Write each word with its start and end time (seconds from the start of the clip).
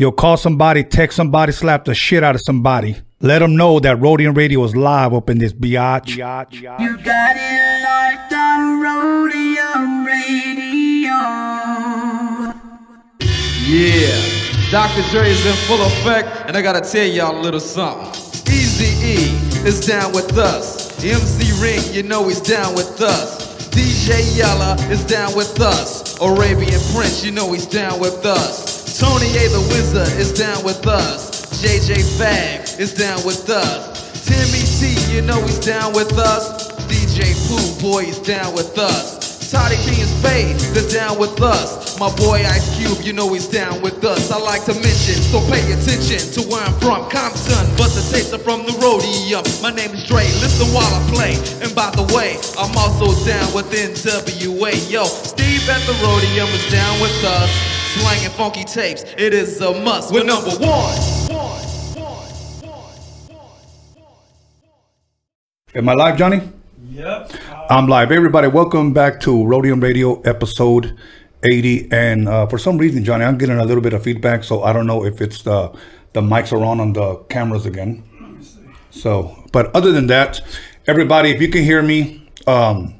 You'll 0.00 0.12
call 0.12 0.38
somebody, 0.38 0.82
text 0.82 1.14
somebody, 1.14 1.52
slap 1.52 1.84
the 1.84 1.94
shit 1.94 2.24
out 2.24 2.34
of 2.34 2.40
somebody. 2.40 2.96
Let 3.20 3.40
them 3.40 3.54
know 3.54 3.80
that 3.80 4.00
Rhodium 4.00 4.32
Radio 4.32 4.64
is 4.64 4.74
live 4.74 5.12
up 5.12 5.28
in 5.28 5.36
this 5.36 5.52
biatch. 5.52 6.12
You 6.12 6.16
got 6.16 7.36
it 7.36 7.82
locked 7.84 8.32
on 8.32 8.80
Rhodium 8.80 10.06
Radio. 10.06 11.20
Yeah, 13.68 14.70
Dr. 14.70 15.02
Dre 15.10 15.28
is 15.28 15.44
in 15.44 15.52
full 15.68 15.82
effect, 15.82 16.48
and 16.48 16.56
I 16.56 16.62
gotta 16.62 16.80
tell 16.80 17.06
y'all 17.06 17.38
a 17.38 17.42
little 17.42 17.60
something. 17.60 18.08
Easy 18.50 19.06
E 19.06 19.36
is 19.68 19.86
down 19.86 20.12
with 20.12 20.38
us. 20.38 21.04
MC 21.04 21.52
Ring, 21.62 21.82
you 21.92 22.04
know 22.04 22.26
he's 22.26 22.40
down 22.40 22.74
with 22.74 23.02
us. 23.02 23.68
DJ 23.68 24.34
Yella 24.34 24.76
is 24.90 25.04
down 25.04 25.36
with 25.36 25.60
us. 25.60 26.18
Arabian 26.22 26.80
Prince, 26.94 27.22
you 27.22 27.32
know 27.32 27.52
he's 27.52 27.66
down 27.66 28.00
with 28.00 28.24
us. 28.24 28.79
Tony 28.98 29.30
A 29.38 29.46
the 29.48 29.60
Wizard 29.70 30.18
is 30.18 30.32
down 30.32 30.64
with 30.64 30.86
us. 30.86 31.62
J.J. 31.62 32.02
Fad 32.18 32.68
is 32.80 32.92
down 32.94 33.24
with 33.24 33.48
us. 33.48 34.26
Timmy 34.26 34.66
T, 34.66 35.14
you 35.14 35.22
know 35.22 35.40
he's 35.42 35.60
down 35.60 35.92
with 35.92 36.18
us. 36.18 36.72
DJ 36.90 37.30
Pooh, 37.46 37.80
boy, 37.80 38.02
is 38.02 38.18
down 38.18 38.52
with 38.54 38.76
us. 38.78 39.20
Toddy 39.50 39.76
Tee 39.82 40.00
and 40.00 40.10
Spade, 40.22 40.56
they're 40.74 40.90
down 40.90 41.18
with 41.18 41.42
us. 41.42 41.98
My 41.98 42.10
boy 42.16 42.38
Ice 42.46 42.78
Cube, 42.78 43.02
you 43.02 43.12
know 43.12 43.32
he's 43.32 43.48
down 43.48 43.82
with 43.82 44.04
us. 44.04 44.30
I 44.30 44.38
like 44.38 44.64
to 44.66 44.74
mention, 44.74 45.18
so 45.22 45.38
pay 45.50 45.62
attention 45.70 46.22
to 46.34 46.48
where 46.50 46.62
I'm 46.62 46.74
from, 46.78 47.10
Compton. 47.10 47.66
But 47.74 47.90
the 47.94 48.02
tapes 48.10 48.32
are 48.32 48.38
from 48.38 48.66
the 48.66 48.74
Rhodium. 48.78 49.42
My 49.62 49.74
name 49.74 49.90
is 49.90 50.06
Dre, 50.06 50.22
listen 50.42 50.66
while 50.74 50.86
I 50.86 51.02
play. 51.10 51.34
And 51.62 51.74
by 51.74 51.90
the 51.90 52.06
way, 52.14 52.38
I'm 52.58 52.74
also 52.78 53.10
down 53.26 53.54
with 53.54 53.70
NWA. 53.70 54.74
Yo, 54.90 55.04
Steve 55.04 55.68
at 55.68 55.82
the 55.86 55.94
Rhodium 55.98 56.48
is 56.50 56.70
down 56.70 57.00
with 57.00 57.24
us. 57.24 57.79
Slanging 57.94 58.30
funky 58.30 58.64
tapes, 58.64 59.02
it 59.18 59.34
is 59.34 59.60
a 59.60 59.72
must. 59.82 60.12
We're 60.12 60.24
number 60.24 60.50
one. 60.50 60.94
Am 65.74 65.88
I 65.88 65.94
live, 65.94 66.16
Johnny? 66.16 66.40
Yep. 66.90 67.32
I'm 67.68 67.88
live. 67.88 68.12
Everybody, 68.12 68.48
welcome 68.48 68.92
back 68.92 69.20
to 69.20 69.44
Rhodium 69.44 69.80
Radio 69.80 70.20
episode 70.22 70.96
80. 71.42 71.90
And 71.92 72.28
uh, 72.28 72.46
for 72.46 72.58
some 72.58 72.78
reason, 72.78 73.04
Johnny, 73.04 73.24
I'm 73.24 73.38
getting 73.38 73.58
a 73.58 73.64
little 73.64 73.82
bit 73.82 73.92
of 73.92 74.02
feedback, 74.04 74.44
so 74.44 74.62
I 74.62 74.72
don't 74.72 74.86
know 74.86 75.04
if 75.04 75.20
it's 75.20 75.42
the 75.42 75.76
the 76.12 76.20
mics 76.20 76.52
are 76.52 76.64
on 76.64 76.80
on 76.80 76.92
the 76.92 77.16
cameras 77.28 77.66
again. 77.66 78.04
So, 78.90 79.44
but 79.52 79.74
other 79.74 79.92
than 79.92 80.06
that, 80.08 80.40
everybody, 80.86 81.30
if 81.30 81.40
you 81.40 81.48
can 81.48 81.62
hear 81.64 81.82
me, 81.82 82.28
um, 82.46 82.94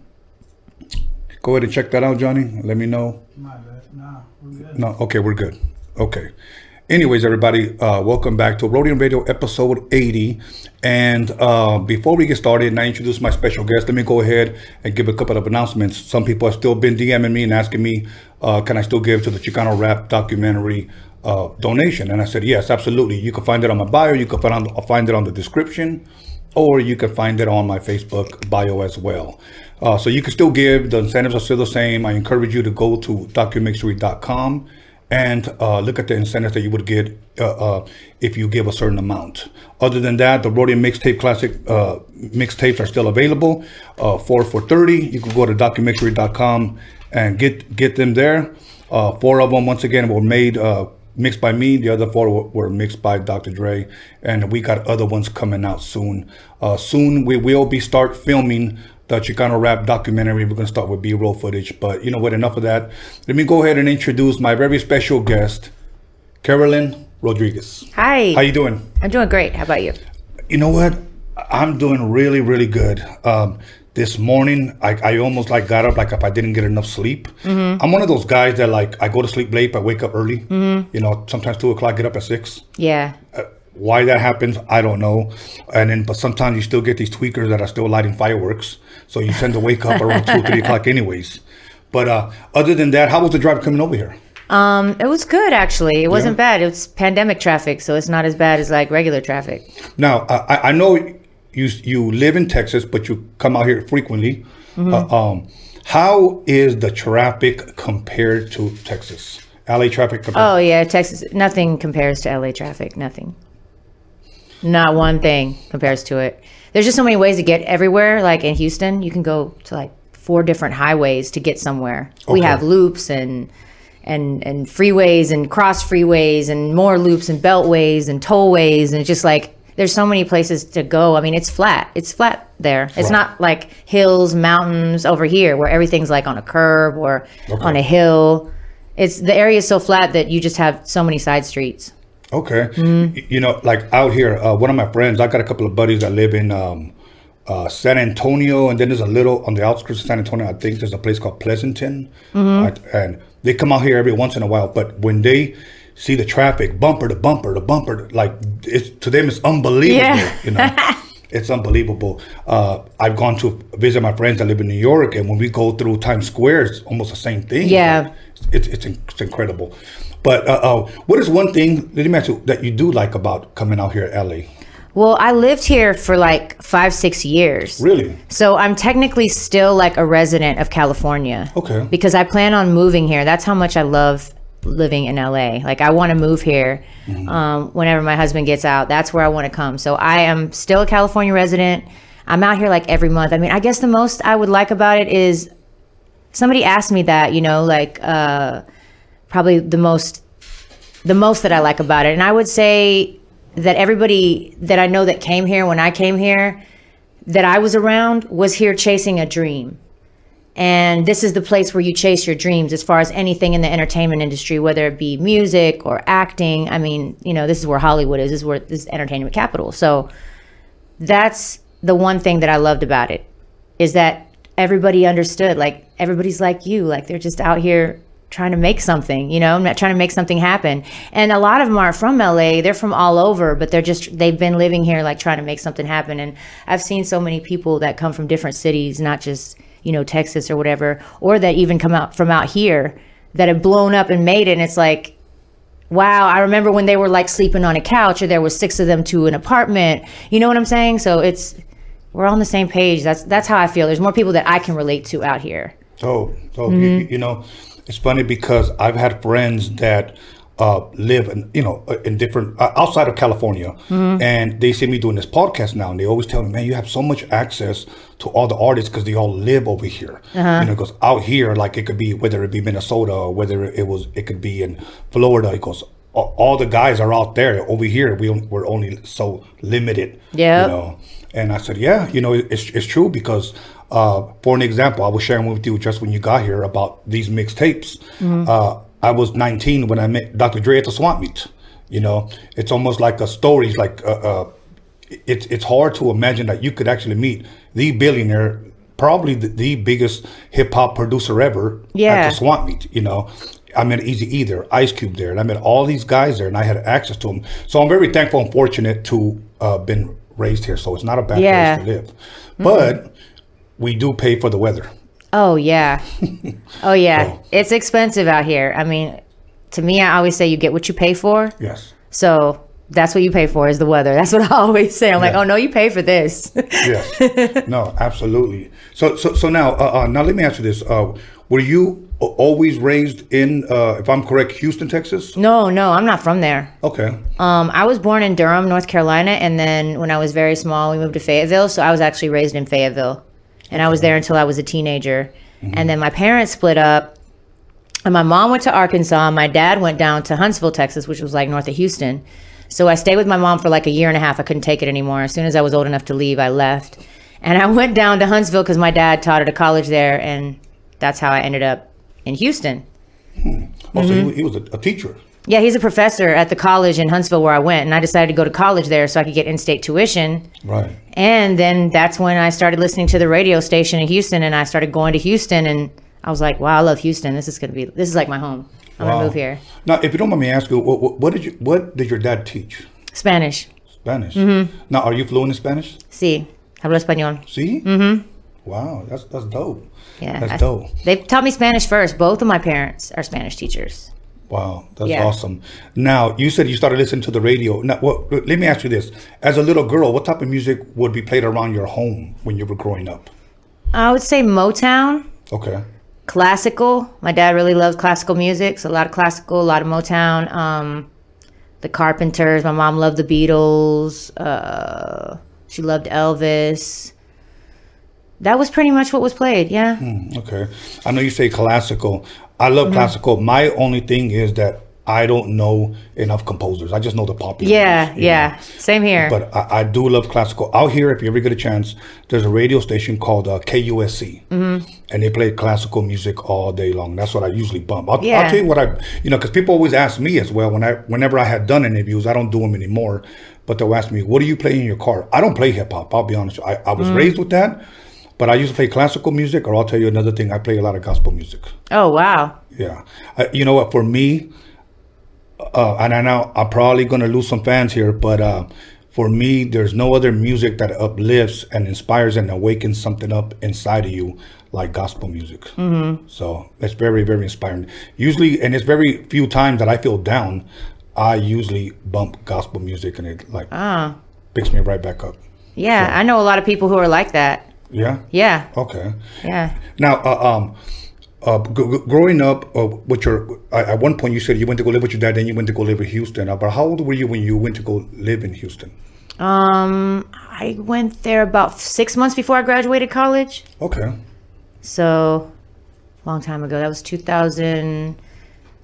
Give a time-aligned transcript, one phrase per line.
[1.42, 2.60] go ahead and check that out, Johnny.
[2.64, 3.22] Let me know.
[3.36, 3.82] My bad.
[3.92, 4.70] Nah, we're good.
[4.81, 5.59] No, okay, we're good.
[5.98, 6.31] Okay.
[6.89, 10.41] Anyways, everybody, uh, welcome back to Rhodium Radio episode 80.
[10.83, 14.22] And uh, before we get started and I introduce my special guest, let me go
[14.22, 15.98] ahead and give a couple of announcements.
[15.98, 18.06] Some people have still been DMing me and asking me,
[18.41, 20.89] uh, can I still give to the Chicano Rap documentary
[21.25, 22.11] uh, donation?
[22.11, 23.20] And I said, yes, absolutely.
[23.20, 25.33] You can find it on my bio, you can find, on, find it on the
[25.33, 26.09] description,
[26.55, 29.39] or you can find it on my Facebook bio as well.
[29.83, 30.91] Uh, so you can still give.
[30.91, 32.05] The incentives are still the same.
[32.05, 34.69] I encourage you to go to documixery.com
[35.11, 37.87] and uh, look at the incentives that you would get uh, uh,
[38.20, 39.48] if you give a certain amount.
[39.81, 43.64] Other than that, the Rhodium Mixtape Classic uh, mixtapes are still available.
[43.98, 45.06] Uh, four for 30.
[45.06, 46.78] You can go to documixery.com
[47.12, 48.54] and get get them there.
[48.88, 50.56] Four of them, once again, were made
[51.16, 51.77] mixed by me.
[51.77, 53.50] The other four were, were mixed by Dr.
[53.50, 53.88] Dre,
[54.22, 56.31] and we got other ones coming out soon.
[56.60, 58.78] Uh, soon we will be start filming
[59.10, 60.44] the Chicano rap documentary.
[60.44, 62.32] We're gonna start with B-roll footage, but you know what?
[62.32, 62.91] Enough of that.
[63.26, 65.71] Let me go ahead and introduce my very special guest,
[66.44, 67.91] Carolyn Rodriguez.
[67.97, 68.32] Hi.
[68.34, 68.81] How you doing?
[69.03, 69.54] I'm doing great.
[69.56, 69.94] How about you?
[70.48, 70.97] You know what?
[71.50, 73.04] I'm doing really, really good.
[73.25, 73.59] Um,
[73.94, 77.27] this morning, I, I almost like got up like if I didn't get enough sleep.
[77.42, 77.82] Mm-hmm.
[77.82, 80.15] I'm one of those guys that like I go to sleep late, but wake up
[80.15, 80.47] early.
[80.48, 82.62] You know, sometimes two o'clock, get up at six.
[82.77, 83.15] Yeah.
[83.75, 85.32] Why that happens, I don't know.
[85.72, 89.20] And then, but sometimes you still get these tweakers that are still lighting fireworks, so
[89.20, 91.41] you tend to wake up around two, three o'clock, anyways.
[91.92, 94.16] But uh, other than that, how was the drive coming over here?
[94.50, 96.03] Um, it was good actually.
[96.03, 96.60] It wasn't bad.
[96.60, 99.62] It was pandemic traffic, so it's not as bad as like regular traffic.
[99.97, 100.97] Now, I, I- I know
[101.53, 104.44] you you live in Texas, but you come out here frequently.
[104.76, 104.92] Mm-hmm.
[104.94, 105.48] Uh, um,
[105.84, 109.41] how is the traffic compared to Texas?
[109.69, 110.44] LA traffic compared?
[110.44, 111.22] Oh yeah, Texas.
[111.32, 112.97] Nothing compares to LA traffic.
[112.97, 113.34] Nothing.
[114.62, 116.43] Not one thing compares to it.
[116.72, 118.22] There's just so many ways to get everywhere.
[118.22, 122.10] Like in Houston, you can go to like four different highways to get somewhere.
[122.28, 123.50] We have loops and
[124.04, 129.06] and and freeways and cross freeways and more loops and beltways and tollways and it's
[129.09, 131.16] just like there's so many places to go.
[131.16, 131.91] I mean, it's flat.
[131.94, 132.84] It's flat there.
[132.97, 133.12] It's Right.
[133.12, 137.62] not like hills, mountains over here where everything's like on a curve or Okay.
[137.65, 138.50] on a hill.
[138.97, 141.92] It's the area is so flat that you just have so many side streets.
[142.32, 142.68] Okay.
[142.72, 143.18] Mm-hmm.
[143.32, 145.74] You know, like out here, uh, one of my friends, I got a couple of
[145.74, 146.92] buddies that live in um,
[147.46, 150.46] uh, San Antonio, and then there's a little on the outskirts of San Antonio.
[150.48, 152.66] I think there's a place called Pleasanton, Mm-hmm.
[152.66, 154.68] Uh, and they come out here every once in a while.
[154.68, 155.56] But when they
[155.96, 158.32] see the traffic, bumper to bumper to bumper, like
[158.64, 160.04] it's to them, it's unbelievable.
[160.04, 160.38] Yeah.
[160.44, 160.76] You know.
[161.32, 162.20] It's unbelievable.
[162.44, 165.48] Uh, I've gone to visit my friends that live in New York, and when we
[165.48, 167.68] go through Times Square, it's almost the same thing.
[167.68, 168.00] Yeah.
[168.00, 168.12] like-
[168.52, 169.72] it's it's, it's incredible.
[170.22, 173.15] But uh, uh, what is one thing let me ask you that you do like
[173.15, 174.42] about coming out here at LA?
[174.95, 177.80] Well, I lived here for like five, six years.
[177.80, 178.18] Really?
[178.28, 181.53] So I'm technically still like a resident of California.
[181.56, 181.86] Okay.
[181.91, 183.24] Because I plan on moving here.
[183.24, 184.34] That's how much I love
[184.65, 185.59] living in LA.
[185.59, 186.84] Like I want to move here
[187.28, 188.89] um, whenever my husband gets out.
[188.89, 189.78] That's where I want to come.
[189.78, 191.84] So I am still a California resident.
[192.27, 193.33] I'm out here like every month.
[193.33, 195.50] I mean, I guess the most I would like about it is
[196.33, 198.62] somebody asked me that, you know, like uh,
[199.30, 200.22] probably the most
[201.03, 202.12] the most that I like about it.
[202.12, 203.18] And I would say
[203.54, 206.62] that everybody that I know that came here when I came here
[207.27, 209.78] that I was around was here chasing a dream.
[210.56, 213.60] And this is the place where you chase your dreams as far as anything in
[213.62, 216.68] the entertainment industry, whether it be music or acting.
[216.68, 218.30] I mean, you know, this is where Hollywood is.
[218.30, 219.72] This is where this is entertainment capital.
[219.72, 220.10] So
[220.98, 223.24] that's the one thing that I loved about it
[223.78, 225.56] is that everybody understood.
[225.56, 226.84] Like everybody's like you.
[226.84, 230.12] Like they're just out here trying to make something, you know, not trying to make
[230.12, 230.84] something happen.
[231.12, 232.62] And a lot of them are from LA.
[232.62, 235.59] They're from all over, but they're just they've been living here like trying to make
[235.59, 236.21] something happen.
[236.21, 236.36] And
[236.66, 240.50] I've seen so many people that come from different cities, not just, you know, Texas
[240.50, 242.98] or whatever, or that even come out from out here
[243.34, 244.53] that have blown up and made it.
[244.53, 245.16] And it's like
[245.91, 248.78] wow, I remember when they were like sleeping on a couch or there was six
[248.78, 250.04] of them to an apartment.
[250.30, 251.00] You know what I'm saying?
[251.00, 251.56] So it's
[252.12, 253.03] we're on the same page.
[253.03, 253.86] That's that's how I feel.
[253.86, 255.74] There's more people that I can relate to out here.
[255.97, 257.12] So, so you, mm-hmm.
[257.12, 257.44] you know,
[257.87, 260.16] it's funny because I've had friends that
[260.59, 263.75] uh, live in, you know, in different uh, outside of California,
[264.21, 266.75] and they see me doing this podcast now, and they always tell me, "Man, you
[266.75, 267.87] have so much access
[268.18, 271.54] to all the artists because they all live over here." You know, because out here,
[271.54, 274.62] like it could be whether it be Minnesota or whether it was, it could be
[274.62, 274.78] in
[275.11, 275.50] Florida.
[275.52, 277.66] It goes, all, all the guys are out there.
[277.68, 280.21] Over here, we we're only so limited.
[280.33, 280.99] Yeah, You know,
[281.33, 283.54] and I said, yeah, you know, it's, it's true because,
[283.90, 287.09] uh, for an example, I was sharing with you just when you got here about
[287.09, 288.00] these mixtapes.
[288.49, 290.61] Uh, I was 19 when I met Dr.
[290.61, 291.47] Dre at the Swamp Meet.
[291.88, 293.69] You know, it's almost like a story.
[293.69, 294.50] It's like, uh, uh,
[295.26, 298.61] it's it's hard to imagine that you could actually meet the billionaire,
[298.97, 302.12] probably the, the biggest hip hop producer ever yeah.
[302.14, 302.95] at the Swamp Meet.
[302.95, 303.28] You know,
[303.76, 306.47] I met Easy E there, Ice Cube there, and I met all these guys there,
[306.47, 307.45] and I had access to them.
[307.66, 310.76] So I'm very thankful and fortunate to uh, been raised here.
[310.76, 311.76] So it's not a bad Yeah.
[311.76, 312.12] place to live,
[312.59, 313.14] but
[313.80, 314.88] we do pay for the weather.
[315.32, 316.00] Oh yeah.
[316.82, 317.25] Oh yeah.
[317.32, 318.73] So- It's expensive out here.
[318.76, 319.21] I mean,
[319.73, 321.50] to me I always say you get what you pay for.
[321.59, 321.94] Yes.
[322.11, 324.14] So that's what you pay for is the weather.
[324.14, 325.12] That's what I always say.
[325.12, 326.52] I'm like, oh no, you pay for this.
[326.56, 327.66] Yes.
[327.68, 328.71] no, absolutely.
[328.94, 331.16] So, so, so now, uh, uh, now let me ask you this: uh,
[331.49, 335.37] Were you always raised in, uh, if I'm correct, Houston, Texas?
[335.37, 336.76] no, no, I'm not from there.
[336.83, 337.16] Okay.
[337.38, 340.90] Um, I was born in Durham, North Carolina, and then when I was very small,
[340.92, 341.68] we moved to Fayetteville.
[341.71, 343.25] So I was actually raised in Fayetteville,
[343.71, 345.33] and I was there until I was a teenager.
[345.62, 347.17] And then my parents split up,
[348.05, 349.26] and my mom went to Arkansas.
[349.26, 352.25] and My dad went down to Huntsville, Texas, which was like north of Houston.
[352.69, 354.40] So I stayed with my mom for like a year and a half.
[354.40, 355.21] I couldn't take it anymore.
[355.23, 356.99] As soon as I was old enough to leave, I left,
[357.43, 360.59] and I went down to Huntsville because my dad taught at a college there, and
[360.99, 361.90] that's how I ended up
[362.25, 362.85] in Houston.
[363.95, 364.28] Also, Mm-hmm.
[364.31, 365.17] he, he was a, a teacher.
[365.47, 368.28] Yeah, he's a professor at the college in Huntsville where I went, and I decided
[368.28, 370.50] to go to college there so I could get in-state tuition.
[370.64, 370.90] Right.
[371.14, 374.64] And then that's when I started listening to the radio station in Houston, and I
[374.64, 375.90] started going to Houston, and
[376.23, 377.35] I was like, "Wow, I love Houston.
[377.35, 378.69] This is gonna be this is like my home.
[378.99, 379.12] I'm Wow.
[379.14, 381.52] gonna move here." Now, if you don't mind me asking, what, what, what did you,
[381.59, 382.87] what did your dad teach?
[383.14, 383.66] Spanish.
[383.90, 384.35] Spanish.
[384.35, 384.71] Mm-hmm.
[384.90, 385.97] Now, are you fluent in Spanish?
[386.11, 386.47] Sí,
[386.83, 387.43] hablo español.
[387.47, 387.83] Sí.
[387.83, 388.28] Mm-hmm.
[388.66, 389.87] Wow, that's that's dope.
[390.21, 390.87] Yeah, That's I- dope.
[391.04, 392.19] They taught me Spanish first.
[392.19, 394.11] Both of my parents are Spanish teachers.
[394.50, 395.25] Wow, that's Yeah.
[395.25, 395.62] awesome.
[395.94, 397.80] Now, you said you started listening to the radio.
[397.82, 399.11] Now, what, let me ask you this:
[399.42, 402.56] As a little girl, what type of music would be played around your home when
[402.56, 403.30] you were growing up?
[403.94, 405.25] I would say Motown.
[405.52, 405.82] Okay.
[406.26, 407.12] classical.
[407.23, 410.52] My dad really loves classical music, so a lot of classical, a lot of Motown.
[410.52, 411.11] Um,
[411.80, 412.62] the Carpenters.
[412.62, 414.30] My mom loved the Beatles.
[414.37, 417.12] Uh, she loved Elvis.
[418.40, 419.70] That was pretty much what was played.
[419.70, 419.99] Yeah.
[420.37, 420.66] Okay.
[421.04, 422.25] I know you say classical.
[422.61, 422.95] I love Mm-hmm.
[422.95, 423.40] classical.
[423.40, 426.92] My only thing is that I don't know enough composers.
[426.92, 427.73] I just know the popular.
[427.73, 428.26] Yeah, ones, you know.
[428.28, 428.59] yeah.
[428.61, 429.29] Same here.
[429.29, 430.71] But I, I do love classical.
[430.73, 431.97] Out here, if you ever get a chance,
[432.29, 434.87] there's a radio station called uh, KUSC, mm-hmm.
[435.11, 437.17] and they play classical music all day long.
[437.17, 438.09] That's what I usually bump.
[438.09, 438.40] I'll, Yeah.
[438.40, 438.85] I'll tell you what I,
[439.25, 441.85] you know, because people always ask me as well when I, whenever I had done
[441.85, 443.23] interviews, I don't do them anymore,
[443.67, 445.93] but they'll ask me, "What do you play in your car?" I don't play hip
[445.93, 446.14] hop.
[446.14, 446.61] I'll be honest.
[446.64, 447.17] I, I was Mm.
[447.17, 447.83] raised with that,
[448.40, 449.68] but I used to play classical music.
[449.68, 450.50] Or I'll tell you another thing.
[450.50, 451.61] I play a lot of gospel music.
[451.90, 452.59] oh wow.
[452.70, 453.04] Yeah.
[453.37, 453.92] Uh, you know what?
[453.92, 454.50] For me,
[455.75, 458.66] uh, and I know I'm probably going to lose some fans here, but uh,
[459.11, 464.06] for me, there's no other music that uplifts and inspires and awakens something up inside
[464.06, 464.38] of you
[464.73, 465.61] like gospel music.
[465.76, 466.26] Mm-hmm.
[466.26, 467.88] So it's very, very inspiring.
[468.16, 470.64] Usually, and it's very few times that I feel down,
[471.14, 473.68] I usually bump gospel music and it like
[474.54, 475.37] picks me right back up.
[475.75, 477.70] Yeah, I know a lot of people who are like that.
[477.90, 478.18] Yeah.
[478.30, 479.12] Yeah, Okay.
[479.44, 479.75] yeah.
[479.99, 480.75] Now, uh, um,
[481.42, 484.66] uh, g- g- growing up, uh, with your at at one point you said you
[484.66, 486.49] went to go live with your dad, then you went to go live in Houston.
[486.49, 488.90] Uh, but how old were you when you went to go live in Houston?
[489.38, 493.64] Um, I went there about six months before I graduated college.
[493.80, 494.12] Okay.
[494.82, 495.50] So,
[496.26, 496.78] long time ago.
[496.78, 498.16] That was 2000.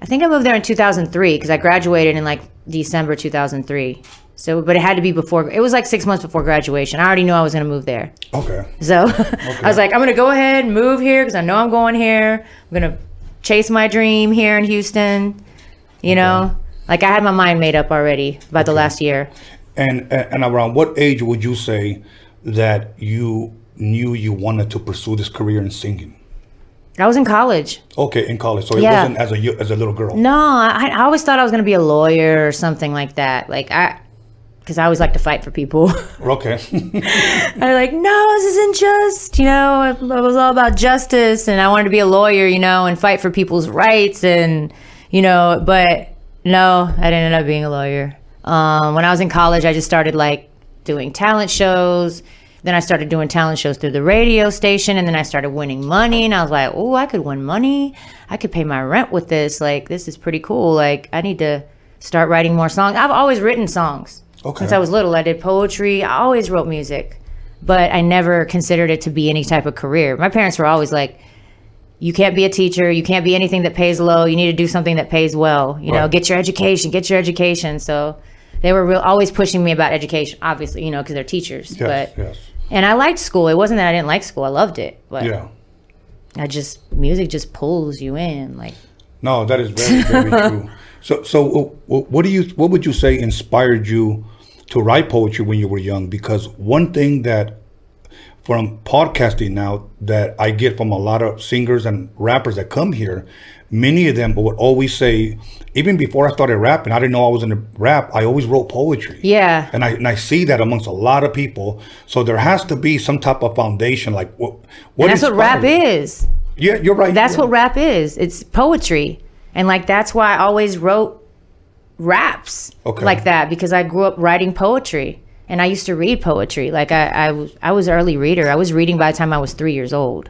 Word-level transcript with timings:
I 0.00 0.06
think 0.06 0.22
I 0.22 0.26
moved 0.26 0.44
there 0.44 0.54
in 0.54 0.62
2003 0.62 1.34
because 1.34 1.50
I 1.50 1.56
graduated 1.58 2.16
in 2.16 2.25
like 2.25 2.40
December 2.68 3.14
2003. 3.16 4.02
So, 4.38 4.61
but 4.61 4.76
it 4.76 4.83
had 4.83 4.97
to 4.97 5.02
be 5.02 5.12
before. 5.12 5.50
It 5.50 5.61
was 5.61 5.73
like 5.73 5.87
six 5.87 6.05
months 6.05 6.23
before 6.25 6.43
graduation. 6.43 7.00
I 7.00 7.07
already 7.07 7.25
knew 7.25 7.33
I 7.33 7.43
was 7.43 7.52
gonna 7.55 7.64
move 7.64 7.87
there. 7.87 8.12
Okay. 8.35 8.66
So 8.81 9.07
I 9.62 9.62
was 9.64 9.76
like, 9.78 9.93
I'm 9.95 9.99
gonna 9.99 10.12
go 10.14 10.31
ahead 10.31 10.64
and 10.64 10.75
move 10.75 11.00
here 11.00 11.25
because 11.25 11.35
I 11.35 11.40
know 11.40 11.57
I'm 11.57 11.71
going 11.71 11.95
here. 11.95 12.45
I'm 12.71 12.75
gonna 12.75 12.99
chase 13.43 13.71
my 13.71 13.88
dream 13.88 14.33
here 14.33 14.59
in 14.59 14.64
Houston. 14.64 15.43
You 16.02 16.14
know, 16.14 16.55
like 16.87 17.02
I 17.02 17.09
had 17.09 17.25
my 17.25 17.31
mind 17.31 17.61
made 17.61 17.75
up 17.75 17.90
already 17.90 18.38
by 18.52 18.62
the 18.62 18.73
last 18.73 19.00
year. 19.00 19.31
And 19.76 20.12
and 20.12 20.45
around 20.45 20.75
what 20.75 20.99
age 20.99 21.23
would 21.23 21.43
you 21.43 21.55
say 21.55 22.02
that 22.45 22.93
you 22.99 23.55
knew 23.76 24.12
you 24.14 24.33
wanted 24.33 24.71
to 24.71 24.78
pursue 24.78 25.16
this 25.16 25.28
career 25.31 25.61
in 25.62 25.71
singing? 25.71 26.14
I 26.99 27.07
was 27.07 27.16
in 27.16 27.25
college. 27.25 27.83
Okay, 27.99 28.26
in 28.28 28.38
college. 28.38 28.66
So 28.66 28.76
it 28.76 28.83
Yeah. 28.83 29.02
wasn't 29.02 29.19
as 29.19 29.33
a 29.33 29.61
as 29.61 29.71
a 29.71 29.76
little 29.76 29.95
girl. 29.95 30.14
No, 30.16 30.38
I, 30.38 30.90
I 30.93 31.02
always 31.05 31.23
thought 31.23 31.38
I 31.38 31.43
was 31.43 31.50
gonna 31.50 31.62
be 31.62 31.75
a 31.75 31.83
lawyer 31.83 32.47
or 32.47 32.52
something 32.52 32.93
like 32.93 33.14
that. 33.16 33.49
Like 33.50 33.71
I, 33.71 33.99
because 34.66 34.78
I 34.78 34.85
always 34.85 34.99
like 34.99 35.12
to 35.12 35.20
fight 35.20 35.44
for 35.44 35.52
people. 35.52 35.92
Okay. 36.26 36.58
I'm 36.73 37.73
like, 37.73 37.92
no, 37.92 38.26
this 38.35 38.44
isn't 38.56 38.76
just, 38.76 39.38
you 39.38 39.44
know, 39.44 39.92
it 39.92 40.00
was 40.00 40.35
all 40.35 40.50
about 40.50 40.76
justice 40.76 41.46
and 41.46 41.61
I 41.61 41.68
wanted 41.68 41.85
to 41.85 41.90
be 41.90 42.00
a 42.00 42.06
lawyer, 42.06 42.46
you 42.46 42.58
know, 42.58 42.87
and 42.87 42.99
fight 42.99 43.20
for 43.20 43.30
people's 43.30 43.68
rights 43.68 44.25
and, 44.25 44.73
you 45.11 45.23
know, 45.23 45.62
but 45.64 46.08
no, 46.44 46.92
I 46.99 47.11
didn't 47.11 47.32
end 47.32 47.35
up 47.35 47.46
being 47.46 47.64
a 47.64 47.70
lawyer. 47.70 48.18
Um, 48.42 48.96
when 48.96 49.04
I 49.04 49.11
was 49.12 49.20
in 49.20 49.28
college, 49.28 49.64
I 49.64 49.73
just 49.73 49.87
started 49.87 50.16
like 50.16 50.50
doing 50.82 51.12
talent 51.12 51.49
shows. 51.49 52.25
Then 52.64 52.75
I 52.75 52.80
started 52.80 53.08
doing 53.08 53.28
talent 53.28 53.61
shows 53.61 53.76
through 53.76 53.92
the 53.92 54.02
radio 54.02 54.50
station 54.50 54.96
and 54.96 55.06
then 55.06 55.14
I 55.14 55.23
started 55.23 55.50
winning 55.50 55.87
money 55.87 56.25
and 56.25 56.35
I 56.35 56.42
was 56.42 56.50
like, 56.50 56.73
oh, 56.75 56.94
I 56.94 57.06
could 57.06 57.20
win 57.20 57.44
money. 57.44 57.94
I 58.28 58.37
could 58.37 58.50
pay 58.50 58.64
my 58.64 58.82
rent 58.82 59.12
with 59.12 59.28
this. 59.28 59.61
Like, 59.61 59.88
this 59.88 60.08
is 60.08 60.16
pretty 60.16 60.40
cool. 60.40 60.75
Like, 60.75 61.08
I 61.12 61.20
need 61.20 61.38
to 61.38 61.62
start 62.00 62.28
writing 62.28 62.56
more 62.56 62.68
songs. 62.68 62.96
I've 62.96 63.12
always 63.12 63.38
written 63.38 63.68
songs. 63.68 64.23
Okay. 64.47 64.61
Since 64.61 64.73
I 64.73 64.79
was 64.79 64.91
little, 64.91 65.15
I 65.15 65.23
did 65.23 65.41
poetry. 65.41 66.03
I 66.03 66.19
always 66.19 66.50
wrote 66.50 66.67
music, 66.69 67.19
but 67.62 67.93
I 67.93 68.00
never 68.00 68.45
considered 68.45 68.91
it 68.91 69.00
to 69.03 69.11
be 69.11 69.29
any 69.31 69.45
type 69.45 69.67
of 69.67 69.75
career. 69.75 70.17
My 70.17 70.29
parents 70.29 70.59
were 70.59 70.67
always 70.67 70.93
like, 70.93 71.19
"You 71.99 72.12
can't 72.12 72.35
be 72.35 72.45
a 72.45 72.49
teacher. 72.49 72.91
You 72.91 73.03
can't 73.03 73.25
be 73.25 73.35
anything 73.35 73.62
that 73.62 73.75
pays 73.75 73.99
low. 74.00 74.25
You 74.25 74.37
need 74.37 74.50
to 74.50 74.57
do 74.57 74.67
something 74.67 74.97
that 74.97 75.11
pays 75.11 75.35
well. 75.35 75.79
You 75.81 75.93
know, 75.93 76.09
get 76.09 76.29
your 76.29 76.38
education. 76.38 76.91
Get 76.91 77.11
your 77.11 77.19
education." 77.19 77.79
So 77.81 78.17
they 78.62 78.73
were 78.73 78.85
real, 78.87 79.00
always 79.00 79.31
pushing 79.31 79.62
me 79.65 79.73
about 79.73 79.93
education. 79.93 80.38
Obviously, 80.43 80.85
you 80.85 80.91
know, 80.91 81.03
because 81.03 81.15
they're 81.15 81.25
teachers. 81.25 81.76
yes. 81.79 82.12
but 82.15 82.25
yes. 82.25 82.38
and 82.71 82.87
I 82.87 82.95
liked 82.95 83.19
school. 83.19 83.49
It 83.49 83.55
wasn't 83.55 83.79
that 83.79 83.88
I 83.88 83.93
didn't 83.93 84.07
like 84.07 84.23
school. 84.23 84.45
I 84.45 84.49
loved 84.49 84.79
it. 84.79 85.00
But 85.09 85.25
Yeah. 85.25 85.49
I 86.38 86.47
just 86.47 86.93
music 86.93 87.31
just 87.31 87.53
pulls 87.53 88.00
you 88.00 88.17
in. 88.17 88.57
Like 88.57 88.75
No, 89.23 89.45
that 89.45 89.59
is 89.61 89.71
very 89.71 90.03
very 90.03 90.31
true. 90.50 90.71
So 91.00 91.23
so 91.23 91.76
uh, 91.91 92.00
what 92.00 92.25
do 92.25 92.31
you 92.31 92.43
what 92.57 92.71
would 92.71 92.85
you 92.85 92.93
say 92.93 93.19
inspired 93.19 93.87
you 93.88 94.25
to 94.70 94.80
write 94.80 95.08
poetry 95.08 95.44
when 95.44 95.58
you 95.58 95.68
were 95.68 95.78
young? 95.78 96.08
Because 96.08 96.49
one 96.50 96.92
thing 96.92 97.23
that 97.23 97.58
from 98.44 98.78
podcasting 98.85 99.50
now 99.50 99.88
that 100.00 100.35
I 100.38 100.50
get 100.52 100.76
from 100.76 100.92
a 100.92 100.99
lot 100.99 101.20
of 101.23 101.42
singers 101.42 101.85
and 101.85 102.11
rappers 102.16 102.54
that 102.56 102.70
come 102.70 102.92
here, 102.92 103.26
many 103.70 104.06
of 104.06 104.14
them 104.14 104.37
would 104.37 104.54
always 104.56 104.94
say, 104.94 105.37
even 105.75 105.96
before 105.96 106.28
I 106.28 106.32
started 106.32 106.56
rapping, 106.58 106.92
I 106.92 107.00
didn't 107.00 107.11
know 107.11 107.26
I 107.26 107.30
was 107.30 107.42
in 107.42 107.49
the 107.49 107.62
rap. 107.76 108.08
I 108.14 108.25
always 108.25 108.46
wrote 108.46 108.68
poetry. 108.68 109.18
yeah, 109.23 109.68
And 109.73 109.85
I, 109.85 109.90
and 109.90 110.06
I 110.06 110.14
see 110.14 110.44
that 110.44 110.61
amongst 110.61 110.87
a 110.87 110.92
lot 110.92 111.25
of 111.25 111.35
people. 111.35 111.82
So 112.06 112.23
there 112.23 112.38
has 112.38 112.64
to 112.66 112.76
be 112.76 112.99
some 112.99 113.18
type 113.18 113.42
of 113.42 113.56
foundation. 113.56 114.12
Like 114.12 114.32
what? 114.37 114.54
what 114.94 115.08
that's 115.08 115.23
what 115.23 115.35
rap 115.35 115.62
you? 115.64 115.68
is. 115.68 116.28
Yeah, 116.56 116.76
you're 116.76 116.94
right. 116.94 117.12
That's 117.12 117.35
Yeah. 117.35 117.40
what 117.40 117.50
rap 117.50 117.76
is. 117.76 118.16
It's 118.16 118.44
poetry. 118.44 119.18
And 119.56 119.66
like 119.66 119.87
that's 119.87 120.14
why 120.14 120.35
I 120.37 120.38
always 120.38 120.78
wrote 120.78 121.25
raps 121.99 122.73
Okay. 122.85 123.05
like 123.05 123.25
that 123.25 123.49
because 123.49 123.73
I 123.73 123.83
grew 123.83 124.05
up 124.05 124.15
writing 124.19 124.53
poetry 124.53 125.23
and 125.49 125.62
I 125.62 125.67
used 125.67 125.87
to 125.87 125.95
read 125.97 126.21
poetry. 126.21 126.71
Like 126.71 126.93
I, 126.93 127.07
I 127.09 127.33
was 127.33 127.57
I 127.62 127.73
was 127.73 127.88
an 127.88 127.95
early 127.95 128.17
reader. 128.17 128.49
I 128.50 128.57
was 128.57 128.73
reading 128.73 128.99
by 128.99 129.12
the 129.12 129.19
time 129.19 129.33
I 129.33 129.38
was 129.38 129.53
three 129.55 129.73
years 129.73 129.93
old. 129.93 130.29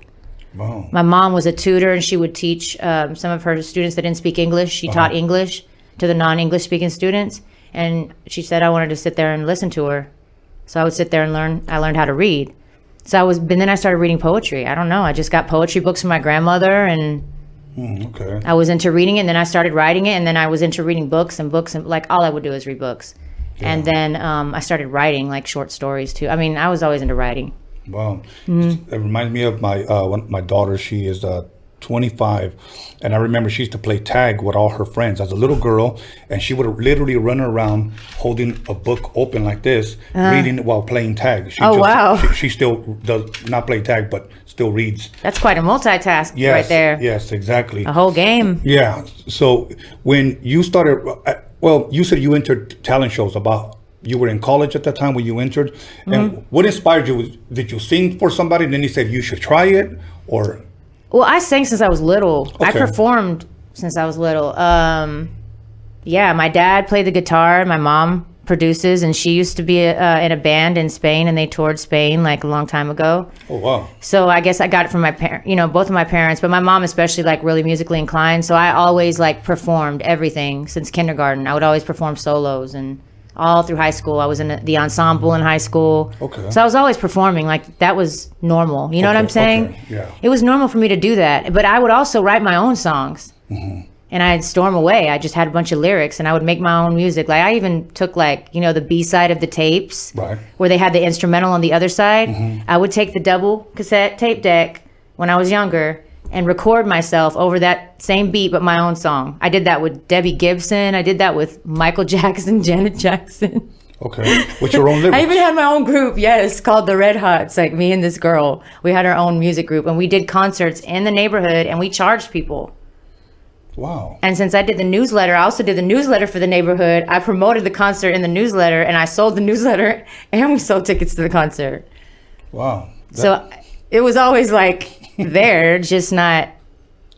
Wow. 0.55 0.89
My 0.93 1.03
mom 1.03 1.33
was 1.33 1.47
a 1.47 1.53
tutor 1.53 1.93
and 1.93 2.03
she 2.03 2.17
would 2.17 2.35
teach 2.35 2.79
um, 2.81 3.15
some 3.17 3.31
of 3.31 3.43
her 3.43 3.61
students 3.63 3.97
that 3.97 4.03
didn't 4.03 4.17
speak 4.17 4.39
English. 4.39 4.73
She 4.73 4.89
taught 4.89 5.15
English 5.15 5.65
to 5.99 6.07
the 6.07 6.15
non-English 6.15 6.63
speaking 6.65 6.91
students, 6.91 7.41
and 7.75 8.13
she 8.27 8.43
said 8.43 8.63
I 8.63 8.71
wanted 8.71 8.89
to 8.91 8.97
sit 8.97 9.17
there 9.17 9.33
and 9.33 9.47
listen 9.47 9.71
to 9.71 9.87
her. 9.87 10.11
So 10.67 10.81
I 10.81 10.85
would 10.85 10.93
sit 10.93 11.11
there 11.11 11.23
and 11.23 11.33
learn. 11.33 11.63
I 11.69 11.79
learned 11.79 11.97
how 11.97 12.05
to 12.07 12.13
read. 12.15 12.55
So 13.05 13.21
I 13.21 13.23
was, 13.23 13.39
and 13.39 13.49
then 13.49 13.69
I 13.69 13.77
started 13.77 13.99
reading 13.99 14.19
poetry. 14.19 14.67
I 14.67 14.75
don't 14.75 14.89
know. 14.89 15.03
I 15.03 15.13
just 15.13 15.31
got 15.31 15.47
poetry 15.47 15.81
books 15.81 16.01
from 16.01 16.09
my 16.09 16.19
grandmother, 16.19 16.87
and 16.87 17.23
Okay. 17.78 18.40
I 18.45 18.54
was 18.54 18.68
into 18.68 18.90
reading 18.90 19.16
it. 19.16 19.21
And 19.21 19.28
then 19.28 19.37
I 19.37 19.45
started 19.45 19.75
writing 19.75 20.06
it, 20.06 20.12
and 20.12 20.26
then 20.26 20.37
I 20.37 20.47
was 20.47 20.62
into 20.62 20.83
reading 20.83 21.09
books 21.09 21.38
and 21.38 21.50
books, 21.50 21.75
and 21.75 21.87
like 21.87 22.06
all 22.11 22.23
I 22.23 22.30
would 22.30 22.42
do 22.42 22.52
is 22.52 22.66
read 22.66 22.78
books. 22.78 23.14
And 23.59 23.85
then 23.85 24.16
um, 24.16 24.54
I 24.54 24.61
started 24.61 24.88
writing 24.88 25.28
like 25.28 25.47
short 25.47 25.71
stories 25.71 26.12
too. 26.12 26.28
I 26.28 26.37
mean, 26.37 26.56
I 26.59 26.68
was 26.68 26.83
always 26.83 27.00
into 27.02 27.14
writing. 27.14 27.54
Wow. 27.88 28.23
Mm-hmm. 28.47 28.92
It 28.95 28.99
reminds 28.99 29.33
me 29.33 29.42
of 29.45 29.61
my 29.61 29.85
uh, 29.85 30.06
one, 30.06 30.30
my 30.30 30.40
daughter. 30.40 30.76
She 30.76 31.06
is 31.06 31.25
uh, 31.25 31.47
25, 31.90 32.55
and 33.02 33.14
I 33.14 33.19
remember 33.19 33.49
she 33.49 33.62
used 33.62 33.73
to 33.73 33.78
play 33.78 33.99
tag 34.00 34.43
with 34.43 34.57
all 34.57 34.71
her 34.71 34.85
friends 34.85 35.21
as 35.21 35.31
a 35.31 35.37
little 35.37 35.57
girl, 35.57 36.00
and 36.28 36.43
she 36.43 36.52
would 36.52 36.66
literally 36.66 37.16
run 37.16 37.40
around 37.40 37.93
holding 38.16 38.50
a 38.69 38.75
book 38.75 39.12
open 39.14 39.45
like 39.45 39.62
this, 39.62 39.97
reading 40.14 40.64
while 40.64 40.83
playing 40.83 41.14
tag. 41.14 41.52
She 41.52 41.62
Uh. 41.62 41.71
Oh, 41.71 41.78
wow. 41.78 42.16
She, 42.16 42.35
she 42.35 42.49
still 42.49 42.76
does 43.05 43.25
not 43.49 43.66
play 43.69 43.81
tag, 43.83 44.11
but 44.11 44.23
still 44.47 44.73
reads. 44.73 45.11
That's 45.23 45.38
quite 45.38 45.59
a 45.59 45.62
multitask 45.62 46.33
Yes, 46.37 46.52
right 46.57 46.69
there. 46.69 46.99
Yes, 47.00 47.31
exactly. 47.33 47.85
A 47.85 47.93
whole 47.93 48.12
game. 48.12 48.61
Yeah. 48.64 49.05
So 49.28 49.69
when 50.02 50.38
you 50.43 50.62
started, 50.62 50.97
uh, 51.26 51.35
well, 51.61 51.88
you 51.93 52.02
said 52.05 52.19
you 52.19 52.35
entered 52.35 52.83
talent 52.83 53.12
shows 53.12 53.37
about. 53.37 53.75
You 54.02 54.19
were 54.19 54.28
in 54.28 54.38
college 54.40 54.76
at 54.78 54.83
that 54.85 54.95
time 55.02 55.14
when 55.14 55.25
you 55.26 55.38
entered, 55.40 55.69
Mm-hmm. 55.75 56.12
and 56.12 56.47
what 56.50 56.64
inspired 56.66 57.07
you? 57.09 57.16
Did 57.52 57.71
you 57.73 57.78
sing 57.81 58.19
for 58.21 58.28
somebody, 58.31 58.64
and 58.66 58.73
then 58.75 58.83
he 58.83 58.88
said 58.97 59.05
you 59.16 59.21
should 59.23 59.40
try 59.50 59.64
it, 59.81 59.88
or 60.28 60.61
Well, 61.11 61.23
I 61.23 61.39
sang 61.39 61.65
since 61.65 61.81
I 61.81 61.89
was 61.89 62.01
little. 62.01 62.53
I 62.61 62.73
performed 62.73 63.47
since 63.75 63.97
I 63.97 64.05
was 64.07 64.19
little. 64.19 64.57
Um, 64.59 65.29
yeah, 66.05 66.33
my 66.33 66.49
dad 66.49 66.89
played 66.89 67.07
the 67.07 67.11
guitar. 67.11 67.65
My 67.65 67.77
mom 67.77 68.27
produces, 68.47 69.03
and 69.03 69.15
she 69.15 69.33
used 69.33 69.57
to 69.57 69.63
be 69.63 69.87
uh, 69.87 70.21
in 70.21 70.33
a 70.33 70.37
band 70.37 70.79
in 70.79 70.89
Spain, 70.89 71.27
and 71.29 71.37
they 71.37 71.47
toured 71.47 71.79
Spain 71.79 72.23
like 72.23 72.45
a 72.45 72.47
long 72.47 72.67
time 72.67 72.91
ago. 72.91 73.31
oh 73.51 73.57
wow, 73.59 73.89
So 74.01 74.29
I 74.29 74.41
guess 74.41 74.61
I 74.61 74.69
got 74.69 74.87
it 74.87 74.93
from 74.93 75.01
my 75.01 75.11
parents, 75.11 75.47
you 75.49 75.57
know, 75.57 75.67
both 75.67 75.87
of 75.89 75.93
my 75.93 76.05
parents, 76.05 76.41
but 76.41 76.49
my 76.51 76.61
mom 76.61 76.85
especially 76.85 77.25
like 77.25 77.43
really 77.43 77.63
musically 77.63 77.99
inclined. 77.99 78.45
So 78.45 78.55
I 78.55 78.73
always 78.73 79.19
like 79.19 79.43
performed 79.43 80.01
everything 80.03 80.69
since 80.69 80.91
kindergarten. 80.91 81.47
I 81.47 81.55
would 81.55 81.65
always 81.65 81.85
perform 81.85 82.17
solos 82.17 82.75
and 82.75 83.01
all 83.37 83.62
through 83.62 83.76
high 83.76 83.90
school. 83.90 84.19
I 84.21 84.26
was 84.26 84.40
in 84.40 84.64
the 84.64 84.78
ensemble 84.78 85.35
in 85.35 85.43
high 85.43 85.59
school. 85.59 86.12
Okay. 86.21 86.50
So 86.50 86.61
I 86.61 86.64
was 86.64 86.75
always 86.75 86.97
performing. 86.97 87.47
Like 87.47 87.78
that 87.78 87.97
was 87.97 88.31
normal. 88.43 88.93
You 88.95 89.02
know 89.02 89.09
what 89.09 89.16
I'm 89.16 89.28
saying? 89.28 89.64
okay, 89.66 89.81
yeah. 89.88 90.11
It 90.23 90.28
was 90.28 90.43
normal 90.43 90.69
for 90.69 90.78
me 90.78 90.88
to 90.88 90.97
do 90.97 91.16
that. 91.16 91.52
But 91.52 91.64
I 91.64 91.78
would 91.78 91.90
also 91.90 92.23
write 92.23 92.43
my 92.43 92.57
own 92.57 92.76
songs. 92.76 93.33
Mm-hmm. 93.50 93.90
And 94.09 94.23
I'd 94.23 94.45
storm 94.45 94.75
away. 94.75 95.11
I 95.11 95.19
just 95.19 95.35
had 95.35 95.49
a 95.49 95.50
bunch 95.50 95.73
of 95.73 95.81
lyrics 95.81 96.21
and 96.21 96.28
I 96.28 96.33
would 96.33 96.45
make 96.45 96.61
my 96.61 96.85
own 96.85 96.95
music. 96.95 97.28
Like 97.28 97.43
I 97.43 97.55
even 97.55 97.88
took 97.90 98.14
like, 98.14 98.49
you 98.52 98.61
know, 98.61 98.73
the 98.73 98.81
B 98.81 99.02
side 99.02 99.33
of 99.33 99.40
the 99.40 99.49
tapes 99.49 100.12
right? 100.14 100.38
where 100.59 100.69
they 100.69 100.78
had 100.78 100.93
the 100.93 101.02
instrumental 101.02 101.52
on 101.52 101.61
the 101.61 101.73
other 101.73 101.88
side. 101.88 102.28
Mm-hmm. 102.28 102.71
I 102.71 102.76
would 102.78 102.93
take 102.93 103.12
the 103.12 103.21
double 103.21 103.69
cassette 103.75 104.16
tape 104.16 104.43
deck 104.43 104.83
when 105.16 105.28
I 105.28 105.37
was 105.37 105.50
younger 105.50 106.05
and 106.37 106.47
record 106.47 106.87
myself 106.87 107.35
over 107.37 107.59
that 107.59 108.00
same 108.02 108.31
beat 108.31 108.52
but 108.52 108.62
my 108.62 108.78
own 108.78 108.95
song. 108.95 109.38
I 109.40 109.49
did 109.49 109.64
that 109.64 109.81
with 109.81 110.07
Debbie 110.07 110.33
Gibson. 110.33 110.95
I 110.95 111.02
did 111.02 111.19
that 111.19 111.35
with 111.35 111.64
Michael 111.66 112.05
Jackson, 112.14 112.62
Janet 112.62 112.97
Jackson. 112.99 113.73
Okay, 114.02 114.45
with 114.61 114.75
your 114.75 114.88
own 114.90 114.99
lyrics. 115.02 115.16
I 115.16 115.23
even 115.23 115.38
had 115.38 115.55
my 115.55 115.64
own 115.64 115.85
group, 115.85 116.19
yes, 116.19 116.61
called 116.61 116.87
the 116.87 116.99
Red 116.99 117.16
Hots. 117.16 117.57
Like 117.57 117.73
me 117.73 117.90
and 117.93 118.05
this 118.05 118.19
girl, 118.19 118.62
we 118.83 118.93
had 118.93 119.07
our 119.07 119.14
own 119.16 119.38
music 119.40 119.66
group 119.66 119.87
and 119.87 119.97
we 119.97 120.07
did 120.07 120.28
concerts 120.28 120.81
in 120.81 121.05
the 121.05 121.11
neighborhood 121.11 121.66
and 121.66 121.78
we 121.78 121.88
charged 121.88 122.31
people. 122.31 122.76
wow. 123.75 124.19
And 124.23 124.37
since 124.37 124.55
I 124.55 124.61
did 124.62 124.76
the 124.76 124.85
newsletter, 124.85 125.35
I 125.35 125.43
also 125.45 125.62
did 125.62 125.76
the 125.78 125.83
newsletter 125.83 126.26
for 126.26 126.38
the 126.38 126.47
neighborhood. 126.47 127.07
I 127.09 127.21
promoted 127.21 127.64
the 127.64 127.71
concert 127.71 128.11
in 128.11 128.21
the 128.21 128.28
newsletter 128.28 128.83
and 128.83 128.97
I 128.99 129.07
sold 129.07 129.35
the 129.37 129.40
newsletter 129.40 130.05
and 130.33 130.52
we 130.52 130.59
sold 130.59 130.85
tickets 130.85 131.14
to 131.14 131.23
the 131.23 131.31
concert. 131.31 131.88
Wow. 132.52 132.90
That- 133.12 133.19
So 133.19 133.50
it 133.90 134.02
was 134.02 134.16
always 134.19 134.52
like 134.52 135.06
there, 135.19 135.79
just 135.79 136.13
not 136.13 136.49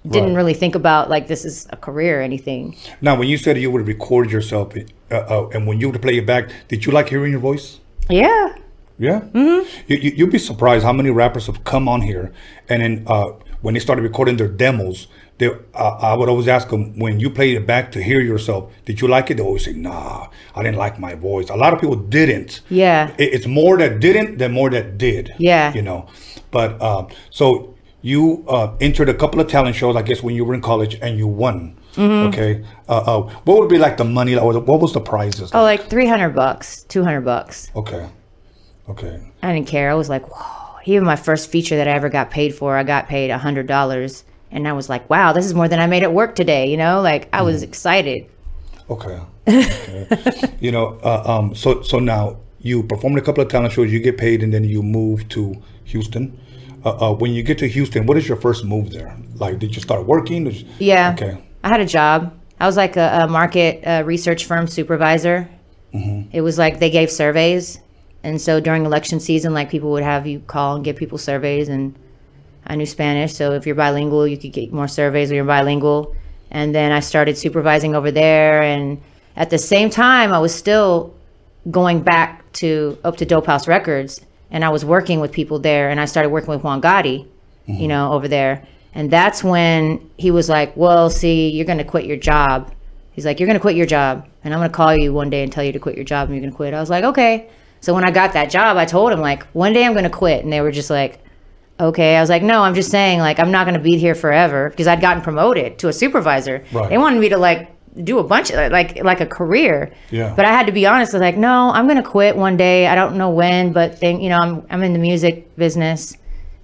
didn't 0.09 0.29
Right. 0.31 0.37
really 0.37 0.55
think 0.55 0.75
about 0.75 1.11
like 1.11 1.27
this 1.27 1.45
is 1.45 1.67
a 1.71 1.77
career 1.77 2.21
or 2.21 2.23
anything. 2.23 2.77
now, 3.01 3.17
when 3.17 3.29
you 3.29 3.37
said 3.37 3.59
you 3.59 3.71
would 3.71 3.87
record 3.87 4.31
yourself, 4.31 4.73
uh, 5.11 5.15
uh, 5.15 5.49
and 5.53 5.67
when 5.67 5.81
you 5.81 5.91
would 5.91 6.01
play 6.01 6.19
it 6.19 6.27
back, 6.27 6.51
did 6.69 6.87
you 6.87 6.93
like 6.93 7.09
hearing 7.09 7.33
your 7.33 7.41
voice? 7.41 7.81
Yeah. 8.09 8.55
Yeah. 8.99 9.21
Mm-hmm. 9.21 9.69
You, 9.87 9.97
you, 9.97 10.11
you'd 10.17 10.33
be 10.33 10.39
surprised 10.39 10.85
how 10.85 10.93
many 10.93 11.11
rappers 11.11 11.47
have 11.47 11.63
come 11.65 11.89
on 11.89 12.01
here, 12.03 12.33
and 12.69 12.83
then 12.83 13.05
uh, 13.07 13.33
when 13.61 13.75
they 13.75 13.81
started 13.81 14.03
recording 14.03 14.37
their 14.37 14.49
demos, 14.49 15.09
they, 15.39 15.49
uh, 15.75 15.99
I 16.01 16.15
would 16.15 16.29
always 16.29 16.49
ask 16.49 16.69
them, 16.71 16.99
when 16.99 17.21
you 17.21 17.29
played 17.31 17.57
it 17.57 17.67
back 17.67 17.93
to 17.93 18.03
hear 18.03 18.21
yourself, 18.21 18.73
did 18.87 19.01
you 19.01 19.09
like 19.09 19.31
it? 19.31 19.37
They 19.37 19.43
always 19.43 19.65
say, 19.65 19.73
Nah, 19.73 20.29
I 20.55 20.63
didn't 20.63 20.79
like 20.79 20.99
my 20.99 21.15
voice. 21.15 21.49
A 21.51 21.55
lot 21.57 21.73
of 21.73 21.81
people 21.81 21.97
didn't. 21.97 22.61
Yeah. 22.71 23.11
It- 23.19 23.35
it's 23.35 23.47
more 23.47 23.77
that 23.79 24.01
didn't 24.01 24.39
than 24.39 24.53
more 24.53 24.71
that 24.71 24.97
did. 24.99 25.33
Yeah. 25.39 25.73
You 25.75 25.83
know, 25.83 26.07
but 26.51 26.81
uh, 26.81 27.07
so 27.31 27.75
you 28.03 28.45
uh, 28.49 28.75
entered 28.81 29.09
a 29.09 29.15
couple 29.15 29.41
of 29.41 29.49
talent 29.49 29.77
shows, 29.77 29.97
I 29.97 30.03
guess, 30.03 30.23
when 30.23 30.35
you 30.35 30.45
were 30.45 30.55
in 30.55 30.61
college, 30.61 30.99
and 31.03 31.19
you 31.19 31.27
won. 31.27 31.77
Okay. 31.97 32.65
Uh, 32.89 32.93
uh, 32.93 33.23
what 33.45 33.59
would 33.59 33.69
be 33.69 33.79
like 33.79 33.97
the 33.97 34.05
money? 34.05 34.35
The- 34.35 34.45
what 34.45 34.81
was 34.81 34.93
the 34.93 35.01
prizes? 35.01 35.51
Oh, 35.53 35.63
like 35.63 35.89
300 35.89 36.31
bucks, 36.31 36.83
200 36.85 37.23
bucks. 37.23 37.71
Okay. 37.75 38.09
Okay. 38.89 39.21
I 39.43 39.53
didn't 39.53 39.67
care. 39.67 39.91
I 39.91 39.95
was 39.95 40.09
like, 40.09 40.29
whoa. 40.31 40.79
Even 40.85 41.05
my 41.05 41.17
first 41.17 41.51
feature 41.51 41.77
that 41.77 41.89
I 41.89 41.91
ever 41.91 42.09
got 42.09 42.31
paid 42.31 42.55
for, 42.55 42.77
I 42.77 42.83
got 42.83 43.09
paid 43.09 43.31
$100. 43.31 44.23
And 44.51 44.67
I 44.67 44.73
was 44.73 44.89
like, 44.89 45.11
wow, 45.11 45.33
this 45.33 45.45
is 45.45 45.53
more 45.55 45.69
than 45.69 45.81
I 45.81 45.87
made 45.87 46.03
at 46.03 46.13
work 46.13 46.35
today. 46.35 46.71
You 46.71 46.77
know, 46.77 47.03
like 47.03 47.29
I 47.33 47.43
was 47.43 47.63
excited. 47.63 48.27
Okay. 48.89 49.21
okay. 49.49 50.55
you 50.61 50.71
know, 50.71 50.99
uh, 51.03 51.23
um, 51.27 51.55
so 51.55 51.83
so 51.83 51.99
now 51.99 52.39
you 52.61 52.83
performed 52.83 53.19
a 53.19 53.21
couple 53.21 53.43
of 53.43 53.51
talent 53.51 53.73
shows, 53.73 53.93
you 53.93 54.01
get 54.01 54.17
paid, 54.17 54.43
and 54.43 54.55
then 54.55 54.65
you 54.65 54.83
move 54.83 55.29
to 55.31 55.61
Houston. 55.85 56.39
Uh, 56.85 57.11
uh, 57.11 57.15
when 57.15 57.33
you 57.33 57.43
get 57.43 57.59
to 57.59 57.69
Houston, 57.69 58.07
what 58.07 58.17
is 58.17 58.29
your 58.29 58.37
first 58.37 58.65
move 58.65 58.91
there? 58.93 59.17
Like, 59.35 59.59
did 59.59 59.75
you 59.75 59.83
start 59.83 60.07
working? 60.07 60.47
You- 60.51 60.67
Yeah. 60.79 61.13
Okay. 61.15 61.43
I 61.65 61.69
had 61.69 61.81
a 61.81 61.87
job. 61.87 62.33
I 62.61 62.67
was 62.67 62.77
like 62.77 62.97
a, 62.97 63.23
a 63.25 63.29
market 63.29 63.83
uh, 63.85 64.03
research 64.05 64.45
firm 64.47 64.67
supervisor. 64.67 65.49
It 66.33 66.43
was 66.43 66.59
like 66.59 66.79
they 66.79 66.91
gave 66.91 67.11
surveys. 67.11 67.81
And 68.23 68.41
so 68.41 68.61
during 68.61 68.85
election 68.85 69.19
season, 69.21 69.53
like 69.55 69.71
people 69.71 69.91
would 69.93 70.03
have 70.05 70.27
you 70.27 70.39
call 70.41 70.77
and 70.77 70.85
give 70.85 70.97
people 70.97 71.19
surveys. 71.19 71.69
And 71.69 71.95
I 72.67 72.77
knew 72.77 72.87
Spanish. 72.87 73.35
So 73.35 73.53
if 73.53 73.67
you're 73.67 73.75
bilingual, 73.75 74.27
you 74.29 74.37
could 74.37 74.53
get 74.53 74.73
more 74.73 74.87
surveys 74.87 75.29
when 75.31 75.37
you're 75.37 75.45
bilingual. 75.45 76.15
And 76.51 76.75
then 76.75 76.93
I 76.93 77.01
started 77.01 77.37
supervising 77.39 77.95
over 77.97 78.11
there. 78.13 78.63
And 78.63 79.01
at 79.35 79.51
the 79.51 79.59
same 79.59 79.89
time, 79.91 80.33
I 80.33 80.39
was 80.39 80.55
still 80.55 81.15
going 81.71 82.03
back 82.03 82.51
to 82.55 82.99
up 83.03 83.17
to 83.17 83.25
Dope 83.25 83.47
House 83.47 83.67
Records, 83.67 84.21
and 84.51 84.65
I 84.65 84.69
was 84.71 84.85
working 84.85 85.21
with 85.21 85.33
people 85.33 85.59
there, 85.59 85.91
and 85.91 86.01
I 86.01 86.05
started 86.05 86.31
working 86.31 86.51
with 86.51 86.63
Juan 86.63 86.81
Gotti, 86.81 87.27
you 87.67 87.75
mm-hmm. 87.75 87.87
know, 87.87 88.13
over 88.13 88.29
there, 88.29 88.65
and 88.95 89.11
that's 89.11 89.45
when 89.45 90.11
he 90.17 90.31
was 90.31 90.49
like, 90.49 90.77
"Well, 90.77 91.11
see, 91.11 91.51
you're 91.51 91.67
gonna 91.67 91.85
quit 91.85 92.05
your 92.07 92.17
job." 92.17 92.73
He's 93.13 93.27
like, 93.27 93.41
"You're 93.41 93.47
gonna 93.47 93.61
quit 93.61 93.77
your 93.77 93.87
job, 93.87 94.27
and 94.45 94.55
I'm 94.55 94.61
gonna 94.61 94.71
call 94.71 94.97
you 94.97 95.13
one 95.13 95.31
day 95.31 95.43
and 95.43 95.53
tell 95.53 95.65
you 95.65 95.73
to 95.73 95.79
quit 95.79 95.97
your 95.97 96.05
job, 96.05 96.29
and 96.29 96.37
you're 96.37 96.45
gonna 96.45 96.57
quit." 96.57 96.75
I 96.75 96.81
was 96.81 96.91
like, 96.91 97.05
"Okay." 97.05 97.49
So 97.81 97.95
when 97.95 98.05
I 98.05 98.11
got 98.11 98.33
that 98.33 98.51
job, 98.51 98.77
I 98.77 98.85
told 98.85 99.13
him 99.13 99.21
like, 99.21 99.45
"One 99.53 99.73
day 99.73 99.85
I'm 99.85 99.95
gonna 99.95 100.11
quit," 100.11 100.45
and 100.45 100.53
they 100.53 100.61
were 100.61 100.73
just 100.73 100.91
like, 100.91 101.19
"Okay." 101.79 102.17
I 102.17 102.21
was 102.21 102.31
like, 102.31 102.43
"No, 102.43 102.63
I'm 102.63 102.75
just 102.75 102.91
saying 102.91 103.21
like 103.21 103.39
I'm 103.39 103.51
not 103.51 103.67
gonna 103.67 103.79
be 103.79 103.99
here 103.99 104.15
forever 104.15 104.71
because 104.71 104.87
I'd 104.87 105.01
gotten 105.01 105.23
promoted 105.23 105.79
to 105.79 105.89
a 105.89 105.93
supervisor. 105.93 106.65
Right. 106.73 106.89
They 106.91 106.99
wanted 106.99 107.21
me 107.21 107.29
to 107.29 107.39
like." 107.39 107.69
Do 108.05 108.19
a 108.19 108.25
bunch 108.25 108.51
of 108.51 108.71
like 108.73 109.03
like 109.03 109.21
a 109.21 109.27
career 109.27 109.93
Yeah. 110.11 110.33
but 110.37 110.45
I 110.45 110.53
had 110.53 110.67
to 110.67 110.73
be 110.73 110.87
honest. 110.87 111.15
I 111.15 111.17
was 111.19 111.23
like, 111.23 111.37
no, 111.37 111.71
I'm 111.71 111.87
gonna 111.89 112.03
quit 112.03 112.37
one 112.37 112.57
day. 112.57 112.87
I 112.87 112.95
don't 112.95 113.17
know 113.17 113.31
when, 113.31 113.73
but 113.73 113.99
think 113.99 114.23
you 114.23 114.29
know, 114.29 114.39
I'm 114.39 114.67
I'm 114.71 114.83
in 114.83 114.93
the 114.93 114.99
music 114.99 115.57
business, 115.57 116.17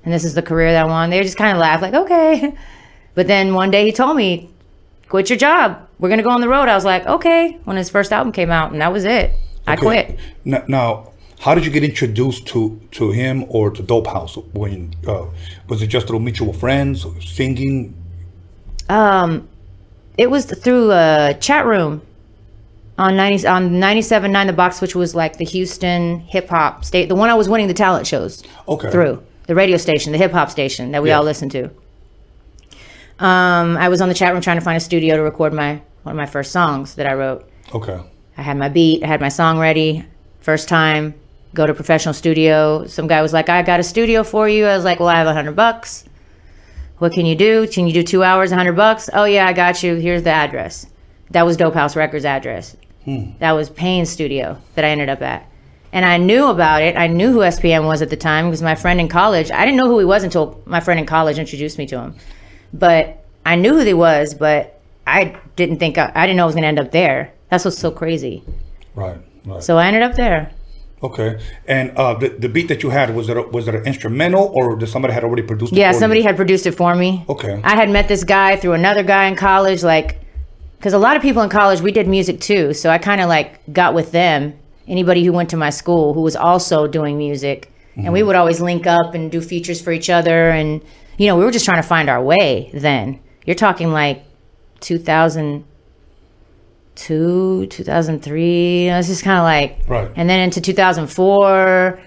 and 0.05 0.13
this 0.15 0.25
is 0.25 0.35
the 0.35 0.43
career 0.43 0.71
that 0.73 0.85
I 0.85 0.89
want. 0.89 1.11
They 1.11 1.23
just 1.23 1.37
kind 1.37 1.53
of 1.53 1.61
laughed, 1.61 1.83
like, 1.83 1.95
okay. 1.95 2.55
But 3.17 3.29
then 3.29 3.55
one 3.55 3.71
day 3.71 3.85
he 3.87 3.93
told 3.93 4.17
me, 4.17 4.51
quit 5.09 5.31
your 5.31 5.39
job. 5.39 5.87
We're 6.01 6.09
gonna 6.09 6.25
go 6.25 6.31
on 6.31 6.41
the 6.41 6.49
road. 6.49 6.69
I 6.69 6.75
was 6.75 6.85
like, 6.85 7.07
okay. 7.07 7.59
When 7.65 7.77
his 7.77 7.89
first 7.89 8.13
album 8.13 8.33
came 8.33 8.51
out, 8.51 8.73
and 8.73 8.81
that 8.81 8.93
was 8.93 9.05
it. 9.05 9.33
I 9.69 9.75
Okay. 9.75 9.81
quit. 9.87 10.19
Now, 10.45 10.63
now, 10.67 11.13
how 11.39 11.55
did 11.55 11.65
you 11.65 11.71
get 11.71 11.85
introduced 11.85 12.47
to 12.49 12.81
to 12.93 13.13
him 13.13 13.45
or 13.49 13.71
to 13.71 13.83
Dope 13.83 14.09
House? 14.09 14.37
When 14.53 14.95
uh, 15.07 15.27
was 15.69 15.81
it 15.83 15.87
just 15.89 16.07
through 16.09 16.21
mutual 16.21 16.53
friends, 16.53 17.07
singing? 17.25 17.95
It 20.17 20.31
was 20.31 20.45
through 20.47 20.93
a 20.93 21.37
chat 21.41 21.67
room 21.67 22.03
on 22.97 23.17
90 23.17 23.47
on 23.49 23.71
97.9 23.73 24.47
the 24.47 24.53
box 24.53 24.81
which 24.81 24.95
was 24.95 25.15
like 25.17 25.37
the 25.39 25.45
Houston 25.45 26.21
hip 26.21 26.49
hop 26.49 26.85
state 26.85 27.09
the 27.09 27.17
one 27.17 27.29
I 27.29 27.35
was 27.35 27.49
winning 27.49 27.67
the 27.67 27.75
talent 27.75 28.07
shows 28.07 28.45
Okay. 28.69 28.89
through 28.93 29.21
the 29.49 29.55
radio 29.57 29.77
station 29.77 30.13
the 30.13 30.19
hip 30.19 30.31
hop 30.31 30.49
station 30.49 30.93
that 30.93 31.03
we 31.03 31.09
Yeah. 31.09 31.19
all 31.19 31.25
listened 31.25 31.51
to 31.53 31.65
um 33.19 33.77
I 33.77 33.89
was 33.89 34.01
on 34.01 34.09
the 34.09 34.15
chat 34.15 34.33
room 34.33 34.41
trying 34.43 34.59
to 34.59 34.65
find 34.65 34.77
a 34.77 34.81
studio 34.81 35.17
to 35.17 35.23
record 35.23 35.53
my 35.53 35.81
one 36.05 36.13
of 36.13 36.17
my 36.17 36.27
first 36.27 36.53
songs 36.53 36.95
that 36.95 37.07
I 37.07 37.15
wrote 37.15 37.49
Okay. 37.75 37.99
I 38.39 38.43
had 38.43 38.57
my 38.57 38.69
beat 38.69 39.03
I 39.03 39.09
had 39.09 39.21
my 39.21 39.29
song 39.29 39.59
ready 39.59 40.05
first 40.41 40.69
time 40.69 41.15
go 41.53 41.67
to 41.67 41.75
professional 41.75 42.15
studio 42.15 42.87
some 42.87 43.09
guy 43.09 43.23
was 43.23 43.33
like 43.33 43.49
I 43.49 43.63
got 43.63 43.81
a 43.81 43.85
studio 43.85 44.23
for 44.23 44.49
you 44.49 44.67
I 44.67 44.77
was 44.77 44.85
like 44.85 45.01
well 45.01 45.09
I 45.09 45.17
have 45.17 45.27
a 45.27 45.35
hundred 45.35 45.57
bucks 45.57 46.05
what 46.99 47.13
can 47.13 47.27
you 47.27 47.35
do? 47.35 47.67
Can 47.69 47.87
you 47.87 47.93
do 47.93 48.03
two 48.03 48.23
hours, 48.23 48.53
a 48.53 48.57
hundred 48.57 48.77
bucks? 48.77 49.11
Oh 49.13 49.25
yeah, 49.25 49.47
I 49.47 49.53
got 49.53 49.83
you. 49.83 49.97
Here's 49.97 50.23
the 50.23 50.31
address. 50.31 50.87
That 51.31 51.45
was 51.45 51.57
Dope 51.57 51.75
House 51.75 51.97
Records 51.97 52.25
address. 52.25 52.77
Hmm. 53.05 53.33
That 53.39 53.53
was 53.53 53.71
Payne's 53.71 54.11
studio 54.11 54.59
that 54.75 54.85
I 54.85 54.89
ended 54.89 55.09
up 55.09 55.23
at. 55.23 55.49
And 55.93 56.05
I 56.05 56.17
knew 56.17 56.47
about 56.47 56.83
it. 56.83 56.97
I 56.97 57.07
knew 57.07 57.33
who 57.33 57.39
SPM 57.39 57.87
was 57.87 58.03
at 58.03 58.11
the 58.11 58.17
time 58.17 58.47
because 58.47 58.63
my 58.63 58.75
friend 58.75 59.01
in 59.01 59.09
college, 59.09 59.51
I 59.51 59.65
didn't 59.65 59.79
know 59.79 59.89
who 59.89 59.99
he 59.99 60.05
was 60.05 60.25
until 60.25 60.61
my 60.67 60.81
friend 60.81 60.99
in 60.99 61.07
college 61.07 61.39
introduced 61.39 61.79
me 61.79 61.87
to 61.87 62.01
him. 62.01 62.17
But 62.73 63.25
I 63.47 63.55
knew 63.55 63.75
who 63.75 63.85
he 63.85 63.95
was, 63.95 64.35
but 64.35 64.81
I 65.07 65.39
didn't 65.55 65.79
think, 65.79 65.99
I, 65.99 66.11
I 66.15 66.27
didn't 66.27 66.37
know 66.37 66.45
I 66.45 66.47
was 66.47 66.55
going 66.55 66.63
to 66.63 66.69
end 66.69 66.81
up 66.81 66.91
there. 66.91 67.33
That's 67.49 67.65
what's 67.65 67.79
so 67.79 67.93
crazy. 67.93 68.43
Right. 68.97 69.19
Right. 69.45 69.63
So 69.63 69.79
I 69.79 69.87
ended 69.87 70.03
up 70.03 70.17
there. 70.17 70.51
Okay. 71.05 71.41
And 71.67 71.97
uh, 71.97 72.15
the, 72.15 72.29
the 72.31 72.49
beat 72.49 72.69
that 72.69 72.83
you 72.83 72.91
had 72.91 73.15
was 73.15 73.29
it 73.29 73.53
was 73.53 73.69
it 73.69 73.75
an 73.75 73.85
instrumental 73.85 74.51
or 74.55 74.77
did 74.77 74.89
somebody 74.89 75.15
had 75.15 75.25
already 75.25 75.43
produced 75.43 75.73
it? 75.73 75.79
Yeah, 75.79 75.93
for 75.93 75.99
somebody 75.99 76.21
you? 76.21 76.27
had 76.27 76.37
produced 76.37 76.67
it 76.67 76.73
for 76.73 76.95
me. 76.95 77.25
Okay. 77.29 77.61
I 77.63 77.75
had 77.77 77.91
met 77.91 78.09
this 78.09 78.25
guy 78.25 78.57
through 78.57 78.73
another 78.73 79.03
guy 79.03 79.27
in 79.27 79.37
college, 79.37 79.83
like, 79.83 80.21
because 80.79 80.93
a 80.93 80.99
lot 80.99 81.17
of 81.17 81.23
people 81.23 81.43
in 81.43 81.51
college, 81.51 81.81
we 81.81 81.93
did 81.93 82.09
music 82.09 82.41
too. 82.41 82.75
So 82.75 82.91
I 82.91 82.99
kind 82.99 83.21
of 83.21 83.29
like 83.29 83.61
got 83.73 83.95
with 83.95 84.13
them. 84.13 84.59
Anybody 84.87 85.25
who 85.25 85.33
went 85.33 85.51
to 85.51 85.57
my 85.57 85.71
school 85.71 86.13
who 86.13 86.21
was 86.21 86.37
also 86.37 86.87
doing 86.87 87.17
music. 87.17 87.71
And 87.97 88.13
we 88.13 88.25
would 88.25 88.35
always 88.35 88.61
link 88.61 88.89
up 88.89 89.15
and 89.15 89.31
do 89.31 89.41
features 89.41 89.81
for 89.81 89.93
each 89.93 90.11
other. 90.11 90.51
And, 90.51 90.83
you 91.17 91.29
know, 91.29 91.37
we 91.37 91.45
were 91.45 91.53
just 91.53 91.65
trying 91.65 91.81
to 91.81 91.87
find 91.87 92.11
our 92.11 92.21
way 92.21 92.71
then. 92.75 93.21
You're 93.47 93.55
talking 93.55 93.93
like 93.93 94.25
2002, 96.97 97.67
2003. 97.67 98.89
It's 98.89 99.09
just 99.09 99.25
kind 99.25 99.39
of 99.39 99.45
like, 99.45 99.79
Right. 99.89 100.11
and 100.17 100.29
then 100.29 100.41
into 100.41 100.61
2004 100.61 102.01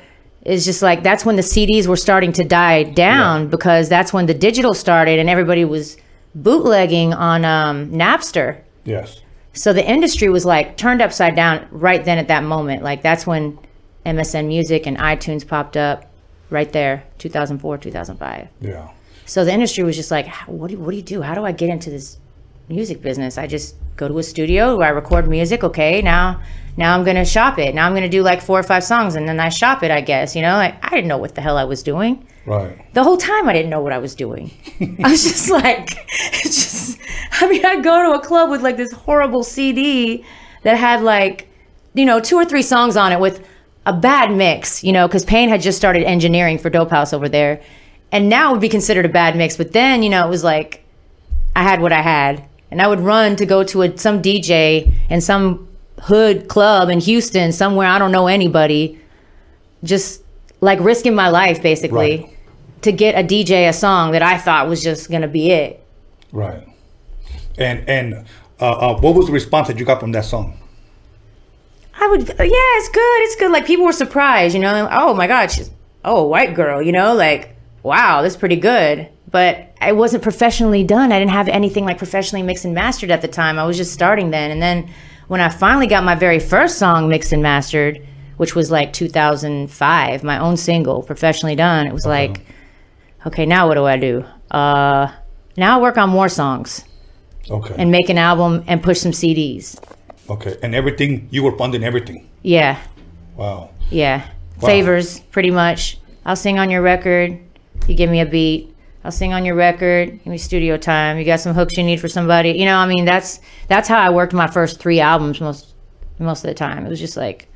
it's 0.43 0.63
just 0.63 0.81
like 0.81 1.03
that's 1.03 1.25
when 1.25 1.35
the 1.35 1.41
CDs 1.41 1.87
were 1.87 1.97
starting 1.97 2.31
to 2.31 2.43
die 2.45 2.83
down 2.83 3.41
Yeah. 3.41 3.47
because 3.47 3.89
that's 3.89 4.13
when 4.13 4.27
the 4.27 4.33
digital 4.33 4.73
started 4.73 5.19
and 5.19 5.29
everybody 5.29 5.65
was 5.65 5.97
bootlegging 6.35 7.13
on 7.13 7.43
um, 7.43 7.89
Napster. 7.91 8.61
Yes. 8.85 9.19
So 9.51 9.73
the 9.73 9.85
industry 9.85 10.29
was 10.29 10.45
like 10.45 10.77
turned 10.77 11.01
upside 11.01 11.35
down 11.35 11.67
right 11.71 12.03
then 12.05 12.17
at 12.17 12.29
that 12.29 12.43
moment. 12.43 12.81
Like 12.81 13.01
that's 13.01 13.27
when 13.27 13.59
MSN 14.05 14.47
Music 14.47 14.87
and 14.87 14.97
iTunes 14.97 15.45
popped 15.45 15.75
up 15.75 16.09
right 16.49 16.71
there, 16.71 17.03
2004, 17.17 17.77
2005. 17.79 18.47
Yeah. 18.61 18.87
So 19.25 19.43
the 19.43 19.51
industry 19.51 19.83
was 19.83 19.97
just 19.97 20.11
like, 20.11 20.27
what 20.45 20.69
do, 20.71 20.77
what 20.77 20.91
do 20.91 20.95
you 20.95 21.03
do? 21.03 21.21
How 21.23 21.33
do 21.35 21.43
I 21.43 21.51
get 21.51 21.69
into 21.69 21.89
this 21.89 22.19
music 22.69 23.01
business? 23.01 23.37
I 23.37 23.47
just 23.47 23.75
go 23.97 24.07
to 24.07 24.17
a 24.19 24.23
studio 24.23 24.77
where 24.77 24.87
I 24.87 24.91
record 24.91 25.27
music. 25.27 25.63
Okay, 25.63 26.01
now 26.01 26.41
now 26.77 26.95
I'm 26.95 27.03
gonna 27.03 27.25
shop 27.25 27.59
it. 27.59 27.75
Now 27.75 27.87
I'm 27.87 27.93
gonna 27.93 28.07
do 28.07 28.23
like 28.23 28.41
four 28.41 28.59
or 28.59 28.63
five 28.63 28.83
songs, 28.83 29.15
and 29.15 29.27
then 29.27 29.39
I 29.39 29.49
shop 29.49 29.83
it. 29.83 29.91
I 29.91 30.01
guess 30.01 30.35
you 30.35 30.41
know, 30.41 30.53
like 30.53 30.75
I 30.81 30.89
didn't 30.91 31.07
know 31.07 31.17
what 31.17 31.35
the 31.35 31.41
hell 31.41 31.57
I 31.57 31.65
was 31.65 31.83
doing. 31.83 32.25
Right. 32.45 32.93
The 32.93 33.03
whole 33.03 33.17
time 33.17 33.49
I 33.49 33.53
didn't 33.53 33.69
know 33.69 33.81
what 33.81 33.91
I 33.91 33.97
was 33.97 34.15
doing. 34.15 34.51
I 35.03 35.11
was 35.11 35.23
just 35.23 35.49
like, 35.49 35.89
just. 36.43 36.97
I 37.39 37.49
mean, 37.49 37.65
I 37.65 37.81
go 37.81 38.03
to 38.03 38.17
a 38.17 38.25
club 38.25 38.49
with 38.49 38.61
like 38.61 38.77
this 38.77 38.91
horrible 38.91 39.43
CD 39.43 40.23
that 40.63 40.77
had 40.77 41.03
like, 41.03 41.49
you 41.93 42.05
know, 42.05 42.19
two 42.19 42.35
or 42.35 42.45
three 42.45 42.61
songs 42.61 42.95
on 42.95 43.11
it 43.11 43.19
with 43.19 43.45
a 43.85 43.93
bad 43.93 44.31
mix, 44.31 44.83
you 44.83 44.91
know, 44.91 45.07
because 45.07 45.25
Payne 45.25 45.49
had 45.49 45.61
just 45.61 45.77
started 45.77 46.03
engineering 46.03 46.57
for 46.57 46.69
Dope 46.69 46.89
House 46.89 47.13
over 47.13 47.27
there, 47.27 47.61
and 48.11 48.29
now 48.29 48.49
it 48.49 48.53
would 48.53 48.61
be 48.61 48.69
considered 48.69 49.05
a 49.05 49.09
bad 49.09 49.35
mix. 49.35 49.57
But 49.57 49.73
then, 49.73 50.03
you 50.03 50.09
know, 50.09 50.25
it 50.25 50.29
was 50.29 50.43
like, 50.43 50.83
I 51.55 51.63
had 51.63 51.81
what 51.81 51.91
I 51.91 52.01
had, 52.01 52.47
and 52.71 52.81
I 52.81 52.87
would 52.87 52.99
run 52.99 53.35
to 53.37 53.45
go 53.45 53.63
to 53.63 53.83
a, 53.83 53.97
some 53.97 54.21
DJ 54.21 54.91
in 55.09 55.21
some 55.21 55.67
hood 56.01 56.47
club 56.47 56.89
in 56.89 56.99
Houston, 56.99 57.51
somewhere 57.51 57.87
I 57.87 57.97
don't 57.99 58.11
know 58.11 58.27
anybody, 58.27 58.99
just 59.83 60.21
like 60.61 60.79
risking 60.79 61.15
my 61.15 61.29
life 61.29 61.61
basically 61.61 62.17
Right. 62.17 62.37
to 62.81 62.91
get 62.91 63.15
a 63.15 63.23
DJ 63.27 63.67
a 63.69 63.73
song 63.73 64.11
that 64.11 64.21
I 64.21 64.37
thought 64.37 64.67
was 64.67 64.83
just 64.83 65.09
gonna 65.11 65.27
be 65.27 65.51
it. 65.51 65.83
Right. 66.31 66.67
And 67.57 67.87
and 67.89 68.25
uh, 68.59 68.71
uh, 68.71 68.99
what 68.99 69.15
was 69.15 69.27
the 69.27 69.31
response 69.31 69.67
that 69.67 69.77
you 69.79 69.85
got 69.85 69.99
from 69.99 70.11
that 70.13 70.25
song? 70.25 70.57
I 71.99 72.07
would, 72.07 72.27
yeah, 72.27 72.35
it's 72.39 72.89
good, 72.89 73.21
it's 73.23 73.35
good. 73.37 73.51
Like 73.51 73.65
people 73.65 73.85
were 73.85 73.91
surprised, 73.91 74.53
you 74.53 74.61
know. 74.61 74.87
Oh 74.91 75.13
my 75.15 75.25
God, 75.27 75.51
she's 75.51 75.71
oh 76.05 76.17
a 76.17 76.27
white 76.27 76.53
girl, 76.53 76.81
you 76.81 76.91
know, 76.91 77.13
like 77.15 77.55
wow, 77.83 78.21
that's 78.21 78.35
pretty 78.35 78.55
good. 78.57 79.09
But 79.29 79.73
it 79.81 79.95
wasn't 79.95 80.23
professionally 80.23 80.83
done. 80.83 81.11
I 81.11 81.19
didn't 81.19 81.31
have 81.31 81.47
anything 81.49 81.83
like 81.85 81.97
professionally 81.97 82.43
mixed 82.43 82.63
and 82.65 82.73
mastered 82.73 83.11
at 83.11 83.21
the 83.21 83.27
time. 83.27 83.59
I 83.59 83.65
was 83.65 83.75
just 83.77 83.91
starting 83.91 84.29
then, 84.31 84.51
and 84.51 84.61
then 84.61 84.89
when 85.27 85.41
I 85.41 85.49
finally 85.49 85.87
got 85.87 86.03
my 86.05 86.15
very 86.15 86.39
first 86.39 86.77
song 86.77 87.09
mixed 87.09 87.33
and 87.33 87.43
mastered, 87.43 88.01
which 88.37 88.55
was 88.55 88.71
like 88.71 88.93
2005, 88.93 90.23
my 90.23 90.39
own 90.39 90.55
single, 90.57 91.03
professionally 91.03 91.55
done, 91.55 91.87
it 91.87 91.93
was 91.93 92.05
like, 92.05 92.45
okay, 93.25 93.45
now 93.45 93.67
what 93.67 93.75
do 93.75 93.85
I 93.85 93.97
do? 93.97 94.23
Uh, 94.49 95.11
now 95.57 95.77
I 95.79 95.81
work 95.81 95.97
on 95.97 96.09
more 96.09 96.29
songs 96.29 96.85
Okay. 97.49 97.75
and 97.77 97.91
make 97.91 98.09
an 98.09 98.17
album 98.17 98.63
and 98.67 98.81
push 98.81 98.99
some 98.99 99.11
CDs. 99.11 99.77
okay. 100.29 100.57
And 100.63 100.73
everything 100.75 101.27
you 101.31 101.43
were 101.43 101.57
funding 101.57 101.83
everything. 101.83 102.29
Yeah, 102.43 102.79
Wow. 103.35 103.71
yeah. 103.89 104.25
Wow. 104.61 104.67
Favors, 104.69 105.19
pretty 105.19 105.51
much. 105.51 105.97
I'll 106.25 106.35
sing 106.37 106.59
on 106.59 106.69
your 106.69 106.81
record. 106.81 107.37
You 107.87 107.95
give 107.95 108.09
me 108.09 108.21
a 108.21 108.25
beat. 108.25 108.73
I'll 109.07 109.11
sing 109.11 109.31
on 109.31 109.45
your 109.45 109.55
record. 109.55 110.11
Give 110.11 110.27
me 110.27 110.37
studio 110.37 110.75
time. 110.75 111.17
You 111.17 111.23
got 111.23 111.39
some 111.39 111.55
hooks 111.55 111.77
you 111.77 111.83
need 111.85 112.01
for 112.01 112.09
somebody. 112.09 112.51
You 112.51 112.65
know, 112.65 112.75
I 112.75 112.87
mean, 112.87 113.05
that's 113.05 113.39
that's 113.69 113.87
how 113.87 113.97
I 113.97 114.09
worked 114.09 114.33
my 114.33 114.47
first 114.47 114.81
three 114.81 114.99
albums 114.99 115.39
most 115.39 115.73
most 116.19 116.43
of 116.43 116.49
the 116.49 116.53
time. 116.53 116.85
It 116.85 116.89
was 116.89 116.99
just 116.99 117.15
like 117.15 117.47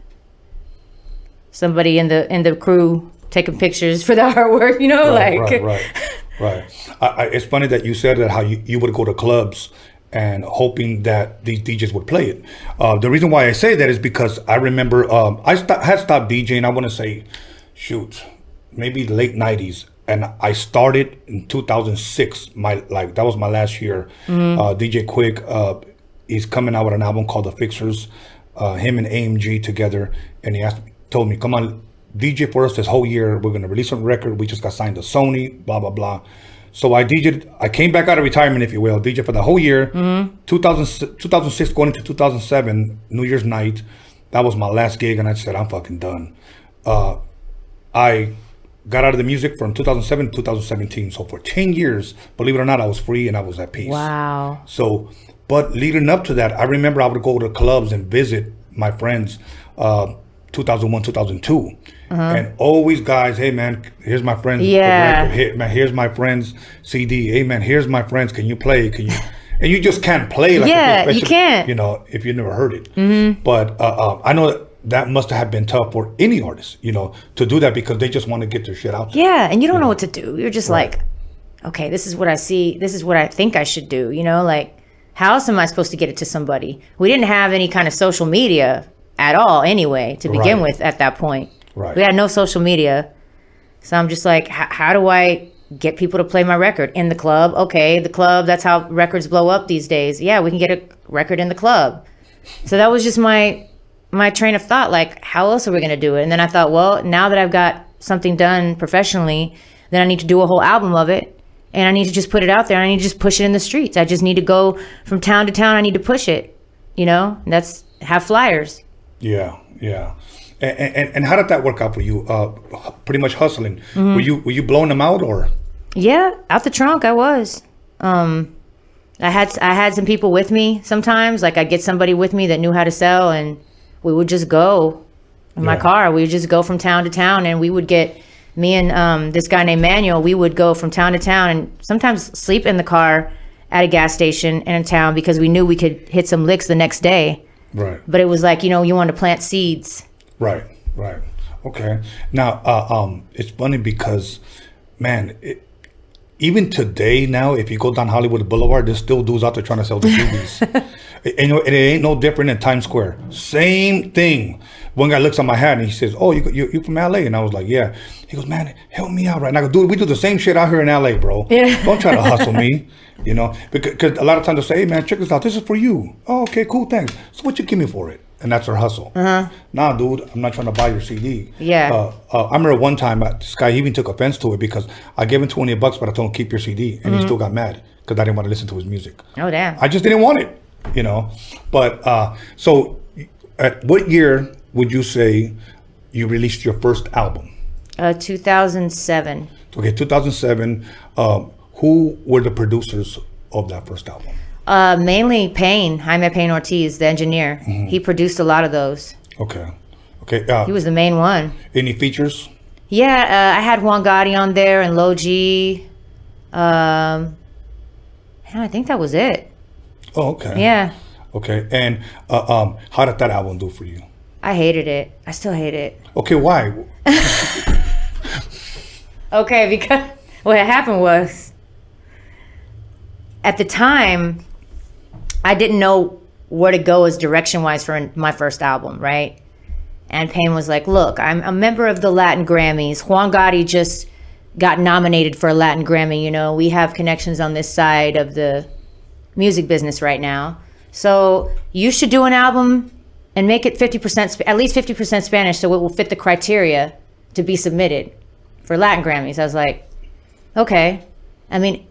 somebody 1.52 2.00
in 2.00 2.08
the 2.08 2.34
in 2.34 2.44
the 2.44 2.56
crew 2.56 3.12
taking 3.32 3.60
pictures 3.60 4.02
for 4.02 4.16
the 4.16 4.22
artwork. 4.34 4.80
You 4.80 4.88
know, 4.88 5.14
Right, 5.14 5.38
like 5.38 5.62
right, 5.62 5.62
right, 5.62 6.22
right. 6.40 6.96
I, 7.02 7.08
I, 7.08 7.24
it's 7.26 7.44
funny 7.44 7.68
that 7.68 7.84
you 7.84 7.96
said 7.96 8.18
that 8.20 8.32
how 8.32 8.40
you, 8.40 8.64
you 8.66 8.80
would 8.80 8.94
go 8.94 9.04
to 9.04 9.14
clubs 9.14 9.72
and 10.14 10.46
hoping 10.46 11.04
that 11.04 11.44
these 11.44 11.62
DJs 11.62 11.92
would 11.92 12.08
play 12.08 12.30
it. 12.30 12.46
Uh, 12.80 12.98
the 12.98 13.10
reason 13.10 13.30
why 13.30 13.48
I 13.48 13.52
say 13.52 13.76
that 13.76 13.90
is 13.90 14.00
because 14.00 14.40
I 14.48 14.56
remember 14.56 15.12
um, 15.12 15.42
I 15.44 15.56
st- 15.56 15.82
had 15.82 16.00
stopped 16.00 16.32
DJing. 16.32 16.64
I 16.64 16.70
want 16.70 16.86
to 16.86 16.90
say, 16.90 17.26
shoot, 17.74 18.24
maybe 18.72 19.06
late 19.06 19.36
'90s, 19.36 19.88
and 20.08 20.26
I 20.40 20.52
started 20.54 21.22
in 21.28 21.48
2006. 21.48 22.56
My 22.56 22.84
like 22.90 23.16
that 23.16 23.24
was 23.24 23.38
my 23.38 23.48
last 23.48 23.82
year. 23.82 24.10
Uh, 24.60 24.76
DJ 24.76 25.06
Quik, 25.06 25.44
uh, 25.48 25.80
he's 26.28 26.46
coming 26.46 26.76
out 26.76 26.86
with 26.86 26.94
an 26.94 27.02
album 27.02 27.28
called 27.28 27.46
The 27.46 27.52
Fixxers. 27.52 28.08
Uh, 28.56 28.76
him 28.76 28.98
and 28.98 29.08
AMG 29.08 29.64
together, 29.64 30.12
and 30.44 30.56
he 30.56 30.62
asked, 30.62 30.82
told 31.10 31.30
me, 31.30 31.38
"Come 31.38 31.54
on, 31.54 31.82
DJ 32.18 32.52
for 32.52 32.66
us 32.66 32.76
this 32.76 32.88
whole 32.88 33.06
year. 33.06 33.38
We're 33.38 33.52
gonna 33.54 33.68
release 33.68 33.92
a 33.94 33.96
record. 33.96 34.40
We 34.40 34.46
just 34.46 34.62
got 34.62 34.74
signed 34.74 34.96
to 34.96 35.02
Sony. 35.02 35.64
Blah 35.66 35.80
blah 35.80 35.90
blah." 35.92 36.22
So 36.74 36.94
I 36.94 37.04
DJed. 37.04 37.50
I 37.60 37.70
came 37.70 37.92
back 37.92 38.08
out 38.08 38.18
of 38.18 38.24
retirement, 38.24 38.64
if 38.64 38.72
you 38.74 38.82
will, 38.82 39.00
DJ 39.00 39.24
for 39.26 39.32
the 39.32 39.42
whole 39.44 39.60
year. 39.60 39.88
2000, 40.46 41.18
2006 41.18 41.74
going 41.74 41.88
into 41.90 42.02
2007, 42.02 43.00
New 43.10 43.24
Year's 43.24 43.44
night. 43.44 43.84
That 44.32 44.44
was 44.46 44.56
my 44.56 44.68
last 44.68 45.00
gig, 45.00 45.20
and 45.20 45.28
I 45.28 45.34
said, 45.34 45.56
"I'm 45.56 45.68
fucking 45.70 46.00
done." 46.00 46.34
Uh, 46.86 47.18
I 47.94 48.34
got 48.90 49.04
out 49.04 49.14
of 49.14 49.18
the 49.18 49.24
music 49.24 49.58
from 49.58 49.74
2007 49.74 50.28
to 50.28 50.32
2017. 50.32 51.12
So 51.12 51.24
for 51.26 51.40
10 51.40 51.74
years, 51.74 52.14
believe 52.38 52.56
it 52.56 52.60
or 52.60 52.66
not, 52.66 52.82
I 52.82 52.86
was 52.86 53.00
free 53.00 53.28
and 53.28 53.38
I 53.38 53.42
was 53.42 53.60
at 53.60 53.72
peace. 53.72 53.90
wow. 53.90 54.62
So, 54.66 55.12
but 55.48 55.72
leading 55.74 56.10
up 56.10 56.24
to 56.26 56.34
that, 56.36 56.54
I 56.54 56.64
remember 56.64 57.02
I 57.02 57.08
would 57.08 57.22
go 57.22 57.38
to 57.40 57.50
clubs 57.50 57.92
and 57.92 58.08
visit 58.08 58.54
my 58.72 58.92
friends, 58.92 59.38
uh, 59.78 60.14
2001, 60.54 61.04
2002. 61.04 61.78
And 62.10 62.54
always 62.58 63.00
guys, 63.00 63.38
hey 63.38 63.52
man, 63.52 63.90
here's 64.02 64.24
my 64.24 64.36
friend's 64.36 64.66
Yeah. 64.66 65.32
Here, 65.32 65.56
man, 65.56 65.70
here's 65.70 65.94
my 65.94 66.10
friend's 66.10 66.54
CD. 66.82 67.30
Hey 67.30 67.44
man, 67.44 67.62
here's 67.62 67.88
my 67.88 68.04
friends. 68.04 68.34
Can 68.34 68.46
you 68.46 68.56
play? 68.56 68.90
Can 68.90 69.08
you? 69.08 69.14
And 69.62 69.70
you 69.70 69.80
just 69.80 70.02
can't 70.02 70.28
play 70.28 70.58
like 70.58 70.70
Yeah, 70.70 71.08
you 71.08 71.22
can't. 71.22 71.70
You 71.70 71.76
know, 71.76 72.04
if 72.10 72.26
you 72.26 72.34
never 72.34 72.52
heard 72.52 72.74
it. 72.74 72.92
Mm-hmm. 72.96 73.44
But 73.44 73.80
uh, 73.80 73.84
uh, 73.84 74.22
I 74.26 74.34
know 74.34 74.66
that, 74.86 75.10
must 75.10 75.30
have 75.30 75.52
been 75.52 75.66
tough 75.66 75.92
for 75.92 76.14
any 76.20 76.42
artist, 76.42 76.78
you 76.82 76.92
know, 76.92 77.14
to 77.36 77.46
do 77.46 77.60
that 77.60 77.74
because 77.74 77.98
they 78.00 78.10
just 78.10 78.28
want 78.28 78.42
to 78.42 78.48
get 78.48 78.66
their 78.66 78.76
shit 78.76 78.94
out. 78.94 79.14
there. 79.14 79.24
Yeah, 79.24 79.48
and 79.52 79.62
you 79.62 79.68
don't 79.68 79.80
know 79.82 79.88
what 79.88 80.00
to 80.00 80.08
do. 80.08 80.38
You're 80.38 80.50
just 80.50 80.70
like, 80.70 81.00
okay, 81.66 81.90
this 81.90 82.08
is 82.08 82.16
what 82.16 82.28
I 82.28 82.36
see. 82.36 82.78
This 82.78 82.94
is 82.94 83.04
what 83.04 83.18
I 83.18 83.28
think 83.28 83.56
I 83.56 83.64
should 83.64 83.90
do. 83.90 84.10
You 84.12 84.24
know, 84.24 84.44
like, 84.44 84.78
how 85.14 85.34
else 85.34 85.48
am 85.50 85.60
I 85.60 85.66
supposed 85.66 85.92
to 85.92 85.98
get 85.98 86.10
it 86.10 86.18
to 86.18 86.26
somebody? 86.26 86.82
We 86.98 87.10
didn't 87.10 87.26
have 87.28 87.54
any 87.54 87.68
kind 87.68 87.88
of 87.88 87.94
social 87.94 88.26
media 88.26 88.88
at 89.20 89.36
all, 89.36 89.62
anyway, 89.62 90.18
to 90.22 90.30
begin 90.30 90.58
Right. 90.60 90.72
with 90.72 90.82
at 90.82 90.98
that 91.00 91.18
point. 91.18 91.50
Right. 91.76 91.96
We 91.96 92.02
had 92.02 92.16
no 92.16 92.28
social 92.28 92.62
media. 92.62 93.12
So 93.82 93.98
I'm 93.98 94.10
just 94.10 94.26
like, 94.26 94.48
how 94.48 94.94
do 94.94 95.08
I 95.08 95.50
get 95.78 95.96
people 95.98 96.18
to 96.18 96.24
play 96.24 96.44
my 96.44 96.56
record 96.56 96.92
in 96.96 97.10
the 97.10 97.16
club? 97.16 97.54
Okay, 97.54 98.00
the 98.00 98.10
club, 98.10 98.46
that's 98.46 98.64
how 98.64 98.88
records 98.90 99.28
blow 99.28 99.48
up 99.50 99.68
these 99.68 99.88
days. 99.88 100.20
Yeah, 100.22 100.40
we 100.40 100.50
can 100.50 100.60
get 100.60 100.72
a 100.72 100.82
record 101.08 101.40
in 101.40 101.50
the 101.50 101.56
club. 101.56 102.06
So 102.66 102.78
that 102.78 102.90
was 102.92 103.04
just 103.04 103.18
my 103.20 103.68
my 104.12 104.30
train 104.30 104.56
of 104.56 104.62
thought 104.62 104.92
like 104.92 105.24
how 105.24 105.50
else 105.50 105.68
are 105.68 105.72
we 105.72 105.80
going 105.80 105.90
to 105.90 105.98
do 105.98 106.16
it? 106.16 106.24
And 106.24 106.32
then 106.32 106.40
I 106.40 106.48
thought, 106.48 106.72
well, 106.72 107.04
now 107.04 107.30
that 107.30 107.38
I've 107.38 107.52
got 107.52 107.86
something 108.00 108.36
done 108.36 108.76
professionally, 108.76 109.56
then 109.90 110.02
I 110.02 110.06
need 110.06 110.20
to 110.20 110.26
do 110.26 110.42
a 110.42 110.48
whole 110.48 110.62
album 110.62 110.96
of 110.96 111.10
it. 111.10 111.38
And 111.74 111.88
I 111.88 111.92
need 111.92 112.06
to 112.06 112.12
just 112.12 112.30
put 112.30 112.44
it 112.44 112.50
out 112.50 112.68
there. 112.68 112.82
I 112.82 112.88
need 112.88 112.98
to 112.98 113.04
just 113.04 113.20
push 113.20 113.40
it 113.40 113.46
in 113.46 113.54
the 113.54 113.60
streets. 113.60 113.96
I 113.96 114.04
just 114.04 114.22
need 114.22 114.34
to 114.36 114.42
go 114.42 114.78
from 115.06 115.22
town 115.22 115.46
to 115.46 115.54
town. 115.54 115.78
I 115.78 115.82
need 115.82 115.94
to 115.94 116.00
push 116.02 116.28
it. 116.28 116.58
You 116.98 117.06
know, 117.06 117.38
And 117.46 117.54
that's 117.54 117.86
have 118.02 118.24
flyers. 118.24 118.84
Yeah, 119.20 119.58
yeah. 119.80 120.16
And, 120.60 120.78
and, 120.78 121.16
and 121.16 121.26
how 121.26 121.38
did 121.38 121.48
that 121.48 121.64
work 121.64 121.80
out 121.80 121.94
for 121.94 122.02
you? 122.02 122.28
Uh, 122.28 122.50
pretty 123.06 123.20
much 123.20 123.36
hustling. 123.36 123.78
Mm-hmm. 123.78 124.16
Were 124.16 124.22
you 124.22 124.36
were 124.42 124.52
you 124.52 124.64
blowing 124.64 124.90
them 124.90 125.02
out 125.02 125.22
or? 125.22 125.50
Yeah, 125.96 126.36
out 126.50 126.64
the 126.64 126.70
trunk 126.70 127.06
I 127.06 127.14
was. 127.14 127.64
Um 128.02 128.56
I 129.22 129.30
had 129.30 129.58
I 129.60 129.74
had 129.74 129.94
some 129.94 130.06
people 130.06 130.32
with 130.32 130.52
me 130.52 130.82
sometimes. 130.84 131.42
Like 131.42 131.58
I'd 131.58 131.70
get 131.70 131.82
somebody 131.82 132.14
with 132.14 132.34
me 132.34 132.48
that 132.48 132.60
knew 132.60 132.74
how 132.74 132.84
to 132.84 132.92
sell 132.92 133.32
and 133.32 133.58
we 134.04 134.14
would 134.14 134.28
just 134.28 134.48
go 134.48 135.04
in 135.56 135.64
my 135.64 135.76
Yeah. 135.76 135.80
car. 135.82 136.12
We 136.12 136.22
would 136.22 136.30
just 136.30 136.50
go 136.50 136.64
from 136.64 136.78
town 136.78 137.04
to 137.04 137.10
town 137.10 137.46
and 137.46 137.60
we 137.60 137.70
would 137.70 137.88
get 137.88 138.18
me 138.56 138.74
and 138.74 138.92
um, 138.92 139.32
this 139.32 139.48
guy 139.48 139.64
named 139.64 139.82
Manuel, 139.82 140.22
we 140.22 140.34
would 140.34 140.56
go 140.56 140.74
from 140.74 140.90
town 140.92 141.14
to 141.14 141.20
town 141.20 141.50
and 141.50 141.72
sometimes 141.82 142.38
sleep 142.38 142.66
in 142.66 142.76
the 142.78 142.84
car 142.84 143.32
at 143.72 143.86
a 143.86 143.88
gas 143.88 144.14
station 144.14 144.62
in 144.64 144.76
a 144.82 144.84
town 144.84 145.16
because 145.16 145.40
we 145.40 145.48
knew 145.48 145.66
we 145.66 145.76
could 145.78 145.98
hit 146.10 146.28
some 146.28 146.46
licks 146.46 146.68
the 146.68 146.76
next 146.76 147.00
day. 147.02 147.42
Right, 147.74 148.02
But 148.06 148.20
it 148.20 148.26
was 148.26 148.44
like, 148.44 148.64
you 148.64 148.70
know, 148.70 148.82
you 148.84 148.94
want 148.96 149.08
to 149.10 149.16
plant 149.16 149.42
seeds. 149.42 150.04
right, 150.40 150.64
right. 150.98 151.20
Okay. 151.64 152.02
Now, 152.34 152.60
uh, 152.66 152.88
um, 152.90 153.24
it's 153.34 153.52
funny 153.52 153.78
because, 153.78 154.40
man, 155.00 155.38
it, 155.42 155.66
even 156.40 156.70
today 156.70 157.26
now, 157.28 157.54
if 157.54 157.70
you 157.72 157.78
go 157.78 157.94
down 157.94 158.08
Hollywood 158.10 158.50
Boulevard, 158.50 158.88
there's 158.88 158.98
still 158.98 159.22
dudes 159.24 159.44
out 159.46 159.54
there 159.54 159.64
trying 159.64 159.80
to 159.80 159.86
sell 159.86 160.00
the 160.00 160.08
CDs. 160.18 160.86
And, 161.26 161.50
you 161.50 161.62
it 161.62 161.72
ain't 161.72 162.04
no 162.04 162.20
different 162.20 162.50
in 162.50 162.58
Times 162.60 162.86
Square. 162.86 163.18
Same 163.30 164.12
thing. 164.12 164.62
One 164.94 165.10
guy 165.10 165.20
looks 165.20 165.40
on 165.40 165.46
my 165.46 165.56
hat 165.56 165.78
and 165.78 165.86
he 165.86 165.92
says, 165.92 166.16
"Oh, 166.18 166.32
you 166.32 166.44
you 166.52 166.70
you 166.74 166.84
from 166.84 166.96
LA?" 166.96 167.20
And 167.20 167.36
I 167.36 167.42
was 167.42 167.54
like, 167.54 167.68
"Yeah." 167.68 167.96
He 168.28 168.36
goes, 168.36 168.46
"Man, 168.46 168.74
help 168.90 169.12
me 169.12 169.28
out 169.28 169.42
right 169.42 169.54
now." 169.54 169.60
I 169.60 169.64
go, 169.64 169.70
"Dude, 169.70 169.90
we 169.90 169.96
do 169.96 170.06
the 170.06 170.16
same 170.16 170.38
shit 170.38 170.58
out 170.58 170.70
here 170.70 170.82
in 170.82 170.88
LA, 170.88 171.18
bro. 171.18 171.48
Yeah. 171.50 171.84
Don't 171.86 172.02
try 172.02 172.16
to 172.16 172.22
hustle 172.22 172.54
me." 172.54 172.88
You 173.24 173.36
know, 173.36 173.54
because, 173.70 174.18
a 174.18 174.24
lot 174.24 174.40
of 174.40 174.46
times 174.46 174.56
they'll 174.56 174.64
say, 174.64 174.80
"Hey, 174.80 174.86
man, 174.86 175.06
check 175.06 175.20
this 175.20 175.32
out. 175.32 175.44
This 175.44 175.56
is 175.56 175.62
for 175.62 175.76
you." 175.76 176.16
Oh, 176.26 176.42
okay, 176.42 176.66
cool, 176.66 176.86
thanks. 176.88 177.14
So 177.34 177.44
what 177.44 177.60
you 177.60 177.66
give 177.66 177.78
me 177.78 177.86
for 177.86 178.10
it? 178.10 178.20
And 178.42 178.52
that's 178.52 178.68
our 178.68 178.76
hustle. 178.76 179.12
Uh-huh. 179.14 179.48
Nah, 179.74 179.94
dude, 179.94 180.28
I'm 180.34 180.42
not 180.42 180.54
trying 180.54 180.66
to 180.66 180.72
buy 180.72 180.88
your 180.88 181.02
CD. 181.02 181.54
Yeah. 181.60 181.92
Uh, 181.94 182.14
uh, 182.34 182.46
I 182.46 182.58
remember 182.58 182.76
one 182.76 182.96
time 182.96 183.22
uh, 183.22 183.34
this 183.34 183.54
guy 183.54 183.72
even 183.74 183.94
took 183.94 184.08
offense 184.08 184.40
to 184.40 184.54
it 184.54 184.60
because 184.60 184.88
I 185.18 185.26
gave 185.26 185.40
him 185.42 185.48
20 185.48 185.76
bucks, 185.76 185.98
but 185.98 186.10
I 186.10 186.12
told 186.12 186.30
him 186.30 186.34
keep 186.34 186.52
your 186.52 186.58
CD, 186.58 187.00
and 187.04 187.14
he 187.14 187.22
still 187.22 187.38
got 187.38 187.54
mad 187.54 187.84
because 188.02 188.20
I 188.20 188.24
didn't 188.24 188.38
want 188.38 188.46
to 188.46 188.50
listen 188.50 188.68
to 188.70 188.76
his 188.76 188.86
music. 188.86 189.22
Oh, 189.38 189.52
damn. 189.52 189.78
I 189.80 189.88
just 189.88 190.04
didn't 190.04 190.22
want 190.22 190.40
it, 190.40 190.61
you 190.94 191.04
know. 191.04 191.32
But 191.72 192.06
uh, 192.06 192.36
so, 192.56 193.00
at 193.60 193.84
what 193.86 194.10
year 194.10 194.54
would 194.74 194.92
you 194.92 195.04
say 195.04 195.54
you 196.12 196.28
released 196.28 196.64
your 196.66 196.74
first 196.82 197.08
album? 197.14 197.50
Uh, 198.00 198.14
2007. 198.14 199.48
Okay, 199.78 199.92
2007. 199.92 200.86
Um, 201.18 201.52
who 201.76 202.18
were 202.26 202.42
the 202.42 202.52
producers 202.52 203.20
of 203.52 203.70
that 203.70 203.88
first 203.88 204.10
album? 204.10 204.34
Uh, 204.68 204.96
mainly 204.98 205.50
Payne, 205.50 206.00
Jaime 206.00 206.30
Payne 206.30 206.52
Ortiz, 206.52 207.00
the 207.00 207.06
engineer. 207.08 207.56
He 207.56 208.00
produced 208.00 208.40
a 208.40 208.44
lot 208.44 208.64
of 208.64 208.72
those. 208.72 209.16
Okay, 209.40 209.68
okay. 210.24 210.46
Uh, 210.48 210.66
He 210.66 210.72
was 210.72 210.84
the 210.84 210.92
main 210.92 211.18
one. 211.18 211.52
any 211.74 211.94
features? 211.94 212.48
Yeah, 212.90 213.24
uh, 213.56 213.58
I 213.58 213.62
had 213.62 213.82
Juan 213.82 214.04
Gotti 214.04 214.38
on 214.38 214.54
there 214.54 214.82
and 214.82 214.96
Low 214.96 215.16
G. 215.16 215.88
Um, 216.54 217.38
yeah, 218.54 218.62
I 218.62 218.68
think 218.68 218.88
that 218.88 219.00
was 219.00 219.14
it. 219.14 219.51
Oh, 220.16 220.32
okay. 220.32 220.62
Yeah, 220.62 220.94
Okay, 221.34 221.66
and 221.72 222.04
uh, 222.30 222.62
um, 222.64 222.78
how 222.90 223.06
did 223.06 223.18
that 223.20 223.32
album 223.32 223.58
do 223.58 223.70
for 223.70 223.86
you? 223.86 224.04
I 224.44 224.54
hated 224.54 224.88
it. 224.88 225.12
I 225.26 225.32
still 225.32 225.54
hate 225.54 225.74
it. 225.74 226.02
Okay, 226.16 226.36
why? 226.36 226.74
Okay, 229.34 229.70
because 229.70 230.10
what 230.44 230.58
happened 230.58 231.00
was 231.02 231.54
at 233.44 233.58
the 233.58 233.66
time, 233.66 234.44
I 235.44 235.56
didn't 235.56 235.80
know 235.80 236.22
where 236.50 236.72
to 236.72 236.78
go 236.78 237.06
as 237.06 237.18
direction 237.18 237.64
wise 237.64 237.86
for 237.86 238.12
my 238.16 238.32
first 238.32 238.62
album, 238.62 239.00
right? 239.00 239.42
And 240.10 240.30
Payne 240.30 240.54
was 240.54 240.68
like, 240.68 240.86
Look, 240.86 241.20
I'm 241.20 241.42
a 241.44 241.52
member 241.52 241.88
of 241.88 242.02
the 242.02 242.12
Latin 242.12 242.46
Grammys. 242.46 243.08
Juan 243.08 243.32
Gotti 243.32 243.66
just 243.66 244.08
got 244.58 244.80
nominated 244.80 245.38
for 245.38 245.48
a 245.48 245.54
Latin 245.54 245.86
Grammy. 245.86 246.24
You 246.24 246.32
know, 246.32 246.54
we 246.54 246.70
have 246.70 246.94
connections 246.94 247.40
on 247.40 247.54
this 247.54 247.74
side 247.74 248.18
of 248.18 248.36
the 248.36 248.68
music 249.36 249.68
business 249.68 250.02
right 250.02 250.20
now. 250.20 250.60
So 250.92 251.52
you 251.72 251.92
should 251.92 252.10
do 252.10 252.24
an 252.24 252.34
album 252.34 252.92
and 253.36 253.48
make 253.48 253.66
it 253.66 253.78
50%, 253.78 254.42
at 254.46 254.58
least 254.58 254.76
50% 254.76 255.24
Spanish 255.24 255.60
so 255.60 255.74
it 255.74 255.78
will 255.78 255.90
fit 255.90 256.10
the 256.10 256.16
criteria 256.16 256.94
to 257.34 257.44
be 257.44 257.56
submitted 257.56 258.12
for 258.64 258.78
Latin 258.78 259.04
Grammys. 259.04 259.40
I 259.40 259.44
was 259.44 259.54
like, 259.54 259.90
okay. 260.56 261.06
I 261.50 261.60
mean, 261.60 261.88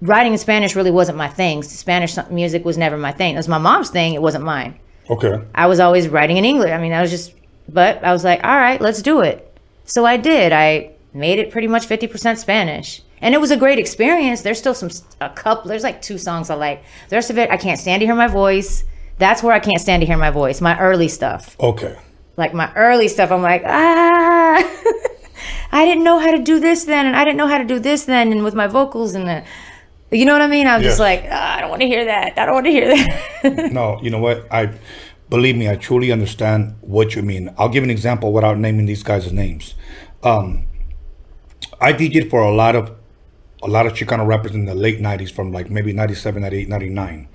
writing 0.00 0.32
in 0.32 0.38
Spanish 0.38 0.74
really 0.74 0.90
wasn't 0.90 1.18
my 1.18 1.28
thing. 1.28 1.62
Spanish 1.62 2.16
music 2.30 2.64
was 2.64 2.78
never 2.78 2.96
my 2.96 3.12
thing. 3.12 3.34
It 3.34 3.38
was 3.38 3.48
my 3.48 3.58
mom's 3.58 3.90
thing. 3.90 4.14
It 4.14 4.22
wasn't 4.22 4.44
mine. 4.44 4.78
Okay. 5.10 5.42
I 5.54 5.66
was 5.66 5.80
always 5.80 6.08
writing 6.08 6.36
in 6.36 6.44
English. 6.44 6.70
I 6.70 6.78
mean, 6.78 6.92
I 6.92 7.00
was 7.00 7.10
just, 7.10 7.34
but 7.68 8.02
I 8.04 8.12
was 8.12 8.24
like, 8.24 8.42
all 8.44 8.56
right, 8.56 8.80
let's 8.80 9.02
do 9.02 9.20
it. 9.20 9.44
So 9.84 10.04
I 10.04 10.16
did. 10.16 10.52
I 10.52 10.92
made 11.14 11.38
it 11.38 11.50
pretty 11.50 11.68
much 11.68 11.86
50% 11.86 12.36
Spanish. 12.36 13.02
And 13.20 13.34
it 13.34 13.40
was 13.40 13.50
a 13.50 13.56
great 13.56 13.78
experience. 13.78 14.42
There's 14.42 14.58
still 14.58 14.74
some, 14.74 14.90
a 15.20 15.30
couple, 15.30 15.68
there's 15.68 15.82
like 15.82 16.00
two 16.02 16.18
songs 16.18 16.50
I 16.50 16.54
like. 16.54 16.82
The 17.08 17.16
rest 17.16 17.30
of 17.30 17.38
it, 17.38 17.50
I 17.50 17.56
can't 17.56 17.78
stand 17.78 18.00
to 18.00 18.06
hear 18.06 18.14
my 18.14 18.28
voice. 18.28 18.84
That's 19.18 19.42
where 19.42 19.52
I 19.54 19.58
can't 19.60 19.80
stand 19.80 20.00
to 20.02 20.06
hear 20.06 20.16
my 20.16 20.30
voice, 20.30 20.60
my 20.60 20.78
early 20.78 21.08
stuff 21.08 21.56
Okay. 21.60 21.96
like 22.36 22.54
my 22.54 22.72
early 22.76 23.08
stuff 23.08 23.32
i'm 23.32 23.42
like 23.42 23.62
ah 23.66 24.56
I 25.72 25.84
didn't 25.84 26.04
know 26.04 26.18
how 26.18 26.30
to 26.30 26.38
do 26.38 26.58
this 26.60 26.84
then, 26.84 27.04
and 27.06 27.14
I 27.14 27.24
didn't 27.24 27.36
know 27.36 27.46
how 27.46 27.58
to 27.58 27.64
do 27.64 27.78
this 27.78 28.04
then, 28.06 28.32
and 28.32 28.42
with 28.42 28.54
my 28.54 28.66
vocals 28.66 29.14
and 29.14 29.28
the, 29.28 29.44
you 30.16 30.24
know 30.24 30.32
what 30.32 30.40
I 30.40 30.46
mean? 30.46 30.66
I'm 30.66 30.80
just 30.82 30.98
like, 30.98 31.24
"Ah, 31.30 31.56
I 31.56 31.60
don't 31.60 31.68
want 31.68 31.82
to 31.82 31.86
hear 31.86 32.06
that. 32.06 32.38
I 32.38 32.46
don't 32.46 32.54
want 32.54 32.66
to 32.66 32.72
hear 32.72 32.88
that. 32.96 33.72
No, 33.78 34.00
you 34.02 34.08
know 34.10 34.18
what? 34.18 34.46
I 34.50 34.72
believe 35.28 35.56
me, 35.56 35.68
I 35.68 35.76
truly 35.76 36.10
understand 36.10 36.74
what 36.80 37.14
you 37.14 37.22
mean. 37.22 37.52
I'll 37.58 37.68
give 37.68 37.84
an 37.84 37.90
example 37.90 38.32
without 38.32 38.56
naming 38.58 38.86
these 38.86 39.02
guys' 39.02 39.30
names. 39.30 39.74
Um, 40.22 40.66
I 41.80 41.92
DJed 41.92 42.30
for 42.30 42.40
a 42.40 42.50
lot 42.50 42.74
of 42.74 42.90
a 43.62 43.68
lot 43.68 43.86
of 43.86 43.92
Chicano 43.92 44.26
rappers 44.26 44.52
in 44.54 44.64
the 44.66 44.74
late 44.74 45.00
'90s, 45.00 45.30
from 45.32 45.52
like 45.52 45.70
maybe 45.70 45.92
'97, 45.92 46.42
'98, 46.42 46.68
'99, 46.68 47.28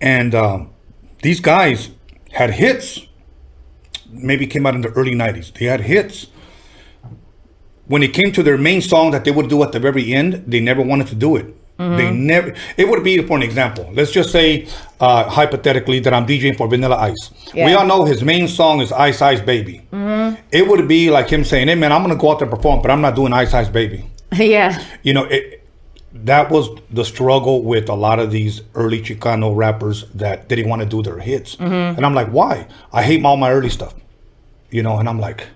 and 0.00 0.34
um, 0.34 0.70
these 1.22 1.40
guys 1.40 1.90
had 2.32 2.50
hits. 2.52 3.00
Maybe 4.10 4.46
came 4.46 4.66
out 4.66 4.74
in 4.74 4.82
the 4.82 4.90
early 4.90 5.14
'90s. 5.14 5.52
They 5.52 5.66
had 5.66 5.80
hits. 5.82 6.26
When 7.86 8.02
it 8.02 8.12
came 8.12 8.32
to 8.32 8.42
their 8.42 8.58
main 8.58 8.82
song 8.82 9.12
that 9.12 9.24
they 9.24 9.30
would 9.30 9.48
do 9.48 9.62
at 9.62 9.70
the 9.72 9.78
very 9.80 10.12
end, 10.12 10.44
they 10.46 10.58
never 10.60 10.82
wanted 10.82 11.06
to 11.08 11.14
do 11.14 11.36
it. 11.36 11.46
They 11.78 12.10
never. 12.10 12.54
It 12.76 12.88
would 12.88 13.04
be 13.04 13.20
for 13.22 13.36
an 13.36 13.42
example. 13.42 13.90
Let's 13.92 14.10
just 14.10 14.32
say, 14.32 14.66
uh, 14.98 15.24
hypothetically, 15.28 16.00
that 16.00 16.14
I'm 16.14 16.26
DJing 16.26 16.56
for 16.56 16.68
Vanilla 16.68 16.96
Ice. 16.96 17.30
We 17.54 17.74
all 17.74 17.86
know 17.86 18.04
his 18.06 18.22
main 18.24 18.48
song 18.48 18.80
is 18.80 18.92
Ice 18.92 19.20
Ice 19.20 19.40
Baby. 19.42 19.86
It 20.50 20.66
would 20.66 20.88
be 20.88 21.10
like 21.10 21.28
him 21.28 21.44
saying, 21.44 21.68
"Hey 21.68 21.74
man, 21.74 21.92
I'm 21.92 22.02
gonna 22.02 22.16
go 22.16 22.30
out 22.30 22.38
there 22.38 22.48
and 22.48 22.56
perform, 22.56 22.80
but 22.82 22.90
I'm 22.90 23.00
not 23.02 23.14
doing 23.14 23.32
Ice 23.34 23.52
Ice 23.54 23.68
Baby." 23.68 24.04
yeah. 24.44 24.84
You 25.02 25.14
know, 25.14 25.24
it, 25.24 25.66
that 26.24 26.50
was 26.50 26.70
the 26.90 27.04
struggle 27.04 27.62
with 27.62 27.88
a 27.88 27.94
lot 27.94 28.18
of 28.18 28.30
these 28.30 28.62
early 28.74 29.00
Chicano 29.00 29.54
rappers 29.54 30.04
that 30.14 30.48
didn't 30.48 30.68
want 30.68 30.82
to 30.82 30.88
do 30.88 31.02
their 31.02 31.18
hits. 31.18 31.56
Mm-hmm. 31.56 31.96
And 31.96 32.06
I'm 32.06 32.14
like, 32.14 32.28
why? 32.28 32.68
I 32.92 33.02
hate 33.02 33.24
all 33.24 33.36
my 33.36 33.50
early 33.50 33.70
stuff. 33.70 33.94
You 34.70 34.82
know, 34.82 34.98
and 34.98 35.08
I'm 35.08 35.20
like, 35.20 35.46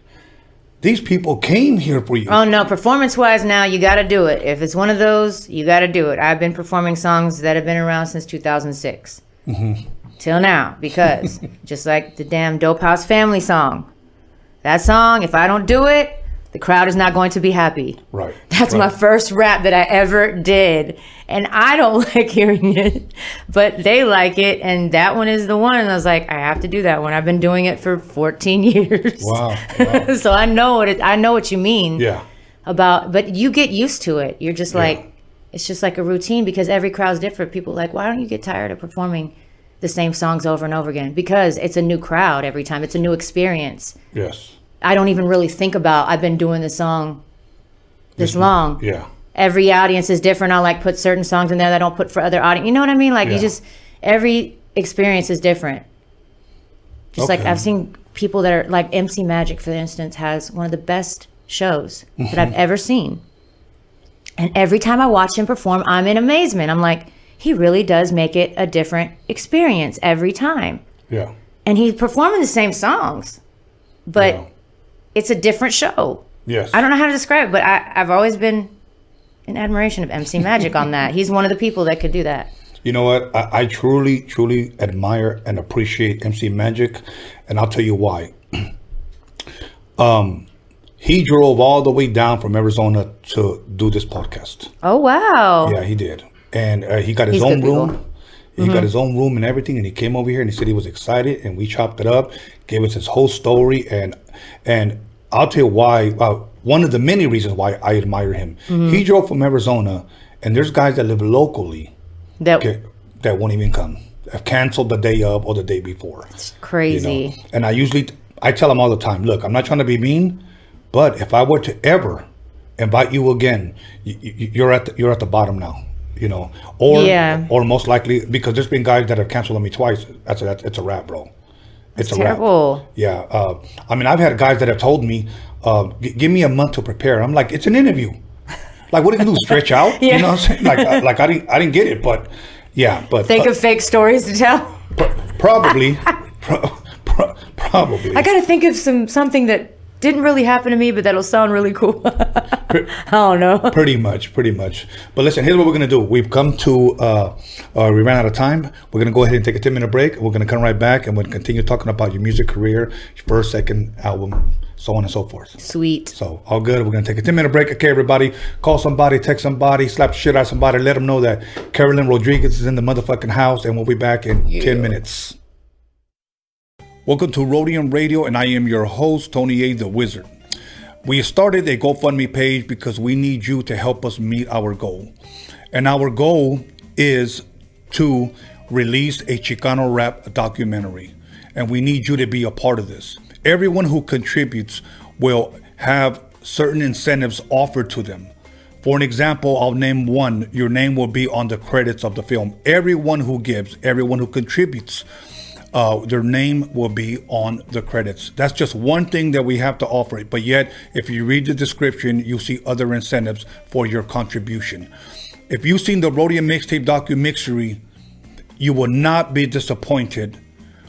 these 0.81 1.01
people 1.01 1.37
came 1.37 1.77
here 1.77 2.01
for 2.01 2.17
you. 2.17 2.31
Oh 2.31 2.45
no, 2.45 2.65
performance 2.65 3.17
wise 3.17 3.45
now 3.45 3.65
you 3.65 3.79
got 3.79 3.97
to 3.97 4.05
do 4.05 4.27
it. 4.27 4.43
If 4.43 4.63
it's 4.63 4.75
one 4.75 4.89
of 4.89 4.99
those, 4.99 5.49
you 5.49 5.65
got 5.65 5.81
to 5.81 5.89
do 5.89 6.11
it. 6.11 6.19
I've 6.19 6.41
been 6.41 6.55
performing 6.55 6.97
songs 6.97 7.41
that 7.41 7.57
have 7.57 7.65
been 7.65 7.77
around 7.77 8.07
since 8.07 8.25
2006 8.25 9.23
mm-hmm. 9.47 9.89
till 10.19 10.41
now 10.41 10.77
because 10.81 11.41
just 11.65 11.85
like 11.87 12.17
the 12.17 12.25
damn 12.25 12.59
Dope 12.59 12.81
House 12.81 13.05
Family 13.05 13.41
song, 13.41 13.93
that 14.63 14.81
song, 14.81 15.23
if 15.23 15.35
I 15.35 15.47
don't 15.47 15.67
do 15.67 15.87
it, 15.87 16.20
the 16.53 16.59
crowd 16.59 16.89
is 16.89 16.97
not 16.97 17.15
going 17.15 17.31
to 17.31 17.41
be 17.41 17.53
happy. 17.53 17.99
right. 18.13 18.35
That's 18.49 18.73
right. 18.73 18.79
my 18.79 18.89
first 18.89 19.31
rap 19.31 19.63
that 19.63 19.73
I 19.73 19.83
ever 19.83 20.33
did. 20.33 20.99
And 21.29 21.47
I 21.47 21.77
don't 21.77 21.99
like 22.15 22.29
hearing 22.29 22.77
it, 22.77 23.15
but 23.49 23.83
they 23.83 24.05
like 24.05 24.37
it. 24.39 24.61
And 24.61 24.93
that 24.93 25.15
one 25.15 25.29
is 25.29 25.47
the 25.47 25.57
one. 25.57 25.77
And 25.77 25.89
I 25.89 25.95
was 25.95 26.05
like, 26.05 26.29
I 26.31 26.35
have 26.35 26.61
to 26.61 26.69
do 26.69 26.83
that 26.83 27.03
one. 27.03 27.13
I've 27.13 27.25
been 27.25 27.41
doing 27.41 27.67
it 27.67 27.79
for 27.79 27.99
14 27.99 28.63
years. 28.65 29.21
Wow. 29.23 29.57
wow. 29.79 30.15
so 30.15 30.33
I 30.33 30.47
know 30.47 30.77
what 30.77 30.89
it, 30.89 31.01
I 31.01 31.17
know 31.17 31.33
what 31.33 31.53
you 31.53 31.59
mean 31.59 32.01
yeah. 32.01 32.25
about, 32.67 33.13
but 33.13 33.35
you 33.35 33.51
get 33.51 33.71
used 33.71 34.03
to 34.03 34.19
it. 34.19 34.37
You're 34.41 34.53
just 34.53 34.75
like, 34.75 35.13
it's 35.53 35.67
just 35.67 35.83
like 35.83 35.99
a 35.99 36.03
routine 36.03 36.45
because 36.45 36.69
every 36.69 36.91
crowd's 36.91 37.21
different. 37.21 37.53
People 37.53 37.73
are 37.75 37.77
like, 37.77 37.93
why 37.93 38.07
don't 38.07 38.21
you 38.21 38.27
get 38.27 38.43
tired 38.43 38.71
of 38.71 38.79
performing 38.79 39.37
the 39.81 39.89
same 39.89 40.13
songs 40.13 40.47
over 40.47 40.65
and 40.65 40.75
over 40.75 40.91
again? 40.91 41.13
Because 41.13 41.57
it's 41.59 41.77
a 41.77 41.83
new 41.83 41.99
crowd 41.99 42.45
every 42.45 42.65
time. 42.65 42.83
It's 42.83 42.95
a 42.97 43.01
new 43.01 43.13
experience. 43.13 43.97
Yes. 44.13 44.57
I 44.83 44.95
don't 44.95 45.09
even 45.09 45.27
really 45.27 45.49
think 45.49 45.75
about 45.75 46.09
I've 46.09 46.21
been 46.21 46.37
doing 46.37 46.61
this 46.63 46.77
song 46.77 47.23
this 48.17 48.37
long 48.37 48.79
Yeah. 48.83 49.07
every 49.35 49.73
audience 49.73 50.11
is 50.11 50.21
different. 50.21 50.53
I 50.53 50.59
like 50.59 50.83
put 50.83 50.99
certain 50.99 51.25
songs 51.25 51.51
in 51.51 51.59
there 51.59 51.71
that 51.71 51.77
I 51.77 51.79
don't 51.79 51.97
put 51.97 52.11
for 52.11 52.21
other 52.21 52.43
audience. 52.43 52.67
You 52.67 52.73
know 52.73 52.81
what 52.81 52.91
I 52.91 52.95
mean? 52.95 53.15
Like 53.15 53.29
you 53.31 53.39
just 53.39 53.63
every 54.03 54.59
experience 54.77 55.31
is 55.31 55.41
different. 55.41 55.85
Just 57.13 57.29
like 57.29 57.41
I've 57.41 57.61
seen 57.61 57.97
people 58.15 58.43
that 58.43 58.53
are 58.53 58.69
like 58.69 58.95
MC 58.95 59.23
Magic, 59.23 59.61
for 59.61 59.73
instance, 59.73 60.17
has 60.17 60.51
one 60.53 60.65
of 60.65 60.71
the 60.71 60.77
best 60.77 61.27
shows 61.47 62.05
that 62.19 62.39
I've 62.39 62.49
mm-hmm. 62.49 62.55
ever 62.57 62.77
seen. 62.77 63.21
And 64.39 64.53
every 64.55 64.79
time 64.79 65.01
I 65.01 65.07
watch 65.07 65.37
him 65.37 65.47
perform, 65.47 65.83
I'm 65.87 66.07
in 66.07 66.17
amazement. 66.17 66.71
I'm 66.71 66.81
like, 66.81 67.09
he 67.37 67.53
really 67.53 67.83
does 67.83 68.13
make 68.13 68.37
it 68.37 68.55
a 68.57 68.67
different 68.67 69.13
experience 69.29 69.99
every 70.03 70.33
time. 70.33 70.81
Yeah. 71.09 71.33
And 71.67 71.77
he's 71.77 71.95
performing 71.95 72.41
the 72.41 72.47
same 72.47 72.73
songs, 72.73 73.41
but 74.07 74.35
Yeah. 74.35 74.45
It's 75.15 75.31
a 75.31 75.35
different 75.35 75.75
show. 75.75 76.25
Yes. 76.47 76.71
I 76.73 76.81
don't 76.81 76.91
know 76.91 76.97
how 76.97 77.07
to 77.07 77.13
describe 77.13 77.49
it, 77.49 77.53
but 77.53 77.63
I, 77.63 77.93
I've 77.95 78.11
always 78.11 78.37
been 78.37 78.69
in 79.47 79.57
admiration 79.57 80.05
of 80.05 80.11
MC 80.11 80.39
Magic 80.39 80.75
on 80.75 80.93
that. 80.93 81.15
He's 81.15 81.31
one 81.31 81.45
of 81.45 81.51
the 81.51 81.57
people 81.57 81.85
that 81.85 82.01
could 82.01 82.13
do 82.13 82.23
that. 82.23 82.53
You 82.83 82.93
know 82.93 83.05
what? 83.05 83.35
I, 83.35 83.61
I 83.61 83.67
truly, 83.67 84.23
truly 84.23 84.73
admire 84.79 85.41
and 85.45 85.59
appreciate 85.59 86.25
MC 86.25 86.49
Magic, 86.49 87.01
and 87.49 87.59
I'll 87.59 87.69
tell 87.69 87.85
you 87.85 87.95
why. 87.95 88.33
um, 89.99 90.47
he 90.97 91.23
drove 91.23 91.61
all 91.61 91.83
the 91.83 91.91
way 91.91 92.07
down 92.07 92.41
from 92.41 92.57
Arizona 92.57 93.13
to 93.35 93.65
do 93.77 93.91
this 93.91 94.05
podcast. 94.05 94.71
Oh 94.83 94.97
wow! 94.97 95.71
Yeah, 95.71 95.83
he 95.83 95.95
did, 95.95 96.25
and 96.53 96.85
uh, 96.85 96.97
he 96.99 97.13
got 97.15 97.29
his 97.29 97.37
He's 97.37 97.43
own 97.43 97.61
people. 97.61 97.87
room. 97.87 98.05
He 98.57 98.67
got 98.67 98.83
his 98.83 98.95
own 98.95 99.17
room 99.17 99.37
and 99.37 99.45
everything, 99.45 99.79
and 99.79 99.87
he 99.87 99.93
came 99.93 100.15
over 100.15 100.29
here 100.29 100.43
and 100.43 100.51
he 100.51 100.55
said 100.55 100.67
he 100.67 100.75
was 100.75 100.85
excited, 100.85 101.41
and 101.45 101.57
we 101.57 101.67
chopped 101.67 101.99
it 101.99 102.07
up, 102.07 102.33
gave 102.71 102.83
us 102.85 102.95
his 102.95 103.07
whole 103.07 103.29
story, 103.29 103.87
and 103.91 104.17
and 104.65 104.99
I'll 105.33 105.49
tell 105.49 105.65
you 105.65 105.67
why. 105.67 106.11
Uh, 106.19 106.45
one 106.63 106.85
of 106.85 106.91
the 106.91 106.99
many 106.99 107.27
reasons 107.27 107.55
why 107.55 107.71
I 107.83 107.97
admire 107.97 108.35
him. 108.35 108.57
He 108.69 109.03
drove 109.03 109.29
from 109.29 109.43
Arizona, 109.43 110.05
and 110.43 110.55
there's 110.55 110.71
guys 110.71 110.97
that 110.97 111.05
live 111.05 111.23
locally 111.23 111.95
That 112.41 112.61
that 113.23 113.39
won't 113.39 113.53
even 113.55 113.73
come. 113.73 113.97
Have 114.33 114.45
canceled 114.45 114.91
the 114.91 114.97
day 114.99 115.23
of 115.23 115.47
or 115.47 115.55
the 115.55 115.63
day 115.65 115.81
before. 115.81 116.27
You 116.31 116.37
crazy. 116.61 117.29
know? 117.29 117.35
And 117.55 117.65
I 117.67 117.71
usually 117.83 118.09
I 118.43 118.53
tell 118.53 118.69
them 118.69 118.79
all 118.79 118.91
the 118.91 118.99
time, 119.11 119.25
look, 119.25 119.43
I'm 119.45 119.53
not 119.53 119.65
trying 119.65 119.79
to 119.81 119.85
be 119.95 119.99
mean, 119.99 120.45
but 120.93 121.21
if 121.21 121.33
I 121.33 121.43
were 121.43 121.61
to 121.61 121.75
ever 121.85 122.27
invite 122.79 123.11
you 123.13 123.31
again, 123.31 123.75
you, 124.05 124.17
you, 124.21 124.51
you're 124.57 124.73
at 124.73 124.85
the, 124.87 124.93
you're 124.99 125.13
at 125.13 125.21
the 125.21 125.27
bottom 125.39 125.59
now. 125.59 125.75
You 126.17 126.29
know, 126.29 126.51
or 126.79 127.03
Yeah. 127.03 127.47
or 127.49 127.65
most 127.65 127.87
likely 127.89 128.27
because 128.27 128.53
there's 128.55 128.69
been 128.77 128.83
guys 128.83 129.07
that 129.09 129.17
have 129.17 129.29
canceled 129.29 129.57
on 129.57 129.63
me 129.63 129.71
twice. 129.71 130.05
That's 130.27 130.43
a, 130.43 130.45
that's 130.45 130.63
it's 130.65 130.79
a 130.79 130.83
wrap, 130.83 131.07
bro. 131.07 131.31
It's 132.01 132.13
a. 132.13 132.17
Terrible. 132.17 132.87
Yeah. 132.95 133.27
Uh, 133.31 133.63
I 133.89 133.95
mean, 133.95 134.07
I've 134.07 134.19
had 134.19 134.37
guys 134.39 134.59
that 134.61 134.69
have 134.69 134.79
told 134.79 135.05
me, 135.05 135.29
uh, 135.65 135.89
"G- 136.01 136.13
"Give 136.13 136.31
me 136.31 136.43
a 136.43 136.49
month 136.49 136.73
to 136.73 136.83
prepare." 136.83 137.23
I'm 137.23 137.33
like, 137.35 137.53
"It's 137.53 137.67
an 137.67 137.77
interview. 137.77 138.13
Like, 138.93 139.05
what 139.05 139.13
do 139.13 139.19
you 139.19 139.25
do? 139.33 139.37
Stretch 139.45 139.71
out? 139.81 140.03
Yeah. 140.03 140.17
You 140.17 140.23
know 140.23 140.29
what 140.31 140.41
I'm 140.41 140.47
saying? 140.47 140.65
Like, 140.65 140.79
I, 140.81 140.99
like 141.01 141.21
I 141.21 141.27
didn't, 141.27 141.49
I 141.51 141.59
didn't 141.61 141.73
get 141.75 141.87
it, 141.87 142.03
but 142.03 142.27
yeah, 142.75 143.07
but 143.11 143.27
Think 143.27 143.47
uh, 143.47 143.51
of 143.51 143.57
fake 143.57 143.81
stories 143.83 144.25
to 144.27 144.35
tell. 144.35 144.61
pr- 144.97 145.05
probably, 145.39 145.97
pro- 146.41 146.77
pro- 147.05 147.35
probably. 147.57 148.17
I 148.17 148.23
gotta 148.23 148.43
think 148.43 148.65
of 148.65 148.75
some 148.77 149.07
something 149.09 149.47
that 149.47 149.77
didn't 150.01 150.23
really 150.23 150.45
happen 150.45 150.71
to 150.71 150.77
me, 150.77 150.91
but 150.91 151.05
that'll 151.05 151.23
sound 151.23 151.53
really 151.53 151.73
cool. 151.73 152.03
I 152.07 152.87
don't 153.11 153.41
know. 153.41 153.59
Pretty 153.71 153.97
much, 153.97 154.33
pretty 154.33 154.51
much. 154.51 154.87
But 155.15 155.23
listen, 155.25 155.45
here's 155.45 155.57
what 155.57 155.67
we're 155.67 155.73
gonna 155.73 155.87
do. 155.87 156.01
We've 156.01 156.31
come 156.31 156.57
to, 156.59 156.97
uh, 156.97 157.39
uh, 157.77 157.91
we 157.93 158.01
ran 158.03 158.17
out 158.17 158.27
of 158.27 158.33
time. 158.33 158.71
We're 158.93 159.01
gonna 159.01 159.13
go 159.13 159.25
ahead 159.25 159.37
and 159.37 159.45
take 159.45 159.57
a 159.57 159.61
10 159.61 159.75
minute 159.75 159.89
break. 159.89 160.17
We're 160.17 160.31
gonna 160.31 160.47
come 160.47 160.63
right 160.63 160.79
back 160.79 161.07
and 161.07 161.17
we'll 161.17 161.27
continue 161.27 161.63
talking 161.63 161.89
about 161.89 162.13
your 162.13 162.23
music 162.23 162.49
career, 162.49 162.91
your 163.17 163.25
first, 163.27 163.51
second 163.51 163.95
album, 163.99 164.53
so 164.77 164.95
on 164.95 165.05
and 165.05 165.11
so 165.13 165.25
forth. 165.25 165.61
Sweet. 165.61 166.09
So 166.09 166.43
all 166.47 166.61
good. 166.61 166.85
We're 166.85 166.93
gonna 166.93 167.05
take 167.05 167.19
a 167.19 167.23
10 167.23 167.35
minute 167.35 167.53
break. 167.53 167.71
Okay, 167.73 167.91
everybody. 167.91 168.33
Call 168.63 168.79
somebody, 168.79 169.19
text 169.19 169.43
somebody, 169.43 169.89
slap 169.89 170.15
shit 170.15 170.37
out 170.37 170.47
somebody, 170.47 170.79
let 170.79 170.95
them 170.95 171.07
know 171.07 171.21
that 171.21 171.43
Carolyn 171.73 172.09
Rodriguez 172.09 172.61
is 172.61 172.67
in 172.67 172.75
the 172.75 172.83
motherfucking 172.83 173.31
house, 173.31 173.65
and 173.65 173.77
we'll 173.77 173.85
be 173.85 173.95
back 173.95 174.25
in 174.25 174.49
10 174.49 174.81
minutes. 174.81 175.37
Welcome 177.07 177.33
to 177.33 177.43
Rhodium 177.43 177.91
Radio, 177.91 178.27
and 178.27 178.37
I 178.37 178.45
am 178.45 178.69
your 178.69 178.85
host, 178.85 179.33
Tony 179.33 179.63
A. 179.63 179.73
the 179.73 179.89
Wizard. 179.89 180.27
We 181.07 181.23
started 181.23 181.67
a 181.67 181.79
GoFundMe 181.79 182.31
page 182.31 182.69
because 182.69 183.01
we 183.01 183.17
need 183.17 183.47
you 183.47 183.63
to 183.63 183.75
help 183.75 184.05
us 184.05 184.19
meet 184.19 184.47
our 184.49 184.75
goal. 184.75 185.11
And 185.73 185.89
our 185.89 186.11
goal 186.11 186.63
is 186.99 187.43
to 187.93 188.35
release 188.71 189.23
a 189.23 189.39
Chicano 189.39 189.93
rap 189.93 190.35
documentary. 190.35 191.15
And 191.55 191.71
we 191.71 191.81
need 191.81 192.07
you 192.07 192.19
to 192.19 192.27
be 192.27 192.43
a 192.43 192.51
part 192.51 192.79
of 192.79 192.89
this. 192.89 193.19
Everyone 193.47 193.87
who 193.87 194.03
contributes 194.03 194.83
will 195.19 195.55
have 195.77 196.23
certain 196.43 196.83
incentives 196.83 197.41
offered 197.49 197.89
to 197.91 198.03
them. 198.03 198.27
For 198.83 198.95
an 198.95 199.03
example, 199.03 199.59
I'll 199.59 199.73
name 199.73 200.05
one. 200.05 200.51
Your 200.53 200.69
name 200.69 200.97
will 200.97 201.07
be 201.07 201.27
on 201.29 201.49
the 201.49 201.57
credits 201.57 202.05
of 202.05 202.15
the 202.15 202.23
film. 202.23 202.59
Everyone 202.67 203.21
who 203.21 203.39
gives, 203.39 203.79
everyone 203.83 204.19
who 204.19 204.27
contributes, 204.27 205.05
uh, 205.73 206.01
their 206.01 206.23
name 206.23 206.73
will 206.73 206.89
be 206.89 207.19
on 207.29 207.63
the 207.69 207.83
credits. 207.83 208.31
That's 208.37 208.53
just 208.53 208.75
one 208.75 209.07
thing 209.07 209.31
that 209.33 209.45
we 209.45 209.59
have 209.59 209.79
to 209.79 209.87
offer. 209.87 210.25
But 210.25 210.43
yet, 210.43 210.73
if 210.95 211.09
you 211.09 211.25
read 211.25 211.47
the 211.47 211.55
description, 211.55 212.25
you 212.25 212.39
see 212.39 212.61
other 212.67 212.93
incentives 212.93 213.47
for 213.67 213.87
your 213.87 214.03
contribution. 214.03 214.93
If 215.49 215.65
you've 215.65 215.81
seen 215.81 216.01
the 216.01 216.11
Rhodium 216.11 216.49
Mixtape 216.49 216.85
docu-mixery, 216.85 217.81
you 218.59 218.73
will 218.73 218.89
not 218.89 219.33
be 219.33 219.47
disappointed 219.47 220.39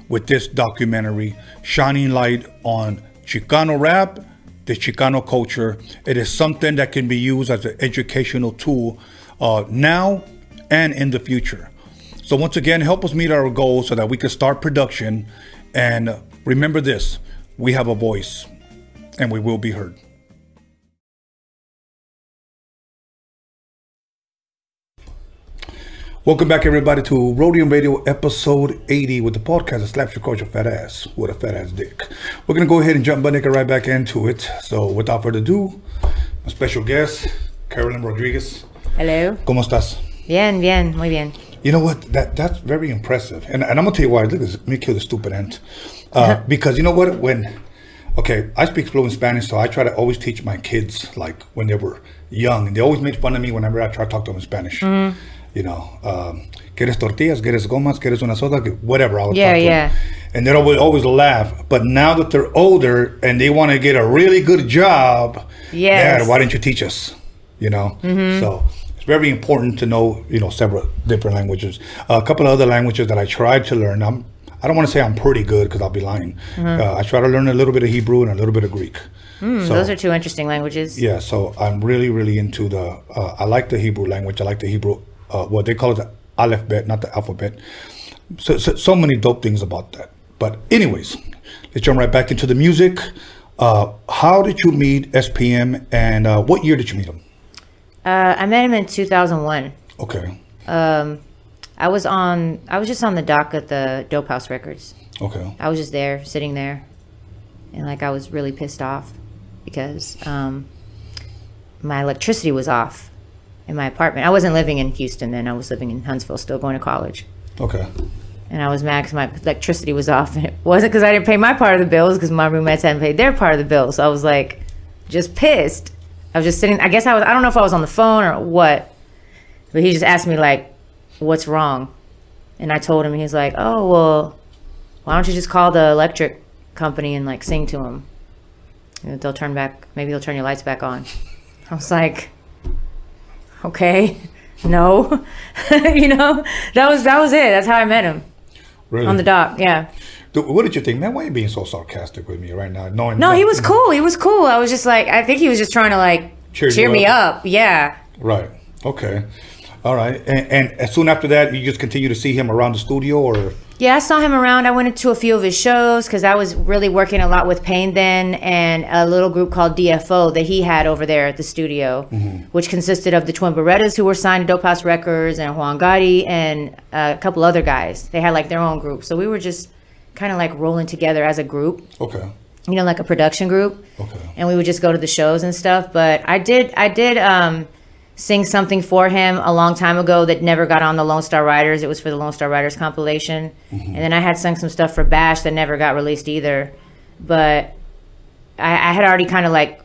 with 0.09 0.27
this 0.27 0.47
documentary 0.47 1.35
shining 1.63 2.11
light 2.11 2.45
on 2.63 3.01
Chicano 3.25 3.79
rap, 3.79 4.19
the 4.65 4.73
Chicano 4.73 5.25
culture. 5.25 5.77
It 6.05 6.17
is 6.17 6.31
something 6.31 6.75
that 6.75 6.91
can 6.91 7.07
be 7.07 7.17
used 7.17 7.49
as 7.49 7.65
an 7.65 7.77
educational 7.79 8.51
tool 8.51 8.99
uh, 9.39 9.63
now 9.69 10.23
and 10.69 10.93
in 10.93 11.11
the 11.11 11.19
future. 11.19 11.69
So, 12.31 12.37
once 12.37 12.55
again, 12.55 12.79
help 12.79 13.03
us 13.03 13.13
meet 13.13 13.29
our 13.29 13.49
goals 13.49 13.89
so 13.89 13.95
that 13.95 14.07
we 14.07 14.15
can 14.15 14.29
start 14.29 14.61
production. 14.61 15.27
And 15.75 16.15
remember 16.45 16.79
this 16.79 17.19
we 17.57 17.73
have 17.73 17.89
a 17.89 17.93
voice 17.93 18.45
and 19.19 19.29
we 19.29 19.41
will 19.41 19.57
be 19.57 19.71
heard. 19.71 19.99
Welcome 26.23 26.47
back, 26.47 26.65
everybody, 26.65 27.01
to 27.01 27.33
Rhodium 27.33 27.67
Radio 27.67 28.01
episode 28.03 28.81
80 28.87 29.19
with 29.19 29.33
the 29.33 29.41
podcast 29.41 29.81
that 29.81 29.87
slaps 29.87 30.15
your 30.15 30.23
culture 30.23 30.45
fat 30.45 30.67
ass 30.67 31.09
with 31.17 31.31
a 31.31 31.33
fat 31.33 31.53
ass 31.53 31.71
dick. 31.71 32.01
We're 32.47 32.55
going 32.55 32.65
to 32.65 32.69
go 32.69 32.79
ahead 32.79 32.95
and 32.95 33.03
jump 33.03 33.23
butt 33.23 33.33
right 33.33 33.67
back 33.67 33.89
into 33.89 34.29
it. 34.29 34.49
So, 34.61 34.89
without 34.89 35.23
further 35.23 35.39
ado, 35.39 35.81
my 36.01 36.47
special 36.47 36.85
guest, 36.85 37.27
Carolyn 37.69 38.01
Rodriguez. 38.01 38.63
Hello. 38.95 39.35
¿Cómo 39.43 39.59
estás? 39.59 39.97
Bien, 40.29 40.61
bien, 40.61 40.95
muy 40.95 41.09
bien. 41.09 41.33
You 41.63 41.71
know 41.71 41.79
what? 41.79 42.01
That 42.13 42.35
That's 42.35 42.59
very 42.59 42.89
impressive. 42.89 43.45
And, 43.47 43.63
and 43.63 43.77
I'm 43.79 43.85
to 43.85 43.91
tell 43.91 44.03
you 44.05 44.09
why. 44.09 44.23
Look 44.23 44.41
at. 44.41 44.49
Let 44.49 44.67
me 44.67 44.77
kill 44.77 44.93
the 44.93 44.99
stupid 44.99 45.31
ant. 45.33 45.59
Uh, 46.11 46.41
because 46.47 46.77
you 46.77 46.83
know 46.83 46.91
what? 46.91 47.19
When, 47.19 47.59
okay, 48.17 48.49
I 48.57 48.65
speak 48.65 48.87
fluent 48.87 49.13
Spanish, 49.13 49.47
so 49.47 49.57
I 49.59 49.67
try 49.67 49.83
to 49.83 49.93
always 49.95 50.17
teach 50.17 50.43
my 50.43 50.57
kids, 50.57 51.15
like, 51.15 51.41
when 51.53 51.67
they 51.67 51.75
were 51.75 52.01
young. 52.29 52.67
And 52.67 52.75
they 52.75 52.81
always 52.81 53.01
made 53.01 53.15
fun 53.17 53.35
of 53.35 53.41
me 53.41 53.51
whenever 53.51 53.81
I 53.81 53.87
try 53.89 54.05
to 54.05 54.09
talk 54.11 54.25
to 54.25 54.31
them 54.31 54.37
in 54.37 54.41
Spanish. 54.41 54.81
You 55.53 55.63
know, 55.63 55.99
um, 56.01 56.47
¿quieres 56.77 56.97
tortillas? 56.97 57.41
¿Quieres 57.41 57.67
gomas? 57.67 57.99
¿Quieres 57.99 58.21
una 58.21 58.37
soda? 58.37 58.59
Whatever. 58.81 59.19
I 59.19 59.25
would 59.27 59.35
Yeah, 59.35 59.47
talk 59.51 59.55
to 59.55 59.61
yeah. 59.63 59.87
them. 59.89 59.97
And 60.33 60.47
they'd 60.47 60.55
always, 60.55 60.77
always 60.79 61.03
laugh. 61.03 61.67
But 61.67 61.83
now 61.83 62.13
that 62.15 62.31
they're 62.31 62.55
older 62.57 63.19
and 63.21 63.39
they 63.39 63.49
want 63.49 63.71
to 63.73 63.77
get 63.77 63.97
a 63.97 64.05
really 64.07 64.41
good 64.41 64.69
job, 64.69 65.45
yeah, 65.73 66.25
why 66.25 66.39
didn't 66.39 66.53
you 66.53 66.59
teach 66.59 66.81
us? 66.81 67.13
You 67.59 67.69
know? 67.69 67.97
So 68.01 68.63
it's 69.01 69.07
very 69.07 69.31
important 69.31 69.79
to 69.79 69.87
know, 69.87 70.23
you 70.29 70.39
know, 70.39 70.51
several 70.51 70.87
different 71.07 71.33
languages. 71.35 71.79
a 72.07 72.21
couple 72.21 72.45
of 72.45 72.51
other 72.53 72.67
languages 72.67 73.07
that 73.07 73.17
I 73.17 73.25
tried 73.25 73.65
to 73.65 73.75
learn. 73.75 74.03
I'm, 74.03 74.25
I 74.61 74.67
don't 74.67 74.75
want 74.75 74.87
to 74.87 74.91
say 74.93 75.01
I'm 75.01 75.15
pretty 75.15 75.43
good 75.43 75.63
because 75.67 75.81
I'll 75.81 75.89
be 75.89 76.01
lying. 76.01 76.37
Uh, 76.55 76.93
I 76.95 77.01
try 77.01 77.19
to 77.19 77.27
learn 77.27 77.47
a 77.47 77.53
little 77.55 77.73
bit 77.73 77.81
of 77.81 77.89
Hebrew 77.89 78.21
and 78.21 78.29
a 78.31 78.35
little 78.35 78.53
bit 78.53 78.63
of 78.63 78.71
Greek. 78.71 78.97
so, 78.97 79.01
Hmm, 79.39 79.57
Those 79.67 79.89
are 79.89 79.95
two 79.95 80.11
interesting 80.11 80.45
languages. 80.45 81.01
yeah, 81.01 81.17
so 81.17 81.55
I'm 81.59 81.83
really, 81.83 82.09
really 82.11 82.37
into 82.37 82.69
the. 82.69 82.99
Uh, 83.15 83.35
I 83.39 83.45
like 83.45 83.69
the 83.69 83.79
Hebrew 83.79 84.05
language. 84.05 84.39
I 84.39 84.43
like 84.43 84.59
the 84.59 84.67
Hebrew, 84.67 85.01
uh, 85.31 85.45
what 85.47 85.65
they 85.65 85.73
call 85.73 85.93
it 85.93 85.95
the 85.95 86.11
alphabet, 86.37 86.85
not 86.85 87.01
the 87.01 87.09
alphabet. 87.15 87.57
So, 88.37 88.59
so, 88.59 88.75
so 88.75 88.95
many 88.95 89.15
dope 89.15 89.41
things 89.41 89.63
about 89.63 89.93
that. 89.93 90.11
But 90.37 90.59
anyways, 90.69 91.17
let's 91.73 91.81
jump 91.85 91.97
right 91.97 92.11
back 92.11 92.29
into 92.29 92.45
the 92.45 92.53
music. 92.55 92.99
Uh, 93.57 93.93
how 94.09 94.43
did 94.43 94.57
you 94.63 94.71
meet 94.71 95.11
SPM, 95.13 95.87
and 95.91 96.27
uh, 96.27 96.39
what 96.43 96.63
year 96.63 96.75
did 96.75 96.91
you 96.91 96.97
meet 96.99 97.07
him? 97.07 97.21
Uh, 98.05 98.35
I 98.37 98.45
met 98.47 98.65
him 98.65 98.73
in 98.73 98.85
2001. 98.85 99.73
Okay, 99.99 100.39
I 101.77 101.87
was 101.87 102.05
on. 102.05 102.59
I 102.67 102.79
was 102.79 102.87
just 102.87 103.03
on 103.03 103.15
the 103.15 103.21
dock 103.21 103.53
at 103.53 103.67
the 103.67 104.05
Dope 104.09 104.27
House 104.27 104.49
Records. 104.49 104.93
okay, 105.21 105.55
I 105.59 105.69
was 105.69 105.79
just 105.79 105.91
there, 105.91 106.23
sitting 106.25 106.53
there, 106.53 106.83
and 107.73 107.85
like 107.85 108.03
I 108.03 108.09
was 108.11 108.31
really 108.31 108.51
pissed 108.51 108.81
off 108.81 109.11
because 109.65 110.17
um, 110.25 110.65
my 111.81 112.01
electricity 112.01 112.51
was 112.51 112.67
off 112.67 113.09
in 113.67 113.75
my 113.75 113.85
apartment. 113.85 114.25
I 114.25 114.29
wasn't 114.31 114.53
living 114.53 114.79
in 114.79 114.91
Houston 114.91 115.31
then. 115.31 115.47
I 115.47 115.53
was 115.53 115.69
living 115.69 115.91
in 115.91 116.03
Huntsville, 116.03 116.37
still 116.37 116.57
going 116.59 116.73
to 116.73 116.79
college. 116.83 117.25
okay, 117.59 117.87
And 118.49 118.61
I 118.61 118.67
was 118.69 118.81
mad 118.83 119.01
because 119.03 119.13
my 119.13 119.29
electricity 119.43 119.93
was 119.93 120.09
off. 120.09 120.35
And 120.35 120.45
it 120.47 120.53
wasn't 120.63 120.91
because 120.91 121.03
I 121.03 121.11
didn't 121.13 121.27
pay 121.27 121.37
my 121.37 121.53
part 121.53 121.75
of 121.75 121.79
the 121.79 121.85
bills, 121.85 122.17
because 122.17 122.31
my 122.31 122.47
roommates 122.47 122.81
hadn't 122.81 123.01
paid 123.01 123.17
their 123.17 123.31
part 123.33 123.53
of 123.53 123.59
the 123.59 123.65
bill. 123.65 123.91
So 123.91 124.03
I 124.03 124.07
was 124.07 124.23
like, 124.23 124.61
just 125.09 125.35
pissed. 125.35 125.93
I 126.33 126.37
was 126.37 126.45
just 126.45 126.59
sitting. 126.59 126.79
I 126.79 126.87
guess 126.87 127.05
I 127.05 127.13
was. 127.13 127.23
I 127.23 127.33
don't 127.33 127.41
know 127.41 127.49
if 127.49 127.57
I 127.57 127.61
was 127.61 127.73
on 127.73 127.81
the 127.81 127.87
phone 127.87 128.23
or 128.23 128.39
what, 128.39 128.93
but 129.71 129.83
he 129.83 129.91
just 129.91 130.03
asked 130.03 130.27
me 130.27 130.37
like, 130.37 130.73
"What's 131.19 131.47
wrong?" 131.47 131.93
And 132.59 132.71
I 132.71 132.77
told 132.77 133.05
him. 133.05 133.13
He's 133.13 133.33
like, 133.33 133.53
"Oh 133.57 133.87
well, 133.87 134.39
why 135.03 135.15
don't 135.15 135.27
you 135.27 135.33
just 135.33 135.49
call 135.49 135.71
the 135.71 135.87
electric 135.87 136.41
company 136.75 137.15
and 137.15 137.25
like 137.25 137.43
sing 137.43 137.65
to 137.67 137.77
them? 137.77 138.05
And 139.03 139.19
they'll 139.19 139.33
turn 139.33 139.53
back. 139.53 139.87
Maybe 139.95 140.11
they'll 140.11 140.21
turn 140.21 140.35
your 140.35 140.45
lights 140.45 140.63
back 140.63 140.83
on." 140.83 141.05
I 141.69 141.75
was 141.75 141.91
like, 141.91 142.29
"Okay, 143.65 144.17
no," 144.63 145.25
you 145.71 146.07
know. 146.07 146.43
That 146.75 146.89
was 146.89 147.03
that 147.03 147.19
was 147.19 147.33
it. 147.33 147.49
That's 147.49 147.67
how 147.67 147.75
I 147.75 147.85
met 147.85 148.03
him 148.05 148.23
really. 148.89 149.07
on 149.07 149.17
the 149.17 149.23
dock. 149.23 149.59
Yeah. 149.59 149.91
What 150.33 150.63
did 150.63 150.75
you 150.75 150.81
think, 150.81 150.99
man? 150.99 151.13
Why 151.13 151.23
are 151.23 151.25
you 151.25 151.31
being 151.31 151.49
so 151.49 151.65
sarcastic 151.65 152.27
with 152.27 152.39
me 152.39 152.53
right 152.53 152.71
now? 152.71 152.87
Knowing 152.87 153.19
No, 153.19 153.29
like, 153.29 153.37
he 153.37 153.45
was 153.45 153.59
cool. 153.59 153.91
He 153.91 153.99
was 153.99 154.15
cool. 154.15 154.45
I 154.45 154.57
was 154.57 154.69
just 154.69 154.85
like, 154.85 155.07
I 155.07 155.23
think 155.23 155.39
he 155.39 155.49
was 155.49 155.57
just 155.57 155.73
trying 155.73 155.91
to 155.91 155.97
like 155.97 156.31
Cheer 156.53 156.71
cheer, 156.71 156.89
me 156.89 157.05
up. 157.05 157.37
up. 157.37 157.41
Yeah. 157.45 157.97
Right. 158.17 158.49
Okay. 158.85 159.25
All 159.83 159.95
right. 159.95 160.21
And, 160.27 160.47
and 160.47 160.71
as 160.73 160.93
soon 160.93 161.09
after 161.09 161.27
that, 161.29 161.53
you 161.53 161.65
just 161.65 161.79
continue 161.79 162.07
to 162.07 162.15
see 162.15 162.33
him 162.33 162.51
around 162.51 162.73
the 162.73 162.79
studio, 162.79 163.19
or 163.19 163.53
Yeah, 163.79 163.95
I 163.95 163.99
saw 163.99 164.19
him 164.19 164.31
around. 164.31 164.67
I 164.67 164.71
went 164.71 164.87
into 164.87 165.09
a 165.09 165.15
few 165.15 165.35
of 165.35 165.41
his 165.41 165.57
shows 165.57 166.05
because 166.05 166.23
I 166.23 166.35
was 166.35 166.53
really 166.55 166.87
working 166.87 167.19
a 167.19 167.27
lot 167.27 167.47
with 167.47 167.63
Payne 167.63 167.93
then 167.93 168.35
and 168.35 168.85
a 168.87 169.05
little 169.09 169.29
group 169.29 169.51
called 169.51 169.75
DFO 169.75 170.33
that 170.35 170.43
he 170.43 170.61
had 170.61 170.85
over 170.85 171.05
there 171.05 171.25
at 171.27 171.37
the 171.37 171.43
studio, 171.43 172.07
mm-hmm. 172.11 172.43
which 172.51 172.69
consisted 172.69 173.13
of 173.13 173.25
the 173.25 173.33
Twin 173.33 173.53
Berettas 173.53 173.97
who 173.97 174.05
were 174.05 174.13
signed 174.13 174.47
to 174.47 174.53
Dope 174.53 174.63
House 174.63 174.85
Records 174.85 175.39
and 175.39 175.57
Juan 175.57 175.79
Gotti 175.79 176.27
and 176.27 176.75
a 176.93 177.17
couple 177.19 177.43
other 177.43 177.63
guys. 177.63 178.07
They 178.09 178.21
had 178.21 178.31
like 178.31 178.49
their 178.49 178.59
own 178.59 178.79
group. 178.79 179.03
So 179.03 179.17
we 179.17 179.25
were 179.25 179.39
just 179.39 179.69
kind 180.15 180.31
of 180.31 180.37
like 180.37 180.53
rolling 180.55 180.87
together 180.87 181.23
as 181.23 181.37
a 181.39 181.43
group, 181.43 181.81
okay, 181.99 182.31
you 182.67 182.75
know, 182.75 182.83
like 182.83 182.99
a 182.99 183.03
production 183.03 183.47
group. 183.47 183.83
okay, 183.99 184.33
and 184.35 184.47
we 184.47 184.55
would 184.55 184.65
just 184.65 184.81
go 184.81 184.91
to 184.91 184.97
the 184.97 185.07
shows 185.07 185.43
and 185.43 185.53
stuff. 185.53 185.91
But 185.93 186.27
I 186.27 186.39
did 186.39 186.73
I 186.75 186.87
did 186.89 187.17
um, 187.17 187.67
sing 188.15 188.45
something 188.45 188.81
for 188.81 189.09
him 189.09 189.37
a 189.37 189.53
long 189.53 189.75
time 189.75 189.97
ago 189.97 190.25
that 190.25 190.41
never 190.41 190.65
got 190.65 190.81
on 190.81 190.95
the 190.95 191.03
Lone 191.03 191.21
Star 191.21 191.43
Ridaz. 191.43 191.83
It 191.83 191.87
was 191.87 191.99
for 191.99 192.09
the 192.09 192.17
Lone 192.17 192.33
Star 192.33 192.49
Ridaz 192.49 192.77
compilation, 192.77 193.51
and 193.71 193.95
then 193.95 194.13
I 194.13 194.19
had 194.19 194.37
sung 194.37 194.55
some 194.55 194.69
stuff 194.69 194.93
for 194.93 195.03
Bash 195.03 195.41
that 195.41 195.53
never 195.53 195.77
got 195.77 195.95
released 195.95 196.27
either. 196.27 196.71
But 197.19 197.73
I, 198.57 198.71
I 198.73 198.93
had 198.93 199.03
already 199.03 199.25
kind 199.25 199.45
of 199.45 199.51
like 199.51 199.81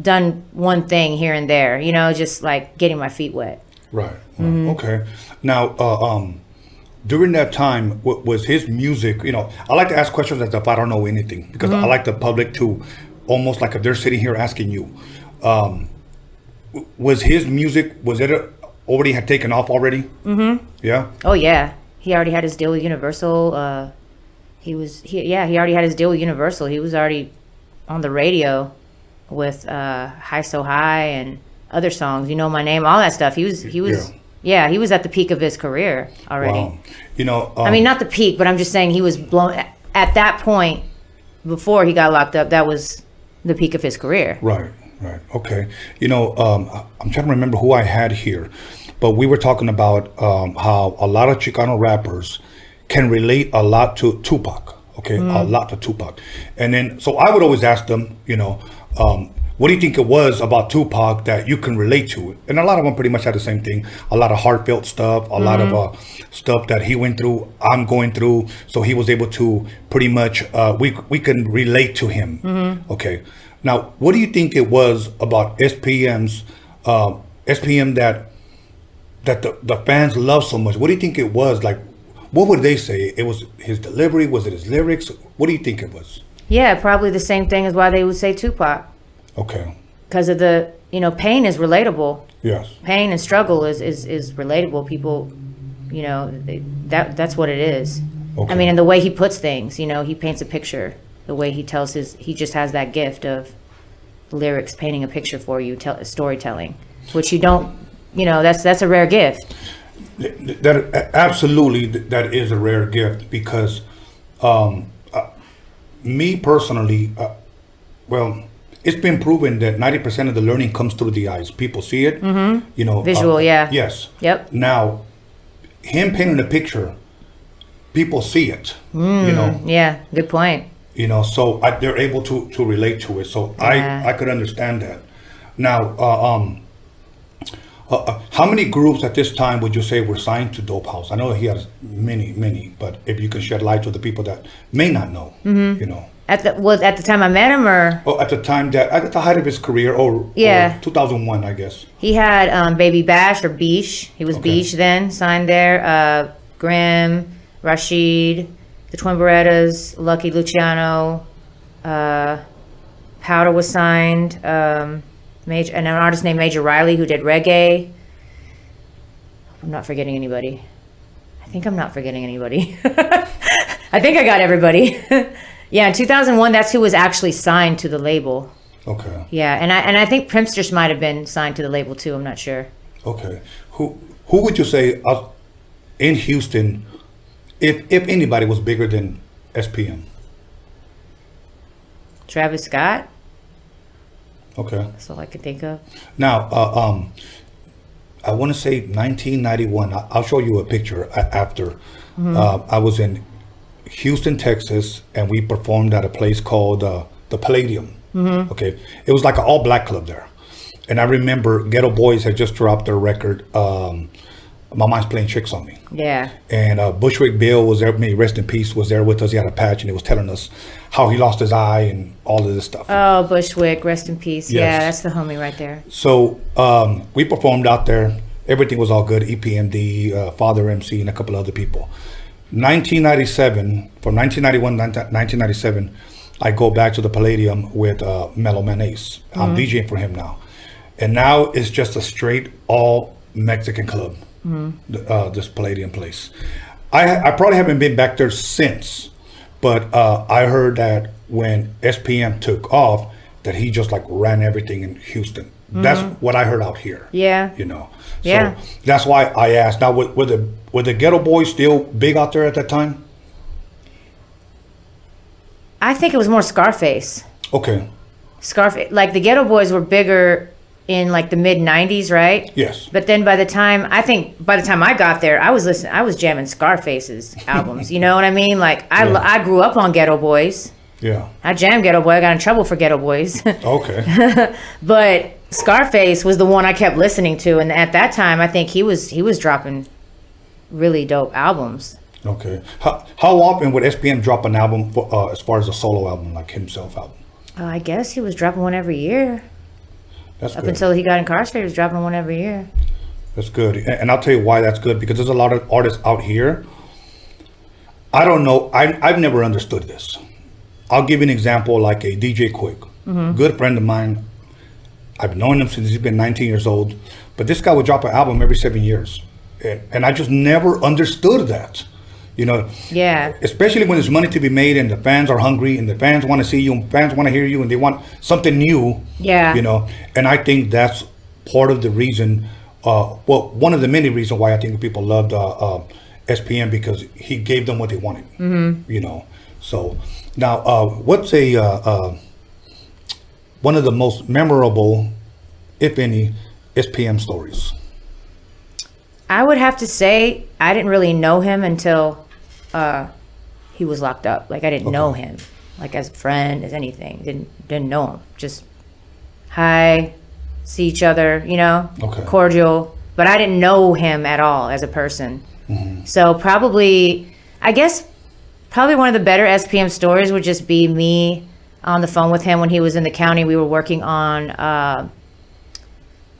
done 0.00 0.44
one 0.52 0.88
thing 0.88 1.16
here 1.16 1.32
and 1.32 1.48
there, 1.48 1.80
you 1.80 1.92
know, 1.92 2.12
just 2.12 2.42
like 2.42 2.76
getting 2.78 2.98
my 2.98 3.08
feet 3.08 3.32
wet. 3.32 3.64
right. 3.92 4.10
right. 4.10 4.20
Mm-hmm. 4.38 4.68
Okay. 4.70 5.06
Now, 5.42 5.74
uh, 5.78 6.16
um, 6.16 6.40
during 7.06 7.32
that 7.32 7.52
time, 7.52 8.02
wa- 8.02 8.18
was 8.18 8.44
his 8.46 8.68
music? 8.68 9.22
You 9.22 9.32
know, 9.32 9.50
I 9.68 9.74
like 9.74 9.88
to 9.88 9.96
ask 9.96 10.12
questions 10.12 10.40
as 10.42 10.52
if 10.54 10.66
I 10.68 10.74
don't 10.76 10.88
know 10.88 11.06
anything 11.06 11.48
because 11.52 11.70
Mm-hmm. 11.70 11.84
I 11.84 11.88
like 11.88 12.04
the 12.04 12.12
public 12.12 12.54
to 12.54 12.82
almost 13.26 13.60
like 13.60 13.74
if 13.74 13.82
they're 13.82 13.94
sitting 13.94 14.20
here 14.20 14.34
asking 14.36 14.70
you. 14.70 14.94
Um, 15.42 15.88
was 16.98 17.22
his 17.22 17.46
music? 17.46 17.94
Was 18.02 18.20
it 18.20 18.30
a, 18.30 18.48
already 18.88 19.12
had 19.12 19.26
taken 19.28 19.52
off 19.52 19.70
already? 19.70 20.02
Mm-hmm. 20.24 20.64
Yeah. 20.82 21.10
Oh 21.24 21.32
yeah, 21.32 21.74
he 21.98 22.14
already 22.14 22.30
had 22.32 22.44
his 22.44 22.56
deal 22.56 22.70
with 22.72 22.82
Universal. 22.82 23.54
Uh, 23.54 23.90
he 24.60 24.74
was 24.74 25.02
he 25.02 25.22
yeah 25.22 25.46
he 25.46 25.56
already 25.56 25.72
had 25.74 25.84
his 25.84 25.94
deal 25.94 26.10
with 26.10 26.20
Universal. 26.20 26.66
He 26.66 26.80
was 26.80 26.94
already 26.94 27.30
on 27.88 28.00
the 28.00 28.10
radio 28.10 28.72
with 29.30 29.66
uh, 29.68 30.08
High 30.08 30.42
So 30.42 30.62
High 30.62 31.04
and 31.20 31.38
other 31.70 31.90
songs. 31.90 32.28
You 32.28 32.36
know 32.36 32.48
my 32.48 32.62
name, 32.62 32.84
all 32.84 32.98
that 32.98 33.12
stuff. 33.12 33.34
He 33.36 33.44
was 33.44 33.62
he 33.62 33.80
was 33.80 34.10
yeah, 34.10 34.16
he 34.68 34.78
was 34.78 34.92
at 34.92 35.02
the 35.02 35.08
peak 35.08 35.32
of 35.32 35.40
his 35.40 35.56
career 35.56 36.08
already. 36.30 36.52
Wow. 36.52 36.78
You 37.16 37.24
know. 37.24 37.52
Um, 37.56 37.66
I 37.66 37.70
mean 37.72 37.82
not 37.82 37.98
the 37.98 38.06
peak, 38.06 38.38
but 38.38 38.46
I'm 38.46 38.58
just 38.58 38.70
saying 38.70 38.92
he 38.92 39.02
was 39.02 39.16
blown 39.16 39.52
at 39.94 40.14
that 40.14 40.40
point 40.40 40.84
before 41.44 41.84
he 41.84 41.92
got 41.92 42.12
locked 42.12 42.36
up. 42.36 42.50
That 42.50 42.64
was 42.64 43.02
the 43.44 43.54
peak 43.54 43.74
of 43.74 43.82
his 43.82 43.96
career. 43.96 44.38
Right, 44.40 44.70
right. 45.00 45.20
Okay. 45.34 45.68
You 45.98 46.06
know, 46.06 46.36
um, 46.36 46.70
I'm 47.00 47.10
trying 47.10 47.26
to 47.26 47.32
remember 47.32 47.58
who 47.58 47.72
I 47.72 47.82
had 47.82 48.12
here, 48.12 48.48
but 49.00 49.12
we 49.12 49.26
were 49.26 49.36
talking 49.36 49.68
about 49.68 50.16
um, 50.22 50.54
how 50.54 50.94
a 51.00 51.08
lot 51.08 51.28
of 51.28 51.38
Chicano 51.38 51.76
rappers 51.78 52.38
can 52.88 53.10
relate 53.10 53.50
a 53.52 53.64
lot 53.64 53.96
to 53.98 54.20
Tupac. 54.22 54.74
Okay, 54.98 55.16
a 55.18 55.44
lot 55.44 55.68
to 55.68 55.76
Tupac. 55.76 56.18
And 56.56 56.72
then, 56.72 57.00
so 57.00 57.18
I 57.18 57.32
would 57.32 57.42
always 57.42 57.62
ask 57.62 57.86
them, 57.86 58.16
you 58.26 58.36
know, 58.36 58.60
um, 58.98 59.34
what 59.58 59.68
do 59.68 59.74
you 59.74 59.80
think 59.80 59.96
it 59.96 60.06
was 60.06 60.40
about 60.42 60.68
Tupac 60.68 61.24
that 61.24 61.48
you 61.48 61.56
can 61.56 61.78
relate 61.78 62.10
to? 62.10 62.36
And 62.46 62.58
a 62.58 62.64
lot 62.64 62.78
of 62.78 62.84
them 62.84 62.94
pretty 62.94 63.08
much 63.08 63.24
had 63.24 63.34
the 63.34 63.40
same 63.40 63.62
thing. 63.62 63.86
A 64.10 64.16
lot 64.16 64.30
of 64.30 64.38
heartfelt 64.38 64.84
stuff, 64.84 65.28
a 65.30 65.38
lot 65.38 65.60
of 65.60 65.72
uh, 65.72 65.96
stuff 66.30 66.66
that 66.66 66.82
he 66.82 66.94
went 66.94 67.16
through, 67.18 67.50
I'm 67.60 67.86
going 67.86 68.12
through. 68.12 68.48
So 68.66 68.82
he 68.82 68.92
was 68.92 69.08
able 69.08 69.28
to 69.28 69.66
pretty 69.88 70.08
much, 70.08 70.42
uh, 70.52 70.76
we, 70.78 70.96
we 71.08 71.18
can 71.20 71.50
relate 71.50 71.96
to 71.96 72.08
him. 72.08 72.84
Okay. 72.90 73.22
Now, 73.62 73.94
what 73.98 74.12
do 74.12 74.18
you 74.18 74.26
think 74.26 74.54
it 74.54 74.68
was 74.68 75.08
about 75.20 75.58
SPM's, 75.58 76.44
uh, 76.84 77.14
SPM 77.46 77.94
that 77.94 78.32
that 79.24 79.42
the, 79.42 79.58
the 79.62 79.76
fans 79.78 80.16
love 80.16 80.44
so 80.44 80.58
much? 80.58 80.76
What 80.76 80.86
do 80.86 80.92
you 80.92 81.00
think 81.00 81.18
it 81.18 81.32
was? 81.32 81.64
Like, 81.64 81.80
what 82.30 82.46
would 82.46 82.62
they 82.62 82.76
say? 82.76 83.12
It 83.16 83.24
was 83.24 83.44
his 83.58 83.78
delivery? 83.78 84.26
Was 84.26 84.46
it 84.46 84.52
his 84.52 84.68
lyrics? 84.68 85.08
What 85.36 85.46
do 85.46 85.52
you 85.52 85.58
think 85.58 85.82
it 85.82 85.92
was? 85.92 86.20
Yeah, 86.48 86.80
probably 86.80 87.10
the 87.10 87.18
same 87.18 87.48
thing 87.48 87.66
as 87.66 87.74
why 87.74 87.90
they 87.90 88.04
would 88.04 88.16
say 88.16 88.32
Tupac 88.32 88.86
Okay. 89.38 89.76
because 90.08 90.28
of 90.28 90.38
the 90.38 90.72
you 90.90 91.00
know 91.00 91.10
pain 91.10 91.44
is 91.44 91.58
relatable. 91.58 92.22
Yes. 92.42 92.72
pain 92.84 93.10
and 93.10 93.20
struggle 93.20 93.64
is 93.64 93.80
is, 93.80 94.06
is 94.06 94.32
relatable. 94.32 94.86
People, 94.86 95.32
you 95.90 96.02
know, 96.02 96.30
they, 96.30 96.58
that 96.86 97.16
that's 97.16 97.36
what 97.36 97.48
it 97.48 97.58
is. 97.58 98.00
Okay. 98.38 98.52
I 98.52 98.56
mean, 98.56 98.68
and 98.68 98.78
the 98.78 98.84
way 98.84 99.00
he 99.00 99.10
puts 99.10 99.38
things, 99.38 99.80
you 99.80 99.86
know, 99.86 100.02
he 100.02 100.14
paints 100.14 100.42
a 100.42 100.44
picture. 100.44 100.94
The 101.26 101.34
way 101.34 101.50
he 101.50 101.62
tells 101.64 101.94
his, 101.94 102.14
he 102.14 102.34
just 102.34 102.52
has 102.52 102.72
that 102.72 102.92
gift 102.92 103.24
of 103.24 103.52
lyrics 104.30 104.74
painting 104.74 105.02
a 105.02 105.08
picture 105.08 105.38
for 105.38 105.60
you, 105.60 105.74
tell, 105.74 106.04
storytelling, 106.04 106.76
which 107.12 107.32
you 107.32 107.38
don't, 107.38 107.76
you 108.14 108.24
know, 108.24 108.42
that's 108.42 108.62
that's 108.62 108.82
a 108.82 108.88
rare 108.88 109.06
gift. 109.06 109.54
That 110.18 111.10
absolutely 111.14 111.86
that 111.86 112.34
is 112.34 112.52
a 112.52 112.56
rare 112.56 112.86
gift 112.86 113.30
because, 113.30 113.80
um, 114.40 114.90
uh, 115.12 115.30
me 116.04 116.36
personally, 116.36 117.12
uh, 117.18 117.34
well, 118.08 118.45
it's 118.86 119.00
been 119.06 119.18
proven 119.20 119.58
that 119.58 119.78
ninety 119.78 119.98
percent 119.98 120.28
of 120.30 120.34
the 120.34 120.40
learning 120.50 120.72
comes 120.72 120.94
through 120.94 121.12
the 121.12 121.28
eyes. 121.28 121.50
People 121.50 121.82
see 121.82 122.06
it, 122.10 122.14
you 122.76 122.84
know, 122.84 122.96
Mm-hmm. 123.02 123.04
Visual, 123.04 123.36
uh, 123.36 123.40
yeah. 123.52 123.68
Yes. 123.72 124.08
Yep. 124.20 124.52
Now, 124.52 124.82
him 125.82 126.12
painting 126.16 126.40
a 126.40 126.48
picture, 126.56 126.94
people 127.92 128.20
see 128.22 128.50
it. 128.56 128.74
You 128.94 129.32
know, 129.38 129.60
Yeah, 129.66 129.98
good 130.14 130.28
point. 130.28 130.64
you 130.94 131.06
know, 131.08 131.22
so 131.22 131.42
I, 131.62 131.70
they're 131.80 131.98
able 132.08 132.22
to 132.22 132.48
to 132.56 132.64
relate 132.64 132.98
to 133.06 133.20
it. 133.20 133.26
So 133.26 133.40
Yeah. 133.58 134.04
I 134.04 134.10
I 134.10 134.12
could 134.18 134.28
understand 134.28 134.82
that. 134.82 134.98
Now, 135.58 135.78
uh, 135.98 136.34
um, 136.34 136.44
uh, 137.90 137.96
uh, 137.96 138.20
how 138.38 138.46
many 138.46 138.64
groups 138.78 139.04
at 139.04 139.14
this 139.14 139.32
time 139.34 139.60
would 139.60 139.74
you 139.76 139.82
say 139.82 140.00
were 140.00 140.18
signed 140.18 140.52
to 140.56 140.62
Dope 140.62 140.86
House? 140.94 141.12
I 141.12 141.16
know 141.16 141.32
he 141.32 141.46
has 141.46 141.66
many, 141.82 142.32
many, 142.36 142.72
but 142.78 142.92
if 143.06 143.20
you 143.20 143.28
can 143.28 143.40
shed 143.40 143.62
light 143.62 143.82
to 143.84 143.90
the 143.90 143.98
people 143.98 144.24
that 144.24 144.40
may 144.72 144.90
not 144.90 145.08
know, 145.16 145.32
Mm-hmm. 145.44 145.80
you 145.80 145.86
know. 145.86 146.04
At 146.28 146.42
the 146.42 146.54
well, 146.58 146.82
at 146.82 146.96
the 146.96 147.02
time 147.04 147.22
I 147.22 147.28
met 147.28 147.52
him, 147.52 147.68
or 147.68 148.02
Oh, 148.04 148.18
at 148.18 148.28
the 148.30 148.42
time 148.42 148.72
that 148.72 148.90
at 148.90 149.12
the 149.12 149.20
height 149.20 149.36
of 149.38 149.44
his 149.44 149.58
career, 149.60 149.94
or 149.94 150.28
Yeah. 150.34 150.76
or 150.76 150.80
2001, 150.82 151.44
I 151.44 151.52
guess. 151.52 151.86
he 151.98 152.14
had 152.14 152.48
um, 152.48 152.76
Baby 152.76 153.02
Bash 153.02 153.44
or 153.44 153.50
Beesh. 153.50 154.10
He 154.18 154.24
was 154.24 154.36
Okay. 154.38 154.60
Beesh 154.60 154.72
then, 154.72 155.10
signed 155.12 155.48
there. 155.48 155.84
Uh, 155.86 156.32
Grimm, 156.58 157.28
Rashid, 157.62 158.48
the 158.90 158.96
Twin 158.96 159.16
Berettas, 159.18 159.94
Lucky 159.98 160.30
Luciano, 160.32 161.24
uh, 161.84 162.38
Powder 163.20 163.52
was 163.52 163.68
signed. 163.68 164.44
Um, 164.44 165.02
Major 165.48 165.74
and 165.76 165.86
an 165.86 165.94
artist 165.94 166.24
named 166.24 166.40
Major 166.40 166.60
Riley 166.60 166.96
who 166.96 167.06
did 167.06 167.20
reggae. 167.20 167.92
I'm 169.62 169.70
not 169.70 169.86
forgetting 169.86 170.16
anybody. 170.16 170.60
I 171.44 171.46
think 171.48 171.66
I'm 171.66 171.76
not 171.76 171.94
forgetting 171.94 172.24
anybody. 172.24 172.76
I 172.84 174.00
think 174.00 174.18
I 174.18 174.24
got 174.24 174.40
everybody. 174.40 175.00
yeah, 175.70 175.88
in 175.88 175.92
2001, 175.94 176.52
that's 176.52 176.72
who 176.72 176.80
was 176.80 176.94
actually 176.94 177.32
signed 177.32 177.78
to 177.80 177.88
the 177.88 177.98
label. 177.98 178.50
Okay, 178.86 179.26
Yeah, 179.30 179.56
and 179.60 179.72
I 179.72 179.80
and 179.80 179.96
I 179.98 180.06
think 180.06 180.28
Primsters 180.30 180.70
might 180.72 180.90
have 180.90 181.00
been 181.00 181.26
signed 181.26 181.56
to 181.56 181.62
the 181.62 181.68
label 181.68 181.94
too. 181.96 182.14
I'm 182.14 182.22
not 182.22 182.38
sure. 182.38 182.68
okay. 183.04 183.40
Who 183.72 183.98
who 184.26 184.42
would 184.44 184.56
you 184.58 184.64
say 184.64 185.02
uh, 185.04 185.24
in 185.98 186.14
Houston, 186.14 186.84
if 187.60 187.82
if 187.90 188.06
anybody 188.06 188.46
was 188.46 188.60
bigger 188.60 188.86
than 188.86 189.18
SPM? 189.54 190.02
Travis 192.28 192.64
Scott. 192.64 193.08
Okay. 194.58 194.76
That's 194.78 195.10
all 195.10 195.18
I 195.18 195.26
could 195.26 195.42
think 195.42 195.62
of. 195.62 195.80
Now, 196.16 196.48
uh, 196.50 196.88
um, 196.90 197.12
I 198.24 198.32
want 198.32 198.52
to 198.54 198.58
say 198.58 198.80
1991. 198.80 199.92
I- 199.92 200.06
I'll 200.10 200.22
show 200.22 200.38
you 200.38 200.58
a 200.58 200.64
picture 200.64 201.08
after. 201.12 201.76
Uh, 202.18 202.60
I 202.70 202.78
was 202.78 202.98
in 202.98 203.22
Houston, 203.90 204.36
Texas, 204.36 205.02
and 205.14 205.30
we 205.30 205.40
performed 205.40 205.94
at 205.94 206.04
a 206.04 206.08
place 206.08 206.40
called 206.40 206.82
uh, 206.84 207.04
the 207.30 207.38
Palladium. 207.38 207.94
Okay, 208.14 208.78
it 209.04 209.12
was 209.12 209.24
like 209.24 209.36
an 209.36 209.44
all-black 209.44 209.84
club 209.86 210.06
there, 210.06 210.26
and 210.88 210.98
I 210.98 211.04
remember 211.04 211.62
Geto 211.64 211.94
Boys 211.94 212.24
had 212.24 212.34
just 212.34 212.54
dropped 212.54 212.86
their 212.86 212.96
record. 212.98 213.44
Um, 213.54 214.08
My 214.74 214.86
mind's 214.86 215.06
playing 215.06 215.28
tricks 215.28 215.52
on 215.52 215.64
me. 215.66 215.78
Yeah. 215.92 216.30
And 216.50 216.80
uh, 216.80 216.92
Bushwick 216.92 217.38
Bill 217.38 217.64
was 217.66 217.80
there. 217.80 217.92
He 217.96 218.14
rest 218.14 218.36
in 218.38 218.46
peace. 218.46 218.74
Was 218.74 218.88
there 218.88 219.04
with 219.04 219.20
us. 219.22 219.30
He 219.32 219.36
had 219.36 219.46
a 219.46 219.52
patch, 219.52 219.82
and 219.82 219.88
he 219.90 219.92
was 219.92 220.02
telling 220.02 220.28
us 220.30 220.48
how 220.90 221.08
he 221.10 221.16
lost 221.18 221.40
his 221.40 221.52
eye 221.52 221.82
and 221.92 222.14
all 222.24 222.46
of 222.48 222.54
this 222.54 222.64
stuff. 222.64 222.86
Oh, 222.88 223.22
Bushwick, 223.28 223.84
rest 223.84 224.08
in 224.08 224.16
peace. 224.18 224.50
Yeah, 224.50 224.78
that's 224.78 225.00
the 225.02 225.10
homie 225.10 225.38
right 225.38 225.56
there. 225.58 225.82
So 225.88 226.40
um, 226.56 227.02
we 227.14 227.24
performed 227.24 227.66
out 227.66 227.84
there. 227.86 228.18
Everything 228.48 228.78
was 228.78 228.90
all 228.90 229.04
good. 229.04 229.22
EPMD, 229.22 230.12
uh, 230.14 230.30
Father 230.32 230.68
MC, 230.70 231.00
and 231.00 231.10
a 231.10 231.12
couple 231.12 231.36
other 231.36 231.52
people. 231.52 231.88
1997, 232.52 233.90
from 234.02 234.14
1991 234.14 234.76
to 234.92 235.00
1997, 235.10 235.90
I 236.40 236.50
go 236.52 236.70
back 236.70 236.92
to 236.94 237.00
the 237.00 237.08
Palladium 237.08 237.74
with 237.74 238.02
uh, 238.02 238.28
Mellow. 238.36 238.60
I'm 238.60 239.56
DJing 239.56 239.88
for 239.88 239.96
him 239.96 240.14
now. 240.14 240.38
And 240.98 241.12
now 241.12 241.44
it's 241.52 241.70
just 241.70 241.96
a 241.96 242.00
straight 242.00 242.50
all 242.68 243.16
Mexican 243.34 243.86
club, 243.86 244.16
th- 244.90 245.06
uh, 245.06 245.28
this 245.30 245.48
Palladium 245.48 245.90
place. 245.90 246.30
I, 246.92 247.16
I 247.28 247.30
probably 247.32 247.56
haven't 247.56 247.78
been 247.78 247.96
back 247.96 248.16
there 248.16 248.30
since, 248.30 249.10
but 249.60 249.92
uh, 249.92 250.24
I 250.28 250.46
heard 250.46 250.76
that 250.76 251.10
when 251.28 251.74
SPM 251.82 252.40
took 252.40 252.72
off, 252.72 253.12
that 253.42 253.54
he 253.54 253.70
just 253.70 253.92
like 253.92 254.04
ran 254.08 254.42
everything 254.42 254.82
in 254.82 254.96
Houston. 254.96 255.50
That's 255.68 256.00
what 256.22 256.36
I 256.36 256.44
heard 256.44 256.62
out 256.62 256.78
here 256.78 257.08
Yeah. 257.12 257.50
you 257.56 257.64
know. 257.64 257.90
Yeah. 258.22 258.54
So 258.60 258.66
that's 258.84 259.04
why 259.04 259.24
I 259.24 259.50
asked. 259.54 259.80
Now, 259.80 259.90
with, 259.92 260.14
were 260.16 260.24
the 260.24 260.48
were 260.76 260.82
the 260.82 260.92
Geto 260.92 261.24
Boys 261.24 261.50
still 261.50 261.84
big 261.84 262.18
out 262.18 262.32
there 262.32 262.44
at 262.44 262.54
that 262.54 262.68
time? 262.68 263.02
I 265.80 265.94
think 265.94 266.12
it 266.12 266.18
was 266.18 266.28
more 266.28 266.42
Scarface. 266.42 267.24
Okay. 267.50 267.88
Scarface, 268.40 268.92
like 268.92 269.14
the 269.14 269.20
Geto 269.22 269.48
Boys 269.48 269.72
were 269.72 269.80
bigger 269.80 270.50
in 270.86 271.10
like 271.10 271.30
the 271.30 271.36
mid 271.36 271.56
'90s, 271.56 272.12
right? 272.12 272.52
Yes. 272.54 272.90
But 272.92 273.06
then 273.06 273.24
by 273.24 273.36
the 273.36 273.46
time 273.46 273.88
I 273.90 274.02
think 274.02 274.44
by 274.44 274.60
the 274.60 274.66
time 274.66 274.82
I 274.82 274.92
got 274.92 275.22
there, 275.22 275.40
I 275.40 275.50
was 275.50 275.64
listening. 275.64 275.92
I 275.92 276.02
was 276.02 276.14
jamming 276.14 276.44
Scarface's 276.44 277.34
albums. 277.46 277.90
You 277.90 277.98
know 277.98 278.14
what 278.14 278.24
I 278.24 278.30
mean? 278.30 278.58
Like 278.58 278.84
I 278.92 279.08
Yeah. 279.08 279.18
I 279.18 279.42
grew 279.42 279.60
up 279.62 279.78
on 279.78 279.94
Geto 279.94 280.20
Boys. 280.20 280.72
Yeah. 281.00 281.30
I 281.42 281.54
jammed 281.54 281.84
Geto 281.86 282.04
Boy. 282.04 282.16
I 282.16 282.20
got 282.20 282.32
in 282.32 282.38
trouble 282.38 282.64
for 282.64 282.76
Geto 282.76 283.00
Boys. 283.00 283.42
Okay. 283.64 284.54
but 284.82 285.38
Scarface 285.48 286.22
was 286.22 286.36
the 286.36 286.44
one 286.44 286.66
I 286.66 286.74
kept 286.74 286.98
listening 286.98 287.38
to, 287.38 287.60
and 287.60 287.72
at 287.72 287.92
that 287.92 288.12
time, 288.12 288.42
I 288.42 288.48
think 288.48 288.68
he 288.68 288.82
was 288.82 289.08
he 289.08 289.22
was 289.22 289.38
dropping 289.38 289.86
really 290.70 291.04
dope 291.04 291.34
albums. 291.36 291.96
okay. 292.24 292.62
How 292.80 293.04
how 293.18 293.40
often 293.40 293.72
would 293.72 293.82
SPM 293.84 294.22
drop 294.22 294.44
an 294.44 294.56
album 294.56 294.92
for 294.92 295.08
uh, 295.14 295.26
as 295.32 295.40
far 295.40 295.58
as 295.58 295.68
a 295.68 295.72
solo 295.72 296.08
album, 296.08 296.34
like 296.34 296.50
himself 296.50 296.96
album? 296.96 297.16
Uh, 297.58 297.64
I 297.64 297.78
guess 297.78 298.12
he 298.12 298.20
was 298.20 298.34
dropping 298.34 298.62
one 298.62 298.74
every 298.74 298.98
year 298.98 299.42
That's 300.40 300.54
up 300.56 300.62
good. 300.64 300.70
until 300.70 300.92
he 300.92 301.02
got 301.02 301.18
incarcerated. 301.18 301.62
He 301.62 301.64
was 301.64 301.74
dropping 301.74 302.02
one 302.02 302.14
every 302.14 302.38
year. 302.38 302.68
That's 303.34 303.48
good. 303.50 303.76
And, 303.76 303.88
and 303.88 304.10
I'll 304.10 304.20
tell 304.20 304.34
you 304.34 304.42
why 304.42 304.60
that's 304.60 304.78
good 304.78 304.98
because 305.00 305.16
there's 305.16 305.28
a 305.30 305.34
lot 305.34 305.52
of 305.52 305.70
artists 305.72 305.98
out 306.04 306.22
here. 306.22 306.64
I 308.12 308.24
don't 308.24 308.44
know. 308.44 308.70
I 308.72 308.98
I've 309.06 309.18
never 309.18 309.44
understood 309.44 309.84
this. 309.84 310.18
I'll 310.90 311.04
give 311.06 311.20
you 311.20 311.24
an 311.24 311.30
example, 311.30 311.80
like 311.80 312.04
a 312.04 312.16
DJ 312.16 312.50
Quik, 312.52 313.36
good 313.36 313.56
friend 313.58 313.76
of 313.76 313.82
mine. 313.84 314.24
I've 315.18 315.36
known 315.36 315.60
him 315.60 315.68
since 315.68 315.88
he's 315.88 315.98
been 315.98 316.16
19 316.16 316.46
years 316.46 316.66
old, 316.66 316.94
but 317.36 317.46
this 317.46 317.60
guy 317.60 317.72
would 317.72 317.86
drop 317.86 318.04
an 318.04 318.10
album 318.10 318.40
every 318.42 318.54
seven 318.56 318.82
years, 318.82 319.22
and, 319.64 319.80
and 319.92 320.06
I 320.06 320.12
just 320.12 320.30
never 320.30 320.82
understood 320.82 321.48
that. 321.48 321.84
You 322.36 322.44
know, 322.44 322.68
Yeah. 322.90 323.32
especially 323.40 323.86
when 323.86 323.96
there's 323.96 324.10
money 324.10 324.28
to 324.28 324.38
be 324.40 324.50
made 324.50 324.76
and 324.76 324.90
the 324.90 324.96
fans 324.98 325.30
are 325.30 325.38
hungry 325.38 325.78
and 325.78 325.88
the 325.88 325.94
fans 325.94 326.26
want 326.26 326.42
to 326.42 326.44
see 326.46 326.60
you 326.60 326.72
and 326.74 326.90
fans 326.90 327.14
want 327.14 327.26
to 327.28 327.30
hear 327.32 327.46
you 327.46 327.62
and 327.62 327.70
they 327.70 327.76
want 327.76 328.04
something 328.20 328.58
new. 328.58 329.00
Yeah. 329.18 329.54
You 329.54 329.62
know, 329.62 329.88
and 330.14 330.28
I 330.28 330.36
think 330.36 330.70
that's 330.70 331.04
part 331.50 331.70
of 331.70 331.80
the 331.80 331.88
reason. 331.88 332.46
Uh, 332.84 333.16
well, 333.26 333.48
one 333.50 333.72
of 333.72 333.80
the 333.80 333.88
many 333.88 334.10
reasons 334.10 334.38
why 334.38 334.52
I 334.52 334.58
think 334.58 334.78
people 334.82 335.02
loved 335.02 335.32
uh, 335.32 335.48
uh, 335.48 335.82
SPM 336.28 336.70
because 336.70 337.06
he 337.14 337.38
gave 337.38 337.64
them 337.64 337.78
what 337.78 337.88
they 337.88 337.96
wanted. 337.96 338.24
Mm-hmm. 338.38 338.90
You 338.90 339.00
know, 339.00 339.24
so 339.60 339.96
now 340.36 340.58
uh, 340.58 340.86
what's 340.90 341.32
a 341.32 341.56
uh, 341.56 341.62
uh, 341.62 342.18
one 343.62 343.76
of 343.76 343.84
the 343.84 343.92
most 343.92 344.28
memorable, 344.28 345.10
if 345.80 345.98
any, 345.98 346.34
SPM 346.76 347.18
stories? 347.18 347.72
I 349.28 349.42
would 349.44 349.58
have 349.58 349.76
to 349.78 349.86
say 349.86 350.46
I 350.60 350.72
didn't 350.74 350.88
really 350.90 351.12
know 351.12 351.40
him 351.40 351.64
until 351.64 352.26
uh, 352.72 353.08
he 353.74 353.84
was 353.84 354.00
locked 354.00 354.26
up. 354.26 354.50
Like 354.50 354.64
I 354.64 354.70
didn't 354.70 354.90
know 354.92 355.12
him, 355.12 355.36
like 355.78 355.94
as 355.94 356.08
a 356.08 356.12
friend, 356.12 356.64
as 356.64 356.72
anything. 356.72 357.22
Didn't 357.24 357.68
didn't 357.68 357.88
know 357.88 358.06
him. 358.06 358.20
Just 358.36 358.64
hi, 359.50 360.14
see 360.64 360.86
each 360.86 361.02
other, 361.02 361.42
you 361.46 361.56
know, 361.56 361.90
Okay. 362.02 362.24
cordial. 362.24 362.96
But 363.16 363.26
I 363.26 363.38
didn't 363.38 363.58
know 363.58 363.94
him 363.94 364.26
at 364.26 364.40
all 364.40 364.68
as 364.68 364.82
a 364.82 364.88
person. 364.88 365.42
So 366.04 366.34
probably, 366.34 367.34
I 367.60 367.72
guess, 367.72 368.06
probably 368.70 368.94
one 368.94 369.08
of 369.08 369.14
the 369.14 369.24
better 369.24 369.44
SPM 369.44 369.90
stories 369.90 370.30
would 370.30 370.44
just 370.44 370.68
be 370.68 370.86
me 370.86 371.48
on 371.82 372.02
the 372.02 372.06
phone 372.06 372.30
with 372.30 372.42
him 372.42 372.60
when 372.60 372.68
he 372.68 372.78
was 372.78 372.94
in 372.94 373.02
the 373.02 373.10
county. 373.10 373.44
We 373.44 373.56
were 373.56 373.64
working 373.66 374.02
on. 374.04 374.50
Uh, 374.50 375.08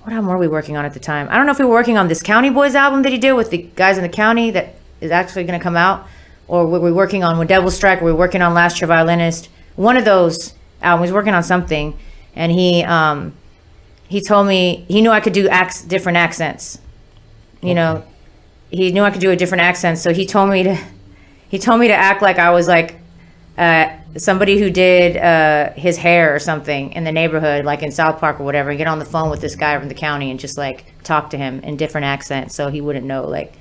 what 0.07 0.13
album 0.13 0.31
were 0.31 0.39
we 0.39 0.47
working 0.47 0.77
on 0.77 0.85
at 0.85 0.95
the 0.95 1.01
time? 1.01 1.27
I 1.29 1.37
don't 1.37 1.47
know 1.47 1.53
if 1.53 1.59
we 1.59 1.65
were 1.65 1.73
working 1.73 1.99
on 1.99 2.07
this 2.07 2.23
County 2.23 2.49
Boys 2.49 2.77
album 2.77 3.03
that 3.03 3.11
he 3.11 3.19
did 3.19 3.33
with 3.33 3.51
the 3.51 3.59
guys 3.59 3.99
in 3.99 4.05
the 4.05 4.09
county 4.09 4.53
that 4.53 4.77
is 5.01 5.11
actually 5.11 5.43
going 5.43 5.59
to 5.59 5.63
come 5.63 5.77
out, 5.77 6.07
or 6.47 6.65
were 6.65 6.79
we 6.79 6.93
working 6.93 7.25
on 7.25 7.39
When 7.39 7.49
Devil 7.49 7.73
Strike? 7.73 8.01
Were 8.01 8.13
we 8.13 8.17
working 8.17 8.41
on 8.41 8.55
Last 8.55 8.77
Chair 8.77 8.87
Violinist? 8.87 9.49
One 9.75 9.97
of 9.97 10.05
those 10.05 10.55
albums. 10.81 11.09
He 11.09 11.13
was 11.13 11.13
working 11.13 11.35
on 11.35 11.43
something, 11.43 11.99
and 12.37 12.53
he 12.53 12.85
um, 12.85 13.35
he 14.07 14.21
told 14.21 14.47
me 14.47 14.85
he 14.87 15.01
knew 15.01 15.11
I 15.11 15.19
could 15.19 15.33
do 15.33 15.49
ac- 15.51 15.89
different 15.89 16.19
accents. 16.19 16.79
You 17.61 17.75
know, 17.75 18.05
he 18.71 18.93
knew 18.93 19.03
I 19.03 19.11
could 19.11 19.21
do 19.21 19.33
a 19.33 19.37
different 19.37 19.63
accent, 19.63 19.99
so 19.99 20.15
he 20.15 20.25
told 20.25 20.51
me 20.51 20.63
to 20.63 20.79
he 21.49 21.59
told 21.59 21.81
me 21.81 21.89
to 21.89 21.95
act 21.95 22.23
like 22.23 22.39
I 22.39 22.51
was 22.51 22.69
like 22.69 22.95
uh, 23.59 23.89
somebody 24.19 24.59
who 24.59 24.71
did 24.71 25.17
uh, 25.17 25.73
his 25.73 25.97
hair 25.97 26.35
or 26.35 26.39
something 26.39 26.93
in 26.93 27.05
the 27.05 27.13
neighborhood, 27.13 27.65
like 27.65 27.83
in 27.83 27.91
South 27.91 28.19
Park 28.19 28.41
or 28.41 28.45
whatever, 28.45 28.71
and 28.71 28.79
get 28.79 28.87
on 28.87 28.99
the 28.99 29.05
phone 29.05 29.31
with 29.31 29.41
this 29.41 29.57
guy 29.57 29.79
from 29.79 29.89
the 29.89 29.95
county 29.95 30.31
and 30.31 30.41
just 30.41 30.57
like 30.57 30.87
talk 31.03 31.31
to 31.31 31.37
him 31.39 31.61
in 31.61 31.77
different 31.77 32.05
accents 32.05 32.55
so 32.55 32.69
he 32.69 32.81
wouldn't 32.81 33.07
know. 33.07 33.27
Like, 33.27 33.55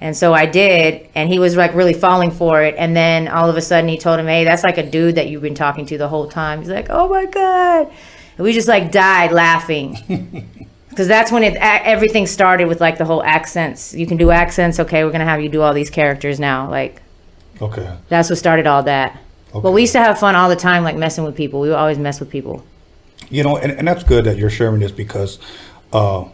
and 0.00 0.16
so 0.16 0.32
I 0.32 0.46
did, 0.46 1.08
and 1.14 1.28
he 1.28 1.38
was 1.38 1.56
like 1.56 1.74
really 1.74 1.94
falling 1.94 2.30
for 2.30 2.62
it. 2.62 2.74
And 2.78 2.96
then 2.96 3.28
all 3.28 3.50
of 3.50 3.56
a 3.56 3.60
sudden 3.60 3.88
he 3.88 3.98
told 3.98 4.20
him, 4.20 4.26
Hey, 4.26 4.44
that's 4.44 4.62
like 4.62 4.78
a 4.78 4.88
dude 4.88 5.16
that 5.16 5.28
you've 5.28 5.42
been 5.42 5.54
talking 5.54 5.86
to 5.86 5.98
the 5.98 6.08
whole 6.08 6.28
time. 6.28 6.60
He's 6.60 6.68
like, 6.70 6.86
Oh 6.90 7.08
my 7.08 7.26
God. 7.26 7.88
And 8.36 8.44
we 8.44 8.52
just 8.52 8.68
like 8.68 8.92
died 8.92 9.32
laughing. 9.32 10.48
because 10.90 11.06
that's 11.06 11.30
when 11.30 11.44
it 11.44 11.54
everything 11.56 12.26
started 12.26 12.66
with 12.66 12.80
like 12.80 12.98
the 12.98 13.04
whole 13.04 13.22
accents. 13.22 13.94
You 13.94 14.06
can 14.06 14.16
do 14.16 14.30
accents. 14.30 14.80
Okay, 14.80 15.04
we're 15.04 15.12
gonna 15.12 15.24
have 15.24 15.40
you 15.40 15.48
do 15.48 15.62
all 15.62 15.72
these 15.72 15.90
characters 15.90 16.40
now. 16.40 16.68
Like 16.68 17.02
Okay. 17.60 17.88
that's 18.08 18.30
what 18.30 18.38
started 18.38 18.66
all 18.66 18.82
that. 18.84 19.18
Okay. 19.50 19.60
But 19.62 19.72
we 19.72 19.82
used 19.82 19.92
to 19.94 20.00
have 20.00 20.18
fun 20.18 20.34
all 20.34 20.48
the 20.48 20.56
time, 20.56 20.82
like 20.84 20.96
messing 20.96 21.24
with 21.24 21.34
people. 21.36 21.60
We 21.60 21.68
would 21.68 21.76
always 21.78 21.98
mess 21.98 22.20
with 22.20 22.30
people. 22.30 22.64
You 23.30 23.42
know, 23.44 23.56
and, 23.56 23.72
and 23.72 23.86
that's 23.88 24.04
good 24.04 24.24
that 24.24 24.36
you're 24.36 24.50
sharing 24.50 24.80
this 24.80 24.92
because 24.92 25.38
uh, 25.92 26.24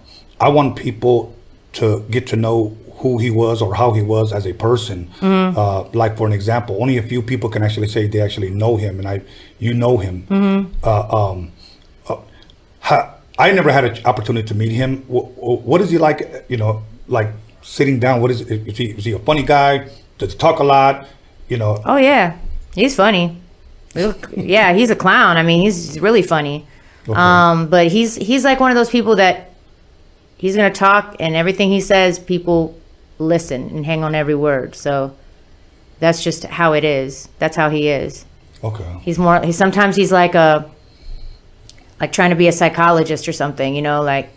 I 0.41 0.49
want 0.49 0.77
people 0.77 1.35
to 1.75 2.05
get 2.11 2.27
to 2.29 2.37
know 2.37 2.77
who 2.99 3.19
he 3.19 3.31
was 3.31 3.61
or 3.61 3.75
how 3.75 3.93
he 3.93 4.03
was 4.03 4.33
as 4.33 4.47
a 4.47 4.53
person. 4.53 5.11
Uh, 5.21 5.83
like 5.93 6.17
for 6.17 6.27
an 6.27 6.33
example, 6.33 6.81
only 6.81 6.97
a 6.99 7.03
few 7.03 7.21
people 7.23 7.49
can 7.51 7.63
actually 7.63 7.89
say 7.89 8.07
they 8.07 8.21
actually 8.21 8.51
know 8.51 8.77
him, 8.77 8.99
and 8.99 9.09
I, 9.09 9.23
you 9.59 9.75
know 9.75 9.99
him. 9.99 10.71
Uh, 10.83 11.09
um, 11.31 11.53
uh, 12.09 12.17
ha, 12.81 13.15
I 13.39 13.51
never 13.53 13.71
had 13.73 13.85
an 13.85 14.05
opportunity 14.07 14.47
to 14.49 14.55
meet 14.55 14.71
him. 14.73 15.03
Wh- 15.03 15.67
what 15.67 15.81
is 15.81 15.91
he 15.91 15.99
like? 15.99 16.47
You 16.49 16.57
know, 16.57 16.83
like 17.09 17.29
sitting 17.63 17.99
down. 18.01 18.21
What 18.21 18.31
is 18.31 18.41
is 18.43 18.77
he? 18.79 18.87
Is 18.93 19.05
he 19.05 19.13
a 19.13 19.19
funny 19.19 19.43
guy? 19.43 19.89
Does 20.19 20.33
he 20.33 20.39
talk 20.39 20.61
a 20.61 20.65
lot? 20.65 21.07
You 21.49 21.59
know, 21.59 21.83
Oh 21.85 21.97
yeah, 21.97 22.39
he's 22.75 22.95
funny. 22.95 23.41
Yeah, 24.37 24.73
he's 24.73 24.91
a 24.91 24.97
clown. 24.97 25.37
I 25.37 25.43
mean, 25.43 25.61
he's 25.63 26.01
really 26.01 26.23
funny. 26.23 26.67
Okay. 27.09 27.19
Um, 27.19 27.69
but 27.69 27.89
he's 27.89 28.17
he's 28.17 28.45
like 28.45 28.61
one 28.61 28.71
of 28.71 28.75
those 28.77 28.91
people 28.91 29.17
that 29.17 29.51
he's 30.37 30.57
gonna 30.57 30.73
talk, 30.73 31.17
and 31.21 31.37
everything 31.37 31.71
he 31.71 31.81
says, 31.81 32.19
people 32.19 32.79
listen 33.19 33.69
and 33.71 33.87
hang 33.87 34.03
on 34.03 34.15
every 34.15 34.35
word. 34.35 34.75
So 34.75 35.15
that's 36.01 36.25
just 36.25 36.45
how 36.45 36.73
it 36.73 36.83
is. 36.83 37.29
That's 37.39 37.57
how 37.57 37.71
he 37.71 37.89
is. 37.89 38.25
okay, 38.65 38.99
He's 39.03 39.19
more. 39.19 39.41
He 39.43 39.53
sometimes 39.53 39.95
he's 39.97 40.11
like 40.11 40.35
a 40.35 40.69
like 42.01 42.13
trying 42.13 42.31
to 42.31 42.37
be 42.37 42.49
a 42.49 42.53
psychologist 42.53 43.29
or 43.29 43.33
something. 43.33 43.77
You 43.77 43.83
know, 43.83 44.03
like 44.03 44.31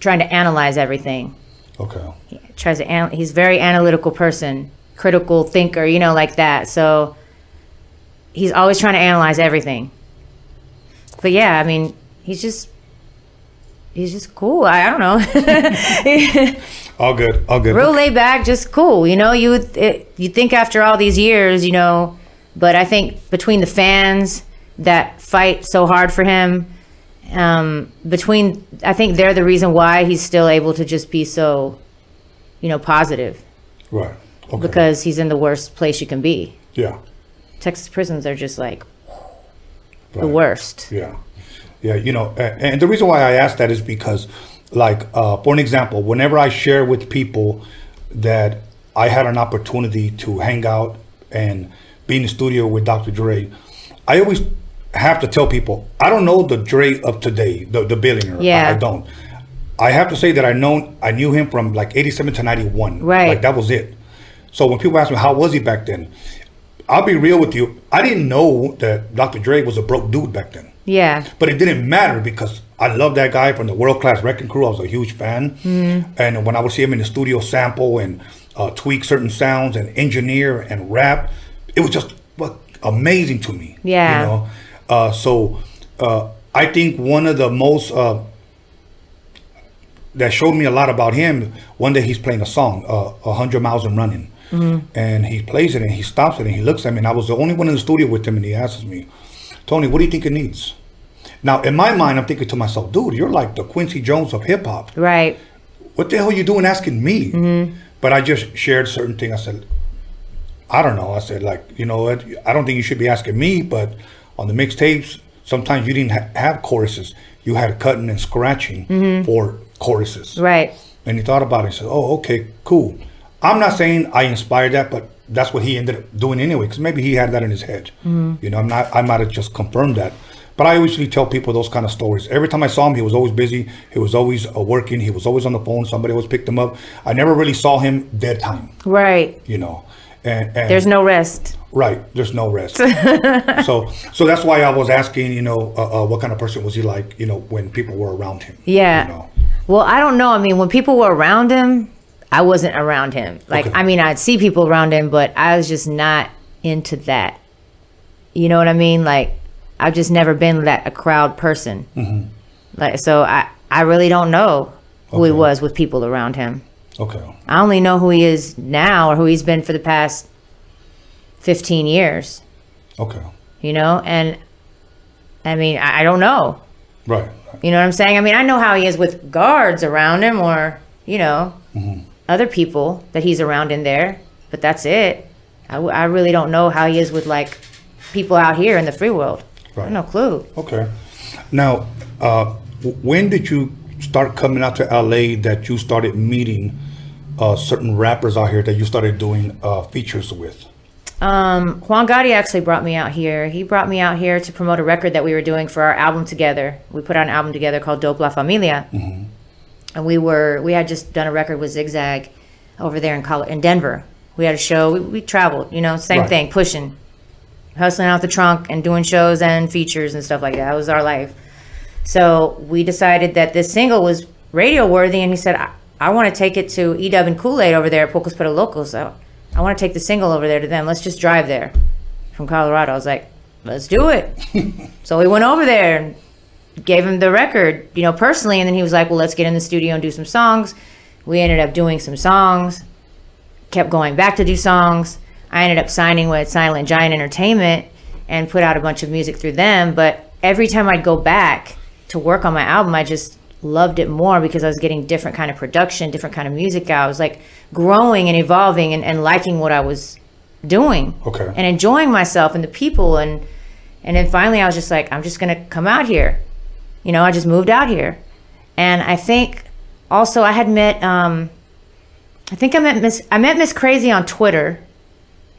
trying 0.00 0.18
to 0.18 0.30
analyze 0.30 0.76
everything. 0.76 1.34
okay, 1.80 2.12
He 2.26 2.38
tries 2.56 2.78
to. 2.78 2.84
An, 2.86 3.10
he's 3.12 3.30
a 3.30 3.34
very 3.34 3.60
analytical 3.60 4.10
person, 4.10 4.70
critical 4.96 5.44
thinker. 5.44 5.86
You 5.86 6.00
know, 6.00 6.12
like 6.12 6.36
that. 6.36 6.68
So 6.68 7.16
he's 8.32 8.52
always 8.52 8.78
trying 8.78 8.94
to 8.94 8.98
analyze 9.00 9.38
everything. 9.38 9.90
But 11.20 11.32
yeah, 11.32 11.58
I 11.60 11.64
mean, 11.64 11.94
he's 12.22 12.42
just 12.42 12.68
he's 13.94 14.12
just 14.12 14.34
cool. 14.34 14.64
I, 14.64 14.82
I 14.86 14.90
don't 14.90 15.00
know. 15.00 16.54
all 16.98 17.14
good, 17.14 17.44
all 17.48 17.60
good. 17.60 17.74
real 17.74 17.92
laid 17.92 18.14
back, 18.14 18.44
just 18.44 18.72
cool. 18.72 19.06
You 19.06 19.16
know, 19.16 19.32
you 19.32 19.50
would 19.50 19.76
it, 19.76 20.12
you 20.16 20.28
think 20.28 20.52
after 20.52 20.82
all 20.82 20.96
these 20.96 21.16
years, 21.18 21.64
you 21.64 21.72
know, 21.72 22.18
but 22.56 22.74
I 22.74 22.84
think 22.84 23.30
between 23.30 23.60
the 23.60 23.66
fans 23.66 24.42
that 24.78 25.20
fight 25.20 25.64
so 25.64 25.86
hard 25.86 26.12
for 26.12 26.24
him, 26.24 26.66
um, 27.32 27.92
between 28.08 28.66
I 28.82 28.92
think 28.94 29.16
they're 29.16 29.34
the 29.34 29.44
reason 29.44 29.72
why 29.72 30.04
he's 30.04 30.22
still 30.22 30.48
able 30.48 30.74
to 30.74 30.84
just 30.84 31.10
be 31.10 31.24
so, 31.24 31.78
you 32.60 32.68
know, 32.68 32.78
positive 32.78 33.42
Right. 33.90 34.14
Okay. 34.48 34.56
because 34.60 35.02
he's 35.02 35.18
in 35.18 35.28
the 35.28 35.36
worst 35.36 35.76
place 35.76 36.00
you 36.00 36.06
can 36.06 36.20
be. 36.20 36.56
yeah. 36.74 36.98
Texas 37.62 37.88
prisons 37.88 38.26
are 38.26 38.34
just 38.34 38.58
like 38.58 38.84
the 40.12 40.26
worst. 40.26 40.88
Yeah, 40.90 41.16
yeah. 41.80 41.94
You 41.94 42.12
know, 42.12 42.34
and 42.36 42.80
the 42.82 42.86
reason 42.88 43.06
why 43.06 43.20
I 43.22 43.32
ask 43.32 43.56
that 43.58 43.70
is 43.70 43.80
because, 43.80 44.26
like, 44.72 45.06
uh, 45.14 45.36
for 45.38 45.52
an 45.54 45.60
example, 45.60 46.02
whenever 46.02 46.38
I 46.38 46.48
share 46.48 46.84
with 46.84 47.08
people 47.08 47.64
that 48.10 48.58
I 48.96 49.08
had 49.08 49.26
an 49.26 49.38
opportunity 49.38 50.10
to 50.10 50.40
hang 50.40 50.66
out 50.66 50.96
and 51.30 51.70
be 52.08 52.16
in 52.16 52.22
the 52.22 52.28
studio 52.28 52.66
with 52.66 52.84
Dr. 52.84 53.12
Dre, 53.12 53.48
I 54.08 54.20
always 54.20 54.42
have 54.92 55.20
to 55.20 55.26
tell 55.28 55.46
people 55.46 55.88
I 55.98 56.10
don't 56.10 56.24
know 56.26 56.42
the 56.42 56.56
Dre 56.58 57.00
of 57.00 57.20
today, 57.20 57.64
the 57.64 57.84
the 57.84 57.96
billionaire. 57.96 58.38
I- 58.38 58.42
Yeah. 58.42 58.68
I, 58.70 58.74
don't. 58.74 59.06
I 59.78 59.92
have 59.92 60.08
to 60.10 60.16
say 60.16 60.32
that 60.32 60.44
I 60.44 60.52
know 60.52 60.94
I 61.00 61.12
knew 61.12 61.32
him 61.32 61.48
from 61.48 61.72
like 61.74 61.92
'87 61.96 62.34
to 62.34 62.42
'91. 62.42 63.02
Right. 63.02 63.28
Like 63.28 63.42
that 63.42 63.54
was 63.56 63.70
it. 63.70 63.94
So 64.50 64.66
when 64.66 64.78
people 64.80 64.98
ask 64.98 65.10
me 65.10 65.16
how 65.16 65.32
was 65.32 65.52
he 65.54 65.60
back 65.60 65.86
then, 65.86 66.10
I'll 66.92 67.02
be 67.06 67.16
real 67.16 67.40
with 67.40 67.54
you. 67.54 67.80
I 67.90 68.02
didn't 68.02 68.28
know 68.28 68.76
that 68.80 69.14
Dr. 69.14 69.38
Dre 69.38 69.62
was 69.62 69.78
a 69.78 69.82
broke 69.82 70.10
dude 70.10 70.32
back 70.32 70.52
then. 70.52 70.70
Yeah, 70.84 71.26
But 71.38 71.48
it 71.48 71.58
didn't 71.58 71.88
matter 71.88 72.20
because 72.20 72.60
I 72.78 72.94
love 72.94 73.14
that 73.14 73.32
guy 73.32 73.52
from 73.52 73.68
the 73.68 73.72
World 73.72 74.00
Class 74.00 74.22
Wrecking 74.22 74.48
Crew. 74.48 74.66
I 74.66 74.70
was 74.70 74.80
a 74.80 74.86
huge 74.86 75.12
fan. 75.12 75.56
And 76.18 76.44
when 76.44 76.56
I 76.56 76.60
would 76.60 76.72
see 76.72 76.82
him 76.82 76.92
in 76.92 76.98
the 76.98 77.04
studio 77.04 77.38
sample 77.40 77.98
and 78.00 78.20
uh, 78.56 78.70
tweak 78.70 79.04
certain 79.04 79.30
sounds 79.30 79.76
and 79.76 79.96
engineer 79.96 80.60
and 80.60 80.90
rap, 80.92 81.30
it 81.76 81.80
was 81.80 81.90
just 81.90 82.14
what, 82.36 82.58
amazing 82.82 83.40
to 83.42 83.52
me. 83.52 83.78
Yeah. 83.84 84.20
You 84.20 84.26
know? 84.26 84.48
Uh, 84.88 85.12
so 85.12 85.62
uh, 86.00 86.30
I 86.52 86.66
think 86.66 86.98
one 86.98 87.26
of 87.28 87.38
the 87.38 87.48
most 87.48 87.92
uh, 87.92 88.20
that 90.16 90.32
showed 90.32 90.54
me 90.54 90.64
a 90.64 90.70
lot 90.70 90.90
about 90.90 91.14
him. 91.14 91.52
One 91.78 91.92
day 91.92 92.02
he's 92.02 92.18
playing 92.18 92.42
a 92.42 92.46
song, 92.46 92.84
uh, 92.88 93.14
"A 93.30 93.34
Hundred 93.34 93.60
Miles 93.60 93.84
and 93.84 93.96
Running," 93.96 94.31
Mm-hmm. 94.52 94.86
and 94.94 95.26
he 95.26 95.42
plays 95.42 95.74
it 95.74 95.82
and 95.82 95.90
he 95.90 96.02
stops 96.02 96.38
it 96.38 96.46
and 96.46 96.54
he 96.54 96.62
looks 96.62 96.84
at 96.86 96.92
me. 96.92 96.98
And 96.98 97.06
I 97.06 97.12
was 97.12 97.28
the 97.28 97.36
only 97.36 97.54
one 97.54 97.68
in 97.68 97.74
the 97.74 97.80
studio 97.80 98.06
with 98.06 98.26
him, 98.26 98.36
and 98.36 98.44
he 98.44 98.54
asks 98.54 98.84
me, 98.84 99.06
"Tony, 99.66 99.86
what 99.88 99.98
do 99.98 100.04
you 100.04 100.10
think 100.10 100.26
it 100.26 100.32
needs?" 100.32 100.74
Now, 101.42 101.62
in 101.62 101.74
my 101.74 101.94
mind, 101.94 102.18
I'm 102.18 102.26
thinking 102.26 102.48
to 102.48 102.56
myself, 102.56 102.92
"Dude, 102.92 103.14
you're 103.14 103.30
like 103.30 103.56
the 103.56 103.64
Quincy 103.64 104.00
Jones 104.00 104.32
of 104.32 104.44
hip 104.44 104.66
hop. 104.66 104.90
right. 104.96 105.38
What 105.94 106.08
the 106.08 106.16
hell 106.16 106.28
are 106.28 106.32
you 106.32 106.44
doing 106.44 106.64
asking 106.66 107.02
me?" 107.02 107.32
Mm-hmm. 107.32 107.74
But 108.00 108.12
I 108.12 108.20
just 108.20 108.56
shared 108.56 108.88
certain 108.88 109.16
things. 109.16 109.32
I 109.32 109.36
said, 109.36 109.66
"I 110.70 110.82
don't 110.82 110.96
know." 110.96 111.12
I 111.12 111.20
said, 111.20 111.42
"Like, 111.42 111.62
you 111.76 111.86
know 111.86 112.02
what? 112.02 112.24
I 112.46 112.52
don't 112.52 112.64
think 112.66 112.76
you 112.76 112.82
should 112.82 112.98
be 112.98 113.08
asking 113.08 113.38
me, 113.38 113.62
but 113.62 113.94
on 114.38 114.48
the 114.48 114.54
mixtapes, 114.54 115.20
sometimes 115.44 115.86
you 115.86 115.94
didn't 115.94 116.12
ha- 116.12 116.28
have 116.34 116.62
choruses. 116.62 117.14
You 117.44 117.54
had 117.54 117.78
cutting 117.80 118.08
and 118.10 118.20
scratching 118.20 118.86
mm-hmm. 118.86 119.24
for 119.24 119.58
choruses." 119.78 120.38
Right. 120.38 120.72
And 121.04 121.18
he 121.18 121.24
thought 121.24 121.42
about 121.42 121.62
it 121.62 121.66
and 121.66 121.74
said, 121.74 121.88
Oh, 121.90 122.18
okay, 122.18 122.46
cool. 122.64 122.96
I'm 123.42 123.58
not 123.60 123.72
saying 123.76 124.10
I 124.12 124.22
inspired 124.24 124.72
that, 124.72 124.90
but 124.90 125.08
that's 125.28 125.52
what 125.52 125.62
he 125.62 125.76
ended 125.78 125.96
up 125.96 126.04
doing 126.16 126.40
anyway, 126.40 126.66
because 126.66 126.78
maybe 126.78 127.02
he 127.02 127.14
had 127.14 127.32
that 127.32 127.42
in 127.42 127.50
his 127.50 127.62
head. 127.62 127.90
You 128.04 128.50
know, 128.50 128.58
I'm 128.58 128.68
not, 128.68 128.94
I 128.94 129.02
might 129.02 129.20
have 129.20 129.30
just 129.30 129.52
confirmed 129.54 129.96
that. 129.96 130.12
But 130.56 130.66
I 130.66 130.74
usually 130.76 131.08
tell 131.08 131.24
people 131.26 131.52
those 131.54 131.68
kind 131.70 131.84
of 131.86 131.90
stories. 131.90 132.28
Every 132.28 132.46
time 132.46 132.62
I 132.62 132.66
saw 132.66 132.86
him, 132.86 132.94
he 132.94 133.00
was 133.02 133.14
always 133.14 133.32
busy. 133.32 133.70
He 133.90 133.98
was 133.98 134.14
always 134.14 134.46
uh, 134.46 134.60
working. 134.60 135.00
He 135.00 135.10
was 135.10 135.24
always 135.26 135.46
on 135.46 135.52
the 135.52 135.58
phone. 135.60 135.86
Somebody 135.86 136.12
always 136.12 136.26
picked 136.28 136.46
him 136.46 136.58
up. 136.58 136.76
I 137.06 137.14
never 137.14 137.32
really 137.34 137.54
saw 137.54 137.78
him 137.78 138.08
dead 138.16 138.38
time, 138.40 138.68
Right. 138.84 139.40
you 139.46 139.56
know. 139.58 139.84
And, 140.24 140.54
and 140.56 140.70
There's 140.70 140.86
no 140.86 141.02
rest. 141.02 141.56
Right. 141.72 142.00
There's 142.14 142.34
no 142.34 142.50
rest. 142.50 142.76
so, 143.64 143.90
so 144.12 144.26
that's 144.26 144.44
why 144.44 144.60
I 144.60 144.70
was 144.70 144.90
asking, 144.90 145.32
you 145.32 145.42
know, 145.42 145.72
uh, 145.76 146.02
uh, 146.02 146.06
what 146.06 146.20
kind 146.20 146.32
of 146.32 146.38
person 146.38 146.62
was 146.64 146.74
he 146.74 146.82
like, 146.82 147.18
you 147.18 147.26
know, 147.26 147.40
when 147.48 147.70
people 147.70 147.96
were 147.96 148.14
around 148.14 148.42
him. 148.44 148.56
Yeah. 148.66 149.02
You 149.06 149.08
know? 149.14 149.30
Well, 149.66 149.80
I 149.80 150.00
don't 150.00 150.18
know. 150.18 150.28
I 150.32 150.38
mean, 150.38 150.58
when 150.58 150.68
people 150.68 150.98
were 150.98 151.12
around 151.12 151.50
him, 151.50 151.90
I 152.32 152.40
wasn't 152.42 152.74
around 152.74 153.12
him. 153.14 153.38
Like, 153.46 153.66
Okay. 153.66 153.74
I 153.74 153.82
mean, 153.84 154.00
I'd 154.00 154.18
see 154.18 154.38
people 154.38 154.66
around 154.66 154.92
him, 154.92 155.10
but 155.10 155.32
I 155.36 155.56
was 155.56 155.68
just 155.68 155.86
not 155.86 156.30
into 156.62 156.96
that. 156.96 157.38
You 158.32 158.48
know 158.48 158.56
what 158.56 158.68
I 158.68 158.72
mean? 158.72 159.04
Like, 159.04 159.38
I've 159.78 159.94
just 159.94 160.10
never 160.10 160.32
been 160.32 160.64
that 160.64 160.86
a 160.86 160.90
crowd 160.90 161.36
person. 161.36 161.86
Mm-hmm. 161.94 162.28
Like, 162.80 162.98
so 162.98 163.22
I, 163.22 163.48
I 163.70 163.82
really 163.82 164.08
don't 164.08 164.30
know 164.30 164.72
who 165.10 165.24
he 165.24 165.30
was 165.30 165.60
with 165.60 165.74
people 165.74 166.06
around 166.06 166.36
him. 166.36 166.62
Okay. 166.98 167.22
I 167.46 167.60
only 167.60 167.80
know 167.80 167.98
who 167.98 168.08
he 168.08 168.24
is 168.24 168.56
now 168.56 169.10
or 169.10 169.16
who 169.16 169.26
he's 169.26 169.42
been 169.42 169.62
for 169.62 169.74
the 169.74 169.78
past 169.78 170.26
15 171.40 171.86
years, 171.86 172.40
Okay. 172.98 173.20
you 173.60 173.74
know? 173.74 174.00
And 174.04 174.38
I 175.44 175.54
mean, 175.54 175.76
I, 175.76 176.00
I 176.00 176.02
don't 176.02 176.20
know. 176.20 176.62
Right. 177.06 177.28
You 177.62 177.70
know 177.70 177.78
what 177.78 177.84
I'm 177.84 177.92
saying? 177.92 178.16
I 178.16 178.20
mean, 178.22 178.34
I 178.34 178.42
know 178.42 178.58
how 178.58 178.74
he 178.74 178.86
is 178.86 178.96
with 178.96 179.30
guards 179.30 179.82
around 179.82 180.22
him 180.22 180.40
or, 180.40 180.80
you 181.04 181.18
know, 181.18 181.52
mm-hmm. 181.74 182.04
Other 182.28 182.46
people 182.46 183.04
that 183.12 183.22
he's 183.22 183.40
around 183.40 183.72
in 183.72 183.82
there, 183.82 184.20
but 184.50 184.60
that's 184.60 184.84
it. 184.86 185.26
I, 185.68 185.74
w- 185.74 185.92
I 185.92 186.04
really 186.04 186.32
don't 186.32 186.50
know 186.50 186.70
how 186.70 186.86
he 186.86 186.98
is 186.98 187.10
with 187.12 187.26
like 187.26 187.58
people 188.12 188.36
out 188.36 188.56
here 188.56 188.78
in 188.78 188.84
the 188.84 188.92
free 188.92 189.10
world. 189.10 189.42
I 189.76 189.80
Right. 189.80 189.84
have 189.84 189.92
no 189.92 190.02
clue. 190.02 190.46
Okay. 190.56 190.86
Now, 191.50 191.86
uh, 192.20 192.54
w- 192.82 192.96
when 193.02 193.28
did 193.30 193.48
you 193.50 193.72
start 194.00 194.36
coming 194.36 194.62
out 194.62 194.76
to 194.76 194.84
LA 194.84 195.34
that 195.42 195.68
you 195.68 195.78
started 195.78 196.14
meeting 196.14 196.78
uh, 197.38 197.56
certain 197.56 197.96
rappers 197.96 198.36
out 198.36 198.50
here 198.50 198.62
that 198.62 198.74
you 198.74 198.84
started 198.84 199.18
doing 199.18 199.56
uh, 199.62 199.82
features 199.84 200.32
with? 200.32 200.66
Um, 201.22 201.80
Juan 201.82 202.06
Gotti 202.06 202.32
actually 202.32 202.60
brought 202.60 202.82
me 202.84 202.96
out 202.96 203.12
here. 203.12 203.48
He 203.48 203.62
brought 203.62 203.88
me 203.88 204.00
out 204.00 204.18
here 204.18 204.40
to 204.40 204.52
promote 204.52 204.80
a 204.80 204.82
record 204.84 205.12
that 205.14 205.24
we 205.24 205.32
were 205.32 205.40
doing 205.40 205.68
for 205.68 205.82
our 205.84 205.94
album 205.94 206.24
together. 206.24 206.78
We 206.90 207.00
put 207.00 207.16
out 207.16 207.22
an 207.22 207.28
album 207.30 207.52
together 207.52 207.78
called 207.80 208.00
Dope 208.00 208.18
La 208.20 208.28
Familia. 208.28 208.86
And 209.94 210.04
we 210.06 210.18
were 210.18 210.60
we 210.62 210.72
had 210.72 210.88
just 210.88 211.12
done 211.12 211.26
a 211.26 211.32
record 211.32 211.58
with 211.58 211.70
Zigzag 211.72 212.30
over 212.80 212.98
there 213.00 213.14
in 213.14 213.22
Col- 213.22 213.42
in 213.42 213.60
Denver. 213.60 214.04
We 214.36 214.44
had 214.46 214.54
a 214.54 214.58
show. 214.58 214.92
We, 214.92 215.00
we 215.00 215.20
traveled, 215.20 215.72
you 215.72 215.80
know, 215.82 215.96
same 215.96 216.20
Right. 216.20 216.28
thing, 216.28 216.50
pushing, 216.50 216.96
hustling 217.76 218.08
out 218.08 218.22
the 218.22 218.28
trunk 218.28 218.66
and 218.70 218.82
doing 218.82 219.02
shows 219.02 219.42
and 219.42 219.70
features 219.70 220.14
and 220.14 220.24
stuff 220.24 220.40
like 220.40 220.54
that. 220.54 220.70
That 220.70 220.74
was 220.74 220.88
our 220.88 221.02
life. 221.02 221.34
So 222.04 222.56
we 222.68 222.82
decided 222.84 223.34
that 223.34 223.52
this 223.52 223.72
single 223.72 224.02
was 224.02 224.26
radio 224.52 224.86
worthy, 224.86 225.20
and 225.20 225.30
he 225.30 225.36
said, 225.36 225.54
I, 225.56 225.70
I 226.00 226.10
want 226.10 226.28
to 226.28 226.34
take 226.36 226.56
it 226.56 226.68
to 226.70 226.96
E 226.98 227.08
Dub 227.10 227.26
and 227.26 227.38
Kool 227.38 227.60
Aid 227.60 227.74
over 227.74 227.88
there 227.90 228.06
at 228.06 228.12
Pocos 228.12 228.36
Pero 228.36 228.50
Locos. 228.52 228.90
So 228.90 229.14
I 229.54 229.60
want 229.60 229.76
to 229.78 229.84
take 229.84 229.92
the 229.94 230.00
single 230.00 230.32
over 230.32 230.48
there 230.48 230.60
to 230.60 230.66
them. 230.66 230.86
Let's 230.86 231.02
just 231.02 231.20
drive 231.20 231.46
there 231.46 231.72
from 232.32 232.46
Colorado. 232.46 232.92
I 232.92 232.94
was 232.94 233.06
like, 233.06 233.30
let's 233.64 233.86
do 233.86 234.08
it. 234.08 234.90
so 235.04 235.18
we 235.18 235.26
went 235.28 235.44
over 235.44 235.64
there, 235.66 235.98
and 235.98 236.16
gave 236.84 237.04
him 237.06 237.18
the 237.18 237.30
record, 237.30 237.88
you 237.94 238.02
know, 238.02 238.12
personally. 238.12 238.60
And 238.60 238.66
then 238.66 238.74
he 238.74 238.82
was 238.82 238.92
like, 238.92 239.10
well, 239.10 239.18
let's 239.18 239.34
get 239.34 239.46
in 239.46 239.54
the 239.54 239.60
studio 239.60 239.94
and 239.94 240.02
do 240.02 240.10
some 240.10 240.24
songs. 240.24 240.74
We 241.24 241.40
ended 241.40 241.60
up 241.60 241.74
doing 241.74 241.98
some 241.98 242.16
songs, 242.16 242.82
kept 243.70 243.90
going 243.90 244.16
back 244.16 244.36
to 244.36 244.44
do 244.44 244.56
songs. 244.56 245.18
I 245.50 245.64
ended 245.64 245.78
up 245.78 245.90
signing 245.90 246.28
with 246.28 246.48
Silent 246.48 246.88
Giant 246.88 247.12
Entertainment 247.14 247.86
and 248.28 248.48
put 248.48 248.62
out 248.62 248.76
a 248.76 248.80
bunch 248.80 249.02
of 249.02 249.10
music 249.10 249.36
through 249.36 249.52
them. 249.52 249.94
But 249.94 250.32
every 250.42 250.66
time 250.66 250.88
I'd 250.88 251.04
go 251.04 251.16
back 251.16 251.76
to 252.08 252.18
work 252.18 252.44
on 252.44 252.54
my 252.54 252.62
album, 252.62 252.94
I 252.94 253.04
just 253.04 253.38
loved 253.62 253.98
it 253.98 254.08
more 254.08 254.40
because 254.40 254.64
I 254.64 254.66
was 254.66 254.78
getting 254.78 255.06
different 255.06 255.36
kind 255.36 255.50
of 255.50 255.56
production, 255.56 256.10
different 256.10 256.34
kind 256.34 256.48
of 256.48 256.54
music 256.54 256.90
out. 256.90 257.04
I 257.04 257.06
was 257.06 257.20
like 257.20 257.40
growing 257.72 258.28
and 258.28 258.36
evolving 258.36 258.94
and, 258.94 259.04
and 259.04 259.22
liking 259.22 259.60
what 259.60 259.70
I 259.72 259.80
was 259.80 260.18
doing 260.66 261.14
Okay. 261.26 261.52
and 261.56 261.66
enjoying 261.66 262.10
myself 262.10 262.54
and 262.54 262.62
the 262.62 262.68
people 262.68 263.16
and 263.16 263.44
and 264.04 264.16
then 264.16 264.30
finally 264.30 264.60
I 264.60 264.66
was 264.66 264.76
just 264.76 264.92
like 264.92 265.10
I'm 265.12 265.24
just 265.24 265.40
gonna 265.40 265.64
come 265.64 265.88
out 265.88 266.06
here 266.06 266.40
you 267.02 267.12
know 267.12 267.22
I 267.24 267.32
just 267.32 267.46
moved 267.46 267.70
out 267.70 267.88
here 267.88 268.18
and 268.76 269.02
I 269.02 269.16
think 269.16 269.64
also 270.10 270.42
I 270.42 270.52
had 270.52 270.68
met 270.68 271.02
um 271.02 271.50
I 272.50 272.54
think 272.54 272.74
I 272.74 272.78
met 272.78 273.00
Miss 273.02 273.22
I 273.30 273.38
met 273.38 273.56
Miss 273.56 273.72
Krazie 273.72 274.14
on 274.14 274.26
Twitter 274.26 274.80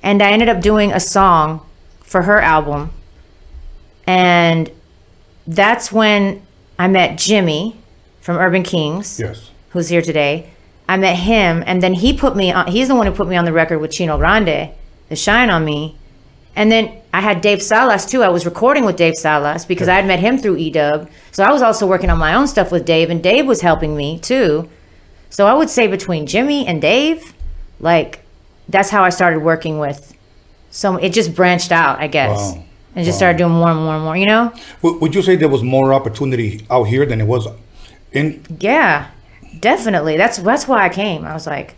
and 0.01 0.21
I 0.21 0.31
ended 0.31 0.49
up 0.49 0.61
doing 0.61 0.91
a 0.91 0.99
song 0.99 1.65
for 2.01 2.23
her 2.23 2.39
album 2.41 2.91
and 4.05 4.69
that's 5.47 5.91
when 5.91 6.41
I 6.79 6.87
met 6.87 7.17
Jimmy 7.17 7.77
from 8.21 8.37
Urban 8.37 8.63
Kings 8.63 9.19
Yes. 9.19 9.51
who's 9.69 9.89
here 9.89 10.01
today. 10.01 10.49
I 10.87 10.97
met 10.97 11.15
him, 11.15 11.63
and 11.65 11.81
then 11.81 11.93
he 11.93 12.11
put 12.13 12.35
me 12.35 12.51
on. 12.51 12.67
He's 12.67 12.89
the 12.89 12.95
one 12.95 13.07
who 13.07 13.13
put 13.13 13.27
me 13.29 13.37
on 13.37 13.45
the 13.45 13.53
record 13.53 13.79
with 13.79 13.91
Chino 13.91 14.17
Grande, 14.17 14.69
"The 15.07 15.15
Shine 15.15 15.49
on 15.49 15.63
Me," 15.63 15.95
and 16.55 16.71
then 16.71 16.91
I 17.13 17.21
had 17.21 17.41
Dave 17.41 17.61
Salas 17.61 18.05
too. 18.05 18.23
I 18.23 18.29
was 18.29 18.45
recording 18.45 18.85
with 18.85 18.95
Dave 18.95 19.15
Salas 19.15 19.65
because 19.65 19.87
I 19.87 19.95
had 19.95 20.05
met 20.05 20.19
him 20.19 20.37
through 20.37 20.57
Edub, 20.57 21.09
so 21.31 21.43
I 21.43 21.51
was 21.51 21.61
also 21.61 21.85
working 21.87 22.09
on 22.09 22.17
my 22.17 22.33
own 22.35 22.47
stuff 22.47 22.71
with 22.71 22.85
Dave, 22.85 23.09
and 23.09 23.21
Dave 23.23 23.45
was 23.45 23.61
helping 23.61 23.95
me 23.95 24.19
too. 24.19 24.69
So 25.29 25.47
I 25.47 25.53
would 25.53 25.69
say 25.69 25.87
between 25.87 26.25
Jimmy 26.27 26.65
and 26.67 26.81
Dave, 26.81 27.33
like 27.79 28.19
that's 28.69 28.89
how 28.89 29.03
I 29.03 29.09
started 29.09 29.39
working 29.39 29.79
with. 29.79 30.15
So 30.71 30.95
it 30.97 31.09
just 31.13 31.35
branched 31.35 31.71
out, 31.71 31.99
I 31.99 32.07
guess, 32.07 32.53
Wow. 32.53 32.63
and 32.95 33.05
just 33.05 33.17
started 33.17 33.37
doing 33.37 33.51
more 33.51 33.69
and 33.69 33.79
more 33.79 33.95
and 33.95 34.03
more. 34.03 34.17
You 34.17 34.25
know? 34.25 34.53
Would 34.81 35.13
you 35.15 35.21
say 35.21 35.35
there 35.35 35.49
was 35.49 35.63
more 35.63 35.93
opportunity 35.93 36.65
out 36.69 36.85
here 36.85 37.05
than 37.05 37.21
it 37.21 37.25
was 37.27 37.47
in? 38.11 38.43
Yeah, 38.59 39.07
definitely. 39.59 40.17
That's 40.17 40.37
that's 40.37 40.67
why 40.67 40.83
I 40.85 40.89
came. 40.89 41.25
I 41.25 41.33
was 41.33 41.45
like, 41.45 41.75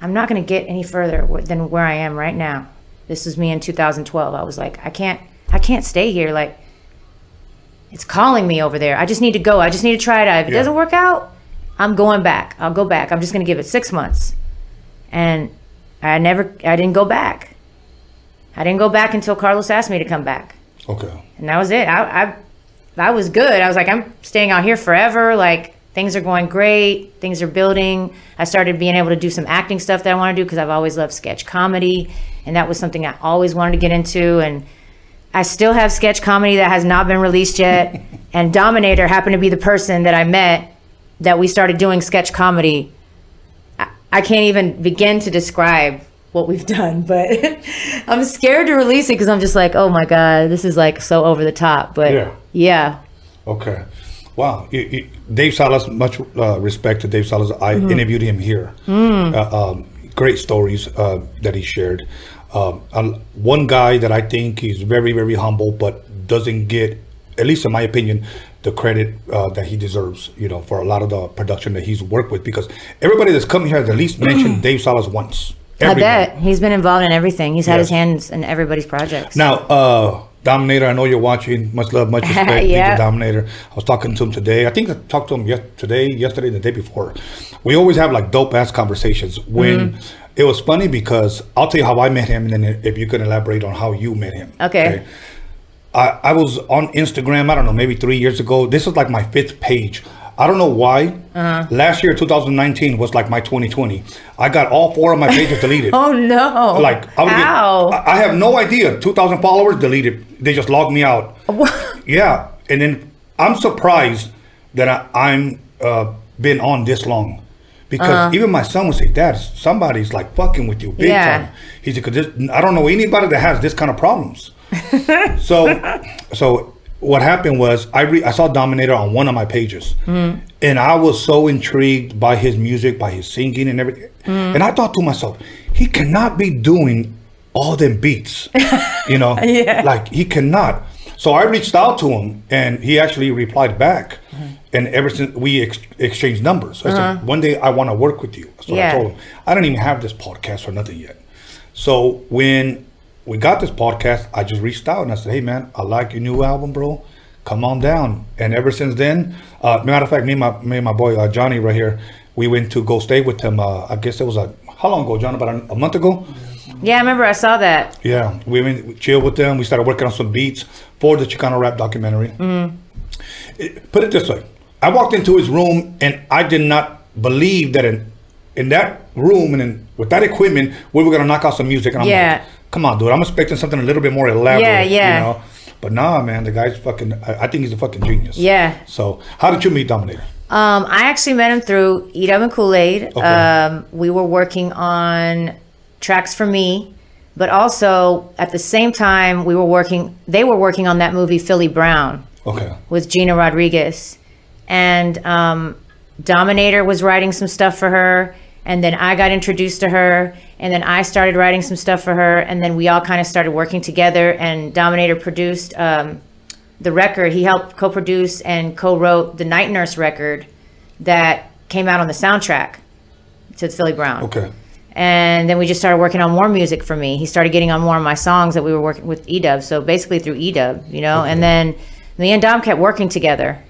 I'm 0.00 0.12
not 0.12 0.28
going 0.28 0.42
to 0.42 0.46
get 0.46 0.66
any 0.68 0.82
further 0.82 1.26
than 1.44 1.70
where 1.70 1.84
I 1.84 1.94
am 1.94 2.16
right 2.18 2.34
now. 2.34 2.68
This 3.12 3.26
is 3.26 3.36
me 3.36 3.50
in 3.50 3.60
2012. 3.60 4.34
I 4.34 4.42
was 4.42 4.56
like, 4.56 4.82
I 4.86 4.88
can't 4.88 5.20
I 5.50 5.58
can't 5.58 5.84
stay 5.84 6.12
here. 6.12 6.32
Like, 6.32 6.56
it's 7.90 8.04
calling 8.04 8.46
me 8.46 8.62
over 8.62 8.78
there. 8.78 8.96
I 8.96 9.04
just 9.04 9.20
need 9.20 9.32
to 9.32 9.38
go. 9.38 9.60
I 9.60 9.68
just 9.68 9.84
need 9.84 9.92
to 9.92 10.02
try 10.02 10.22
it 10.22 10.28
out. 10.28 10.40
If 10.40 10.48
it 10.48 10.52
Yeah. 10.52 10.60
doesn't 10.60 10.74
work 10.74 10.94
out, 10.94 11.30
I'm 11.78 11.94
going 11.94 12.22
back. 12.22 12.56
I'll 12.58 12.72
go 12.72 12.86
back. 12.86 13.12
I'm 13.12 13.20
just 13.20 13.34
going 13.34 13.44
to 13.44 13.46
give 13.46 13.58
it 13.58 13.64
six 13.64 13.92
months. 13.92 14.34
And 15.10 15.50
I 16.02 16.16
never, 16.16 16.56
I 16.64 16.74
didn't 16.74 16.94
go 16.94 17.04
back. 17.04 17.54
I 18.56 18.64
didn't 18.64 18.78
go 18.78 18.88
back 18.88 19.12
until 19.12 19.36
Carlos 19.36 19.68
asked 19.68 19.90
me 19.90 19.98
to 19.98 20.06
come 20.06 20.24
back 20.24 20.56
Okay. 20.88 21.22
and 21.36 21.50
that 21.50 21.58
was 21.58 21.70
it. 21.70 21.86
I, 21.86 22.22
I, 22.22 22.36
I 22.96 23.10
was 23.10 23.28
good. 23.28 23.60
I 23.60 23.66
was 23.66 23.76
like, 23.76 23.88
I'm 23.88 24.14
staying 24.22 24.50
out 24.50 24.64
here 24.64 24.78
forever. 24.78 25.36
Like 25.36 25.74
things 25.94 26.16
are 26.16 26.20
going 26.20 26.46
great. 26.46 27.14
Things 27.20 27.42
are 27.42 27.46
building. 27.46 28.14
I 28.38 28.44
started 28.44 28.78
being 28.78 28.94
able 28.96 29.10
to 29.10 29.16
do 29.16 29.30
some 29.30 29.46
acting 29.46 29.78
stuff 29.78 30.02
that 30.04 30.12
I 30.12 30.16
want 30.16 30.34
to 30.36 30.40
do 30.40 30.44
because 30.44 30.58
I've 30.58 30.70
always 30.70 30.96
loved 30.96 31.12
sketch 31.12 31.44
comedy, 31.46 32.10
and 32.46 32.56
that 32.56 32.68
was 32.68 32.78
something 32.78 33.04
I 33.06 33.16
always 33.20 33.54
wanted 33.54 33.72
to 33.72 33.78
get 33.78 33.92
into. 33.92 34.40
And 34.40 34.64
I 35.34 35.42
still 35.42 35.72
have 35.72 35.92
sketch 35.92 36.22
comedy 36.22 36.56
that 36.56 36.70
has 36.70 36.84
not 36.84 37.06
been 37.06 37.18
released 37.18 37.58
yet. 37.58 38.02
and 38.32 38.52
Dominator 38.52 39.06
happened 39.06 39.34
to 39.34 39.38
be 39.38 39.48
the 39.48 39.56
person 39.56 40.04
that 40.04 40.14
I 40.14 40.24
met 40.24 40.74
that 41.20 41.38
we 41.38 41.46
started 41.46 41.78
doing 41.78 42.00
sketch 42.00 42.32
comedy. 42.32 42.92
I, 43.78 43.88
I 44.10 44.20
can't 44.22 44.42
even 44.44 44.82
begin 44.82 45.20
to 45.20 45.30
describe 45.30 46.00
what 46.32 46.48
we've 46.48 46.66
done, 46.80 47.02
but 47.02 47.28
I'm 48.08 48.24
scared 48.24 48.66
to 48.68 48.74
release 48.74 49.10
it 49.10 49.14
because 49.14 49.28
I'm 49.28 49.40
just 49.40 49.54
like, 49.54 49.74
oh 49.74 49.88
my 49.90 50.04
god, 50.06 50.50
this 50.50 50.64
is 50.64 50.76
like 50.76 51.00
so 51.02 51.24
over 51.24 51.44
the 51.44 51.52
top. 51.52 51.94
But 51.94 52.12
Yeah. 52.12 52.34
yeah, 52.52 52.98
Okay. 53.46 53.84
Wow. 54.36 54.68
Dave 54.70 55.54
Salas, 55.54 55.88
much 55.88 56.20
uh, 56.20 56.58
respect 56.60 57.02
to 57.02 57.08
Dave 57.08 57.26
Salas. 57.26 57.50
I 57.60 57.74
interviewed 57.74 58.22
him 58.22 58.38
here. 58.38 58.72
Uh, 58.88 59.70
um, 59.72 59.86
great 60.16 60.38
stories 60.38 60.88
uh, 60.96 61.24
that 61.42 61.54
he 61.54 61.62
shared. 61.62 62.08
Um, 62.54 62.80
one 63.34 63.66
guy 63.66 63.98
that 63.98 64.12
I 64.12 64.20
think 64.20 64.62
is 64.62 64.82
very, 64.82 65.12
very 65.12 65.34
humble, 65.34 65.70
but 65.70 66.26
doesn't 66.26 66.68
get, 66.68 66.98
at 67.38 67.46
least 67.46 67.64
in 67.64 67.72
my 67.72 67.82
opinion, 67.82 68.26
the 68.62 68.72
credit 68.72 69.14
uh, 69.32 69.48
that 69.50 69.66
he 69.66 69.76
deserves. 69.76 70.30
You 70.36 70.48
know, 70.48 70.60
for 70.62 70.80
a 70.80 70.84
lot 70.84 71.02
of 71.02 71.10
the 71.10 71.28
production 71.28 71.72
that 71.74 71.84
he's 71.84 72.02
worked 72.02 72.30
with, 72.30 72.44
because 72.44 72.68
everybody 73.00 73.32
that's 73.32 73.44
come 73.44 73.66
here 73.66 73.78
has 73.78 73.88
at 73.88 73.96
least 73.96 74.18
mentioned 74.18 74.62
Dave 74.68 74.80
Salas 74.80 75.08
once. 75.08 75.54
I 75.80 75.94
bet 75.94 76.38
he's 76.38 76.60
been 76.60 76.72
involved 76.72 77.04
in 77.04 77.10
everything. 77.10 77.54
He's 77.54 77.66
had 77.66 77.80
his 77.80 77.90
hands 77.90 78.30
in 78.30 78.44
everybody's 78.44 78.86
projects. 78.86 79.34
Now, 79.34 79.54
uh, 79.54 80.24
Dominator, 80.44 80.86
I 80.86 80.92
know 80.92 81.04
you're 81.04 81.18
watching. 81.18 81.74
Much 81.74 81.92
love, 81.92 82.10
much 82.10 82.22
respect, 82.28 82.66
Yeah. 82.66 82.96
Dominator. 82.96 83.46
I 83.70 83.74
was 83.74 83.84
talking 83.84 84.14
to 84.16 84.24
him 84.24 84.32
today. 84.32 84.66
I 84.66 84.70
think 84.70 84.90
I 84.90 84.94
talked 85.08 85.28
to 85.28 85.34
him 85.34 85.46
yes- 85.46 85.60
today, 85.76 86.08
yesterday, 86.10 86.50
the 86.50 86.58
day 86.60 86.72
before. 86.72 87.14
We 87.64 87.76
always 87.76 87.96
have 87.96 88.10
like 88.12 88.30
dope 88.32 88.54
ass 88.54 88.70
conversations. 88.72 89.38
When 89.46 89.92
Mm-hmm. 89.92 90.00
it 90.36 90.44
was 90.44 90.60
funny 90.60 90.88
because 90.88 91.42
I'll 91.56 91.68
tell 91.68 91.78
you 91.78 91.84
how 91.84 92.00
I 92.00 92.08
met 92.08 92.28
him, 92.28 92.52
and 92.52 92.64
then 92.64 92.80
if 92.84 92.98
you 92.98 93.06
can 93.06 93.20
elaborate 93.22 93.62
on 93.64 93.74
how 93.74 93.92
you 93.92 94.14
met 94.14 94.34
him. 94.34 94.52
Okay. 94.60 95.04
I, 95.94 96.18
I 96.22 96.32
was 96.32 96.58
on 96.70 96.88
Instagram, 96.94 97.50
I 97.50 97.54
don't 97.54 97.66
know, 97.66 97.72
maybe 97.72 97.94
three 97.94 98.16
years 98.16 98.40
ago. 98.40 98.66
This 98.66 98.86
is 98.86 98.96
like 98.96 99.10
my 99.10 99.22
fifth 99.22 99.60
page. 99.60 100.02
I 100.38 100.46
don't 100.46 100.58
know 100.58 100.68
why. 100.84 101.18
Uh-huh. 101.34 101.66
Last 101.70 102.02
year, 102.02 102.14
2019, 102.14 102.96
was 102.98 103.14
like 103.14 103.28
my 103.30 103.40
2020. 103.40 104.02
I 104.38 104.48
got 104.48 104.72
all 104.72 104.94
four 104.94 105.12
of 105.12 105.18
my 105.18 105.28
pages 105.28 105.60
deleted. 105.60 105.92
oh 105.94 106.12
no! 106.12 106.78
Like 106.80 107.06
I 107.18 107.22
would 107.24 107.30
get- 107.30 107.46
Ow. 107.46 107.88
I, 107.90 108.12
I 108.12 108.16
have 108.16 108.34
no 108.34 108.56
idea. 108.56 108.98
Two 109.00 109.12
thousand 109.14 109.40
followers 109.42 109.76
deleted. 109.80 110.24
They 110.40 110.54
just 110.54 110.68
logged 110.70 110.92
me 110.92 111.02
out. 111.04 111.36
Yeah, 112.06 112.48
and 112.68 112.80
then 112.82 113.10
I'm 113.38 113.54
surprised 113.56 114.30
that 114.74 114.88
I, 114.88 115.06
I'm 115.32 115.60
uh, 115.80 116.12
been 116.40 116.60
on 116.60 116.84
this 116.84 117.06
long. 117.06 117.38
Because 117.88 118.08
Uh-huh. 118.08 118.30
even 118.34 118.50
my 118.50 118.62
son 118.62 118.86
would 118.88 118.96
say, 118.96 119.06
"Dad, 119.08 119.36
somebody's 119.36 120.12
like 120.12 120.34
fucking 120.34 120.66
with 120.66 120.82
you 120.82 120.92
big 120.92 121.08
Yeah. 121.10 121.38
time." 121.38 121.48
He 121.82 121.92
said, 121.92 122.02
"Cause 122.04 122.14
this, 122.14 122.26
I 122.50 122.60
don't 122.60 122.74
know 122.74 122.88
anybody 122.88 123.28
that 123.28 123.38
has 123.40 123.60
this 123.60 123.74
kind 123.74 123.90
of 123.90 123.96
problems." 123.98 124.50
so, 125.38 125.68
so 126.32 126.74
what 127.02 127.20
happened 127.22 127.58
was 127.58 127.86
I 127.92 128.02
re- 128.02 128.24
I 128.24 128.30
saw 128.30 128.48
Dominator 128.48 128.94
on 128.94 129.12
one 129.12 129.28
of 129.28 129.34
my 129.34 129.44
pages, 129.44 129.94
Mm-hmm. 130.06 130.38
and 130.62 130.78
I 130.78 130.94
was 130.96 131.22
so 131.22 131.48
intrigued 131.48 132.18
by 132.18 132.36
his 132.36 132.56
music, 132.56 132.98
by 132.98 133.10
his 133.10 133.26
singing 133.30 133.68
and 133.68 133.78
everything. 133.80 134.10
Mm-hmm. 134.24 134.54
And 134.54 134.62
I 134.62 134.70
thought 134.72 134.94
to 134.94 135.02
myself, 135.02 135.38
he 135.74 135.86
cannot 135.86 136.38
be 136.38 136.48
doing 136.50 136.98
all 137.54 137.76
them 137.76 138.00
beats, 138.00 138.48
you 139.08 139.18
know, 139.18 139.34
like 139.84 140.08
he 140.08 140.24
cannot. 140.24 140.82
So 141.16 141.32
I 141.32 141.44
reached 141.44 141.74
out 141.74 141.98
to 141.98 142.08
him, 142.08 142.42
and 142.50 142.82
he 142.82 142.98
actually 142.98 143.30
replied 143.30 143.78
back. 143.78 144.18
Mm-hmm. 144.30 144.46
And 144.74 144.88
ever 144.88 145.10
since 145.10 145.34
we 145.36 145.60
ex- 145.62 145.78
exchanged 145.98 146.42
numbers, 146.42 146.82
I 146.86 146.90
said, 146.90 147.26
one 147.26 147.40
day 147.42 147.58
I 147.58 147.68
want 147.70 147.90
to 147.90 147.94
work 147.94 148.22
with 148.22 148.38
you. 148.38 148.46
That's 148.56 148.68
what 148.68 148.78
I 148.78 148.82
Uh-huh. 148.82 148.96
Yeah. 148.96 149.02
told 149.02 149.12
him. 149.12 149.20
I 149.46 149.54
don't 149.54 149.64
even 149.66 149.78
have 149.78 150.00
this 150.00 150.14
podcast 150.14 150.66
or 150.66 150.72
nothing 150.72 150.98
yet. 150.98 151.16
So 151.74 152.22
when 152.30 152.86
we 153.26 153.38
got 153.38 153.60
this 153.60 153.70
podcast, 153.70 154.26
I 154.34 154.44
just 154.44 154.60
reached 154.60 154.88
out 154.88 155.02
and 155.02 155.12
I 155.12 155.14
said, 155.16 155.32
"Hey 155.32 155.40
man, 155.40 155.70
I 155.74 155.82
like 155.82 156.12
your 156.12 156.22
new 156.22 156.42
album, 156.42 156.72
bro. 156.72 157.02
Come 157.44 157.64
on 157.64 157.80
down." 157.80 158.24
And 158.38 158.54
ever 158.54 158.70
since 158.70 158.94
then, 158.96 159.34
uh, 159.62 159.82
matter 159.84 160.04
of 160.04 160.10
fact, 160.10 160.24
me 160.24 160.32
and 160.32 160.40
my 160.40 160.60
me 160.62 160.76
and 160.78 160.84
my 160.84 160.92
boy 160.92 161.16
uh, 161.16 161.28
Johnny 161.28 161.58
right 161.58 161.74
here, 161.74 161.98
we 162.36 162.46
went 162.48 162.72
to 162.72 162.82
go 162.84 162.98
stay 162.98 163.20
with 163.20 163.40
him. 163.40 163.60
Uh, 163.60 163.86
I 163.88 163.96
guess 163.96 164.20
it 164.20 164.24
was 164.24 164.36
a 164.36 164.52
how 164.78 164.88
long 164.90 165.04
ago, 165.04 165.18
John? 165.18 165.34
About 165.34 165.48
a, 165.54 165.72
a 165.72 165.76
month 165.76 165.94
ago. 165.94 166.26
yeah, 166.82 166.96
I 166.96 167.00
remember 167.00 167.24
I 167.24 167.32
saw 167.32 167.56
that. 167.58 167.98
Yeah, 168.02 168.40
we 168.46 168.60
went 168.62 168.84
we 168.86 168.94
chilled 168.94 169.24
with 169.24 169.36
them. 169.36 169.58
We 169.58 169.64
started 169.64 169.86
working 169.86 170.06
on 170.06 170.12
some 170.12 170.32
beats 170.32 170.64
for 171.00 171.16
the 171.16 171.24
Chicano 171.24 171.58
rap 171.60 171.76
documentary. 171.78 172.32
It- 173.58 173.92
put 173.92 174.04
it 174.04 174.10
this 174.10 174.28
way: 174.28 174.42
I 174.80 174.88
walked 174.90 175.14
into 175.14 175.36
his 175.36 175.48
room 175.48 175.96
and 176.00 176.20
I 176.30 176.42
did 176.42 176.62
not 176.62 177.00
believe 177.20 177.72
that 177.74 177.84
in 177.84 178.11
in 178.56 178.68
that 178.70 179.00
room 179.16 179.54
and 179.54 179.62
in, 179.62 179.86
with 179.96 180.10
that 180.10 180.22
equipment 180.22 180.74
we 180.92 181.02
were 181.04 181.10
gonna 181.10 181.24
knock 181.24 181.44
out 181.44 181.54
some 181.54 181.68
music. 181.68 181.94
And 181.94 182.02
I'm 182.02 182.08
Yeah. 182.08 182.32
like, 182.42 182.70
come 182.70 182.84
on, 182.84 182.98
dude, 182.98 183.10
I'm 183.10 183.20
expecting 183.22 183.56
something 183.56 183.78
a 183.80 183.82
little 183.82 184.02
bit 184.02 184.12
more 184.12 184.28
elaborate. 184.28 184.66
Yeah, 184.66 184.82
yeah. 184.82 185.14
You 185.18 185.24
know? 185.34 185.42
But 185.80 185.92
nah, 185.92 186.22
man, 186.22 186.44
the 186.44 186.52
guy's 186.52 186.76
fucking. 186.78 187.12
I, 187.26 187.44
I 187.44 187.46
think 187.48 187.64
he's 187.64 187.72
a 187.72 187.76
fucking 187.76 188.02
genius. 188.04 188.38
Yeah. 188.38 188.76
So, 188.86 189.20
how 189.38 189.50
did 189.50 189.64
you 189.64 189.70
meet 189.70 189.88
Dominator? 189.88 190.22
Um, 190.48 190.84
I 190.88 191.04
actually 191.04 191.32
met 191.32 191.50
him 191.50 191.60
through 191.60 192.12
Edub 192.14 192.42
and 192.42 192.52
Kool 192.52 192.72
Aid. 192.74 193.04
Okay. 193.16 193.20
Um, 193.20 193.84
we 193.90 194.10
were 194.10 194.22
working 194.22 194.70
on 194.74 195.54
tracks 196.00 196.34
for 196.36 196.46
me, 196.46 196.94
but 197.36 197.48
also 197.48 198.30
at 198.38 198.52
the 198.52 198.58
same 198.60 198.92
time 198.92 199.44
we 199.44 199.56
were 199.56 199.64
working. 199.64 200.16
They 200.28 200.44
were 200.44 200.56
working 200.56 200.86
on 200.86 200.98
that 200.98 201.14
movie 201.14 201.38
Filly 201.38 201.68
Brown 201.68 202.24
Okay. 202.46 202.72
with 202.88 203.08
Gina 203.08 203.34
Rodriguez, 203.34 204.18
and 204.68 205.18
um, 205.26 205.74
Dominator 206.22 206.84
was 206.84 207.02
writing 207.02 207.32
some 207.32 207.48
stuff 207.48 207.76
for 207.78 207.90
her, 207.90 208.36
and 208.64 208.82
then 208.82 208.94
I 208.94 209.16
got 209.16 209.30
introduced 209.30 209.80
to 209.80 209.88
her, 209.88 210.36
and 210.58 210.72
then 210.72 210.82
I 210.82 211.02
started 211.02 211.36
writing 211.36 211.62
some 211.62 211.76
stuff 211.76 212.02
for 212.02 212.14
her, 212.14 212.38
and 212.38 212.62
then 212.62 212.76
we 212.76 212.88
all 212.88 213.00
kind 213.00 213.20
of 213.20 213.26
started 213.26 213.50
working 213.50 213.80
together, 213.80 214.34
and 214.34 214.72
Dominator 214.72 215.16
produced 215.16 215.74
um, 215.76 216.20
the 216.80 216.92
record. 216.92 217.32
He 217.32 217.42
helped 217.42 217.76
co-produce 217.76 218.40
and 218.42 218.76
co-wrote 218.76 219.38
the 219.38 219.44
Night 219.44 219.70
Nurse 219.70 219.98
record 219.98 220.46
that 221.00 221.50
came 221.68 221.88
out 221.88 222.00
on 222.00 222.06
the 222.06 222.12
soundtrack 222.12 222.76
to 223.56 223.68
Filly 223.68 223.92
Brown. 223.92 224.24
Okay. 224.24 224.52
And 224.94 225.48
then 225.48 225.56
we 225.58 225.66
just 225.66 225.80
started 225.80 225.98
working 225.98 226.20
on 226.20 226.32
more 226.32 226.48
music 226.48 226.82
for 226.84 226.94
me. 226.94 227.16
He 227.16 227.24
started 227.24 227.50
getting 227.50 227.70
on 227.70 227.80
more 227.80 227.96
of 227.96 228.02
my 228.02 228.14
songs 228.14 228.54
that 228.54 228.62
we 228.62 228.72
were 228.72 228.80
working 228.80 229.06
with 229.06 229.26
Edub. 229.26 229.62
So 229.62 229.80
basically 229.80 230.18
through 230.18 230.34
Edub, 230.34 230.88
you 230.90 231.00
know. 231.00 231.24
And 231.24 231.42
then 231.42 231.74
me 232.18 232.30
and 232.30 232.42
Dom 232.42 232.60
kept 232.60 232.78
working 232.78 233.08
together. 233.08 233.62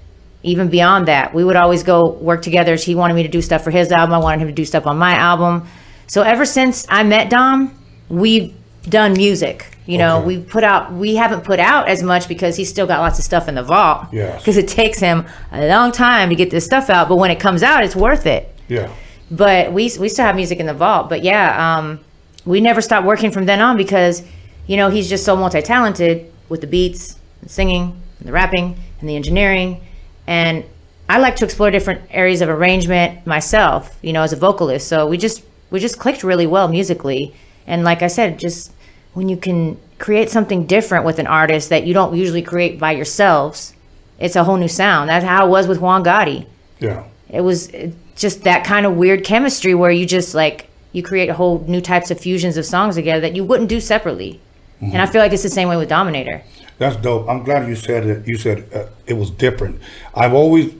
Even 0.43 0.69
beyond 0.69 1.07
that, 1.07 1.33
we 1.33 1.43
would 1.43 1.55
always 1.55 1.83
go 1.83 2.11
work 2.21 2.41
together. 2.41 2.75
He 2.75 2.95
wanted 2.95 3.13
me 3.13 3.23
to 3.23 3.29
do 3.29 3.41
stuff 3.41 3.63
for 3.63 3.71
his 3.71 3.91
album. 3.91 4.13
I 4.13 4.17
wanted 4.19 4.41
him 4.41 4.47
to 4.49 4.53
do 4.53 4.65
stuff 4.65 4.85
on 4.85 4.97
my 4.97 5.13
album. 5.15 5.65
So 6.07 6.21
ever 6.21 6.45
since 6.45 6.85
I 6.89 7.03
met 7.03 7.29
Dom, 7.29 7.73
we've 8.09 8.53
done 8.89 9.13
music. 9.13 9.69
You 9.85 9.97
know, 9.97 10.17
Okay. 10.17 10.27
we've 10.27 10.47
put 10.47 10.63
out. 10.63 10.93
We 10.93 11.15
haven't 11.15 11.43
put 11.43 11.59
out 11.59 11.87
as 11.89 12.03
much 12.03 12.27
because 12.27 12.55
he's 12.55 12.69
still 12.69 12.87
got 12.87 12.99
lots 12.99 13.19
of 13.19 13.25
stuff 13.25 13.47
in 13.49 13.55
the 13.55 13.63
vault. 13.63 14.07
Yes. 14.11 14.39
Because 14.41 14.57
it 14.57 14.67
takes 14.67 14.99
him 14.99 15.25
a 15.51 15.67
long 15.67 15.91
time 15.91 16.29
to 16.29 16.35
get 16.35 16.49
this 16.51 16.63
stuff 16.65 16.89
out, 16.89 17.09
but 17.09 17.17
when 17.17 17.31
it 17.31 17.39
comes 17.39 17.63
out, 17.63 17.83
it's 17.83 17.95
worth 17.95 18.25
it 18.25 18.53
Yeah. 18.69 18.87
but 19.31 19.71
we 19.73 19.91
we 19.99 20.07
still 20.09 20.25
have 20.25 20.35
music 20.35 20.59
in 20.59 20.67
the 20.67 20.73
vault. 20.73 21.09
But 21.09 21.21
yeah, 21.23 21.77
um, 21.77 21.99
we 22.45 22.61
never 22.61 22.81
stopped 22.81 23.05
working 23.05 23.31
from 23.31 23.45
then 23.45 23.61
on 23.61 23.75
because 23.77 24.23
you 24.67 24.77
know 24.77 24.89
he's 24.89 25.09
just 25.09 25.25
so 25.25 25.35
multi-talented 25.35 26.31
with 26.49 26.61
the 26.61 26.67
beats, 26.67 27.17
and 27.41 27.49
singing, 27.51 27.95
and 28.19 28.27
the 28.27 28.31
rapping, 28.31 28.75
and 29.01 29.09
the 29.09 29.15
engineering, 29.17 29.81
and 30.27 30.63
I 31.09 31.19
like 31.19 31.35
to 31.37 31.45
explore 31.45 31.69
different 31.71 32.01
areas 32.11 32.41
of 32.41 32.49
arrangement 32.49 33.25
myself. 33.27 33.97
You 34.01 34.13
know, 34.13 34.23
as 34.23 34.33
a 34.33 34.37
vocalist, 34.37 34.87
so 34.87 35.07
we 35.07 35.17
just 35.17 35.43
we 35.69 35.79
just 35.79 35.99
clicked 35.99 36.23
really 36.23 36.47
well 36.47 36.67
musically, 36.67 37.33
and 37.67 37.83
like 37.83 38.01
I 38.01 38.07
said, 38.07 38.39
just 38.39 38.71
when 39.13 39.29
you 39.29 39.37
can 39.37 39.79
create 39.99 40.29
something 40.29 40.65
different 40.65 41.05
with 41.05 41.19
an 41.19 41.27
artist 41.27 41.69
that 41.69 41.85
you 41.85 41.93
don't 41.93 42.15
usually 42.15 42.41
create 42.41 42.79
by 42.79 42.91
yourselves, 42.91 43.73
it's 44.19 44.35
a 44.35 44.43
whole 44.43 44.57
new 44.57 44.67
sound. 44.67 45.09
That's 45.09 45.25
how 45.25 45.45
it 45.45 45.49
was 45.49 45.67
with 45.67 45.79
Juan 45.79 46.03
Gotti 46.03 46.47
Yeah. 46.79 47.03
it 47.29 47.41
was 47.41 47.71
just 48.15 48.43
that 48.43 48.63
kind 48.63 48.85
of 48.85 48.95
weird 48.95 49.23
chemistry 49.23 49.73
where 49.73 49.91
you 49.91 50.05
just 50.05 50.35
like 50.35 50.69
you 50.91 51.01
create 51.01 51.29
whole 51.31 51.63
new 51.67 51.81
types 51.81 52.11
of 52.11 52.19
fusions 52.19 52.57
of 52.57 52.65
songs 52.65 52.95
together 52.95 53.21
that 53.21 53.35
you 53.35 53.43
wouldn't 53.43 53.69
do 53.69 53.79
separately 53.79 54.39
and 54.79 54.97
i 54.97 55.03
mm-hmm. 55.03 55.11
feel 55.11 55.21
like 55.21 55.33
it's 55.33 55.43
the 55.43 55.49
same 55.49 55.67
way 55.67 55.77
with 55.77 55.89
dominator 55.89 56.43
That's 56.79 56.95
dope. 56.97 57.29
I'm 57.29 57.43
glad 57.43 57.67
you 57.67 57.75
said 57.75 58.05
it. 58.05 58.27
You 58.27 58.37
said 58.37 58.67
uh, 58.73 58.85
it 59.05 59.13
was 59.13 59.29
different. 59.31 59.79
I've 60.15 60.33
always, 60.33 60.73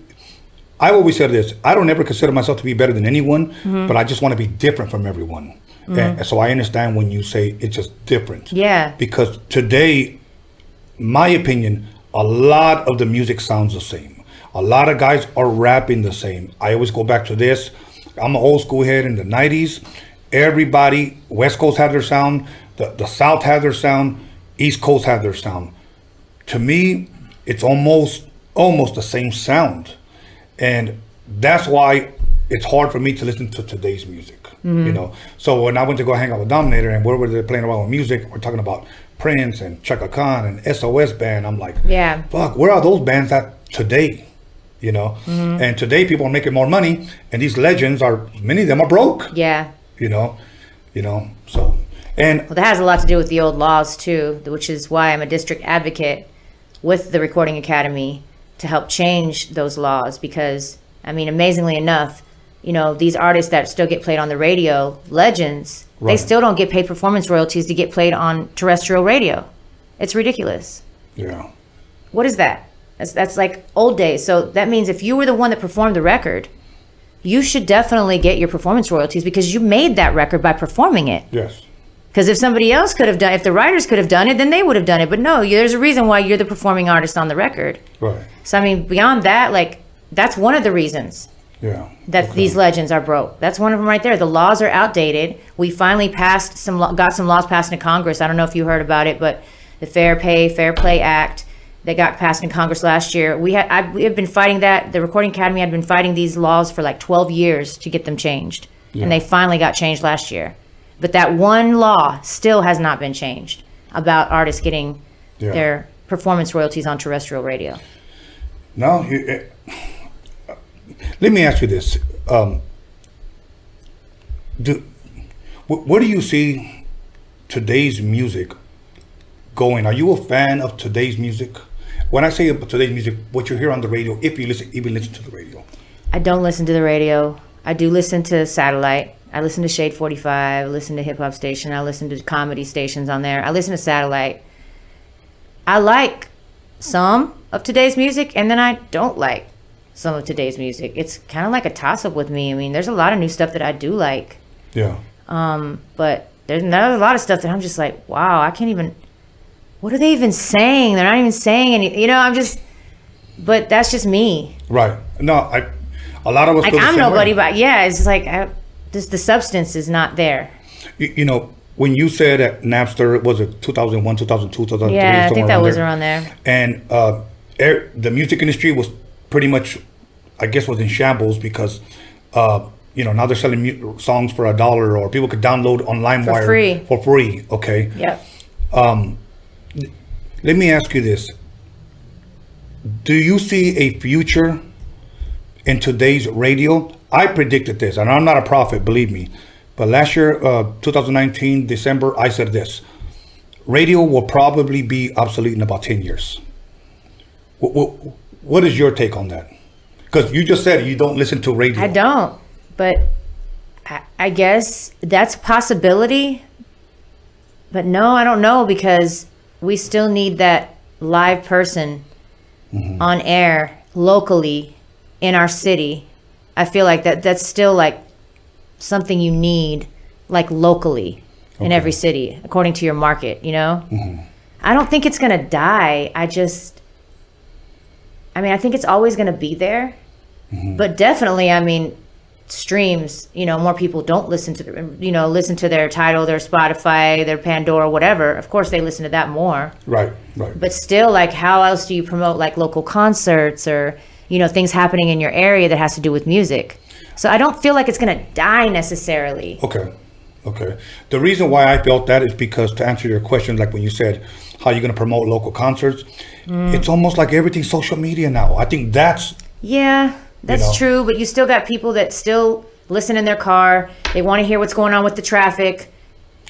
I've 0.80 0.96
always 0.96 1.16
said 1.18 1.32
this. 1.32 1.54
I 1.64 1.76
don't 1.76 1.90
ever 1.90 2.04
consider 2.04 2.32
myself 2.32 2.58
to 2.60 2.64
be 2.64 2.74
better 2.74 2.94
than 2.94 3.06
anyone, 3.06 3.48
Mm-hmm. 3.54 3.88
but 3.88 3.96
I 3.98 4.04
just 4.04 4.22
want 4.22 4.32
to 4.34 4.38
be 4.38 4.48
different 4.48 4.90
from 4.92 5.06
everyone. 5.06 5.60
And 5.88 6.26
so 6.26 6.40
I 6.40 6.50
understand 6.52 6.96
when 6.96 7.12
you 7.12 7.24
say 7.24 7.58
it's 7.60 7.76
just 7.76 7.92
different. 8.06 8.54
Yeah. 8.54 8.94
Because 8.98 9.38
today, 9.50 10.18
my 10.98 11.28
opinion, 11.28 11.88
a 12.14 12.24
lot 12.24 12.88
of 12.90 12.98
the 13.00 13.06
music 13.06 13.42
sounds 13.42 13.74
the 13.74 13.82
same. 13.82 14.24
A 14.56 14.62
lot 14.62 14.88
of 14.88 14.98
guys 14.98 15.28
are 15.36 15.50
rapping 15.50 16.02
the 16.02 16.14
same. 16.14 16.54
I 16.62 16.74
always 16.74 16.90
go 16.92 17.04
back 17.04 17.26
to 17.26 17.36
this. 17.36 17.72
I'm 18.22 18.32
an 18.36 18.42
old 18.42 18.62
school 18.62 18.84
head 18.84 19.04
in 19.06 19.16
the 19.16 19.24
90s. 19.24 19.84
Everybody, 20.32 21.18
West 21.30 21.60
Coast 21.60 21.78
had 21.78 21.92
their 21.92 22.02
sound, 22.02 22.48
the, 22.78 22.90
the 22.98 23.06
South 23.06 23.44
had 23.44 23.62
their 23.62 23.74
sound, 23.74 24.20
East 24.58 24.82
Coast 24.82 25.06
had 25.06 25.22
their 25.22 25.34
sound. 25.34 25.74
To 26.48 26.60
me, 26.60 27.10
it's 27.46 27.64
almost 27.64 28.28
almost 28.54 28.96
the 28.96 29.02
same 29.02 29.32
sound. 29.32 29.96
And 30.60 31.02
that's 31.28 31.68
why 31.68 32.14
it's 32.50 32.66
hard 32.66 32.92
for 32.92 33.00
me 33.00 33.14
to 33.14 33.26
listen 33.26 33.50
to 33.52 33.64
today's 33.64 34.06
music. 34.06 34.40
You 34.64 34.70
mm-hmm. 34.70 34.94
know. 34.94 35.14
So 35.38 35.64
when 35.64 35.78
I 35.78 35.84
went 35.84 35.98
to 35.98 36.06
go 36.06 36.14
hang 36.14 36.32
out 36.32 36.40
with 36.40 36.48
Dominator 36.48 36.90
and 36.90 37.04
where 37.04 37.18
were 37.18 37.28
they 37.28 37.42
playing 37.42 37.66
around 37.66 37.82
with 37.82 37.90
music, 37.90 38.30
we're 38.32 38.38
talking 38.38 38.60
about 38.60 38.86
Prince 39.18 39.60
and 39.62 39.82
Chaka 39.84 40.08
Khan 40.08 40.46
and 40.46 40.76
SOS 40.76 41.12
band. 41.12 41.46
I'm 41.46 41.60
like, 41.60 41.76
Yeah. 41.84 42.22
fuck, 42.24 42.58
where 42.58 42.72
are 42.72 42.82
those 42.82 43.02
bands 43.02 43.32
at 43.32 43.66
today? 43.72 44.26
You 44.80 44.92
know? 44.92 45.18
Mm-hmm. 45.26 45.62
And 45.62 45.78
today 45.78 46.06
people 46.06 46.26
are 46.28 46.30
making 46.30 46.54
more 46.54 46.68
money 46.68 47.10
and 47.32 47.42
these 47.42 47.58
legends 47.58 48.02
are 48.02 48.28
many 48.42 48.62
of 48.62 48.68
them 48.68 48.80
are 48.82 48.88
broke. 48.88 49.30
yeah 49.34 49.72
You 49.98 50.10
know? 50.10 50.38
You 50.94 51.02
know, 51.02 51.30
so 51.48 51.78
and 52.18 52.42
well 52.42 52.56
that 52.56 52.66
has 52.66 52.80
a 52.80 52.84
lot 52.84 53.00
to 53.00 53.08
do 53.08 53.18
with 53.18 53.30
the 53.30 53.40
old 53.40 53.58
laws 53.58 53.98
too 53.98 54.40
which 54.46 54.70
is 54.70 54.90
why 54.92 55.12
i'm 55.12 55.22
a 55.22 55.26
district 55.26 55.64
advocate 55.64 56.28
with 56.84 57.12
the 57.12 57.20
recording 57.20 57.58
academy 57.58 58.22
to 58.60 58.68
help 58.68 58.88
change 58.88 59.50
those 59.52 59.78
laws 59.78 60.20
because 60.20 60.78
i 61.04 61.12
mean 61.12 61.28
amazingly 61.28 61.76
enough 61.76 62.22
you 62.62 62.72
know 62.72 62.94
these 62.94 63.16
artists 63.16 63.50
that 63.50 63.68
still 63.68 63.88
get 63.88 64.04
played 64.04 64.20
on 64.20 64.30
the 64.30 64.38
radio 64.38 65.00
legends 65.10 65.88
they 66.00 66.18
still 66.18 66.42
don't 66.42 66.58
get 66.58 66.70
paid 66.70 66.86
performance 66.86 67.30
royalties 67.30 67.66
to 67.66 67.74
get 67.74 67.90
played 67.92 68.14
on 68.14 68.48
terrestrial 68.54 69.04
radio 69.04 69.44
it's 70.00 70.14
ridiculous 70.14 70.84
yeah. 71.16 71.52
What 72.12 72.26
is 72.26 72.38
that? 72.38 72.70
That's 72.98 73.12
that's 73.12 73.38
like 73.38 73.66
old 73.76 73.98
days. 73.98 74.26
So 74.26 74.44
that 74.52 74.70
means 74.70 74.90
if 74.90 75.04
you 75.04 75.16
were 75.16 75.26
the 75.26 75.34
one 75.34 75.50
that 75.50 75.60
performed 75.60 75.96
the 75.96 76.02
record, 76.02 76.48
you 77.22 77.42
should 77.42 77.66
definitely 77.66 78.18
get 78.18 78.38
your 78.38 78.48
performance 78.48 78.92
royalties 78.92 79.24
because 79.24 79.54
you 79.54 79.60
made 79.60 79.96
that 79.96 80.14
record 80.14 80.42
by 80.42 80.54
performing 80.54 81.08
it. 81.08 81.26
Yes. 81.32 81.62
Because 82.14 82.28
if 82.30 82.38
somebody 82.38 82.72
else 82.72 82.94
could 82.94 83.08
have 83.08 83.18
done, 83.18 83.34
if 83.34 83.42
the 83.42 83.52
writers 83.52 83.88
could 83.88 83.98
have 83.98 84.08
done 84.08 84.28
it, 84.28 84.38
then 84.38 84.52
they 84.52 84.62
would 84.62 84.76
have 84.76 84.86
done 84.86 85.02
it. 85.02 85.10
But 85.10 85.18
no, 85.20 85.42
you- 85.42 85.58
there's 85.58 85.74
a 85.74 85.80
reason 85.80 86.06
why 86.06 86.20
you're 86.20 86.38
the 86.38 86.46
performing 86.46 86.88
artist 86.88 87.18
on 87.18 87.28
the 87.28 87.36
record. 87.36 87.80
Right. 88.00 88.20
So 88.44 88.60
I 88.60 88.62
mean, 88.62 88.84
beyond 88.88 89.24
that, 89.24 89.52
like 89.52 89.80
that's 90.12 90.38
one 90.38 90.54
of 90.54 90.64
the 90.64 90.72
reasons 90.72 91.28
Yeah. 91.60 91.86
that 92.10 92.34
these 92.36 92.56
legends 92.56 92.92
are 92.92 93.02
broke. 93.02 93.40
That's 93.40 93.58
one 93.60 93.74
of 93.74 93.80
them 93.80 93.88
right 93.88 94.04
there. 94.04 94.16
The 94.16 94.28
laws 94.28 94.62
are 94.62 94.70
outdated. 94.70 95.38
We 95.58 95.72
finally 95.72 96.08
passed 96.08 96.56
some, 96.58 96.78
got 96.96 97.14
some 97.14 97.26
laws 97.26 97.48
passed 97.48 97.74
in 97.74 97.80
Congress. 97.80 98.22
I 98.22 98.28
don't 98.28 98.38
know 98.38 98.44
if 98.44 98.56
you 98.56 98.66
heard 98.66 98.82
about 98.84 99.08
it, 99.08 99.18
but 99.20 99.42
the 99.80 99.88
Fair 99.88 100.16
Pay 100.16 100.50
Fair 100.50 100.72
Play 100.74 101.02
Act 101.02 101.46
that 101.86 101.98
got 101.98 102.18
passed 102.18 102.44
in 102.44 102.50
Congress 102.50 102.84
last 102.84 103.16
year. 103.16 103.36
We 103.36 103.54
had 103.54 103.66
I, 103.72 103.92
we 103.92 104.04
have 104.04 104.16
been 104.16 104.28
fighting 104.28 104.60
that. 104.60 104.92
The 104.94 105.02
Recording 105.02 105.32
Academy 105.32 105.62
had 105.62 105.72
been 105.72 105.82
fighting 105.82 106.14
these 106.14 106.38
laws 106.38 106.72
for 106.72 106.84
like 106.84 107.00
12 107.00 107.32
years 107.32 107.76
to 107.80 107.90
get 107.90 108.06
them 108.06 108.18
changed, 108.18 108.68
and 108.94 109.12
they 109.12 109.20
finally 109.20 109.58
got 109.58 109.72
changed 109.72 110.04
last 110.04 110.30
year. 110.30 110.54
But 111.04 111.12
that 111.12 111.34
one 111.34 111.74
law 111.74 112.22
still 112.22 112.62
has 112.62 112.80
not 112.80 112.98
been 112.98 113.12
changed 113.12 113.62
about 113.92 114.32
artists 114.32 114.62
getting 114.62 115.02
Yeah. 115.38 115.52
their 115.52 115.88
performance 116.08 116.56
royalties 116.56 116.88
on 116.88 116.98
terrestrial 116.98 117.44
radio. 117.44 117.78
No, 118.78 119.06
eh, 119.12 119.40
let 121.20 121.32
me 121.34 121.44
ask 121.44 121.62
you 121.62 121.68
this: 121.68 121.98
um, 122.30 122.62
Do 124.62 124.82
wh- 125.68 125.86
where 125.90 126.00
do 126.00 126.08
you 126.08 126.22
see 126.22 126.86
today's 127.50 128.02
music 128.02 128.54
going? 129.56 129.86
Are 129.86 129.92
you 130.02 130.10
a 130.14 130.18
fan 130.32 130.62
of 130.62 130.78
today's 130.78 131.18
music? 131.18 131.58
When 132.12 132.24
I 132.24 132.30
say 132.30 132.48
today's 132.56 132.92
music, 132.92 133.16
what 133.34 133.50
you 133.50 133.58
hear 133.58 133.74
on 133.74 133.82
the 133.82 133.90
radio, 133.90 134.18
if 134.22 134.40
you 134.40 134.48
listen, 134.48 134.70
even 134.72 134.94
listen 134.94 135.12
to 135.16 135.22
the 135.24 135.32
radio. 135.32 135.66
I 136.14 136.20
don't 136.20 136.44
listen 136.44 136.66
to 136.68 136.72
the 136.74 136.82
radio. 136.82 137.38
I 137.66 137.74
do 137.74 137.90
listen 137.90 138.24
to 138.24 138.46
satellite. 138.46 139.16
I 139.34 139.42
listen 139.42 139.64
to 139.64 139.70
Shade 139.70 139.96
45. 139.96 140.68
I 140.68 140.70
listen 140.70 140.96
to 140.98 141.04
hip 141.04 141.18
hop 141.18 141.34
station. 141.34 141.74
I 141.74 141.82
listen 141.82 142.08
to 142.10 142.22
comedy 142.22 142.64
stations 142.64 143.10
on 143.10 143.24
there. 143.24 143.44
I 143.44 143.50
listen 143.50 143.72
to 143.72 143.78
satellite. 143.78 144.44
I 145.66 145.80
like 145.80 146.28
some 146.80 147.34
of 147.52 147.64
today's 147.64 147.98
music, 147.98 148.36
and 148.36 148.52
then 148.52 148.60
I 148.60 148.76
don't 148.92 149.18
like 149.18 149.48
some 149.96 150.14
of 150.14 150.26
today's 150.26 150.58
music. 150.60 150.94
It's 150.96 151.18
kind 151.18 151.48
of 151.48 151.52
like 151.52 151.66
a 151.66 151.72
toss 151.72 152.06
up 152.06 152.14
with 152.14 152.30
me. 152.30 152.52
I 152.52 152.54
mean, 152.56 152.74
there's 152.74 152.88
a 152.88 152.94
lot 152.94 153.12
of 153.12 153.20
new 153.20 153.30
stuff 153.30 153.54
that 153.54 153.62
I 153.62 153.72
do 153.72 153.94
like, 153.94 154.38
Yeah, 154.74 154.98
Um, 155.28 155.82
but 155.98 156.30
there's, 156.46 156.62
there's 156.62 156.96
a 156.96 156.98
lot 156.98 157.16
of 157.16 157.22
stuff 157.22 157.42
that 157.42 157.52
I'm 157.52 157.62
just 157.62 157.78
like, 157.78 158.08
wow, 158.08 158.42
I 158.42 158.52
can't 158.52 158.70
even. 158.70 158.94
What 159.82 159.94
are 159.94 159.98
they 159.98 160.14
even 160.14 160.32
saying? 160.32 160.96
They're 160.96 161.04
not 161.04 161.18
even 161.18 161.32
saying 161.32 161.74
any. 161.74 162.00
You 162.00 162.08
know, 162.08 162.18
I'm 162.18 162.36
just. 162.36 162.60
But 163.40 163.68
that's 163.68 163.90
just 163.90 164.06
me. 164.06 164.58
right. 164.70 165.00
No, 165.20 165.34
I. 165.34 165.72
A 166.26 166.32
lot 166.32 166.48
of 166.48 166.58
us. 166.58 166.64
like 166.64 166.74
I'm 166.76 166.80
same 166.80 166.94
way. 166.96 167.00
nobody, 167.00 167.34
but 167.34 167.56
yeah, 167.56 167.84
it's 167.84 167.98
just 167.98 168.08
like 168.08 168.26
I, 168.28 168.50
just 168.94 169.12
the 169.12 169.18
substance 169.18 169.76
is 169.76 169.90
not 169.90 170.16
there. 170.16 170.50
You, 170.98 171.14
you 171.18 171.26
know, 171.26 171.54
when 171.76 171.96
you 171.96 172.08
said 172.10 172.40
that 172.40 172.62
Napster 172.62 173.22
was 173.24 173.40
it 173.40 173.62
2001, 173.62 174.16
2002, 174.18 174.66
2003, 174.66 174.96
Yeah, 174.96 175.28
I 175.30 175.34
think 175.34 175.48
that 175.48 175.54
around 175.56 175.64
was 175.64 175.76
there. 175.76 175.84
around 175.86 176.00
there. 176.00 176.36
and 176.46 176.86
uh, 176.92 177.22
the 177.58 178.12
music 178.12 178.42
industry 178.42 178.72
was 178.72 178.90
pretty 179.30 179.48
much, 179.48 179.80
I 180.40 180.46
guess, 180.48 180.68
was 180.68 180.80
in 180.80 180.88
shambles 180.88 181.40
because, 181.40 181.82
uh, 182.34 182.68
you 182.94 183.04
know, 183.04 183.14
now 183.14 183.26
they're 183.26 183.36
selling 183.36 183.64
mu- 183.64 183.98
songs 184.00 184.32
for 184.34 184.46
a 184.46 184.56
dollar, 184.56 184.98
or 184.98 185.10
people 185.10 185.28
could 185.28 185.42
download 185.42 185.88
on 185.90 186.02
LimeWire 186.02 186.26
for 186.42 186.46
free. 186.46 186.80
For 186.88 187.04
free, 187.04 187.46
okay. 187.50 187.92
Yep. 187.96 188.24
Let 190.46 190.56
me 190.58 190.72
ask 190.72 190.94
you 190.94 191.02
this: 191.02 191.32
Do 193.04 193.14
you 193.14 193.40
see 193.40 193.78
a 193.78 193.98
future 194.00 194.60
in 195.66 195.80
today's 195.80 196.28
radio? 196.28 196.94
I 197.14 197.28
predicted 197.28 197.80
this, 197.80 197.98
and 197.98 198.10
I'm 198.10 198.26
not 198.26 198.38
a 198.38 198.42
prophet, 198.42 198.84
believe 198.84 199.12
me. 199.12 199.30
But 199.76 199.88
last 199.88 200.16
year, 200.16 200.44
uh, 200.44 200.74
2019, 200.82 201.68
December, 201.68 202.18
I 202.20 202.30
said 202.30 202.52
this: 202.52 202.82
radio 203.66 204.02
will 204.04 204.24
probably 204.24 204.82
be 204.82 205.16
obsolete 205.16 205.54
in 205.54 205.62
about 205.62 205.84
10 205.84 206.02
years. 206.02 206.42
What, 207.60 207.90
what 208.42 208.64
is 208.66 208.78
your 208.78 208.92
take 208.92 209.16
on 209.16 209.30
that? 209.30 209.50
Because 210.06 210.34
you 210.34 210.44
just 210.44 210.64
said 210.64 210.86
you 210.86 210.96
don't 210.96 211.18
listen 211.18 211.42
to 211.44 211.54
radio. 211.54 211.82
I 211.82 211.88
don't, 211.88 212.40
but 212.76 212.96
I, 213.86 214.02
I 214.20 214.30
guess 214.30 214.92
that's 215.02 215.36
a 215.36 215.40
possibility. 215.40 216.44
But 217.72 217.86
no, 217.86 218.12
I 218.12 218.24
don't 218.24 218.42
know 218.42 218.66
because 218.66 219.26
we 219.62 219.78
still 219.78 220.10
need 220.10 220.38
that 220.38 220.76
live 221.00 221.44
person 221.46 222.04
on 223.00 223.22
air 223.22 223.84
locally 223.94 224.76
in 225.22 225.36
our 225.36 225.48
city, 225.48 226.08
I 226.56 226.66
feel 226.66 226.86
like 226.86 227.04
that 227.04 227.24
that's 227.24 227.46
still 227.46 227.74
like 227.74 228.00
something 228.78 229.20
you 229.20 229.32
need 229.32 229.88
like 230.30 230.50
locally 230.52 231.24
in 231.60 231.72
every 231.72 231.92
city 231.92 232.40
according 232.44 232.74
to 232.74 232.86
your 232.86 232.94
market, 232.94 233.44
you 233.46 233.52
know? 233.52 233.86
Mm-hmm. 233.90 234.22
I 234.62 234.74
don't 234.74 234.90
think 234.90 235.06
it's 235.06 235.20
going 235.20 235.38
to 235.38 235.48
die. 235.48 236.12
I 236.16 236.28
just 236.28 236.82
I 238.36 238.42
mean, 238.42 238.52
I 238.52 238.58
think 238.58 238.76
it's 238.76 238.86
always 238.86 239.16
going 239.16 239.28
to 239.28 239.38
be 239.38 239.56
there. 239.56 239.96
Mm-hmm. 240.52 240.78
But 240.78 240.98
definitely, 240.98 241.52
I 241.52 241.60
mean, 241.60 241.96
streams, 242.48 243.30
you 243.34 243.46
know, 243.46 243.58
more 243.60 243.74
people 243.74 244.02
don't 244.02 244.30
listen 244.30 244.54
to 244.56 244.96
you 245.00 245.12
know, 245.12 245.28
listen 245.28 245.56
to 245.58 245.70
their 245.70 245.90
Tidal, 245.90 246.26
their 246.26 246.38
Spotify, 246.38 247.26
their 247.26 247.38
Pandora, 247.38 247.90
whatever. 247.90 248.34
Of 248.36 248.50
course, 248.50 248.70
they 248.70 248.82
listen 248.82 249.04
to 249.04 249.10
that 249.10 249.30
more. 249.30 249.72
Right, 249.86 250.12
right. 250.36 250.60
But 250.60 250.74
still, 250.74 251.12
like, 251.12 251.34
how 251.34 251.64
else 251.64 251.88
do 251.88 251.96
you 251.96 252.04
promote 252.04 252.38
like 252.38 252.58
local 252.58 252.84
concerts 252.84 253.68
or, 253.68 254.00
you 254.34 254.40
know, 254.40 254.48
things 254.58 254.72
happening 254.72 255.08
in 255.14 255.18
your 255.24 255.32
area 255.50 255.68
that 255.72 255.78
has 255.86 255.94
to 255.96 256.02
do 256.08 256.12
with 256.12 256.26
music? 256.36 256.66
So 257.16 257.26
I 257.36 257.38
don't 257.38 257.58
feel 257.64 257.76
like 257.78 257.88
it's 257.90 258.00
going 258.04 258.18
to 258.18 258.24
die 258.34 258.68
necessarily. 258.82 259.52
Okay. 259.68 259.86
Okay. 260.52 260.72
The 261.14 261.20
reason 261.28 261.46
why 261.54 261.64
I 261.74 261.82
felt 261.88 262.08
that 262.08 262.22
is 262.28 262.34
because 262.34 262.70
to 262.80 262.84
answer 262.92 263.08
your 263.08 263.20
question, 263.32 263.52
like 263.58 263.72
when 263.76 263.84
you 263.88 263.90
said 264.02 264.14
how 264.62 264.72
you're 264.72 264.82
going 264.88 264.92
to 264.98 265.02
promote 265.06 265.28
local 265.36 265.52
concerts, 265.52 266.04
Mm. 266.48 266.74
it's 266.78 266.90
almost 266.90 267.16
like 267.18 267.32
everything's 267.32 267.70
social 267.70 267.98
media 267.98 268.30
now. 268.30 268.50
I 268.64 268.66
think 268.66 268.92
that's 268.92 269.26
Yeah, 269.62 270.14
that's 270.44 270.68
know? 270.68 270.74
true. 270.80 271.00
But 271.06 271.16
you 271.20 271.26
still 271.26 271.48
got 271.54 271.66
people 271.74 271.94
that 271.94 272.12
still 272.12 272.66
listen 272.90 273.16
in 273.16 273.24
their 273.24 273.38
car. 273.52 273.90
They 274.14 274.22
want 274.22 274.42
to 274.42 274.46
hear 274.46 274.60
what's 274.60 274.74
going 274.74 274.94
on 274.94 275.04
with 275.08 275.16
the 275.16 275.22
traffic. 275.34 275.76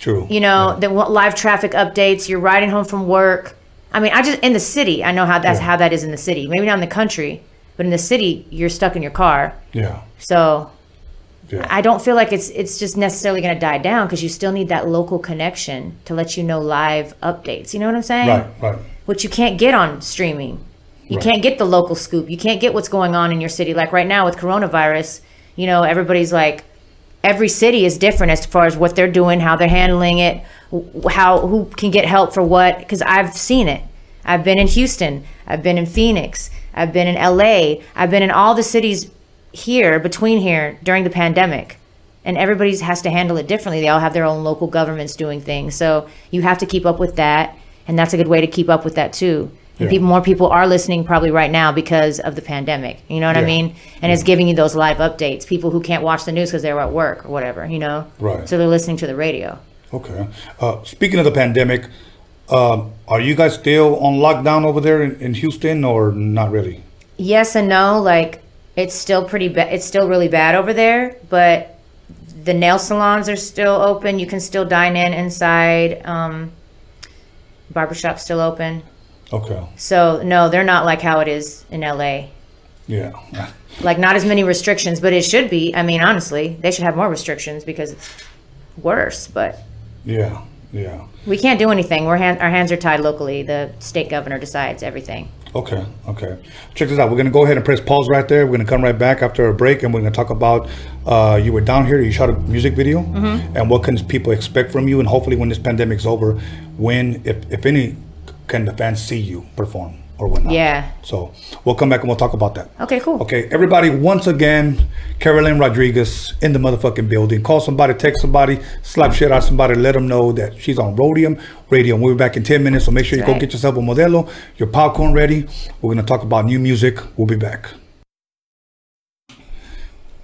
true. 0.05 0.25
you 0.35 0.39
know, 0.47 0.75
they 0.81 0.87
want 0.87 1.11
live 1.11 1.33
traffic 1.35 1.71
updates. 1.83 2.27
You're 2.27 2.39
riding 2.53 2.69
home 2.75 2.85
from 2.85 3.07
work. 3.07 3.55
I 3.93 3.99
mean, 4.01 4.11
I 4.17 4.21
just 4.23 4.39
in 4.47 4.51
the 4.53 4.59
city. 4.77 4.97
I 5.03 5.11
know 5.17 5.25
how 5.31 5.37
that's 5.39 5.59
Yeah. 5.59 5.65
how 5.67 5.75
that 5.77 5.91
is 5.93 6.03
in 6.03 6.09
the 6.11 6.17
city. 6.29 6.43
Maybe 6.53 6.65
not 6.65 6.73
in 6.81 6.85
the 6.89 6.95
country, 7.01 7.41
but 7.77 7.85
in 7.85 7.91
the 7.91 7.97
city, 7.97 8.45
you're 8.49 8.69
stuck 8.69 8.95
in 8.95 9.01
your 9.01 9.11
car. 9.11 9.53
Yeah. 9.73 10.01
So 10.19 10.69
Yeah. 11.49 11.67
I 11.69 11.81
don't 11.81 12.01
feel 12.01 12.15
like 12.15 12.31
it's 12.33 12.49
it's 12.49 12.79
just 12.79 12.95
necessarily 12.97 13.41
going 13.41 13.53
to 13.53 13.59
die 13.59 13.77
down 13.77 14.07
because 14.07 14.23
you 14.23 14.29
still 14.29 14.51
need 14.51 14.69
that 14.69 14.87
local 14.87 15.19
connection 15.19 15.97
to 16.05 16.13
let 16.13 16.37
you 16.37 16.43
know 16.43 16.59
live 16.59 17.13
updates. 17.21 17.73
You 17.73 17.79
know 17.79 17.85
what 17.87 17.95
I'm 17.95 18.01
saying? 18.03 18.27
Right, 18.29 18.47
right. 18.61 18.79
Which 19.05 19.23
you 19.23 19.29
can't 19.29 19.57
get 19.59 19.73
on 19.73 20.01
streaming. 20.01 20.63
You 21.07 21.17
Right. 21.17 21.23
can't 21.23 21.41
get 21.43 21.57
the 21.57 21.65
local 21.65 21.95
scoop. 21.95 22.29
You 22.29 22.37
can't 22.37 22.61
get 22.61 22.73
what's 22.73 22.87
going 22.87 23.13
on 23.13 23.31
in 23.31 23.41
your 23.41 23.49
city. 23.49 23.73
Like 23.73 23.91
right 23.91 24.07
now 24.07 24.25
with 24.25 24.37
coronavirus, 24.37 25.19
you 25.57 25.67
know, 25.67 25.83
everybody's 25.83 26.31
like, 26.31 26.63
every 27.23 27.49
city 27.49 27.85
is 27.85 27.97
different 27.97 28.31
as 28.31 28.45
far 28.45 28.65
as 28.65 28.75
what 28.77 28.95
they're 28.95 29.11
doing, 29.11 29.39
how 29.41 29.55
they're 29.57 29.67
handling 29.67 30.19
it, 30.19 30.41
how 31.11 31.45
who 31.45 31.65
can 31.77 31.91
get 31.91 32.05
help 32.05 32.33
for 32.33 32.41
what. 32.41 32.79
Because 32.79 33.01
I've 33.01 33.33
seen 33.35 33.67
it. 33.67 33.81
I've 34.25 34.43
been 34.45 34.57
in 34.57 34.67
Houston. 34.67 35.25
I've 35.45 35.61
been 35.61 35.77
in 35.77 35.85
Phoenix. 35.85 36.49
I've 36.73 36.93
been 36.93 37.07
in 37.07 37.15
LA. 37.15 37.83
I've 37.95 38.09
been 38.09 38.23
in 38.23 38.31
all 38.31 38.55
the 38.55 38.63
cities 38.63 39.09
here 39.51 39.99
between 39.99 40.39
here 40.39 40.77
during 40.83 41.03
the 41.03 41.09
pandemic. 41.09 41.77
And 42.25 42.37
everybody 42.37 42.75
has 42.77 43.01
to 43.01 43.09
handle 43.09 43.37
it 43.37 43.47
differently. 43.47 43.81
They 43.81 43.89
all 43.89 43.99
have 43.99 44.13
their 44.13 44.23
own 44.23 44.43
local 44.43 44.67
governments 44.67 45.15
doing 45.15 45.41
things. 45.41 45.75
So 45.75 46.07
you 46.31 46.41
have 46.41 46.57
to 46.59 46.65
keep 46.65 46.85
up 46.85 46.97
with 46.99 47.17
that. 47.17 47.55
And 47.87 47.99
that's 47.99 48.13
a 48.13 48.17
good 48.17 48.29
way 48.29 48.39
to 48.41 48.47
keep 48.47 48.69
up 48.69 48.85
with 48.85 48.95
that 48.95 49.11
too. 49.11 49.51
And 49.79 49.87
Yeah. 49.87 49.89
people, 49.89 50.07
more 50.07 50.21
people 50.21 50.47
are 50.47 50.65
listening 50.65 51.03
probably 51.03 51.31
right 51.31 51.51
now 51.51 51.71
because 51.73 52.19
of 52.21 52.35
the 52.35 52.41
pandemic. 52.41 52.99
You 53.09 53.19
know 53.19 53.27
what 53.27 53.35
I 53.37 53.43
mean? 53.43 53.75
And 54.01 54.11
it's 54.11 54.23
giving 54.23 54.47
you 54.47 54.55
those 54.55 54.73
live 54.75 54.97
updates. 54.97 55.45
People 55.45 55.71
who 55.71 55.81
can't 55.81 56.01
watch 56.03 56.23
the 56.25 56.31
news 56.31 56.49
because 56.51 56.61
they're 56.61 56.79
at 56.79 56.93
work 56.93 57.25
or 57.25 57.29
whatever, 57.29 57.65
you 57.65 57.79
know? 57.79 58.05
Right. 58.19 58.47
So 58.47 58.57
they're 58.57 58.67
listening 58.67 58.97
to 58.97 59.07
the 59.07 59.15
radio. 59.15 59.57
Okay. 59.93 60.27
Uh, 60.61 60.77
speaking 60.83 61.19
of 61.19 61.25
the 61.25 61.31
pandemic, 61.31 61.87
um, 62.53 62.93
are 63.07 63.19
you 63.19 63.35
guys 63.35 63.55
still 63.55 63.97
on 63.99 64.15
lockdown 64.15 64.63
over 64.63 64.79
there 64.79 65.01
in, 65.01 65.19
in 65.19 65.33
Houston 65.33 65.83
or 65.83 66.11
not 66.11 66.51
really? 66.51 66.83
Yes 67.17 67.55
and 67.55 67.67
no. 67.67 67.99
Like 67.99 68.41
it's 68.75 68.95
still 68.95 69.27
pretty 69.27 69.49
bad. 69.49 69.73
It's 69.73 69.85
still 69.85 70.07
really 70.07 70.27
bad 70.27 70.55
over 70.55 70.73
there, 70.73 71.17
but 71.29 71.79
the 72.43 72.53
nail 72.53 72.79
salons 72.79 73.27
are 73.29 73.35
still 73.35 73.75
open. 73.75 74.19
You 74.19 74.27
can 74.27 74.39
still 74.39 74.65
dine 74.65 74.95
in 74.95 75.13
inside. 75.13 76.05
Um, 76.05 76.51
barbershop's 77.71 78.23
still 78.23 78.39
open. 78.39 78.83
Okay. 79.31 79.65
So 79.75 80.21
no, 80.23 80.49
they're 80.49 80.63
not 80.63 80.85
like 80.85 81.01
how 81.01 81.19
it 81.19 81.27
is 81.27 81.65
in 81.71 81.81
LA. 81.81 82.27
Yeah. 82.87 83.11
Like 83.81 83.97
not 83.97 84.15
as 84.15 84.23
many 84.23 84.43
restrictions, 84.43 84.99
but 84.99 85.13
it 85.13 85.25
should 85.25 85.49
be. 85.49 85.73
I 85.75 85.81
mean, 85.81 85.99
honestly, 85.99 86.57
they 86.61 86.69
should 86.69 86.83
have 86.83 86.95
more 86.95 87.09
restrictions 87.09 87.63
because 87.63 87.93
it's 87.93 88.23
worse. 88.77 89.25
But 89.25 89.57
Yeah. 90.05 90.43
Yeah. 90.73 91.05
we 91.27 91.37
can't 91.37 91.59
do 91.59 91.69
anything. 91.69 92.05
We're 92.05 92.17
hand, 92.17 92.39
our 92.39 92.49
hands 92.49 92.71
are 92.71 92.77
tied 92.77 92.99
locally. 92.99 93.43
The 93.43 93.71
state 93.79 94.09
governor 94.09 94.39
decides 94.39 94.81
everything. 94.81 95.29
Okay, 95.55 95.85
okay. 96.07 96.39
Check 96.73 96.89
this 96.89 96.97
out. 96.97 97.11
We're 97.11 97.17
gonna 97.17 97.29
go 97.29 97.43
ahead 97.43 97.57
and 97.57 97.65
press 97.65 97.79
pause 97.79 98.09
right 98.09 98.27
there. 98.27 98.47
We're 98.47 98.53
gonna 98.57 98.65
come 98.65 98.83
right 98.83 98.97
back 98.97 99.21
after 99.21 99.47
a 99.47 99.53
break, 99.53 99.83
and 99.83 99.93
we're 99.93 99.99
gonna 100.01 100.09
talk 100.09 100.31
about 100.31 100.67
uh, 101.05 101.39
you 101.41 101.53
were 101.53 101.61
down 101.61 101.85
here. 101.85 102.01
You 102.01 102.11
shot 102.11 102.31
a 102.31 102.33
music 102.33 102.73
video, 102.73 103.01
and 103.55 103.69
what 103.69 103.83
can 103.83 104.03
people 104.07 104.33
expect 104.33 104.71
from 104.71 104.87
you? 104.87 104.99
And 104.99 105.07
hopefully, 105.07 105.35
when 105.35 105.49
this 105.49 105.59
pandemic's 105.59 106.07
over, 106.07 106.33
when, 106.75 107.21
if, 107.23 107.51
if 107.51 107.67
any, 107.67 107.95
can 108.47 108.65
the 108.65 108.73
fans 108.73 108.99
see 108.99 109.19
you 109.19 109.45
perform 109.55 110.02
or 110.17 110.27
whatnot? 110.27 110.53
Yeah. 110.53 110.91
So 111.01 111.33
we'll 111.65 111.75
come 111.75 111.89
back 111.89 112.01
and 112.01 112.09
we'll 112.09 112.17
talk 112.17 112.33
about 112.33 112.55
that. 112.55 112.69
Okay, 112.81 112.99
cool. 112.99 113.21
Okay, 113.21 113.47
everybody. 113.51 113.89
Once 113.89 114.27
again, 114.27 114.87
Carolyn 115.19 115.59
Rodriguez 115.59 116.33
in 116.41 116.53
the 116.53 116.59
motherfucking 116.59 117.09
building. 117.09 117.43
Call 117.43 117.59
somebody, 117.59 117.93
text 117.93 118.21
somebody, 118.21 118.59
slap 118.81 119.13
shit 119.13 119.31
out 119.31 119.43
somebody, 119.43 119.75
let 119.75 119.93
them 119.93 120.07
know 120.07 120.31
that 120.31 120.59
she's 120.59 120.79
on 120.79 120.95
Rhodium 120.95 121.39
Radio. 121.69 121.95
We'll 121.95 122.15
be 122.15 122.17
back 122.17 122.37
in 122.37 122.43
10 122.43 122.63
minutes, 122.63 122.85
so 122.85 122.91
make 122.91 123.05
sure 123.05 123.17
you 123.17 123.25
go 123.25 123.39
get 123.39 123.53
yourself 123.53 123.75
a 123.75 123.79
Modelo, 123.79 124.29
your 124.57 124.67
popcorn 124.67 125.13
ready. 125.13 125.47
We're 125.81 125.93
going 125.93 126.05
to 126.05 126.09
talk 126.09 126.23
about 126.23 126.45
new 126.45 126.59
music. 126.59 126.99
We'll 127.17 127.27
be 127.27 127.35
back. 127.35 127.73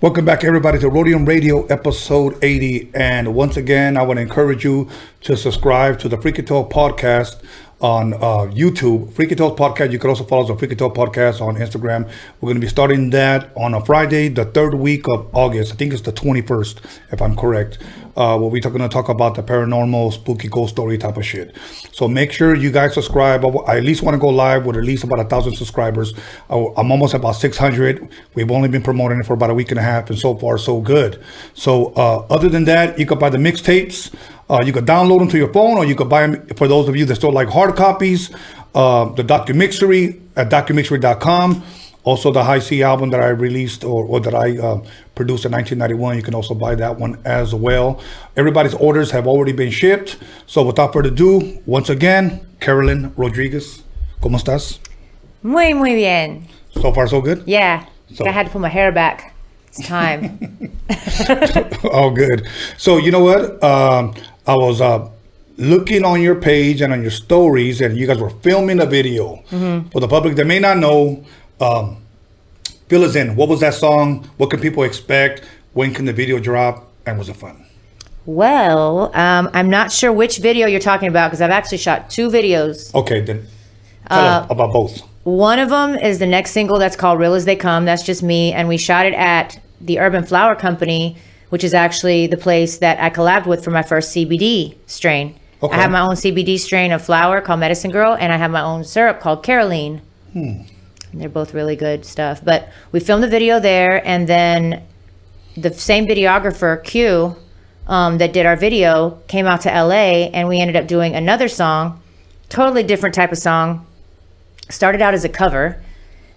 Welcome 0.01 0.23
back, 0.23 0.45
everybody, 0.45 0.79
to 0.79 0.89
Rhodium 0.89 1.25
Radio 1.25 1.65
episode 1.65 2.41
80. 2.41 2.91
And 2.93 3.35
once 3.35 3.57
again, 3.57 3.97
I 3.97 4.03
want 4.03 4.15
to 4.15 4.21
encourage 4.21 4.63
you 4.63 4.87
to 5.23 5.35
subscribe 5.35 5.99
to 5.99 6.07
the 6.07 6.15
Freaky 6.15 6.41
Talk 6.41 6.71
podcast 6.71 7.43
on 7.81 8.13
uh, 8.13 8.49
YouTube. 8.51 9.11
Freaky 9.13 9.35
Talk 9.35 9.57
podcast. 9.57 9.91
You 9.91 9.99
can 9.99 10.09
also 10.09 10.23
follow 10.23 10.43
us 10.43 10.49
on 10.49 10.57
Freaky 10.57 10.75
Talk 10.75 10.95
podcast 10.95 11.41
on 11.41 11.55
Instagram. 11.55 12.05
We're 12.41 12.47
going 12.47 12.55
to 12.55 12.61
be 12.61 12.67
starting 12.67 13.09
that 13.11 13.51
on 13.55 13.73
a 13.73 13.83
Friday, 13.85 14.27
the 14.27 14.45
third 14.45 14.73
week 14.73 15.07
of 15.07 15.29
August. 15.33 15.73
I 15.73 15.75
think 15.75 15.93
it's 15.93 16.01
the 16.01 16.11
21st, 16.11 16.79
if 17.11 17.21
I'm 17.21 17.35
correct. 17.35 17.79
Uh, 18.17 18.37
where 18.37 18.49
we're 18.49 18.59
going 18.59 18.79
to 18.79 18.89
talk 18.89 19.07
about 19.07 19.35
the 19.35 19.43
paranormal, 19.43 20.11
spooky 20.11 20.49
ghost 20.49 20.73
story 20.73 20.97
type 20.97 21.15
of 21.15 21.25
shit. 21.25 21.55
So 21.93 22.05
make 22.05 22.33
sure 22.33 22.53
you 22.53 22.69
guys 22.69 22.95
subscribe. 22.95 23.45
I 23.45 23.77
at 23.77 23.83
least 23.83 24.03
want 24.03 24.15
to 24.15 24.19
go 24.19 24.27
live 24.27 24.65
with 24.65 24.75
at 24.75 24.83
least 24.83 25.05
about 25.05 25.21
a 25.21 25.23
thousand 25.23 25.55
subscribers. 25.55 26.13
I'm 26.49 26.91
almost 26.91 27.13
about 27.13 27.33
600. 27.33 28.09
We've 28.35 28.51
only 28.51 28.67
been 28.67 28.83
promoting 28.83 29.21
it 29.21 29.25
for 29.25 29.33
about 29.33 29.51
a 29.51 29.53
week 29.53 29.71
and 29.71 29.79
a 29.79 29.83
half, 29.83 30.09
and 30.09 30.19
so 30.19 30.35
far 30.35 30.57
so 30.57 30.81
good. 30.81 31.23
So 31.53 31.93
uh, 31.93 32.25
other 32.29 32.49
than 32.49 32.65
that, 32.65 32.99
you 32.99 33.05
can 33.05 33.19
buy 33.19 33.29
the 33.29 33.37
mixtapes. 33.37 34.13
Uh, 34.49 34.61
you 34.63 34.73
could 34.73 34.85
download 34.85 35.19
them 35.19 35.27
to 35.29 35.37
your 35.37 35.51
phone, 35.53 35.77
or 35.77 35.85
you 35.85 35.95
could 35.95 36.09
buy 36.09 36.25
them 36.25 36.47
for 36.55 36.67
those 36.67 36.89
of 36.89 36.95
you 36.95 37.05
that 37.05 37.15
still 37.15 37.31
like 37.31 37.47
hard 37.49 37.75
copies. 37.75 38.31
Uh, 38.73 39.05
the 39.13 39.23
Documixery 39.23 40.19
at 40.35 40.49
documixery.com. 40.49 41.63
Also, 42.03 42.31
the 42.31 42.43
Hi-C 42.43 42.81
album 42.81 43.09
that 43.11 43.19
I 43.19 43.27
released 43.27 43.83
or, 43.83 44.05
or 44.05 44.19
that 44.21 44.33
I 44.33 44.57
uh, 44.57 44.77
produced 45.15 45.45
in 45.45 45.51
1991, 45.51 46.15
you 46.15 46.23
can 46.23 46.33
also 46.33 46.55
buy 46.55 46.73
that 46.75 46.97
one 46.97 47.19
as 47.25 47.53
well. 47.53 48.01
Everybody's 48.37 48.73
orders 48.73 49.11
have 49.11 49.27
already 49.27 49.51
been 49.51 49.69
shipped. 49.69 50.17
So, 50.47 50.63
without 50.63 50.93
further 50.93 51.09
ado, 51.09 51.61
once 51.65 51.89
again, 51.89 52.39
Carolyn 52.59 53.13
Rodriguez, 53.17 53.83
¿cómo 54.21 54.37
estás? 54.37 54.79
Muy, 55.43 55.73
muy 55.73 55.93
bien. 55.93 56.47
So 56.71 56.91
far, 56.93 57.07
so 57.07 57.21
good? 57.21 57.43
Yeah. 57.45 57.85
So- 58.13 58.25
I 58.25 58.31
had 58.31 58.47
to 58.47 58.51
pull 58.51 58.61
my 58.61 58.69
hair 58.69 58.91
back. 58.91 59.35
It's 59.67 59.85
time. 59.87 60.79
oh, 61.83 62.09
good. 62.09 62.47
So 62.77 62.97
you 62.97 63.11
know 63.11 63.23
what? 63.23 63.63
Um, 63.63 64.15
I 64.47 64.55
was 64.55 64.81
uh, 64.81 65.09
looking 65.57 66.03
on 66.05 66.21
your 66.21 66.35
page 66.35 66.81
and 66.81 66.91
on 66.93 67.01
your 67.01 67.11
stories, 67.11 67.81
and 67.81 67.97
you 67.97 68.07
guys 68.07 68.19
were 68.19 68.29
filming 68.29 68.79
a 68.79 68.85
video 68.85 69.43
for 69.91 69.99
the 69.99 70.07
public 70.07 70.35
that 70.35 70.45
may 70.45 70.59
not 70.59 70.77
know. 70.77 71.23
Um, 71.61 71.97
fill 72.87 73.03
us 73.03 73.15
in. 73.15 73.35
What 73.35 73.49
was 73.49 73.59
that 73.59 73.73
song? 73.73 74.29
What 74.37 74.49
can 74.49 74.59
people 74.59 74.83
expect? 74.83 75.43
When 75.73 75.93
can 75.93 76.05
the 76.05 76.13
video 76.13 76.39
drop? 76.39 76.91
And 77.05 77.17
was 77.17 77.29
it 77.29 77.35
fun? 77.35 77.65
well, 78.25 79.11
um, 79.15 79.49
I'm 79.53 79.69
not 79.71 79.91
sure 79.91 80.13
which 80.13 80.37
video 80.37 80.67
you're 80.67 80.79
talking 80.79 81.07
about 81.07 81.29
because 81.29 81.41
I've 81.41 81.49
actually 81.49 81.79
shot 81.79 82.11
two 82.11 82.29
videos. 82.29 82.93
Okay, 82.93 83.21
then 83.21 83.47
tell 84.07 84.19
us 84.25 84.47
about 84.51 84.71
both. 84.71 85.01
One 85.23 85.57
of 85.57 85.69
them 85.69 85.95
is 85.95 86.19
the 86.19 86.27
next 86.27 86.51
single 86.51 86.77
that's 86.77 86.95
called 86.95 87.19
Real 87.19 87.33
as 87.33 87.45
They 87.45 87.55
Come. 87.55 87.85
That's 87.85 88.03
just 88.03 88.21
me. 88.21 88.53
And 88.53 88.67
we 88.67 88.77
shot 88.77 89.05
it 89.07 89.13
at 89.15 89.59
the 89.81 89.99
Urban 89.99 90.23
Flower 90.23 90.55
Company, 90.55 91.17
which 91.49 91.63
is 91.63 91.73
actually 91.73 92.27
the 92.27 92.37
place 92.37 92.77
that 92.77 92.99
I 92.99 93.09
collabed 93.09 93.45
with 93.45 93.63
for 93.63 93.71
my 93.71 93.81
first 93.81 94.15
CBD 94.15 94.77
strain. 94.85 95.35
Okay. 95.61 95.75
I 95.75 95.81
have 95.81 95.91
my 95.91 96.01
own 96.01 96.15
CBD 96.15 96.57
strain 96.57 96.91
of 96.91 97.03
flower 97.03 97.41
called 97.41 97.59
Medicine 97.59 97.91
Girl, 97.91 98.15
and 98.17 98.31
I 98.31 98.37
have 98.37 98.51
my 98.51 98.61
own 98.61 98.83
syrup 98.83 99.19
called 99.19 99.43
Caroline. 99.43 100.01
And 101.11 101.21
they're 101.21 101.27
both 101.27 101.53
really 101.53 101.75
good 101.75 102.05
stuff. 102.05 102.43
But 102.43 102.69
we 102.91 102.99
filmed 102.99 103.23
the 103.23 103.27
video 103.27 103.59
there, 103.59 104.05
and 104.07 104.27
then 104.27 104.83
the 105.57 105.73
same 105.73 106.05
videographer, 106.07 106.81
Q, 106.83 107.35
um, 107.87 108.19
that 108.19 108.31
did 108.31 108.45
our 108.45 108.55
video, 108.55 109.21
came 109.27 109.47
out 109.47 109.61
to 109.61 109.69
LA, 109.69 110.29
and 110.31 110.47
we 110.47 110.59
ended 110.59 110.75
up 110.75 110.87
doing 110.87 111.15
another 111.15 111.49
song, 111.49 112.01
totally 112.47 112.83
different 112.83 113.15
type 113.15 113.31
of 113.31 113.37
song. 113.37 113.85
Started 114.69 115.01
out 115.01 115.15
as 115.15 115.25
a 115.25 115.29
cover, 115.29 115.81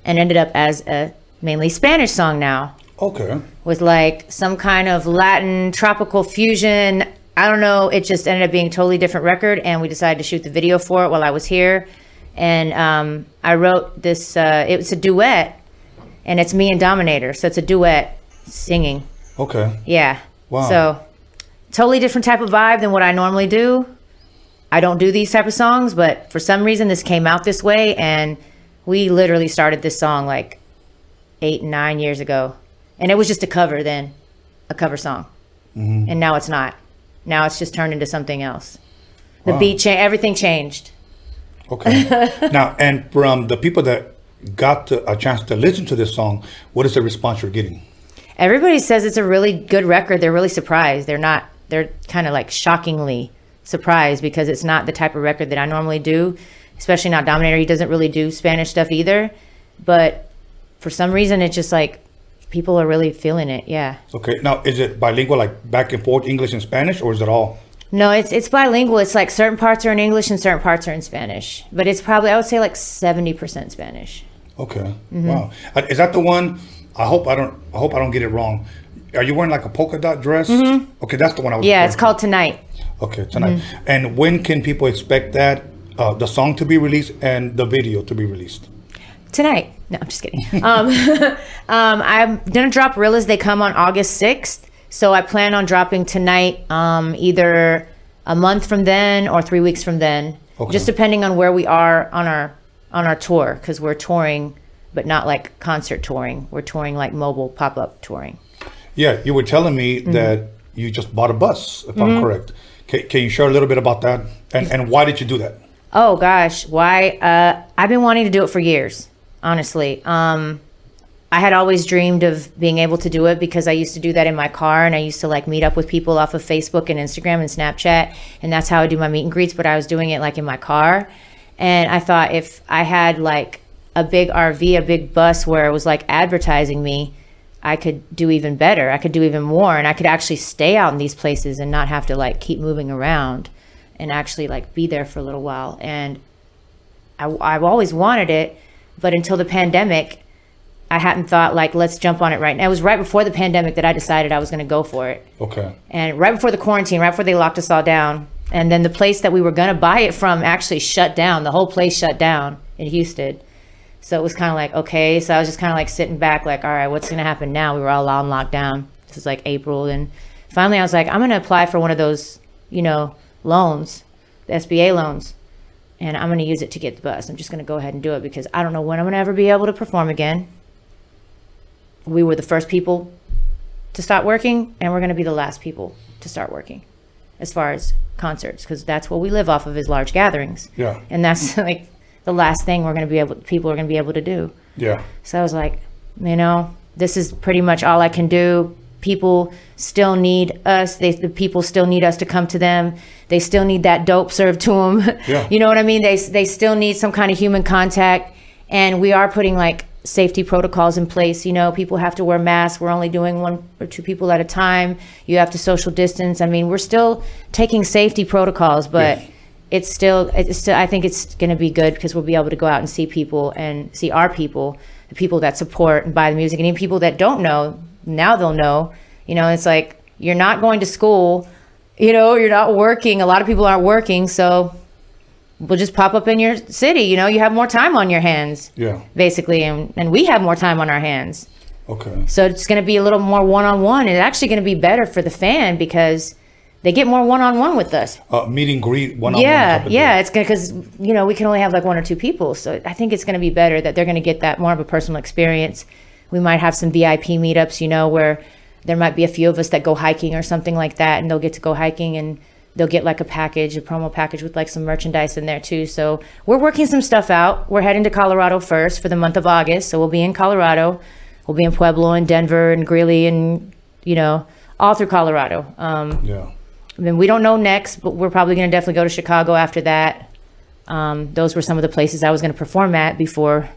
and 0.05 0.19
ended 0.19 0.39
up 0.39 0.51
as 0.55 0.85
a 0.87 1.13
mainly 1.43 1.69
Spanish 1.69 2.11
song 2.11 2.39
now 2.39 2.75
Okay. 3.03 3.41
with 3.65 3.81
like 3.81 4.31
some 4.31 4.57
kind 4.57 4.87
of 4.89 5.07
Latin 5.07 5.73
tropical 5.73 6.23
fusion. 6.23 7.05
I 7.37 7.51
don't 7.51 7.61
know. 7.61 7.89
It 7.89 8.05
just 8.05 8.29
ended 8.29 8.49
up 8.49 8.53
being 8.53 8.69
a 8.69 8.71
totally 8.71 8.97
different 8.97 9.25
record, 9.25 9.59
and 9.59 9.81
we 9.81 9.89
decided 9.89 10.19
to 10.19 10.25
shoot 10.25 10.45
the 10.45 10.51
video 10.51 10.79
for 10.79 11.05
it 11.05 11.09
while 11.09 11.25
I 11.25 11.31
was 11.31 11.45
here. 11.45 11.89
And 12.37 12.73
um, 12.73 13.27
I 13.43 13.57
wrote 13.57 14.01
this. 14.01 14.37
Uh, 14.37 14.65
it 14.69 14.77
was 14.77 14.93
a 14.93 14.97
duet, 14.97 15.61
and 16.25 16.39
it's 16.39 16.55
me 16.55 16.71
and 16.71 16.79
Dominator, 16.79 17.33
so 17.33 17.49
it's 17.49 17.59
a 17.59 17.63
duet 17.63 18.19
singing. 18.45 19.07
Okay. 19.39 19.81
Yeah. 19.85 20.21
Wow. 20.49 20.69
So 20.69 21.07
totally 21.73 21.99
different 21.99 22.25
type 22.25 22.41
of 22.41 22.51
vibe 22.51 22.81
than 22.81 22.93
what 22.93 23.03
I 23.03 23.13
normally 23.13 23.49
do. 23.49 23.87
I 24.71 24.81
don't 24.81 24.99
do 24.99 25.11
these 25.11 25.33
type 25.33 25.47
of 25.47 25.55
songs, 25.55 25.93
but 25.93 26.31
for 26.31 26.39
some 26.39 26.63
reason 26.63 26.89
this 26.89 27.03
came 27.03 27.27
out 27.27 27.43
this 27.43 27.63
way, 27.65 27.97
and 27.97 28.37
we 28.87 29.09
literally 29.09 29.49
started 29.49 29.83
this 29.83 29.99
song 29.99 30.25
like 30.25 30.61
eight, 31.41 31.63
nine 31.63 31.99
years 31.99 32.21
ago, 32.21 32.55
and 32.99 33.11
it 33.11 33.17
was 33.17 33.29
just 33.29 33.43
a 33.43 33.47
cover 33.47 33.83
then, 33.83 34.15
a 34.69 34.75
cover 34.75 34.97
song, 34.97 35.27
Mm-hmm. 35.77 36.11
and 36.11 36.21
now 36.21 36.35
it's 36.35 36.49
not. 36.49 36.75
Now 37.25 37.47
it's 37.47 37.59
just 37.59 37.73
turned 37.75 37.93
into 37.93 38.05
something 38.07 38.43
else. 38.43 38.79
The 39.45 39.53
Wow. 39.53 39.59
beat 39.59 39.79
changed. 39.79 39.99
Everything 40.01 40.35
changed. 40.35 40.91
Okay. 41.71 42.05
now, 42.53 42.77
and 42.79 43.11
from 43.13 43.47
the 43.49 43.57
people 43.57 43.83
that 43.85 44.09
got 44.57 44.87
to, 44.89 45.11
a 45.11 45.17
chance 45.17 45.43
to 45.45 45.57
listen 45.57 45.87
to 45.87 45.97
this 45.97 46.15
song, 46.15 46.45
what 46.75 46.85
is 46.85 46.95
the 46.95 47.01
response 47.03 47.41
you're 47.43 47.51
getting? 47.51 47.83
Everybody 48.37 48.79
says 48.81 49.05
it's 49.05 49.17
a 49.17 49.25
really 49.25 49.53
good 49.53 49.85
record. 49.85 50.21
They're 50.21 50.33
really 50.33 50.49
surprised. 50.49 51.07
They're 51.07 51.19
not. 51.19 51.45
They're 51.69 51.91
kind 52.09 52.27
of 52.27 52.33
like 52.35 52.51
shockingly 52.51 53.31
surprised 53.65 54.21
because 54.21 54.49
it's 54.49 54.65
not 54.65 54.85
the 54.87 54.93
type 54.93 55.15
of 55.15 55.23
record 55.23 55.49
that 55.51 55.59
I 55.59 55.65
normally 55.67 55.99
do. 56.01 56.37
Especially 56.77 57.11
not 57.11 57.25
Dominator. 57.25 57.57
He 57.57 57.65
doesn't 57.67 57.89
really 57.89 58.09
do 58.09 58.31
Spanish 58.31 58.69
stuff 58.71 58.91
either. 58.91 59.31
But 59.83 60.31
for 60.81 60.91
some 60.91 61.13
reason, 61.13 61.41
it's 61.41 61.55
just 61.55 61.73
like 61.73 62.05
people 62.53 62.79
are 62.81 62.87
really 62.87 63.13
feeling 63.13 63.49
it. 63.49 63.67
Yeah. 63.67 63.97
Okay. 64.15 64.39
Now, 64.43 64.63
is 64.63 64.79
it 64.79 65.01
bilingual, 65.01 65.39
like 65.39 65.69
back 65.69 65.93
and 65.93 66.05
forth, 66.05 66.29
English 66.29 66.53
and 66.53 66.63
Spanish, 66.63 67.01
or 67.01 67.13
is 67.13 67.21
it 67.21 67.29
all? 67.29 67.59
No, 67.91 68.13
it's 68.13 68.33
it's 68.33 68.49
bilingual. 68.49 68.99
It's 68.99 69.15
like 69.15 69.31
certain 69.31 69.59
parts 69.59 69.85
are 69.85 69.93
in 69.93 69.99
English 69.99 70.31
and 70.31 70.39
certain 70.39 70.63
parts 70.63 70.87
are 70.87 70.93
in 70.93 71.03
Spanish. 71.03 71.65
But 71.73 71.87
it's 71.87 72.01
probably 72.01 72.31
I 72.31 72.37
would 72.37 72.47
say 72.47 72.61
like 72.61 72.77
seventy 72.77 73.35
percent 73.35 73.73
Spanish. 73.73 74.25
Okay. 74.59 74.81
Mm-hmm. 75.13 75.29
Wow. 75.29 75.51
Is 75.91 75.99
that 75.99 76.13
the 76.13 76.21
one? 76.21 76.61
I 76.97 77.07
hope 77.07 77.27
I 77.27 77.35
don't. 77.35 77.55
I 77.75 77.79
hope 77.79 77.95
I 77.95 77.99
don't 77.99 78.13
get 78.13 78.23
it 78.23 78.29
wrong. 78.29 78.67
Are 79.15 79.23
you 79.23 79.35
wearing 79.35 79.51
like 79.51 79.67
a 79.67 79.69
polka 79.69 79.99
dot 79.99 80.23
dress? 80.23 80.49
Okay, 80.49 81.17
that's 81.17 81.35
the 81.35 81.43
one 81.43 81.53
I 81.53 81.57
was. 81.57 81.65
Mm-hmm. 81.65 81.71
Yeah, 81.71 81.85
it's 81.85 81.97
called 81.97 82.19
Tonight. 82.19 82.61
Okay, 83.03 83.27
tonight. 83.27 83.59
Mm-hmm. 83.59 83.85
And 83.87 84.17
when 84.17 84.43
can 84.43 84.63
people 84.63 84.87
expect 84.87 85.35
that 85.35 85.65
uh, 85.99 86.15
the 86.15 86.27
song 86.27 86.57
to 86.57 86.65
be 86.65 86.79
released 86.79 87.13
and 87.21 87.57
the 87.57 87.67
video 87.67 88.03
to 88.03 88.15
be 88.15 88.25
released? 88.25 88.69
tonight. 89.33 89.73
No, 89.93 89.99
I'm 90.01 90.09
just 90.09 90.23
kidding. 90.23 90.41
Um, 90.65 90.89
um, 91.69 92.03
I'm 92.03 92.39
gonna 92.45 92.71
drop 92.71 92.97
Real 92.97 93.15
as 93.15 93.27
They 93.27 93.37
Come 93.37 93.61
on 93.63 93.73
August 93.75 94.21
6th. 94.21 94.65
So 94.91 95.13
I 95.15 95.23
plan 95.23 95.55
on 95.55 95.65
dropping 95.67 96.05
tonight, 96.05 96.71
um, 96.71 97.15
either 97.17 97.87
a 98.27 98.35
month 98.37 98.67
from 98.67 98.85
then 98.85 99.29
or 99.29 99.41
three 99.43 99.61
weeks 99.61 99.83
from 99.83 99.99
then, 99.99 100.37
Okay. 100.61 100.73
just 100.73 100.87
depending 100.87 101.25
on 101.25 101.37
where 101.37 101.53
we 101.53 101.67
are 101.67 102.09
on 102.13 102.27
our 102.27 102.53
on 102.93 103.07
our 103.07 103.17
tour, 103.17 103.57
because 103.61 103.81
we're 103.81 103.95
touring, 103.95 104.55
but 104.93 105.07
not 105.07 105.27
like 105.27 105.59
concert 105.61 106.03
touring. 106.03 106.47
We're 106.51 106.61
touring 106.63 106.95
like 106.95 107.13
mobile 107.15 107.49
pop 107.49 107.77
up 107.79 108.01
touring. 108.03 108.39
Yeah, 108.95 109.21
you 109.25 109.33
were 109.35 109.43
telling 109.43 109.75
me 109.75 110.01
Mm-hmm. 110.01 110.13
that 110.13 110.49
you 110.75 110.91
just 110.91 111.15
bought 111.15 111.31
a 111.31 111.35
bus, 111.35 111.85
if 111.89 111.99
I'm 112.01 112.21
correct. 112.23 112.53
Can, 112.87 113.09
can 113.09 113.23
you 113.23 113.29
share 113.31 113.47
a 113.47 113.51
little 113.51 113.69
bit 113.69 113.79
about 113.79 114.01
that? 114.03 114.21
And 114.53 114.71
and 114.73 114.89
why 114.91 115.05
did 115.07 115.21
you 115.21 115.27
do 115.27 115.39
that? 115.39 115.55
Oh 115.95 116.17
gosh, 116.17 116.67
why? 116.69 117.19
Uh, 117.21 117.63
I've 117.79 117.89
been 117.89 118.03
wanting 118.03 118.25
to 118.25 118.31
do 118.31 118.45
it 118.45 118.49
for 118.51 118.61
years, 118.61 119.09
honestly. 119.43 120.03
Um, 120.05 120.61
I 121.33 121.41
had 121.41 121.55
always 121.55 121.87
dreamed 121.87 122.25
of 122.25 122.59
being 122.61 122.77
able 122.77 122.99
to 122.99 123.09
do 123.09 123.25
it 123.25 123.41
because 123.41 123.67
I 123.67 123.73
used 123.73 123.95
to 123.95 124.01
do 124.01 124.13
that 124.13 124.27
in 124.27 124.35
my 124.35 124.49
car 124.49 124.85
and 124.85 124.95
I 124.95 124.99
used 124.99 125.23
to 125.23 125.29
like 125.29 125.47
meet 125.47 125.63
up 125.63 125.77
with 125.77 125.89
people 125.89 126.19
off 126.19 126.35
of 126.35 126.43
Facebook 126.43 126.91
and 126.91 127.01
Instagram 127.01 127.41
and 127.41 127.49
Snapchat. 127.49 128.15
And 128.43 128.53
that's 128.53 128.69
how 128.69 128.83
I 128.83 128.87
do 128.87 128.99
my 128.99 129.09
meet 129.09 129.23
and 129.23 129.33
greets, 129.33 129.55
but 129.55 129.65
I 129.65 129.75
was 129.75 129.87
doing 129.87 130.11
it 130.11 130.21
like 130.21 130.37
in 130.37 130.45
my 130.45 130.59
car. 130.59 131.09
And 131.59 131.91
I 131.91 132.01
thought 132.01 132.35
if 132.35 132.61
I 132.69 132.83
had 132.83 133.19
like 133.19 133.63
a 133.97 134.05
big 134.05 134.29
RV, 134.29 134.79
a 134.79 134.83
big 134.83 135.15
bus 135.15 135.47
where 135.47 135.67
it 135.67 135.73
was 135.73 135.87
like 135.87 136.05
advertising 136.07 136.83
me, 136.83 137.15
I 137.63 137.77
could 137.77 138.15
do 138.15 138.29
even 138.29 138.57
better. 138.57 138.91
I 138.91 138.99
could 138.99 139.13
do 139.13 139.23
even 139.23 139.43
more. 139.43 139.79
And 139.79 139.89
I 139.89 139.95
could 139.95 140.07
actually 140.07 140.37
stay 140.37 140.77
out 140.77 140.93
in 140.93 140.99
these 140.99 141.15
places 141.15 141.59
and 141.59 141.71
not 141.71 141.89
have 141.89 142.05
to 142.07 142.17
like 142.17 142.41
keep 142.41 142.59
moving 142.59 142.91
around 142.91 143.49
and 143.97 144.13
actually 144.13 144.49
like 144.49 144.75
be 144.75 144.87
there 144.87 145.07
for 145.07 145.21
a 145.21 145.23
little 145.23 145.43
while. 145.43 145.79
And 145.81 146.21
I, 147.19 147.35
I've 147.41 147.63
always 147.63 147.95
wanted 147.95 148.29
it, 148.29 148.59
but 149.01 149.15
until 149.15 149.37
the 149.37 149.45
pandemic, 149.45 150.23
I 150.91 150.99
hadn't 150.99 151.29
thought 151.29 151.55
like 151.55 151.75
let's 151.75 151.99
jump 151.99 152.21
on 152.21 152.33
it 152.33 152.41
right 152.41 152.57
now. 152.57 152.67
It 152.67 152.69
was 152.69 152.83
right 152.83 152.99
before 152.99 153.25
the 153.25 153.31
pandemic 153.31 153.77
that 153.77 153.85
I 153.85 153.93
decided 153.93 154.31
I 154.33 154.39
was 154.39 154.51
going 154.51 154.59
to 154.59 154.65
go 154.65 154.83
for 154.83 155.09
it, 155.09 155.27
Okay. 155.41 155.75
and 155.91 156.19
right 156.19 156.35
before 156.35 156.51
the 156.51 156.59
quarantine, 156.59 157.01
right 157.01 157.11
before 157.11 157.25
they 157.25 157.35
locked 157.35 157.59
us 157.59 157.71
all 157.71 157.83
down, 157.83 158.27
and 158.51 158.71
then 158.71 158.83
the 158.83 158.91
place 158.91 159.23
that 159.23 159.33
we 159.33 159.41
were 159.41 159.51
going 159.53 159.75
to 159.75 159.81
buy 159.81 160.01
it 160.01 160.13
from 160.13 160.43
actually 160.43 160.81
shut 160.81 161.17
down. 161.17 161.45
The 161.45 161.51
whole 161.51 161.67
place 161.67 161.97
shut 161.97 162.19
down 162.19 162.59
in 162.77 162.87
Houston. 162.89 163.41
So 164.03 164.19
it 164.19 164.23
was 164.23 164.35
kind 164.35 164.51
of 164.51 164.55
like 164.57 164.75
okay. 164.85 165.21
So 165.21 165.33
I 165.35 165.39
was 165.39 165.49
just 165.49 165.59
kind 165.59 165.73
of 165.73 165.77
like 165.77 165.89
sitting 165.89 166.19
back, 166.19 166.45
like 166.45 166.65
all 166.65 166.71
right, 166.71 166.89
what's 166.89 167.09
going 167.09 167.19
to 167.19 167.25
happen 167.25 167.53
now? 167.53 167.75
We 167.75 167.81
were 167.81 167.89
all 167.89 168.09
on 168.09 168.27
lockdown. 168.29 168.85
This 169.09 169.17
is 169.17 169.27
like 169.27 169.43
April, 169.47 169.87
and 169.87 170.11
finally 170.51 170.79
I 170.79 170.83
was 170.83 170.93
like, 170.93 171.07
I'm 171.09 171.21
going 171.21 171.31
to 171.31 171.37
apply 171.37 171.67
for 171.67 171.79
one 171.81 171.91
of 171.91 171.99
those, 171.99 172.39
you 172.69 172.83
know, 172.83 173.15
loans, 173.45 174.05
the 174.47 174.55
SBA 174.55 174.95
loans 174.95 175.35
and 176.03 176.17
I'm 176.17 176.29
going 176.29 176.41
to 176.41 176.45
use 176.45 176.63
it 176.63 176.73
to 176.73 176.81
get 176.81 176.97
the 176.97 177.03
bus. 177.03 177.29
I'm 177.29 177.37
just 177.37 177.49
going 177.49 177.65
to 177.65 177.69
go 177.69 177.77
ahead 177.77 177.95
and 177.95 178.03
do 178.03 178.13
it 178.15 178.23
because 178.25 178.49
I 178.53 178.65
don't 178.65 178.73
know 178.73 178.83
when 178.83 178.99
I'm 178.99 179.05
going 179.05 179.13
to 179.13 179.19
ever 179.19 179.33
be 179.33 179.51
able 179.51 179.67
to 179.67 179.73
perform 179.73 180.09
again. 180.09 180.49
We 182.05 182.25
were 182.25 182.35
the 182.35 182.43
first 182.43 182.69
people 182.69 183.13
to 183.93 184.03
stop 184.03 184.25
working, 184.25 184.75
and 184.81 184.93
we're 184.93 184.99
going 184.99 185.11
to 185.11 185.15
be 185.15 185.23
the 185.23 185.33
last 185.33 185.61
people 185.61 185.95
to 186.21 186.29
start 186.29 186.51
working 186.51 186.83
as 187.39 187.53
far 187.53 187.73
as 187.73 187.95
concerts 188.17 188.65
because 188.65 188.85
that's 188.85 189.09
what 189.09 189.21
we 189.21 189.31
live 189.31 189.49
off 189.49 189.67
of 189.67 189.77
is 189.77 189.89
large 189.89 190.13
gatherings. 190.13 190.69
Yeah. 190.77 191.01
And 191.09 191.25
that's 191.25 191.57
like 191.69 191.89
the 192.25 192.33
last 192.33 192.65
thing 192.65 192.83
we're 192.83 192.95
going 192.95 193.07
to 193.07 193.11
be 193.11 193.21
able 193.21 193.37
people 193.37 193.71
are 193.71 193.77
going 193.77 193.87
to 193.87 193.93
be 193.93 193.97
able 193.97 194.13
to 194.13 194.21
do. 194.21 194.53
Yeah. 194.77 195.05
So 195.23 195.39
I 195.39 195.43
was 195.43 195.55
like, 195.55 195.81
you 196.21 196.35
know, 196.35 196.75
this 196.97 197.17
is 197.17 197.33
pretty 197.33 197.61
much 197.61 197.85
all 197.85 198.01
I 198.01 198.09
can 198.09 198.27
do. 198.27 198.77
People 199.03 199.53
still 199.77 200.17
need 200.17 200.59
us. 200.65 200.97
They, 200.97 201.13
the 201.13 201.29
people 201.29 201.61
still 201.61 201.85
need 201.87 202.03
us 202.05 202.17
to 202.17 202.25
come 202.25 202.47
to 202.47 202.59
them. 202.59 202.95
They 203.29 203.39
still 203.41 203.65
need 203.67 203.83
that 203.83 204.07
dope 204.07 204.33
served 204.33 204.61
to 204.63 204.71
them. 204.71 205.19
Yeah. 205.29 205.47
you 205.51 205.59
know 205.59 205.69
what 205.69 205.77
I 205.77 205.83
mean? 205.83 206.03
They, 206.03 206.17
they 206.17 206.47
still 206.47 206.75
need 206.75 206.97
some 206.97 207.13
kind 207.13 207.31
of 207.31 207.39
human 207.39 207.63
contact. 207.63 208.35
And 208.71 209.01
we 209.01 209.13
are 209.13 209.29
putting 209.31 209.55
like 209.55 209.85
safety 210.05 210.43
protocols 210.43 210.97
in 210.97 211.07
place. 211.07 211.45
You 211.45 211.53
know, 211.53 211.71
people 211.73 211.97
have 211.99 212.15
to 212.17 212.25
wear 212.25 212.39
masks. 212.39 212.81
We're 212.81 212.89
only 212.91 213.09
doing 213.09 213.41
one 213.41 213.63
or 213.81 213.87
two 213.87 214.03
people 214.03 214.33
at 214.33 214.41
a 214.41 214.45
time. 214.45 214.99
You 215.27 215.39
have 215.39 215.51
to 215.51 215.59
social 215.59 215.93
distance. 215.93 216.41
I 216.41 216.47
mean, 216.47 216.69
we're 216.69 216.79
still 216.79 217.23
taking 217.53 217.85
safety 217.85 218.25
protocols, 218.25 218.89
but 218.89 219.19
Yes. 219.19 219.31
it's 219.71 219.91
still 219.95 220.31
it's 220.35 220.59
still 220.59 220.75
I 220.77 220.87
think 220.87 221.05
it's 221.05 221.35
going 221.37 221.51
to 221.51 221.57
be 221.57 221.71
good 221.71 221.95
because 221.95 222.15
we'll 222.15 222.25
be 222.25 222.35
able 222.35 222.51
to 222.51 222.57
go 222.57 222.67
out 222.67 222.79
and 222.81 222.89
see 222.89 223.07
people 223.07 223.53
and 223.57 223.95
see 223.95 224.11
our 224.11 224.29
people, 224.29 224.77
the 225.09 225.15
people 225.15 225.41
that 225.41 225.57
support 225.59 226.05
and 226.07 226.15
buy 226.15 226.31
the 226.31 226.37
music, 226.37 226.59
and 226.59 226.67
even 226.67 226.79
people 226.79 226.99
that 227.01 227.17
don't 227.19 227.43
know 227.43 227.79
now 228.07 228.37
they'll 228.37 228.53
know. 228.53 228.93
You 229.27 229.35
know, 229.35 229.49
it's 229.49 229.67
like 229.67 230.03
you're 230.19 230.35
not 230.35 230.61
going 230.61 230.81
to 230.81 230.87
school, 230.87 231.49
you 231.99 232.13
know, 232.13 232.35
you're 232.35 232.51
not 232.51 232.75
working. 232.75 233.21
A 233.23 233.27
lot 233.27 233.41
of 233.41 233.47
people 233.47 233.65
aren't 233.65 233.83
working, 233.85 234.29
so 234.29 234.75
we'll 235.61 235.79
just 235.79 235.95
pop 235.95 236.15
up 236.15 236.27
in 236.29 236.39
your 236.39 236.57
city. 236.57 237.03
You 237.03 237.17
know, 237.17 237.27
you 237.27 237.39
have 237.39 237.53
more 237.53 237.67
time 237.67 237.97
on 237.97 238.11
your 238.11 238.21
hands, 238.21 238.73
Yeah. 238.77 239.01
basically, 239.15 239.63
and 239.65 239.93
and 239.97 240.11
we 240.11 240.25
have 240.27 240.43
more 240.43 240.57
time 240.57 240.81
on 240.81 240.91
our 240.91 241.01
hands. 241.01 241.49
Okay. 241.89 242.25
So 242.27 242.45
it's 242.47 242.67
going 242.67 242.81
to 242.81 242.87
be 242.87 242.97
a 242.97 243.03
little 243.03 243.19
more 243.19 243.45
one 243.45 243.65
on 243.65 243.83
one. 243.83 244.07
It's 244.09 244.19
actually 244.21 244.49
going 244.49 244.61
to 244.61 244.65
be 244.65 244.75
better 244.77 245.05
for 245.05 245.21
the 245.21 245.31
fan 245.31 245.77
because 245.79 246.35
they 246.83 246.93
get 246.93 247.07
more 247.07 247.25
one 247.25 247.41
on 247.41 247.59
one 247.59 247.77
with 247.77 247.93
us 247.95 248.19
Uh, 248.31 248.47
meet 248.47 248.69
and 248.73 248.83
greet 248.83 249.17
one 249.19 249.35
on 249.35 249.39
one. 249.39 249.43
yeah, 249.43 249.87
yeah, 249.89 250.19
it's 250.19 250.31
gonna 250.31 250.45
because 250.45 250.73
you 250.99 251.13
know 251.15 251.27
we 251.27 251.35
can 251.35 251.47
only 251.47 251.61
have 251.61 251.73
like 251.73 251.85
one 251.85 251.97
or 251.97 252.03
two 252.03 252.17
people, 252.17 252.55
so 252.55 252.81
I 252.85 252.93
think 252.93 253.13
it's 253.13 253.25
gonna 253.25 253.39
be 253.39 253.51
better 253.51 253.81
that 253.81 253.95
they're 253.95 254.05
gonna 254.05 254.21
get 254.21 254.41
that 254.41 254.59
more 254.59 254.73
of 254.73 254.81
a 254.81 254.85
personal 254.85 255.19
experience. 255.19 255.85
We 256.33 256.41
might 256.41 256.59
have 256.59 256.75
some 256.75 256.91
VIP 256.91 257.39
meetups, 257.39 257.81
you 257.81 257.87
know, 257.87 258.09
where 258.09 258.43
there 258.85 258.97
might 258.97 259.15
be 259.15 259.23
a 259.23 259.29
few 259.29 259.49
of 259.49 259.59
us 259.59 259.69
that 259.69 259.85
go 259.85 259.95
hiking 259.95 260.35
or 260.35 260.43
something 260.43 260.75
like 260.75 260.97
that, 260.97 261.21
and 261.21 261.31
they'll 261.31 261.39
get 261.39 261.53
to 261.53 261.61
go 261.61 261.75
hiking 261.75 262.17
and 262.17 262.41
they'll 262.75 262.89
get 262.89 263.05
like 263.05 263.21
a 263.21 263.25
package, 263.25 263.77
a 263.77 263.81
promo 263.81 264.13
package 264.13 264.43
with 264.43 264.57
like 264.57 264.69
some 264.69 264.85
merchandise 264.85 265.37
in 265.37 265.47
there 265.47 265.61
too. 265.61 265.87
So 265.87 266.21
we're 266.47 266.59
working 266.59 266.87
some 266.87 267.03
stuff 267.03 267.31
out. 267.31 267.71
We're 267.71 267.83
heading 267.83 268.03
to 268.05 268.11
Colorado 268.11 268.59
first 268.59 269.01
for 269.01 269.09
the 269.09 269.15
month 269.15 269.37
of 269.37 269.47
August, 269.47 269.91
so 269.91 269.99
we'll 269.99 270.09
be 270.09 270.23
in 270.23 270.33
Colorado. 270.33 271.01
We'll 271.47 271.57
be 271.57 271.65
in 271.65 271.73
Pueblo 271.73 272.13
and 272.13 272.27
Denver 272.27 272.73
and 272.73 272.87
Greeley 272.87 273.27
and 273.27 273.73
you 274.05 274.15
know 274.15 274.47
all 274.81 274.95
through 274.95 275.09
Colorado. 275.09 275.73
Um, 275.79 276.25
Yeah. 276.25 276.51
I 276.99 277.01
mean, 277.01 277.17
we 277.17 277.27
don't 277.27 277.43
know 277.43 277.57
next, 277.57 277.97
but 277.97 278.11
we're 278.11 278.31
probably 278.31 278.55
going 278.55 278.71
to 278.71 278.75
definitely 278.75 278.95
go 278.95 279.05
to 279.05 279.09
Chicago 279.09 279.55
after 279.55 279.81
that. 279.81 280.31
Um, 280.89 281.33
those 281.33 281.55
were 281.55 281.63
some 281.63 281.79
of 281.79 281.83
the 281.83 281.89
places 281.89 282.23
I 282.23 282.31
was 282.31 282.43
going 282.43 282.53
to 282.53 282.59
perform 282.59 282.95
at 282.95 283.17
before 283.17 283.69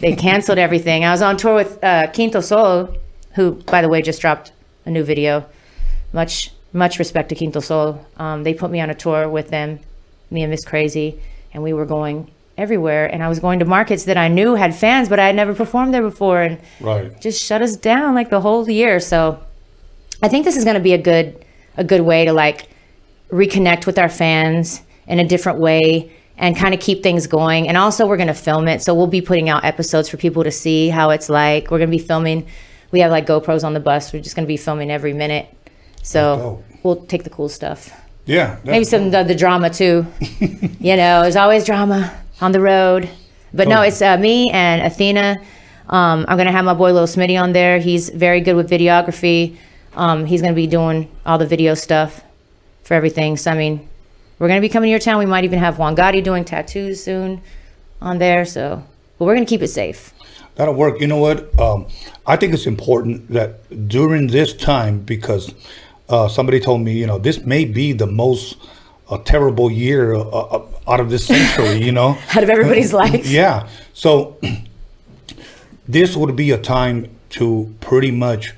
they 0.00 0.14
canceled 0.14 0.58
everything. 0.58 1.04
I 1.04 1.10
was 1.10 1.22
on 1.22 1.36
tour 1.36 1.54
with 1.54 1.82
uh, 1.82 2.10
Quinto 2.12 2.40
Sol, 2.40 2.94
who, 3.34 3.52
by 3.52 3.82
the 3.82 3.88
way, 3.88 4.02
just 4.02 4.20
dropped 4.20 4.52
a 4.84 4.90
new 4.90 5.02
video. 5.04 5.46
Much, 6.12 6.52
much 6.72 6.98
respect 6.98 7.28
to 7.30 7.34
Quinto 7.34 7.60
Sol. 7.60 8.04
Um, 8.16 8.42
they 8.44 8.54
put 8.54 8.70
me 8.70 8.80
on 8.80 8.90
a 8.90 8.94
tour 8.94 9.28
with 9.28 9.48
them, 9.48 9.80
me 10.30 10.42
and 10.42 10.50
Miss 10.50 10.64
Krazie, 10.64 11.18
and 11.52 11.62
we 11.62 11.72
were 11.72 11.86
going 11.86 12.30
everywhere, 12.58 13.06
and 13.06 13.22
I 13.22 13.28
was 13.28 13.38
going 13.38 13.58
to 13.58 13.64
markets 13.66 14.04
that 14.04 14.16
I 14.16 14.28
knew 14.28 14.54
had 14.54 14.74
fans, 14.74 15.08
but 15.10 15.18
I 15.18 15.26
had 15.26 15.36
never 15.36 15.54
performed 15.54 15.92
there 15.92 16.02
before, 16.02 16.40
and 16.40 16.58
Right. 16.80 17.20
just 17.20 17.42
shut 17.42 17.60
us 17.60 17.76
down 17.76 18.14
like 18.14 18.30
the 18.30 18.40
whole 18.40 18.68
year. 18.70 18.98
So 18.98 19.38
I 20.22 20.28
think 20.28 20.44
this 20.46 20.56
is 20.56 20.64
going 20.64 20.76
to 20.76 20.80
be 20.82 20.94
a 20.94 20.98
good 20.98 21.44
a 21.76 21.84
good 21.84 22.00
way 22.00 22.24
to 22.24 22.32
like 22.32 22.68
reconnect 23.30 23.84
with 23.84 23.98
our 23.98 24.08
fans 24.08 24.80
in 25.06 25.18
a 25.18 25.24
different 25.28 25.58
way 25.58 26.10
and 26.38 26.56
kind 26.56 26.74
of 26.74 26.80
keep 26.80 27.02
things 27.02 27.26
going. 27.26 27.68
And 27.68 27.76
also 27.76 28.06
we're 28.06 28.16
going 28.16 28.26
to 28.28 28.34
film 28.34 28.68
it. 28.68 28.82
So 28.82 28.94
we'll 28.94 29.06
be 29.06 29.20
putting 29.22 29.48
out 29.48 29.64
episodes 29.64 30.08
for 30.08 30.16
people 30.16 30.44
to 30.44 30.50
see 30.50 30.88
how 30.88 31.10
it's 31.10 31.28
like. 31.28 31.70
We're 31.70 31.78
going 31.78 31.90
to 31.90 31.96
be 31.96 32.02
filming 32.02 32.46
we 32.90 33.00
have 33.00 33.10
like 33.10 33.26
GoPros 33.26 33.64
on 33.64 33.74
the 33.74 33.80
bus. 33.80 34.12
We're 34.12 34.22
just 34.22 34.36
going 34.36 34.46
to 34.46 34.48
be 34.48 34.56
filming 34.56 34.90
every 34.90 35.12
minute. 35.12 35.48
So 36.02 36.62
we'll 36.82 37.04
take 37.06 37.24
the 37.24 37.30
cool 37.30 37.48
stuff. 37.48 37.90
Yeah. 38.26 38.58
Maybe 38.64 38.84
some 38.84 39.12
of 39.14 39.28
the 39.28 39.34
drama 39.34 39.70
too. 39.70 40.06
you 40.40 40.96
know, 40.96 41.22
there's 41.22 41.36
always 41.36 41.64
drama 41.64 42.16
on 42.40 42.52
the 42.52 42.60
road. 42.60 43.08
But 43.52 43.68
no, 43.68 43.82
it's 43.82 44.02
uh, 44.02 44.16
me 44.16 44.50
and 44.50 44.82
Athena. 44.82 45.38
Um, 45.88 46.26
I'm 46.28 46.36
gonna 46.36 46.52
have 46.52 46.64
my 46.64 46.74
boy 46.74 46.92
Lil 46.92 47.06
Smitty 47.06 47.40
on 47.40 47.52
there. 47.52 47.78
He's 47.78 48.08
very 48.10 48.40
good 48.40 48.54
with 48.54 48.68
videography. 48.68 49.56
Um, 49.94 50.26
he's 50.26 50.42
gonna 50.42 50.52
be 50.52 50.66
doing 50.66 51.08
all 51.24 51.38
the 51.38 51.46
video 51.46 51.74
stuff 51.74 52.22
for 52.82 52.94
everything. 52.94 53.36
So 53.36 53.52
I 53.52 53.56
mean, 53.56 53.88
we're 54.38 54.48
gonna 54.48 54.60
be 54.60 54.68
coming 54.68 54.88
to 54.88 54.90
your 54.90 54.98
town. 55.00 55.18
We 55.18 55.26
might 55.26 55.44
even 55.44 55.58
have 55.58 55.78
Juan 55.78 55.96
Gotti 55.96 56.22
doing 56.22 56.44
tattoos 56.44 57.02
soon 57.02 57.40
on 58.00 58.18
there. 58.18 58.44
So, 58.44 58.82
but 59.18 59.24
we're 59.24 59.34
gonna 59.34 59.46
keep 59.46 59.62
it 59.62 59.68
safe. 59.68 60.12
That'll 60.56 60.74
work. 60.74 61.00
You 61.00 61.06
know 61.06 61.18
what? 61.18 61.58
Um, 61.60 61.86
I 62.26 62.36
think 62.36 62.54
it's 62.54 62.66
important 62.66 63.30
that 63.30 63.88
during 63.88 64.28
this 64.28 64.54
time, 64.54 65.00
because 65.00 65.52
uh, 66.08 66.28
somebody 66.28 66.60
told 66.60 66.80
me, 66.80 66.94
you 66.98 67.06
know, 67.06 67.18
this 67.18 67.44
may 67.44 67.64
be 67.66 67.92
the 67.92 68.06
most 68.06 68.56
uh, 69.10 69.18
terrible 69.18 69.70
year 69.70 70.14
uh, 70.14 70.20
uh, 70.20 70.66
out 70.88 71.00
of 71.00 71.10
this 71.10 71.26
century. 71.26 71.82
You 71.84 71.92
know, 71.92 72.18
Out 72.34 72.42
of 72.42 72.48
everybody's 72.50 72.92
life. 72.92 73.26
yeah. 73.26 73.68
So 73.92 74.38
this 75.88 76.16
would 76.16 76.34
be 76.36 76.50
a 76.50 76.58
time 76.58 77.10
to 77.30 77.74
pretty 77.80 78.10
much 78.10 78.54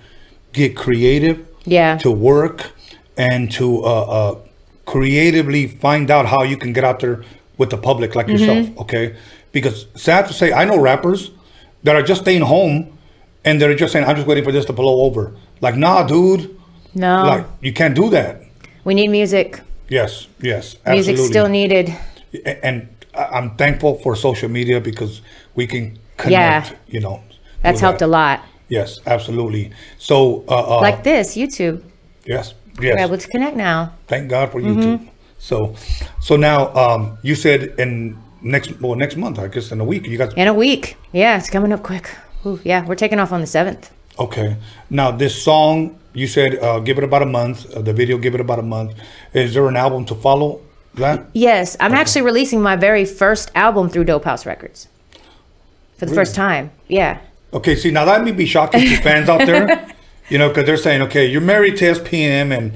get 0.53 0.77
creative, 0.77 1.47
Yeah. 1.65 1.99
to 1.99 2.11
work, 2.11 2.73
and 3.17 3.51
to 3.53 3.85
uh, 3.85 4.03
uh, 4.03 4.39
creatively 4.93 5.67
find 5.67 6.11
out 6.11 6.25
how 6.35 6.43
you 6.51 6.57
can 6.57 6.73
get 6.73 6.85
out 6.85 6.99
there 7.01 7.17
with 7.59 7.71
the 7.71 7.77
public 7.89 8.15
like 8.15 8.27
Mm-hmm. 8.27 8.45
yourself. 8.45 8.79
Okay, 8.83 9.05
because 9.53 9.87
sad 9.95 10.27
to 10.29 10.33
say, 10.33 10.49
I 10.61 10.65
know 10.69 10.79
rappers 10.91 11.31
that 11.85 11.95
are 11.99 12.03
just 12.03 12.21
staying 12.23 12.43
home 12.55 12.77
and 13.45 13.61
they're 13.61 13.75
just 13.83 13.93
saying, 13.93 14.05
"I'm 14.09 14.17
just 14.17 14.27
waiting 14.31 14.45
for 14.49 14.53
this 14.53 14.65
to 14.67 14.73
blow 14.73 14.97
over." 15.07 15.23
Like, 15.61 15.77
nah, 15.77 16.03
dude. 16.15 16.43
No, 16.95 17.15
Like, 17.33 17.45
you 17.61 17.73
can't 17.81 17.95
do 18.03 18.07
that. 18.11 18.33
we 18.85 18.93
need 18.95 19.09
music. 19.21 19.61
Yes, 19.91 20.27
yes, 20.41 20.65
Music's 20.87 21.21
absolutely. 21.21 21.27
still 21.33 21.49
needed. 21.59 21.87
And 22.67 22.89
I'm 23.15 23.49
thankful 23.63 23.93
for 24.03 24.17
social 24.17 24.49
media 24.59 24.81
because 24.81 25.21
we 25.55 25.67
can 25.67 25.85
connect, 26.17 26.71
Yeah. 26.71 26.77
You 26.95 27.01
know, 27.01 27.17
That's 27.63 27.81
helped 27.81 28.01
that. 28.01 28.07
a 28.07 28.19
lot. 28.21 28.37
Yes, 28.69 28.99
absolutely. 29.07 29.65
So, 29.99 30.45
uh, 30.49 30.77
uh, 30.77 30.81
Like 30.89 31.01
this, 31.05 31.37
YouTube. 31.37 31.77
yes, 32.27 32.55
We're 32.79 32.99
able 32.99 33.19
to 33.19 33.29
connect 33.29 33.57
now. 33.57 33.93
Thank 34.07 34.29
God 34.31 34.51
for 34.53 34.61
Mm-hmm. 34.61 34.81
YouTube. 34.81 35.09
So, 35.39 35.75
so 36.21 36.37
now 36.37 36.75
um, 36.75 37.19
you 37.23 37.35
said 37.35 37.75
in 37.79 38.19
next 38.43 38.81
well 38.81 38.95
next 38.97 39.17
month, 39.17 39.39
I 39.39 39.47
guess 39.49 39.71
in 39.73 39.81
a 39.81 39.85
week, 39.85 40.07
you 40.07 40.19
guys. 40.19 40.33
In 40.35 40.49
a 40.49 40.55
week. 40.55 40.97
Yeah, 41.13 41.39
it's 41.39 41.49
coming 41.51 41.73
up 41.73 41.83
quick. 41.83 42.11
Ooh, 42.47 42.61
yeah, 42.65 42.85
we're 42.87 42.95
taking 42.97 43.19
off 43.21 43.33
on 43.33 43.41
the 43.41 43.47
7th. 43.47 43.91
Okay. 44.19 44.57
Now 44.91 45.11
this 45.13 45.41
song, 45.41 45.99
you 46.13 46.27
said 46.27 46.57
uh, 46.59 46.81
give 46.81 46.99
it 46.99 47.05
about 47.05 47.23
a 47.23 47.27
month. 47.27 47.73
Uh, 47.73 47.83
the 47.83 47.93
video, 47.93 48.19
give 48.19 48.35
it 48.35 48.41
about 48.41 48.59
a 48.59 48.63
month. 48.63 48.95
Is 49.33 49.55
there 49.55 49.67
an 49.69 49.77
album 49.77 50.05
to 50.07 50.15
follow 50.17 50.61
that? 50.95 51.27
Yes, 51.35 51.77
I'm 51.79 51.93
actually 51.95 52.23
releasing 52.23 52.61
my 52.61 52.75
very 52.75 53.05
first 53.05 53.51
album 53.55 53.89
through 53.89 54.05
Dope 54.05 54.25
House 54.25 54.45
Records 54.47 54.89
for 55.99 56.07
the 56.07 56.15
first 56.15 56.35
time. 56.35 56.71
Yeah. 56.89 57.21
Okay. 57.53 57.77
See, 57.77 57.91
now 57.93 58.05
that 58.07 58.25
may 58.25 58.33
be 58.33 58.47
shocking 58.47 58.81
to 58.81 58.97
fans 59.03 59.29
out 59.29 59.47
there, 59.47 59.89
you 60.29 60.39
know, 60.39 60.49
because 60.49 60.65
they're 60.67 60.77
saying, 60.77 61.03
okay, 61.03 61.27
you're 61.27 61.41
married 61.41 61.77
to 61.79 61.85
SPM, 61.93 62.57
and 62.57 62.75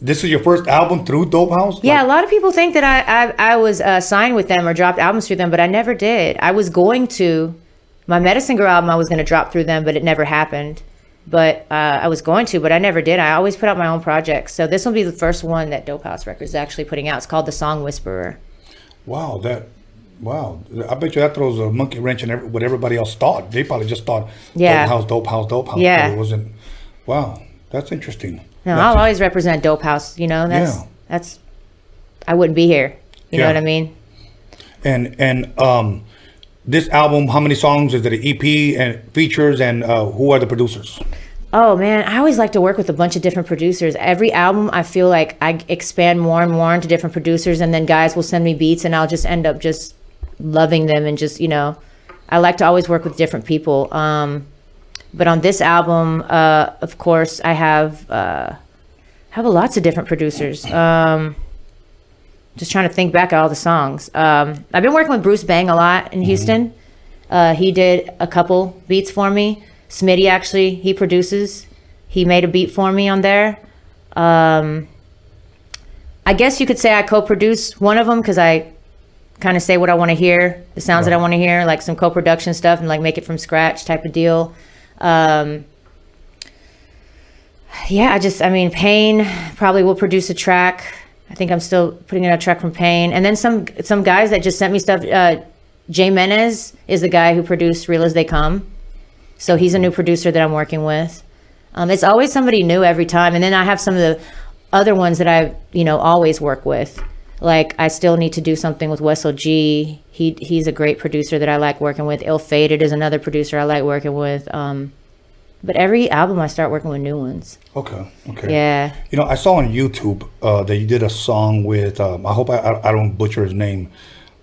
this 0.00 0.24
is 0.24 0.30
your 0.30 0.40
first 0.40 0.66
album 0.66 1.04
through 1.04 1.26
Dope 1.30 1.50
House. 1.50 1.82
Yeah, 1.82 2.02
Like, 2.02 2.04
a 2.04 2.08
lot 2.08 2.24
of 2.24 2.30
people 2.30 2.52
think 2.52 2.74
that 2.74 2.84
I 2.84 3.24
I, 3.24 3.52
I 3.52 3.56
was 3.56 3.80
uh, 3.80 4.00
signed 4.00 4.34
with 4.34 4.48
them 4.48 4.66
or 4.66 4.74
dropped 4.74 4.98
albums 4.98 5.26
through 5.26 5.36
them, 5.36 5.50
but 5.50 5.60
I 5.60 5.66
never 5.66 5.94
did. 5.94 6.36
I 6.40 6.52
was 6.52 6.68
going 6.70 7.06
to 7.08 7.54
my 8.06 8.18
Medicine 8.18 8.56
Girl 8.56 8.68
album. 8.68 8.90
I 8.90 8.96
was 8.96 9.08
going 9.08 9.18
to 9.18 9.24
drop 9.24 9.50
through 9.52 9.64
them, 9.64 9.84
but 9.84 9.96
it 9.96 10.04
never 10.04 10.24
happened. 10.24 10.82
But 11.26 11.66
uh, 11.70 12.00
I 12.02 12.08
was 12.08 12.20
going 12.20 12.44
to, 12.46 12.60
but 12.60 12.70
I 12.70 12.78
never 12.78 13.00
did. 13.00 13.18
I 13.18 13.32
always 13.32 13.56
put 13.56 13.68
out 13.70 13.78
my 13.78 13.86
own 13.86 14.02
projects. 14.02 14.52
So 14.52 14.66
this 14.66 14.84
will 14.84 14.92
be 14.92 15.04
the 15.04 15.12
first 15.12 15.42
one 15.42 15.70
that 15.70 15.86
Dope 15.86 16.02
House 16.04 16.26
Records 16.26 16.50
is 16.50 16.54
actually 16.54 16.84
putting 16.84 17.08
out. 17.08 17.16
It's 17.16 17.26
called 17.26 17.46
The 17.46 17.52
Song 17.52 17.82
Whisperer. 17.82 18.38
Wow, 19.06 19.38
that. 19.38 19.68
Wow, 20.20 20.62
I 20.88 20.94
bet 20.94 21.14
you 21.16 21.22
that 21.22 21.34
throws 21.34 21.58
a 21.58 21.70
monkey 21.70 21.98
wrench 21.98 22.22
in 22.22 22.30
every, 22.30 22.46
what 22.46 22.62
everybody 22.62 22.96
else 22.96 23.14
thought. 23.14 23.50
They 23.50 23.64
probably 23.64 23.86
just 23.86 24.06
thought, 24.06 24.30
Yeah. 24.54 24.82
dope 24.82 24.88
house, 24.88 25.04
dope 25.06 25.26
house, 25.26 25.46
dope 25.48 25.68
house. 25.68 25.78
Yeah. 25.78 26.12
it 26.12 26.16
wasn't. 26.16 26.52
Wow, 27.06 27.42
that's 27.70 27.92
interesting. 27.92 28.36
No, 28.66 28.76
That's 28.76 28.80
I'll 28.80 28.98
always 28.98 29.20
represent 29.20 29.62
Dope 29.62 29.82
House. 29.82 30.18
You 30.18 30.26
know, 30.26 30.48
that's 30.48 30.76
Yeah. 30.76 30.86
that's. 31.08 31.38
I 32.26 32.34
wouldn't 32.34 32.56
be 32.56 32.66
here. 32.66 32.96
You 33.30 33.38
know 33.38 33.46
what 33.46 33.56
I 33.56 33.60
mean? 33.60 33.94
And 34.84 35.16
and 35.18 35.58
um, 35.58 36.04
this 36.64 36.88
album, 36.88 37.28
how 37.28 37.40
many 37.40 37.54
songs 37.54 37.92
is 37.94 38.06
it? 38.06 38.12
An 38.12 38.20
EP 38.22 38.78
and 38.80 39.12
features, 39.12 39.60
and 39.60 39.84
uh, 39.84 40.06
who 40.06 40.30
are 40.30 40.38
the 40.38 40.46
producers? 40.46 40.98
Oh 41.52 41.76
man, 41.76 42.04
I 42.04 42.16
always 42.18 42.38
like 42.38 42.52
to 42.52 42.60
work 42.60 42.78
with 42.78 42.88
a 42.88 42.92
bunch 42.92 43.16
of 43.16 43.22
different 43.22 43.46
producers. 43.46 43.94
Every 43.96 44.32
album, 44.32 44.70
I 44.72 44.82
feel 44.82 45.08
like 45.08 45.36
I 45.42 45.60
expand 45.68 46.20
more 46.20 46.42
and 46.42 46.50
more 46.50 46.74
into 46.74 46.88
different 46.88 47.12
producers, 47.12 47.60
and 47.60 47.72
then 47.74 47.84
guys 47.86 48.16
will 48.16 48.22
send 48.22 48.44
me 48.44 48.54
beats, 48.54 48.84
and 48.84 48.96
I'll 48.96 49.06
just 49.06 49.26
end 49.26 49.46
up 49.46 49.58
just 49.60 49.94
loving 50.40 50.86
them 50.86 51.04
and 51.04 51.18
just 51.18 51.40
you 51.40 51.48
know, 51.48 51.76
I 52.28 52.38
like 52.38 52.56
to 52.58 52.64
always 52.64 52.88
work 52.88 53.04
with 53.04 53.16
different 53.16 53.44
people. 53.44 53.92
Um, 53.92 54.46
but 55.16 55.26
on 55.28 55.40
this 55.40 55.60
album, 55.60 56.22
uh, 56.28 56.72
of 56.80 56.98
course, 56.98 57.40
I 57.44 57.52
have 57.52 58.10
uh, 58.10 58.54
have 59.30 59.46
lots 59.46 59.76
of 59.76 59.82
different 59.82 60.08
producers. 60.08 60.64
Um, 60.66 61.36
just 62.56 62.70
trying 62.70 62.88
to 62.88 62.94
think 62.94 63.12
back 63.12 63.32
at 63.32 63.40
all 63.40 63.48
the 63.48 63.54
songs. 63.54 64.10
Um, 64.14 64.64
I've 64.72 64.82
been 64.82 64.92
working 64.92 65.10
with 65.10 65.22
Bruce 65.22 65.42
Bang 65.42 65.68
a 65.70 65.74
lot 65.74 66.12
in 66.12 66.22
Houston. 66.22 66.72
Uh, 67.30 67.54
he 67.54 67.72
did 67.72 68.10
a 68.20 68.26
couple 68.26 68.80
beats 68.86 69.10
for 69.10 69.30
me. 69.30 69.64
Smitty 69.88 70.28
actually, 70.28 70.74
he 70.76 70.94
produces. 70.94 71.66
He 72.06 72.24
made 72.24 72.44
a 72.44 72.48
beat 72.48 72.70
for 72.70 72.92
me 72.92 73.08
on 73.08 73.22
there. 73.22 73.58
Um, 74.14 74.86
I 76.26 76.34
guess 76.34 76.60
you 76.60 76.66
could 76.66 76.78
say 76.78 76.94
I 76.94 77.02
co-produce 77.02 77.80
one 77.80 77.98
of 77.98 78.06
them 78.06 78.20
because 78.20 78.38
I 78.38 78.72
kind 79.40 79.56
of 79.56 79.62
say 79.62 79.76
what 79.76 79.90
I 79.90 79.94
want 79.94 80.10
to 80.10 80.14
hear, 80.14 80.64
the 80.74 80.80
sounds 80.80 81.06
that 81.06 81.12
I 81.12 81.16
want 81.16 81.32
to 81.32 81.38
hear, 81.38 81.64
like 81.64 81.82
some 81.82 81.96
co-production 81.96 82.54
stuff 82.54 82.78
and 82.78 82.88
like 82.88 83.00
make 83.00 83.18
it 83.18 83.24
from 83.24 83.36
scratch 83.36 83.84
type 83.84 84.04
of 84.04 84.12
deal. 84.12 84.54
Um, 84.98 85.64
yeah, 87.88 88.12
I 88.12 88.18
just, 88.18 88.40
I 88.40 88.50
mean, 88.50 88.70
Pain 88.70 89.26
probably 89.56 89.82
will 89.82 89.94
produce 89.94 90.30
a 90.30 90.34
track. 90.34 90.94
I 91.30 91.34
think 91.34 91.50
I'm 91.50 91.60
still 91.60 91.92
putting 91.92 92.24
in 92.24 92.30
a 92.30 92.38
track 92.38 92.60
from 92.60 92.72
Pain. 92.72 93.12
and 93.12 93.24
then 93.24 93.36
some 93.36 93.66
some 93.82 94.02
guys 94.02 94.30
that 94.30 94.42
just 94.42 94.58
sent 94.58 94.72
me 94.72 94.78
stuff. 94.78 95.04
Uh, 95.04 95.42
Jay 95.90 96.08
Menez 96.08 96.74
is 96.86 97.00
the 97.00 97.08
guy 97.08 97.34
who 97.34 97.42
produced 97.42 97.88
Real 97.88 98.04
as 98.04 98.14
They 98.14 98.24
Come, 98.24 98.66
so 99.36 99.56
he's 99.56 99.74
a 99.74 99.78
new 99.78 99.90
producer 99.90 100.30
that 100.30 100.40
I'm 100.40 100.52
working 100.52 100.84
with. 100.84 101.22
Um, 101.74 101.90
it's 101.90 102.04
always 102.04 102.32
somebody 102.32 102.62
new 102.62 102.84
every 102.84 103.04
time, 103.04 103.34
and 103.34 103.42
then 103.42 103.52
I 103.52 103.64
have 103.64 103.80
some 103.80 103.94
of 103.94 104.00
the 104.00 104.20
other 104.72 104.94
ones 104.94 105.18
that 105.18 105.28
I, 105.28 105.56
you 105.72 105.84
know, 105.84 105.98
always 105.98 106.40
work 106.40 106.64
with. 106.64 107.02
Like 107.40 107.74
I 107.78 107.88
still 107.88 108.16
need 108.16 108.32
to 108.34 108.40
do 108.40 108.56
something 108.56 108.90
with 108.90 109.00
Wessel 109.00 109.32
G. 109.32 110.00
He 110.10 110.36
he's 110.40 110.66
a 110.66 110.72
great 110.72 110.98
producer 110.98 111.38
that 111.38 111.48
I 111.48 111.56
like 111.56 111.80
working 111.80 112.06
with. 112.06 112.22
Ill 112.24 112.38
Fated 112.38 112.80
is 112.82 112.92
another 112.92 113.18
producer 113.18 113.58
I 113.58 113.64
like 113.64 113.82
working 113.84 114.14
with. 114.14 114.52
Um, 114.54 114.92
but 115.62 115.76
every 115.76 116.10
album 116.10 116.38
I 116.40 116.46
start 116.46 116.70
working 116.70 116.90
with 116.90 117.00
new 117.00 117.18
ones. 117.18 117.58
Okay, 117.74 118.06
okay. 118.30 118.52
Yeah. 118.52 118.94
You 119.10 119.18
know, 119.18 119.24
I 119.24 119.34
saw 119.34 119.54
on 119.54 119.68
YouTube 119.72 120.28
uh, 120.42 120.62
that 120.64 120.76
you 120.76 120.86
did 120.86 121.02
a 121.02 121.08
song 121.10 121.64
with. 121.64 122.00
Um, 122.00 122.26
I 122.26 122.32
hope 122.34 122.50
I, 122.50 122.58
I, 122.58 122.88
I 122.90 122.92
don't 122.92 123.12
butcher 123.16 123.44
his 123.44 123.54
name. 123.54 123.90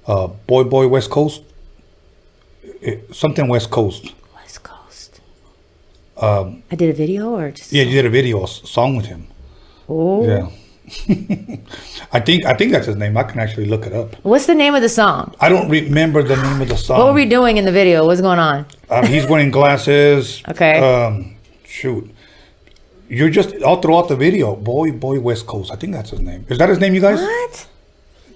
Uh, 0.08 0.28
Boy 0.28 0.64
Boy 0.64 0.88
West 0.88 1.10
Coast. 1.12 1.44
It- 2.82 3.14
something 3.16 3.48
West 3.48 3.70
Coast. 3.70 4.14
West 4.36 4.64
Coast. 4.64 5.22
Um, 6.18 6.64
I 6.72 6.76
did 6.76 6.90
a 6.90 6.94
video 6.94 7.36
or 7.36 7.52
just 7.52 7.72
Yeah, 7.72 7.84
you 7.84 7.92
did 7.92 8.06
a 8.06 8.10
video, 8.10 8.44
a 8.44 8.48
song 8.48 8.96
with 8.96 9.06
him. 9.06 9.28
Oh. 9.88 10.26
Yeah. 10.28 10.50
I 12.12 12.20
think 12.20 12.46
I 12.46 12.54
think 12.54 12.72
that's 12.74 12.88
his 12.88 12.98
name. 12.98 13.16
I 13.18 13.24
can 13.24 13.40
actually 13.40 13.66
look 13.66 13.86
it 13.86 13.94
up. 13.94 14.16
What's 14.24 14.46
the 14.46 14.56
name 14.56 14.76
of 14.76 14.82
the 14.82 14.90
song? 14.90 15.34
I 15.40 15.48
don't 15.48 15.70
remember 15.70 16.22
the 16.22 16.36
name 16.36 16.62
of 16.62 16.68
the 16.68 16.76
song. 16.78 17.00
What 17.00 17.08
were 17.08 17.14
we 17.14 17.26
doing 17.26 17.58
in 17.58 17.66
the 17.66 17.72
video? 17.72 18.06
What's 18.06 18.20
going 18.22 18.40
on? 18.40 18.66
Um, 18.90 19.06
he's 19.06 19.26
wearing 19.26 19.52
glasses. 19.52 20.44
Okay. 20.52 20.80
Um, 20.80 21.36
shoot. 21.64 22.14
You're 23.08 23.30
just 23.30 23.62
all 23.64 23.82
throughout 23.82 24.10
the 24.10 24.16
video. 24.18 24.56
Boy, 24.56 24.92
boy, 24.92 25.20
West 25.20 25.48
Coast. 25.48 25.72
I 25.72 25.76
think 25.76 25.94
that's 25.94 26.10
his 26.10 26.20
name. 26.20 26.46
Is 26.50 26.58
that 26.58 26.68
his 26.70 26.80
name, 26.80 26.94
you 26.94 27.02
guys? 27.02 27.20
What? 27.20 27.68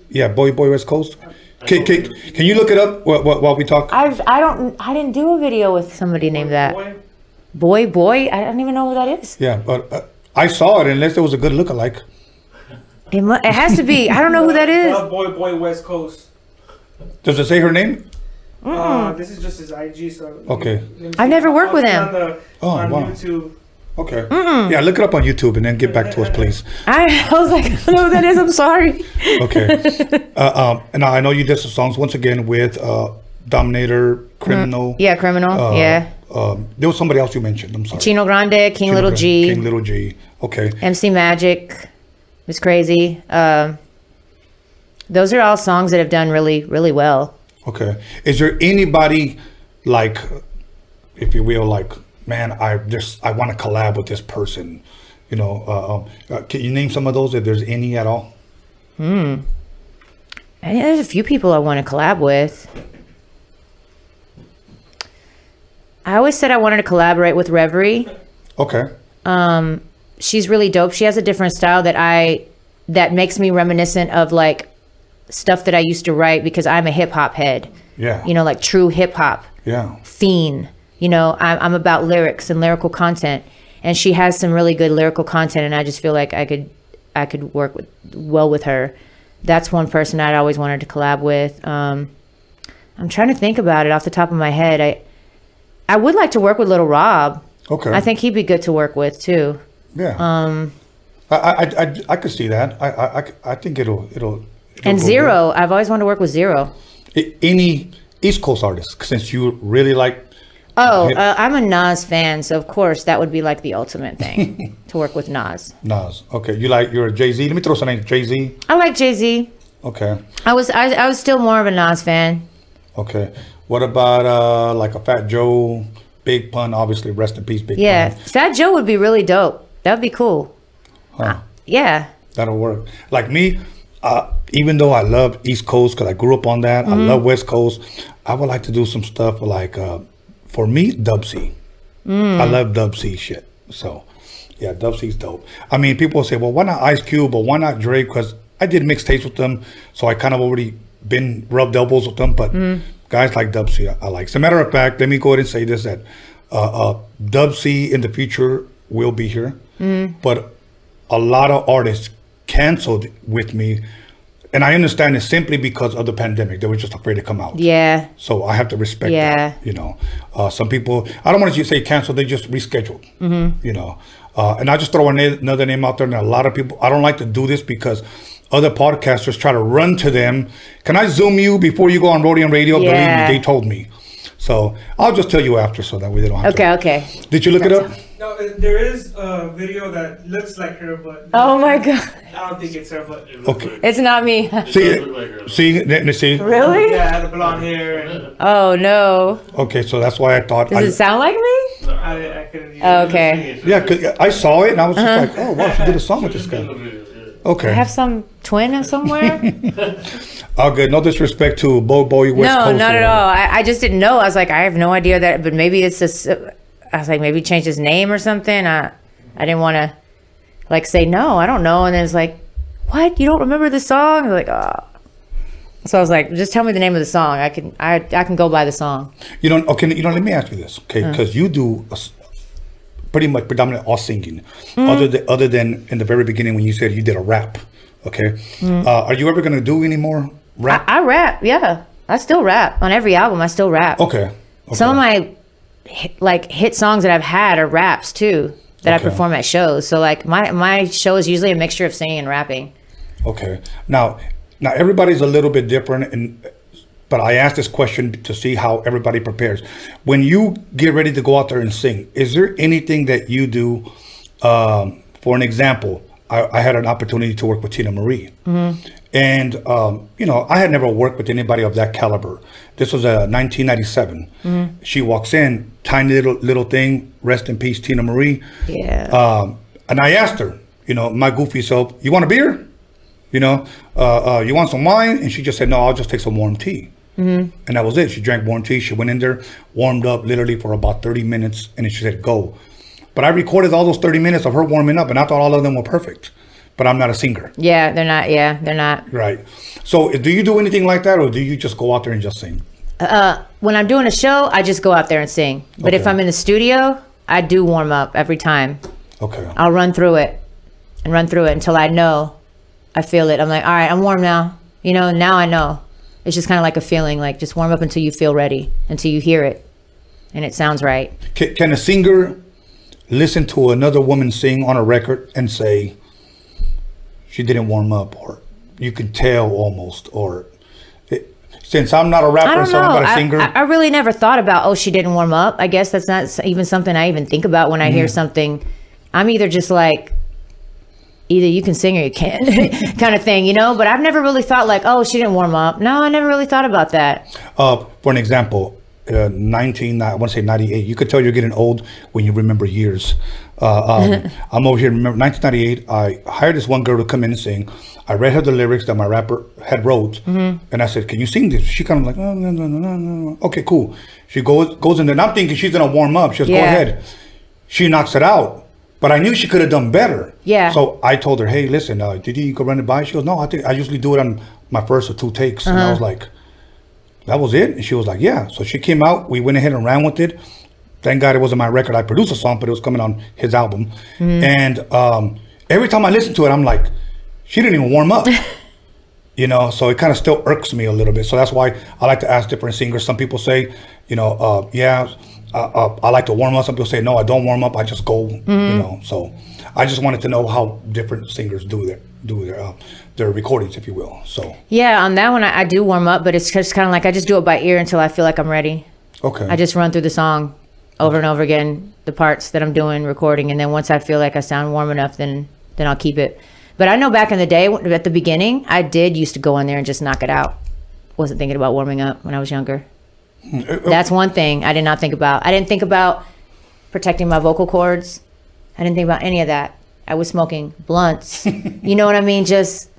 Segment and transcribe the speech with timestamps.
[0.09, 1.17] Yeah, boy, boy, West Coast.
[1.65, 2.03] Can, can,
[2.33, 3.91] can you look it up while, while while we talk?
[3.91, 6.75] I've I don't I didn't do a video with somebody named that.
[7.53, 9.37] Boy, boy, I don't even know who that is.
[9.39, 10.01] Yeah, but uh,
[10.35, 12.01] I saw it unless there was a good lookalike.
[13.11, 14.09] It, mu- it has to be.
[14.09, 14.91] I don't know who that is.
[14.93, 16.27] Love Boy Boy West Coast.
[17.23, 18.09] Does it say her name?
[18.63, 20.11] Uh, this is just his IG.
[20.11, 20.83] So Okay.
[21.19, 22.03] I've never worked with him.
[22.05, 23.03] On, the, Oh, on wow.
[23.03, 23.51] YouTube.
[23.97, 24.27] Okay.
[24.71, 26.63] Yeah, look it up on YouTube and then get back to us, please.
[26.87, 28.37] I, I was like, I don't know what that is.
[28.37, 29.03] I'm sorry.
[29.41, 30.31] Okay.
[30.35, 33.11] uh, um, and I know you did some songs once again with uh,
[33.47, 34.95] Dominator, Criminal.
[34.99, 35.51] Yeah, criminal.
[35.51, 36.11] uh, yeah.
[36.33, 37.73] Um, there was somebody else you mentioned.
[37.75, 38.01] I'm sorry.
[38.01, 40.15] Chino Grande, King Little G, King Little G.
[40.41, 40.71] Okay.
[40.81, 41.87] MC Magic,
[42.47, 43.21] Miss Krazie.
[43.31, 43.77] Um,
[45.09, 47.37] those are all songs that have done really, really well.
[47.67, 48.01] Okay.
[48.23, 49.37] Is there anybody
[49.85, 50.17] like,
[51.15, 51.93] if you will, like,
[52.27, 54.81] man, I just I want to collab with this person.
[55.29, 58.05] You know, uh, um, uh, can you name some of those if there's any at
[58.07, 58.33] all?
[60.61, 62.67] I think there's a few people I want to collab with.
[66.05, 68.07] I always said I wanted to collaborate with Reverie.
[68.59, 68.91] Okay.
[70.19, 70.93] She's really dope.
[70.93, 72.45] She has a different style that I
[72.87, 74.69] that makes me reminiscent of like
[75.29, 77.71] stuff that I used to write because I'm a hip hop head.
[77.97, 78.25] Yeah.
[78.25, 79.43] You know, like true hip hop.
[79.65, 79.95] Yeah.
[80.03, 80.69] fiend.
[80.99, 83.43] You know, I'm, I'm about lyrics and lyrical content,
[83.83, 86.69] and she has some really good lyrical content, and I just feel like I could,
[87.15, 88.95] I could work with well with her.
[89.43, 91.65] That's one person I'd always wanted to collab with.
[91.67, 92.09] Um,
[92.97, 94.79] I'm trying to think about it off the top of my head.
[94.79, 95.01] I,
[95.89, 97.43] I would like to work with Little Rob.
[97.69, 97.91] Okay.
[97.91, 99.59] I think he'd be good to work with too.
[99.95, 100.15] Yeah.
[100.19, 100.71] Um.
[101.31, 102.77] I I I, I could see that.
[102.81, 104.45] I, I I I think it'll it'll.
[104.77, 106.71] it'll And Zero, I've always wanted to work with Zero.
[107.41, 107.91] Any
[108.21, 110.23] East Coast artist, since you really like.
[110.77, 114.17] Oh, uh, I'm a Nas fan, so of course that would be like the ultimate
[114.19, 115.73] thing to work with Nas.
[115.83, 116.23] Nas.
[116.33, 116.53] Okay.
[116.57, 117.47] You like you're a Jay Z.
[117.47, 118.03] Let me throw some names.
[118.05, 118.55] Jay Z.
[118.67, 119.49] I like Jay Z.
[119.85, 120.19] Okay.
[120.45, 122.47] I was I, I was still more of a Nas fan.
[122.97, 123.33] Okay.
[123.67, 125.85] What about uh like a Fat Joe,
[126.25, 126.73] Big Pun?
[126.73, 128.19] Obviously, rest in peace, Big Yeah, Pun.
[128.19, 129.64] Fat Joe would be really dope.
[129.85, 130.57] That would be cool.
[131.11, 131.41] Huh.
[131.67, 132.87] Yeah, That'll work.
[133.11, 133.59] Like me,
[134.01, 137.23] uh, even though I love East Coast because I grew up on that, I love
[137.23, 137.81] West Coast.
[138.25, 139.99] I would like to do some stuff like, uh,
[140.47, 141.23] for me, Dub
[142.07, 143.47] I love Dub C shit.
[143.69, 144.03] So,
[144.57, 145.45] yeah, Dub C's dope.
[145.69, 148.07] I mean, people say, well, why not Ice Cube or why not Drake?
[148.07, 149.63] Because I did mixtapes with them,
[149.93, 150.73] so I kind of already
[151.07, 152.33] been rubbed elbows with them.
[152.33, 152.53] But
[153.09, 153.69] guys like Dub
[154.01, 154.27] I, like.
[154.29, 155.99] As a matter of fact, let me go ahead and say this: that
[156.51, 160.55] uh, uh, Dub C in the future will be here, but
[161.09, 162.09] a lot of artists
[162.47, 163.81] canceled with me,
[164.53, 166.61] and I understand it simply because of the pandemic.
[166.61, 167.59] They were just afraid to come out.
[167.59, 169.35] yeah, So I have to respect Yeah.
[169.35, 169.65] that.
[169.65, 169.97] You know,
[170.33, 173.03] uh, some people, I don't want to just say canceled, they just rescheduled.
[173.19, 173.65] Mm-hmm.
[173.67, 173.97] You know,
[174.35, 176.89] uh, and I just throw another name out there, and a lot of people, I
[176.89, 178.03] don't like to do this because
[178.51, 180.47] other podcasters try to run to them.
[180.83, 182.79] Can I Zoom you before you go on Rhodium Radio?
[182.79, 182.91] Yeah.
[182.91, 183.87] Believe me, they told me.
[184.45, 186.73] So I'll just tell you after so that way they don't have okay, to.
[186.77, 187.07] okay.
[187.31, 187.89] Did you look it up?
[188.19, 192.49] No, uh, there is a video that looks like her, but Oh my god, I
[192.49, 193.03] don't think it's her.
[193.09, 193.79] But Okay.
[193.81, 194.37] it's not me.
[194.67, 195.01] See,
[195.47, 196.37] see, th- see.
[196.37, 196.91] really?
[196.91, 199.39] yeah, had the blonde hair, and Oh no.
[199.57, 200.69] Okay, so that's why I thought.
[200.69, 201.87] Does I, it sound like me?
[201.89, 202.81] I, I couldn't.
[202.83, 203.59] Oh, okay.
[203.65, 205.21] Yeah, 'cause I saw it and I was just Uh-huh.
[205.25, 206.59] like, oh wow, she did a song with this guy.
[206.61, 209.37] I Okay, have some twin somewhere?
[210.57, 210.91] all good.
[210.91, 212.79] No disrespect to Bo Boy West no, Coast.
[212.79, 213.29] not at all.
[213.29, 214.17] I, I just didn't know.
[214.19, 216.27] I was like, I have no idea that, but maybe it's just.
[216.27, 218.65] I was like, maybe change his name or something.
[218.65, 218.91] I,
[219.35, 219.93] I didn't want to,
[220.69, 221.37] like, say no.
[221.37, 221.85] I don't know.
[221.85, 222.37] And then it's like,
[222.89, 223.19] what?
[223.19, 224.25] You don't remember the song?
[224.25, 224.83] I was like, oh.
[225.85, 227.37] So I was like, just tell me the name of the song.
[227.39, 229.13] I can, I, I can go by the song.
[229.41, 229.67] You don't.
[229.67, 229.93] okay.
[229.93, 231.03] You know, let me ask you this, okay?
[231.09, 231.97] Because you do a
[233.11, 234.39] pretty much predominantly all singing,
[234.75, 234.89] Mm-hmm.
[234.89, 237.57] other than other than in the very beginning when you said you did a rap.
[238.05, 240.81] Okay, uh, are you ever gonna do any more rap?
[240.81, 240.89] Mm-hmm.
[240.89, 241.43] I, I rap.
[241.43, 243.41] Yeah, I still rap on every album.
[243.41, 243.99] I still rap.
[243.99, 244.31] okay.
[244.67, 244.75] okay.
[244.75, 245.35] Some of my
[246.19, 248.53] like hit songs that I've had are raps too
[248.85, 249.07] that Okay.
[249.07, 249.87] I perform at shows.
[249.87, 252.73] So like my my show is usually a mixture of singing and rapping.
[253.25, 253.61] Okay.
[253.87, 254.19] Now,
[254.59, 256.47] now everybody's a little bit different, and
[257.09, 259.61] but I asked this question to see how everybody prepares.
[260.03, 263.47] When you get ready to go out there and sing, is there anything that you
[263.47, 263.91] do?
[264.41, 268.31] Um, for an example, I, I had an opportunity to work with Teena Marie,
[269.15, 272.39] and um, you know I had never worked with anybody of that caliber.
[272.75, 274.29] This was a 1997.
[274.83, 277.13] She walks in, tiny little little thing.
[277.23, 278.43] Rest in peace, Teena Marie.
[278.67, 279.05] Yeah.
[279.07, 282.67] Um, and I asked her, you know, my goofy self, you want a beer?
[283.31, 283.65] You know,
[283.95, 285.17] uh, uh, you want some wine?
[285.17, 286.89] And she just said, no, I'll just take some warm tea.
[287.17, 287.55] Mm-hmm.
[287.67, 288.11] And that was it.
[288.11, 288.79] She drank warm tea.
[288.79, 289.41] She went in there,
[289.73, 292.57] warmed up literally for about 30 minutes, and then she said, go.
[293.13, 295.53] But I recorded all those 30 minutes of her warming up, and I thought all
[295.53, 296.31] of them were perfect.
[296.77, 298.29] But I'm not a singer, yeah, they're not.
[298.29, 299.11] Yeah, they're not.
[299.13, 299.39] right?
[299.85, 302.21] So do you do anything like that, or do you just go out there and
[302.21, 302.61] just sing?
[302.99, 305.63] Uh, when I'm doing a show, I just go out there and sing.
[305.77, 308.79] But if I'm in the studio, I do warm up every time.
[309.21, 309.49] Okay.
[309.55, 310.39] I'll run through it
[311.03, 312.35] and run through it until I know
[312.93, 313.39] I feel it.
[313.39, 314.57] I'm like, all right, I'm warm now.
[314.81, 315.81] You know, now I know.
[316.25, 318.71] It's just kind of like a feeling, like just warm up until you feel ready,
[318.89, 319.65] until you hear it,
[320.33, 321.13] and it sounds right.
[321.35, 322.41] Can, can a singer
[323.09, 325.95] listen to another woman sing on a record and say
[327.35, 328.41] she didn't warm up, or
[328.79, 330.45] you can tell almost, or
[331.09, 332.79] it, since I'm not a rapper, so.
[332.79, 333.39] I'm not a I, singer.
[333.41, 335.57] I, I really never thought about, oh, she didn't warm up.
[335.59, 337.93] I guess that's not even something I even think about when I Mm.
[337.93, 338.65] hear something.
[339.13, 340.13] I'm either just like,
[341.27, 343.75] either you can sing or you can't, kind of thing, you know.
[343.75, 345.81] But I've never really thought like, oh, she didn't warm up.
[345.81, 347.37] No, I never really thought about that.
[347.57, 348.79] Uh, for an example,
[349.11, 350.85] uh, 19, I want to say 98.
[350.85, 353.15] You could tell you're getting old when you remember years.
[353.61, 354.91] Uh, um, I'm over here.
[354.91, 355.89] Remember 1998.
[355.89, 357.69] I hired this one girl to come in and sing.
[358.07, 361.25] I read her the lyrics that my rapper had wrote, and I said, "Can you
[361.25, 363.37] sing this?" She kind of like, no, no, no, no, no.
[363.41, 363.95] "Okay, cool."
[364.27, 365.13] She goes goes in there.
[365.13, 366.33] And I'm thinking she's gonna warm up.
[366.33, 367.03] She goes, "Go ahead."
[367.67, 368.65] She knocks it out,
[368.99, 370.33] but I knew she could have done better.
[370.43, 370.71] Yeah.
[370.71, 373.23] So I told her, "Hey, listen, uh, did you go run it by?" She goes,
[373.23, 375.89] "No, I think I usually do it on my first or two takes." And I
[375.89, 376.27] was like
[377.25, 377.71] that was it?
[377.71, 378.47] And she was like, yeah.
[378.47, 379.29] So she came out.
[379.29, 380.39] We went ahead and ran with it.
[381.05, 381.93] Thank God it wasn't my record.
[381.93, 383.91] I produced a song, but it was coming on his album.
[384.19, 386.87] And um, every time I listen to it, I'm like,
[387.43, 388.25] she didn't even warm up.
[389.37, 391.25] you know, so it kind of still irks me a little bit.
[391.25, 393.05] So that's why I like to ask different singers.
[393.05, 393.71] Some people say,
[394.07, 395.07] you know, uh, yeah,
[395.53, 396.65] uh, uh, I like to warm up.
[396.65, 397.77] Some people say, no, I don't warm up.
[397.77, 398.99] I just go, you know.
[399.03, 399.31] So
[399.75, 402.73] I just wanted to know how different singers do their do their uh,
[403.15, 404.23] their recordings, if you will.
[404.25, 406.91] So Yeah, on that one I, I do warm up, but it's just kind of
[406.91, 408.87] like I just do it by ear until I feel like I'm ready.
[409.23, 410.55] okay, I just run through the song
[410.99, 414.19] over and over again, the parts that I'm doing, recording, and then once I feel
[414.19, 416.39] like I sound warm enough, then then I'll keep it.
[416.77, 419.57] But I know back in the day, at the beginning, I did used to go
[419.57, 420.55] in there and just knock it out.
[421.17, 422.85] Wasn't thinking about warming up when I was younger.
[423.45, 425.45] Mm, uh, That's one thing I did not think about.
[425.45, 426.25] I didn't think about
[426.91, 428.21] protecting my vocal cords.
[428.77, 429.77] I didn't think about any of that.
[430.07, 431.45] I was smoking blunts.
[431.83, 432.45] you know what I mean?
[432.45, 432.89] Just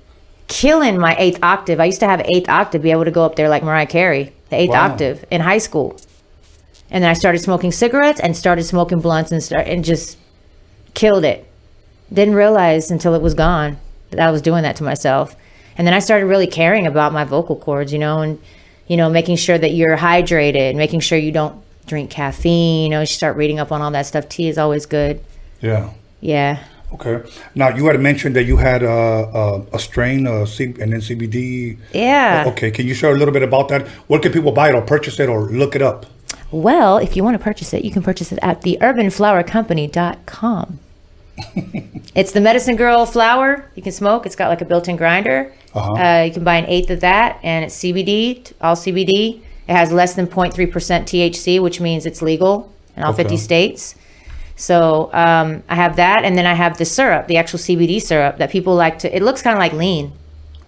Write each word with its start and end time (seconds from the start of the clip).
killing 0.47 0.97
my 0.97 1.15
eighth 1.17 1.39
octave. 1.43 1.79
I 1.79 1.85
used 1.85 1.99
to 1.99 2.07
have 2.07 2.21
eighth 2.21 2.49
octave, 2.49 2.81
be 2.81 2.91
able 2.91 3.05
to 3.05 3.11
go 3.11 3.23
up 3.25 3.35
there 3.35 3.49
like 3.49 3.63
Mariah 3.63 3.85
Carey, 3.85 4.33
the 4.49 4.55
eighth 4.55 4.71
Wow. 4.71 4.91
octave 4.91 5.23
in 5.29 5.41
high 5.41 5.57
school. 5.59 5.97
And 6.89 7.03
then 7.03 7.09
I 7.09 7.13
started 7.13 7.39
smoking 7.39 7.71
cigarettes 7.71 8.19
and 8.19 8.35
started 8.35 8.63
smoking 8.63 8.99
blunts 8.99 9.31
and 9.31 9.43
start 9.43 9.67
and 9.67 9.83
just 9.83 10.17
killed 10.93 11.25
it. 11.25 11.45
Didn't 12.11 12.35
realize 12.35 12.89
until 12.91 13.13
it 13.13 13.21
was 13.21 13.33
gone 13.33 13.77
that 14.11 14.19
I 14.19 14.31
was 14.31 14.41
doing 14.41 14.63
that 14.63 14.77
to 14.77 14.83
myself. 14.83 15.35
And 15.77 15.85
then 15.85 15.93
I 15.93 15.99
started 15.99 16.25
really 16.27 16.47
caring 16.47 16.87
about 16.87 17.11
my 17.13 17.23
vocal 17.25 17.55
cords, 17.55 17.91
you 17.91 17.99
know, 17.99 18.19
and 18.21 18.39
you 18.87 18.95
know, 18.95 19.09
making 19.09 19.35
sure 19.35 19.57
that 19.57 19.73
you're 19.73 19.97
hydrated, 19.97 20.75
making 20.75 21.01
sure 21.01 21.17
you 21.17 21.31
don't 21.33 21.61
drink 21.87 22.09
caffeine. 22.09 22.83
You 22.83 22.89
know, 22.89 23.01
you 23.01 23.05
start 23.05 23.35
reading 23.35 23.59
up 23.59 23.71
on 23.73 23.81
all 23.81 23.91
that 23.91 24.05
stuff. 24.05 24.29
Tea 24.29 24.47
is 24.47 24.57
always 24.57 24.85
good. 24.85 25.21
yeah. 25.61 25.91
Yeah. 26.21 26.63
Okay. 26.93 27.29
Now 27.53 27.67
you 27.75 27.85
had 27.87 27.99
mentioned 27.99 28.35
that 28.37 28.45
you 28.45 28.55
had 28.57 28.81
uh, 28.81 28.87
uh, 29.23 29.65
a 29.73 29.77
strain, 29.77 30.25
uh, 30.25 30.45
C- 30.45 30.73
and 30.79 30.93
then 30.93 31.01
CBD. 31.01 31.77
Yeah. 31.93 32.45
Okay. 32.47 32.71
Can 32.71 32.87
you 32.87 32.93
share 32.93 33.11
a 33.13 33.17
little 33.17 33.33
bit 33.33 33.43
about 33.43 33.67
that? 33.67 33.87
Where 34.07 34.19
can 34.21 34.31
people 34.31 34.53
buy 34.53 34.69
it 34.69 34.73
or 34.75 34.81
purchase 34.81 35.19
it 35.19 35.27
or 35.29 35.41
look 35.51 35.75
it 35.75 35.81
up? 35.81 36.05
Well, 36.51 36.97
if 36.97 37.15
you 37.15 37.23
want 37.23 37.37
to 37.37 37.43
purchase 37.43 37.73
it, 37.73 37.83
you 37.83 37.89
can 37.91 38.03
purchase 38.03 38.31
it 38.31 38.39
at 38.41 38.61
theurbanflowercompany.com. 38.61 40.79
it's 42.15 42.31
the 42.31 42.41
medicine 42.41 42.75
girl 42.75 43.05
flower 43.05 43.69
you 43.75 43.83
can 43.83 43.91
smoke. 43.91 44.25
It's 44.25 44.35
got 44.35 44.49
like 44.49 44.61
a 44.61 44.65
built-in 44.65 44.95
grinder. 44.95 45.53
Uh-huh. 45.73 45.93
Uh, 45.93 46.23
you 46.23 46.33
can 46.33 46.43
buy 46.43 46.55
an 46.55 46.65
eighth 46.65 46.89
of 46.89 47.01
that, 47.01 47.39
and 47.43 47.65
it's 47.65 47.75
CBD, 47.75 48.53
all 48.61 48.75
CBD. 48.75 49.41
It 49.67 49.73
has 49.73 49.91
less 49.91 50.15
than 50.15 50.27
0.3% 50.27 50.53
THC, 50.53 51.61
which 51.61 51.81
means 51.81 52.05
it's 52.05 52.21
legal 52.21 52.71
in 52.95 53.03
all 53.03 53.13
50 53.13 53.37
states. 53.37 53.95
So 54.55 55.13
um, 55.13 55.63
I 55.69 55.75
have 55.75 55.97
that, 55.97 56.23
and 56.23 56.37
then 56.37 56.47
I 56.47 56.53
have 56.53 56.77
the 56.77 56.85
syrup, 56.85 57.27
the 57.27 57.37
actual 57.37 57.59
CBD 57.59 58.01
syrup 58.01 58.37
that 58.37 58.49
people 58.49 58.75
like 58.75 58.99
to. 58.99 59.15
It 59.15 59.21
looks 59.21 59.41
kind 59.41 59.55
of 59.55 59.59
like 59.59 59.73
lean. 59.73 60.13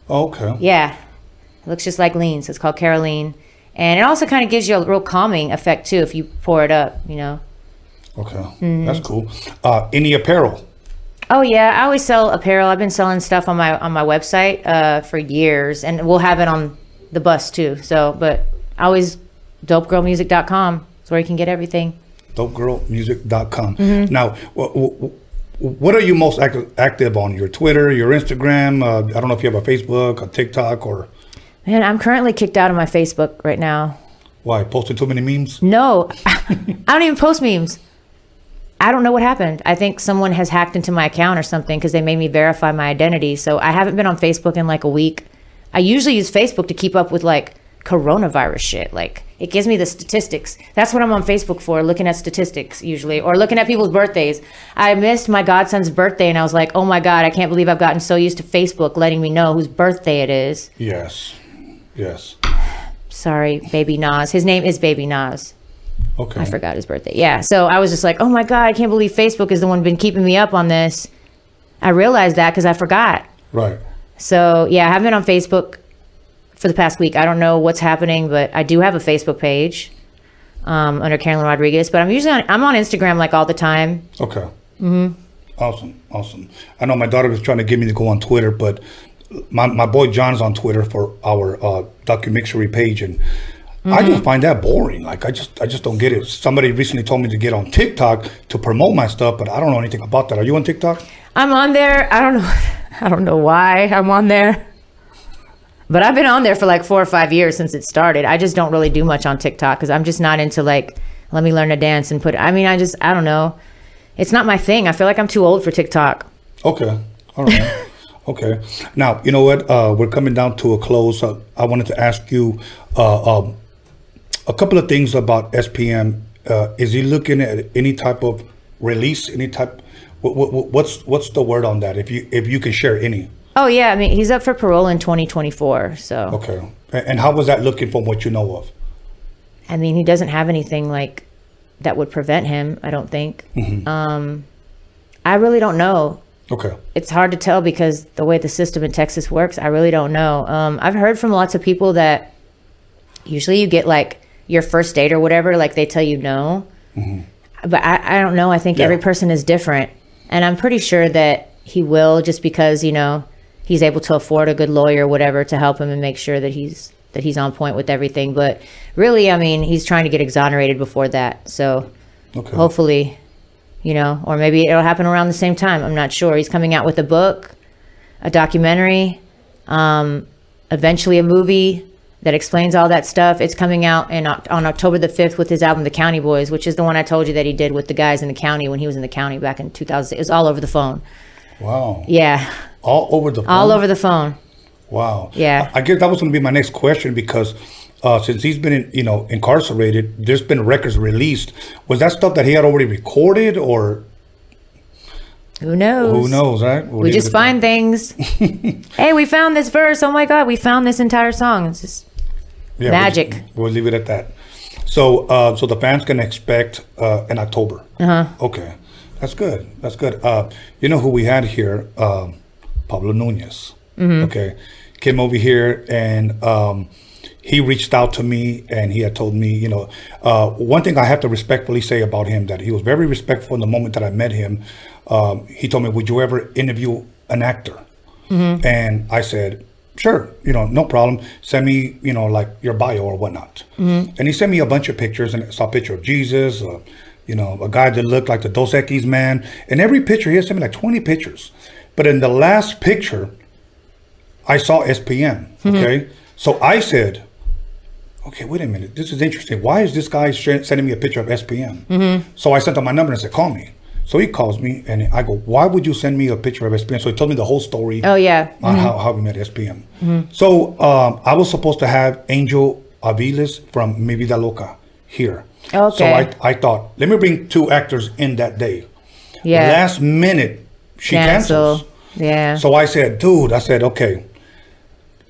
Okay. 0.10 0.58
Yeah, 0.60 0.96
it 0.96 1.68
looks 1.68 1.84
just 1.84 1.98
like 1.98 2.14
lean. 2.14 2.44
So 2.44 2.52
it's 2.52 2.60
called 2.60 2.78
Caroline, 2.78 3.34
and 3.80 4.00
it 4.00 4.04
also 4.04 4.26
kind 4.26 4.44
of 4.44 4.52
gives 4.52 4.68
you 4.68 4.76
a 4.76 4.86
real 4.86 5.00
calming 5.00 5.54
effect 5.54 5.88
too 5.88 5.98
if 5.98 6.14
you 6.14 6.26
pour 6.26 6.64
it 6.66 6.72
up. 6.72 7.00
You 7.08 7.16
know. 7.16 7.40
Okay. 8.18 8.36
Mm-hmm. 8.36 8.86
That's 8.86 9.00
cool. 9.00 9.32
Uh, 9.64 9.90
any 9.94 10.14
apparel? 10.14 10.68
Oh 11.30 11.42
yeah, 11.42 11.80
I 11.80 11.86
always 11.86 12.04
sell 12.04 12.32
apparel. 12.32 12.68
I've 12.68 12.78
been 12.78 12.90
selling 12.90 13.22
stuff 13.22 13.48
on 13.48 13.56
my 13.56 13.80
on 13.80 13.94
my 13.94 14.04
website 14.04 14.66
uh, 14.66 15.02
for 15.02 15.18
years, 15.18 15.84
and 15.84 16.06
we'll 16.06 16.20
have 16.20 16.40
it 16.40 16.48
on 16.50 16.78
the 17.14 17.22
bus 17.22 17.50
too. 17.50 17.78
So, 17.82 18.16
but 18.20 18.48
I 18.78 18.84
always 18.84 19.18
dopegirlmusic.com 19.66 20.86
is 21.04 21.12
where 21.12 21.20
you 21.20 21.26
can 21.26 21.38
get 21.38 21.48
everything. 21.48 21.98
DopeGirlMusic.com. 22.36 23.78
Mm-hmm. 23.78 24.14
Now, 24.14 24.30
wh- 24.56 24.72
wh- 24.74 25.62
what 25.62 25.96
are 25.96 26.00
you 26.00 26.16
most 26.16 26.40
active, 26.40 26.72
active 26.78 27.18
on? 27.18 27.36
Your 27.36 27.50
Twitter, 27.50 27.92
your 27.92 28.12
Instagram? 28.12 28.84
Uh, 28.84 29.06
I 29.08 29.20
don't 29.20 29.28
know 29.28 29.36
if 29.36 29.44
you 29.44 29.52
have 29.52 29.62
a 29.62 29.66
Facebook, 29.66 30.22
a 30.22 30.28
TikTok, 30.28 30.86
or 30.86 31.10
Man, 31.70 31.84
I'm 31.84 32.00
currently 32.00 32.34
kicked 32.34 32.58
out 32.58 32.72
of 32.72 32.76
my 32.78 32.86
Facebook 32.86 33.44
right 33.44 33.60
now. 33.60 33.96
why? 34.42 34.64
Posting 34.64 34.96
too 34.96 35.06
many 35.06 35.22
memes? 35.22 35.62
No, 35.62 36.10
I 36.26 36.48
don't 36.88 37.04
even 37.04 37.16
post 37.16 37.44
memes. 37.44 37.78
I 38.82 38.92
don't 38.92 39.04
know 39.04 39.12
what 39.12 39.22
happened. 39.22 39.62
I 39.68 39.76
think 39.76 40.00
someone 40.00 40.32
has 40.32 40.50
hacked 40.50 40.76
into 40.76 40.92
my 40.92 41.06
account 41.06 41.38
or 41.38 41.44
something 41.44 41.78
because 41.78 41.92
they 41.92 42.02
made 42.02 42.16
me 42.16 42.28
verify 42.28 42.72
my 42.72 42.88
identity. 42.88 43.36
So 43.36 43.60
I 43.60 43.70
haven't 43.70 43.96
been 43.98 44.08
on 44.08 44.18
Facebook 44.18 44.58
in 44.58 44.66
like 44.66 44.84
a 44.84 44.90
week. 44.90 45.26
I 45.72 45.78
usually 45.78 46.16
use 46.16 46.32
Facebook 46.32 46.68
to 46.70 46.74
keep 46.74 46.96
up 46.96 47.12
with 47.12 47.24
like 47.24 47.54
coronavirus 47.86 48.62
shit. 48.62 48.92
Like 48.92 49.22
it 49.38 49.52
gives 49.52 49.68
me 49.68 49.78
the 49.78 49.86
statistics. 49.86 50.58
That's 50.74 50.92
what 50.92 51.04
I'm 51.04 51.12
on 51.12 51.22
Facebook 51.22 51.62
for, 51.62 51.84
looking 51.84 52.08
at 52.08 52.16
statistics 52.16 52.82
usually, 52.82 53.22
or 53.22 53.38
looking 53.38 53.60
at 53.60 53.68
people's 53.68 53.90
birthdays. 53.90 54.42
I 54.76 54.96
missed 54.96 55.30
my 55.30 55.44
godson's 55.44 55.92
birthday 55.92 56.30
and 56.30 56.38
I 56.40 56.42
was 56.42 56.56
like, 56.56 56.72
oh 56.74 56.84
my 56.84 57.00
God, 57.00 57.26
I 57.26 57.30
can't 57.30 57.52
believe 57.52 57.70
I've 57.70 57.78
gotten 57.78 58.00
so 58.00 58.16
used 58.16 58.38
to 58.38 58.44
Facebook 58.44 58.98
letting 58.98 59.22
me 59.22 59.30
know 59.30 59.54
whose 59.54 59.68
birthday 59.68 60.22
it 60.22 60.32
is. 60.32 60.72
Yes. 60.80 61.36
Yes. 62.00 62.38
Sorry, 63.10 63.60
Baby 63.72 63.98
Nas. 63.98 64.32
His 64.32 64.46
name 64.46 64.64
is 64.64 64.80
Baby 64.80 65.06
Nas. 65.06 65.54
Okay. 66.18 66.40
I 66.40 66.46
forgot 66.46 66.78
his 66.78 66.86
birthday. 66.86 67.12
Yeah. 67.14 67.42
So 67.42 67.68
I 67.68 67.80
was 67.80 67.92
just 67.92 68.06
like, 68.06 68.22
oh 68.22 68.30
my 68.30 68.44
God, 68.44 68.64
I 68.64 68.74
can't 68.74 68.90
believe 68.90 69.12
Facebook 69.12 69.52
is 69.52 69.60
the 69.60 69.68
one 69.68 69.84
been 69.84 69.98
keeping 69.98 70.24
me 70.24 70.38
up 70.38 70.54
on 70.54 70.70
this. 70.70 71.10
I 71.82 71.90
realized 71.90 72.38
that 72.38 72.52
because 72.52 72.66
I 72.66 72.72
forgot. 72.72 73.26
Right. 73.52 73.80
So 74.18 74.66
yeah, 74.70 74.88
I 74.88 74.94
haven't 74.94 75.08
been 75.08 75.14
on 75.14 75.26
Facebook 75.26 75.78
for 76.56 76.70
the 76.70 76.74
past 76.74 77.00
week. 77.00 77.18
I 77.18 77.26
don't 77.26 77.40
know 77.40 77.60
what's 77.60 77.82
happening, 77.82 78.30
but 78.30 78.50
I 78.54 78.64
do 78.64 78.80
have 78.80 78.96
a 78.96 79.00
Facebook 79.00 79.38
page 79.40 79.92
um, 80.64 81.02
under 81.02 81.18
Carolyn 81.18 81.46
Rodriguez. 81.46 81.90
But 81.90 82.02
I'm 82.02 82.12
usually 82.12 82.32
on, 82.32 82.46
I'm 82.48 82.64
on 82.64 82.76
Instagram 82.76 83.18
like 83.18 83.34
all 83.34 83.46
the 83.46 83.54
time. 83.54 84.08
Okay. 84.22 84.48
Mm-hmm. 84.80 85.22
Awesome. 85.58 86.00
Awesome. 86.12 86.50
I 86.80 86.86
know 86.86 86.96
my 86.96 87.08
daughter 87.08 87.28
was 87.28 87.42
trying 87.42 87.58
to 87.58 87.66
get 87.66 87.80
me 87.80 87.88
to 87.88 87.94
go 87.94 88.08
on 88.08 88.22
Twitter, 88.22 88.52
but 88.52 88.82
my, 89.50 89.68
my 89.68 89.86
boy 89.86 90.08
John's 90.08 90.42
on 90.42 90.54
Twitter 90.54 90.84
for 90.84 91.16
our 91.24 91.64
uh, 91.64 91.86
documentary 92.06 92.68
page, 92.68 93.02
and 93.02 93.20
I 93.86 94.06
just 94.06 94.24
find 94.24 94.44
that 94.44 94.62
boring. 94.62 95.04
Like 95.04 95.26
I 95.26 95.32
just 95.32 95.62
I 95.62 95.66
just 95.66 95.84
don't 95.84 95.98
get 95.98 96.12
it. 96.12 96.26
Somebody 96.26 96.72
recently 96.72 97.04
told 97.04 97.22
me 97.22 97.30
to 97.30 97.38
get 97.38 97.54
on 97.54 97.72
TikTok 97.72 98.30
to 98.50 98.58
promote 98.58 98.96
my 98.96 99.08
stuff, 99.08 99.38
but 99.38 99.50
I 99.50 99.60
don't 99.60 99.72
know 99.72 99.80
anything 99.80 100.02
about 100.02 100.30
that. 100.30 100.38
Are 100.38 100.44
you 100.44 100.56
on 100.56 100.64
TikTok? 100.64 101.02
I'm 101.36 101.52
on 101.54 101.74
there. 101.74 102.12
I 102.14 102.22
don't 102.22 102.36
know. 102.36 102.54
I 103.02 103.08
don't 103.08 103.24
know 103.24 103.38
why 103.38 103.86
I'm 103.86 104.10
on 104.10 104.28
there. 104.28 104.68
But 105.90 106.04
I've 106.04 106.14
been 106.14 106.26
on 106.26 106.44
there 106.44 106.56
for 106.56 106.66
like 106.66 106.84
four 106.84 107.02
or 107.02 107.06
five 107.06 107.34
years 107.34 107.58
since 107.58 107.74
it 107.74 107.84
started. 107.84 108.26
I 108.26 108.38
just 108.38 108.56
don't 108.56 108.72
really 108.72 108.90
do 108.90 109.04
much 109.04 109.26
on 109.26 109.40
TikTok 109.40 109.80
because 109.80 109.90
I'm 109.90 110.04
just 110.04 110.20
not 110.20 110.40
into 110.40 110.62
like, 110.62 110.98
let 111.32 111.44
me 111.44 111.54
learn 111.54 111.70
to 111.70 111.76
dance 111.76 112.12
and 112.12 112.22
put. 112.22 112.36
I 112.36 112.52
mean, 112.52 112.68
I 112.68 112.78
just, 112.78 112.96
I 113.02 113.14
don't 113.14 113.24
know. 113.24 113.58
It's 114.18 114.32
not 114.32 114.46
my 114.46 114.58
thing. 114.58 114.88
I 114.88 114.92
feel 114.92 115.08
like 115.08 115.18
I'm 115.18 115.28
too 115.28 115.46
old 115.46 115.64
for 115.64 115.72
TikTok. 115.72 116.28
Okay. 116.64 117.00
All 117.36 117.46
right. 117.46 117.88
Okay. 118.30 118.62
Now, 118.96 119.22
you 119.24 119.32
know 119.32 119.44
what? 119.44 119.68
Uh, 119.68 119.96
we're 119.98 120.08
coming 120.08 120.36
down 120.36 120.56
to 120.58 120.74
a 120.74 120.78
close. 120.78 121.24
Uh, 121.24 121.40
I 121.58 121.66
wanted 121.66 121.88
to 121.88 122.00
ask 122.00 122.32
you 122.32 122.60
uh, 122.96 123.40
um, 123.40 123.58
a 124.48 124.54
couple 124.54 124.78
of 124.78 124.88
things 124.88 125.16
about 125.16 125.52
SPM. 125.52 126.22
Uh, 126.48 126.74
is 126.78 126.94
he 126.94 127.02
looking 127.02 127.42
at 127.42 127.66
any 127.76 127.94
type 127.94 128.24
of 128.24 128.44
release? 128.80 129.30
Any 129.30 129.48
type? 129.48 129.82
What, 130.22 130.36
what, 130.36 130.68
what's 130.68 131.06
what's 131.08 131.32
the 131.32 131.42
word 131.42 131.66
on 131.66 131.80
that? 131.80 131.98
If 131.98 132.12
you 132.12 132.28
if 132.32 132.48
you 132.48 132.60
can 132.60 132.72
share 132.72 133.00
any. 133.00 133.32
Oh 133.56 133.66
yeah, 133.66 133.92
I 133.92 133.96
mean 133.96 134.12
he's 134.12 134.30
up 134.30 134.44
for 134.44 134.54
parole 134.54 134.88
in 134.88 135.00
2024. 135.00 135.96
So 135.96 136.30
Okay. 136.34 136.72
And 136.92 137.20
how 137.20 137.32
was 137.32 137.48
that 137.48 137.64
looking 137.64 137.90
from 137.90 138.06
what 138.06 138.26
you 138.26 138.32
know 138.32 138.58
of? 138.58 138.72
I 139.70 139.78
mean 139.78 139.96
he 139.96 140.04
doesn't 140.04 140.28
have 140.28 140.50
anything 140.50 140.88
like 140.88 141.26
that 141.82 141.98
would 141.98 142.12
prevent 142.12 142.46
him. 142.46 142.80
I 142.84 142.92
don't 142.92 143.10
think. 143.10 143.46
Um, 143.88 144.44
I 145.26 145.36
really 145.36 145.60
don't 145.60 145.78
know. 145.78 146.22
Okay. 146.52 146.76
It's 146.96 147.10
hard 147.10 147.32
to 147.32 147.38
tell 147.38 147.62
because 147.62 148.06
the 148.16 148.26
way 148.26 148.38
the 148.40 148.50
system 148.50 148.84
in 148.84 148.92
Texas 148.92 149.30
works, 149.30 149.58
I 149.60 149.68
really 149.68 149.92
don't 149.92 150.12
know. 150.12 150.48
Um, 150.48 150.80
I've 150.82 150.96
heard 150.96 151.20
from 151.20 151.32
lots 151.32 151.54
of 151.56 151.62
people 151.62 151.94
that 151.94 152.34
usually 153.26 153.62
you 153.62 153.68
get 153.68 153.86
like 153.88 154.22
your 154.48 154.62
first 154.62 154.96
date 154.96 155.12
or 155.12 155.20
whatever, 155.20 155.58
like 155.58 155.76
they 155.76 155.86
tell 155.86 156.02
you 156.02 156.18
no. 156.18 156.66
But 157.64 157.84
I, 157.84 158.18
I 158.18 158.22
don't 158.22 158.36
know. 158.36 158.52
I 158.52 158.58
think 158.58 158.78
Yeah. 158.80 158.86
every 158.86 158.98
person 158.98 159.30
is 159.32 159.44
different. 159.44 159.92
And 160.30 160.44
I'm 160.44 160.58
pretty 160.58 160.80
sure 160.80 161.08
that 161.10 161.50
he 161.64 161.84
will 161.84 162.22
just 162.22 162.42
because, 162.42 162.84
you 162.84 162.92
know, 162.92 163.24
he's 163.66 163.84
able 163.84 164.02
to 164.02 164.16
afford 164.16 164.50
a 164.50 164.56
good 164.56 164.70
lawyer 164.70 165.06
or 165.06 165.08
whatever 165.08 165.44
to 165.44 165.58
help 165.58 165.78
him 165.80 165.90
and 165.90 166.02
make 166.02 166.18
sure 166.18 166.40
that 166.40 166.50
he's 166.52 166.92
that 167.14 167.24
he's 167.24 167.38
on 167.38 167.52
point 167.52 167.76
with 167.76 167.90
everything. 167.90 168.34
But 168.34 168.62
really, 168.96 169.32
I 169.32 169.38
mean, 169.38 169.64
he's 169.64 169.84
trying 169.86 170.04
to 170.04 170.10
get 170.10 170.22
exonerated 170.22 170.78
before 170.78 171.08
that. 171.10 171.48
So 171.50 171.90
Okay. 172.36 172.56
hopefully, 172.56 173.18
you 173.82 173.94
know, 173.94 174.22
or 174.26 174.38
maybe 174.38 174.66
it'll 174.68 174.82
happen 174.82 175.06
around 175.06 175.28
the 175.28 175.34
same 175.34 175.56
time. 175.56 175.84
I'm 175.84 175.96
not 175.96 176.12
sure. 176.12 176.36
He's 176.36 176.50
coming 176.50 176.74
out 176.74 176.86
with 176.86 176.98
a 177.00 177.04
book, 177.04 177.52
a 178.22 178.30
documentary, 178.30 179.20
um, 179.68 180.28
eventually 180.72 181.18
a 181.18 181.24
movie 181.24 181.86
that 182.22 182.34
explains 182.34 182.76
all 182.76 182.90
that 182.90 183.06
stuff. 183.06 183.40
It's 183.40 183.56
coming 183.56 183.86
out 183.86 184.12
in 184.12 184.28
on 184.28 184.66
October 184.66 184.98
the 184.98 185.08
5th 185.08 185.38
with 185.38 185.50
his 185.50 185.64
album 185.64 185.86
The 185.86 185.90
County 185.90 186.20
Boys, 186.20 186.52
which 186.52 186.68
is 186.68 186.76
the 186.76 186.84
one 186.84 186.98
I 186.98 187.04
told 187.04 187.28
you 187.28 187.34
that 187.36 187.46
he 187.46 187.54
did 187.54 187.72
with 187.72 187.88
the 187.88 187.94
guys 187.94 188.22
in 188.22 188.28
the 188.28 188.34
county 188.34 188.68
when 188.68 188.80
he 188.80 188.88
was 188.88 188.96
in 188.98 189.02
the 189.02 189.08
county 189.08 189.38
back 189.40 189.60
in 189.62 189.72
2000. 189.72 190.18
It 190.18 190.20
was 190.20 190.30
all 190.30 190.46
over 190.48 190.60
the 190.60 190.68
phone. 190.68 191.02
Wow. 191.62 192.04
Yeah, 192.08 192.54
All 192.82 193.08
over 193.12 193.32
the. 193.32 193.42
all 193.42 193.70
phone? 193.70 193.78
over 193.78 193.88
the 193.88 193.96
phone. 193.96 194.36
Wow. 194.90 195.32
Yeah. 195.34 195.70
I 195.74 195.80
I 195.80 195.82
guess 195.82 196.00
that 196.00 196.10
was 196.10 196.20
going 196.20 196.32
to 196.32 196.38
be 196.38 196.42
my 196.44 196.50
next 196.50 196.72
question 196.74 197.14
because 197.14 197.54
uh, 198.04 198.20
since 198.22 198.44
he's 198.44 198.58
been, 198.58 198.74
in, 198.74 198.92
you 198.94 199.04
know, 199.04 199.28
incarcerated, 199.30 200.26
there's 200.26 200.42
been 200.42 200.66
records 200.66 200.98
released. 200.98 201.52
Was 201.88 202.00
that 202.00 202.12
stuff 202.14 202.34
that 202.36 202.46
he 202.46 202.54
had 202.54 202.66
already 202.66 202.86
recorded, 202.86 203.58
or 203.58 204.04
Who 205.62 205.76
knows? 205.76 206.16
who 206.16 206.28
knows, 206.30 206.62
right? 206.64 206.86
We'll 206.88 207.02
We 207.02 207.12
just 207.12 207.32
find 207.32 207.60
things. 207.60 208.12
hey, 208.96 209.14
we 209.14 209.26
found 209.26 209.56
this 209.58 209.70
verse. 209.70 210.02
Oh 210.04 210.12
my 210.12 210.26
God, 210.26 210.48
we 210.48 210.56
found 210.56 210.88
this 210.88 211.00
entire 211.00 211.32
song. 211.34 211.68
It's 211.68 211.82
just. 211.82 212.06
Yeah, 212.78 212.92
magic. 212.92 213.44
We'll, 213.56 213.66
we'll 213.66 213.74
leave 213.74 213.88
it 213.88 213.94
at 213.94 214.06
that. 214.06 214.28
So, 214.86 215.28
uh, 215.28 215.56
so 215.58 215.66
the 215.68 215.76
fans 215.76 216.06
can 216.06 216.20
expect 216.20 216.86
uh, 216.98 217.26
in 217.30 217.38
October. 217.38 217.84
Uh 218.00 218.04
Uh-huh. 218.04 218.24
huh. 218.24 218.46
Okay, 218.46 218.74
that's 219.20 219.34
good. 219.34 219.68
That's 219.82 219.98
good. 219.98 220.24
Uh, 220.24 220.50
you 220.80 220.88
know 220.88 221.00
who 221.00 221.10
we 221.10 221.26
had 221.26 221.44
here? 221.44 221.90
Um, 221.98 222.36
Pablo 222.88 223.12
Nunez. 223.12 223.74
Mm-hmm. 223.98 224.24
Okay, 224.26 224.56
came 225.02 225.20
over 225.20 225.36
here 225.36 225.86
and. 225.90 226.42
Um, 226.44 226.88
he 227.50 227.60
reached 227.60 227.96
out 227.96 228.14
to 228.14 228.22
me 228.22 228.64
and 228.70 228.94
he 228.94 229.00
had 229.00 229.16
told 229.16 229.34
me, 229.34 229.52
you 229.52 229.68
know, 229.68 229.90
uh, 230.22 230.50
one 230.52 230.84
thing 230.84 231.00
I 231.00 231.06
have 231.06 231.20
to 231.22 231.28
respectfully 231.28 231.82
say 231.82 232.02
about 232.02 232.28
him 232.28 232.46
that 232.46 232.62
he 232.62 232.70
was 232.70 232.84
very 232.84 233.08
respectful 233.08 233.56
in 233.56 233.60
the 233.60 233.72
moment 233.76 233.96
that 233.96 234.04
I 234.04 234.12
met 234.12 234.32
him. 234.32 234.62
Um, 235.08 235.48
he 235.48 235.68
told 235.68 235.84
me, 235.84 235.90
"Would 235.90 236.08
you 236.10 236.22
ever 236.22 236.52
interview 236.54 237.04
an 237.28 237.42
actor?" 237.42 237.78
And 238.64 239.08
I 239.10 239.22
said, 239.22 239.66
"Sure, 239.98 240.30
you 240.44 240.54
know, 240.54 240.68
no 240.68 240.86
problem. 240.86 241.26
Send 241.42 241.66
me, 241.66 241.98
you 242.04 242.14
know, 242.14 242.28
like 242.28 242.50
your 242.62 242.76
bio 242.76 243.00
or 243.00 243.16
whatnot." 243.18 243.64
And 244.20 244.28
he 244.28 244.34
sent 244.34 244.52
me 244.52 244.60
a 244.60 244.68
bunch 244.68 244.88
of 244.88 244.96
pictures 244.98 245.34
and 245.34 245.44
I 245.44 245.50
saw 245.50 245.66
a 245.68 245.72
picture 245.72 245.96
of 245.96 246.04
Jesus, 246.04 246.62
uh, 246.62 246.80
you 247.26 247.34
know, 247.34 247.58
a 247.64 247.70
guy 247.70 247.90
that 247.90 248.06
looked 248.06 248.30
like 248.30 248.44
the 248.44 248.50
Dos 248.50 248.74
Equis 248.74 249.06
man. 249.06 249.44
And 249.70 249.82
every 249.82 250.02
picture, 250.02 250.30
he 250.30 250.36
had 250.36 250.46
sent 250.46 250.60
me 250.60 250.62
like 250.68 250.74
20 250.74 251.00
pictures. 251.00 251.52
But 251.96 252.06
in 252.06 252.20
the 252.20 252.28
last 252.28 252.80
picture, 252.80 253.32
I 254.48 254.58
saw 254.58 254.84
SPM. 254.84 255.48
Okay. 255.66 256.10
So 256.36 256.60
I 256.62 256.80
said, 256.80 257.24
okay, 258.30 258.46
wait 258.46 258.62
a 258.62 258.68
minute. 258.68 258.96
This 258.96 259.12
is 259.12 259.22
interesting. 259.22 259.62
Why 259.62 259.82
is 259.82 259.94
this 259.94 260.08
guy 260.08 260.32
sending 260.32 260.86
me 260.86 260.92
a 260.94 260.98
picture 260.98 261.20
of 261.20 261.28
SPM? 261.28 261.86
Mm-hmm. 261.86 262.30
So 262.36 262.54
I 262.54 262.60
sent 262.60 262.78
him 262.78 262.84
my 262.86 262.92
number 262.92 263.12
and 263.12 263.22
said, 263.22 263.32
call 263.32 263.50
me. 263.54 263.72
So 264.06 264.18
he 264.18 264.28
calls 264.28 264.60
me 264.60 264.84
and 264.88 265.08
I 265.14 265.22
go, 265.22 265.36
why 265.54 265.66
would 265.68 265.86
you 265.86 265.94
send 265.94 266.18
me 266.18 266.28
a 266.30 266.36
picture 266.36 266.66
of 266.66 266.74
SPM? 266.74 267.00
So 267.02 267.10
he 267.10 267.16
told 267.16 267.30
me 267.30 267.36
the 267.36 267.46
whole 267.46 267.60
story 267.60 268.02
Oh 268.04 268.16
yeah. 268.16 268.52
on 268.64 268.76
how, 268.76 268.90
mm-hmm. 268.94 269.04
how 269.04 269.12
we 269.14 269.22
met 269.22 269.36
SPM. 269.36 269.84
Mm-hmm. 270.02 270.32
So 270.32 270.80
um, 270.80 271.22
I 271.26 271.34
was 271.36 271.50
supposed 271.50 271.80
to 271.80 271.88
have 271.88 272.24
Angel 272.30 272.84
Aviles 273.04 273.60
from 273.72 274.04
Mi 274.06 274.16
Vida 274.16 274.38
Loca 274.38 274.78
here. 275.08 275.44
So 275.72 275.86
Okay. 275.88 276.14
I, 276.42 276.50
I 276.50 276.54
thought, 276.54 276.82
let 276.98 277.08
me 277.10 277.18
bring 277.18 277.48
two 277.50 277.70
actors 277.70 278.10
in 278.18 278.36
that 278.38 278.58
day. 278.58 278.86
Yeah. 279.44 279.68
Last 279.70 280.02
minute, 280.02 280.66
she 280.98 281.16
Cancel. 281.16 281.78
cancels. 281.78 281.90
Yeah. 282.16 282.56
So 282.58 282.74
I 282.74 282.86
said, 282.86 283.20
dude, 283.20 283.54
I 283.54 283.60
said, 283.60 283.84
okay, 283.84 284.26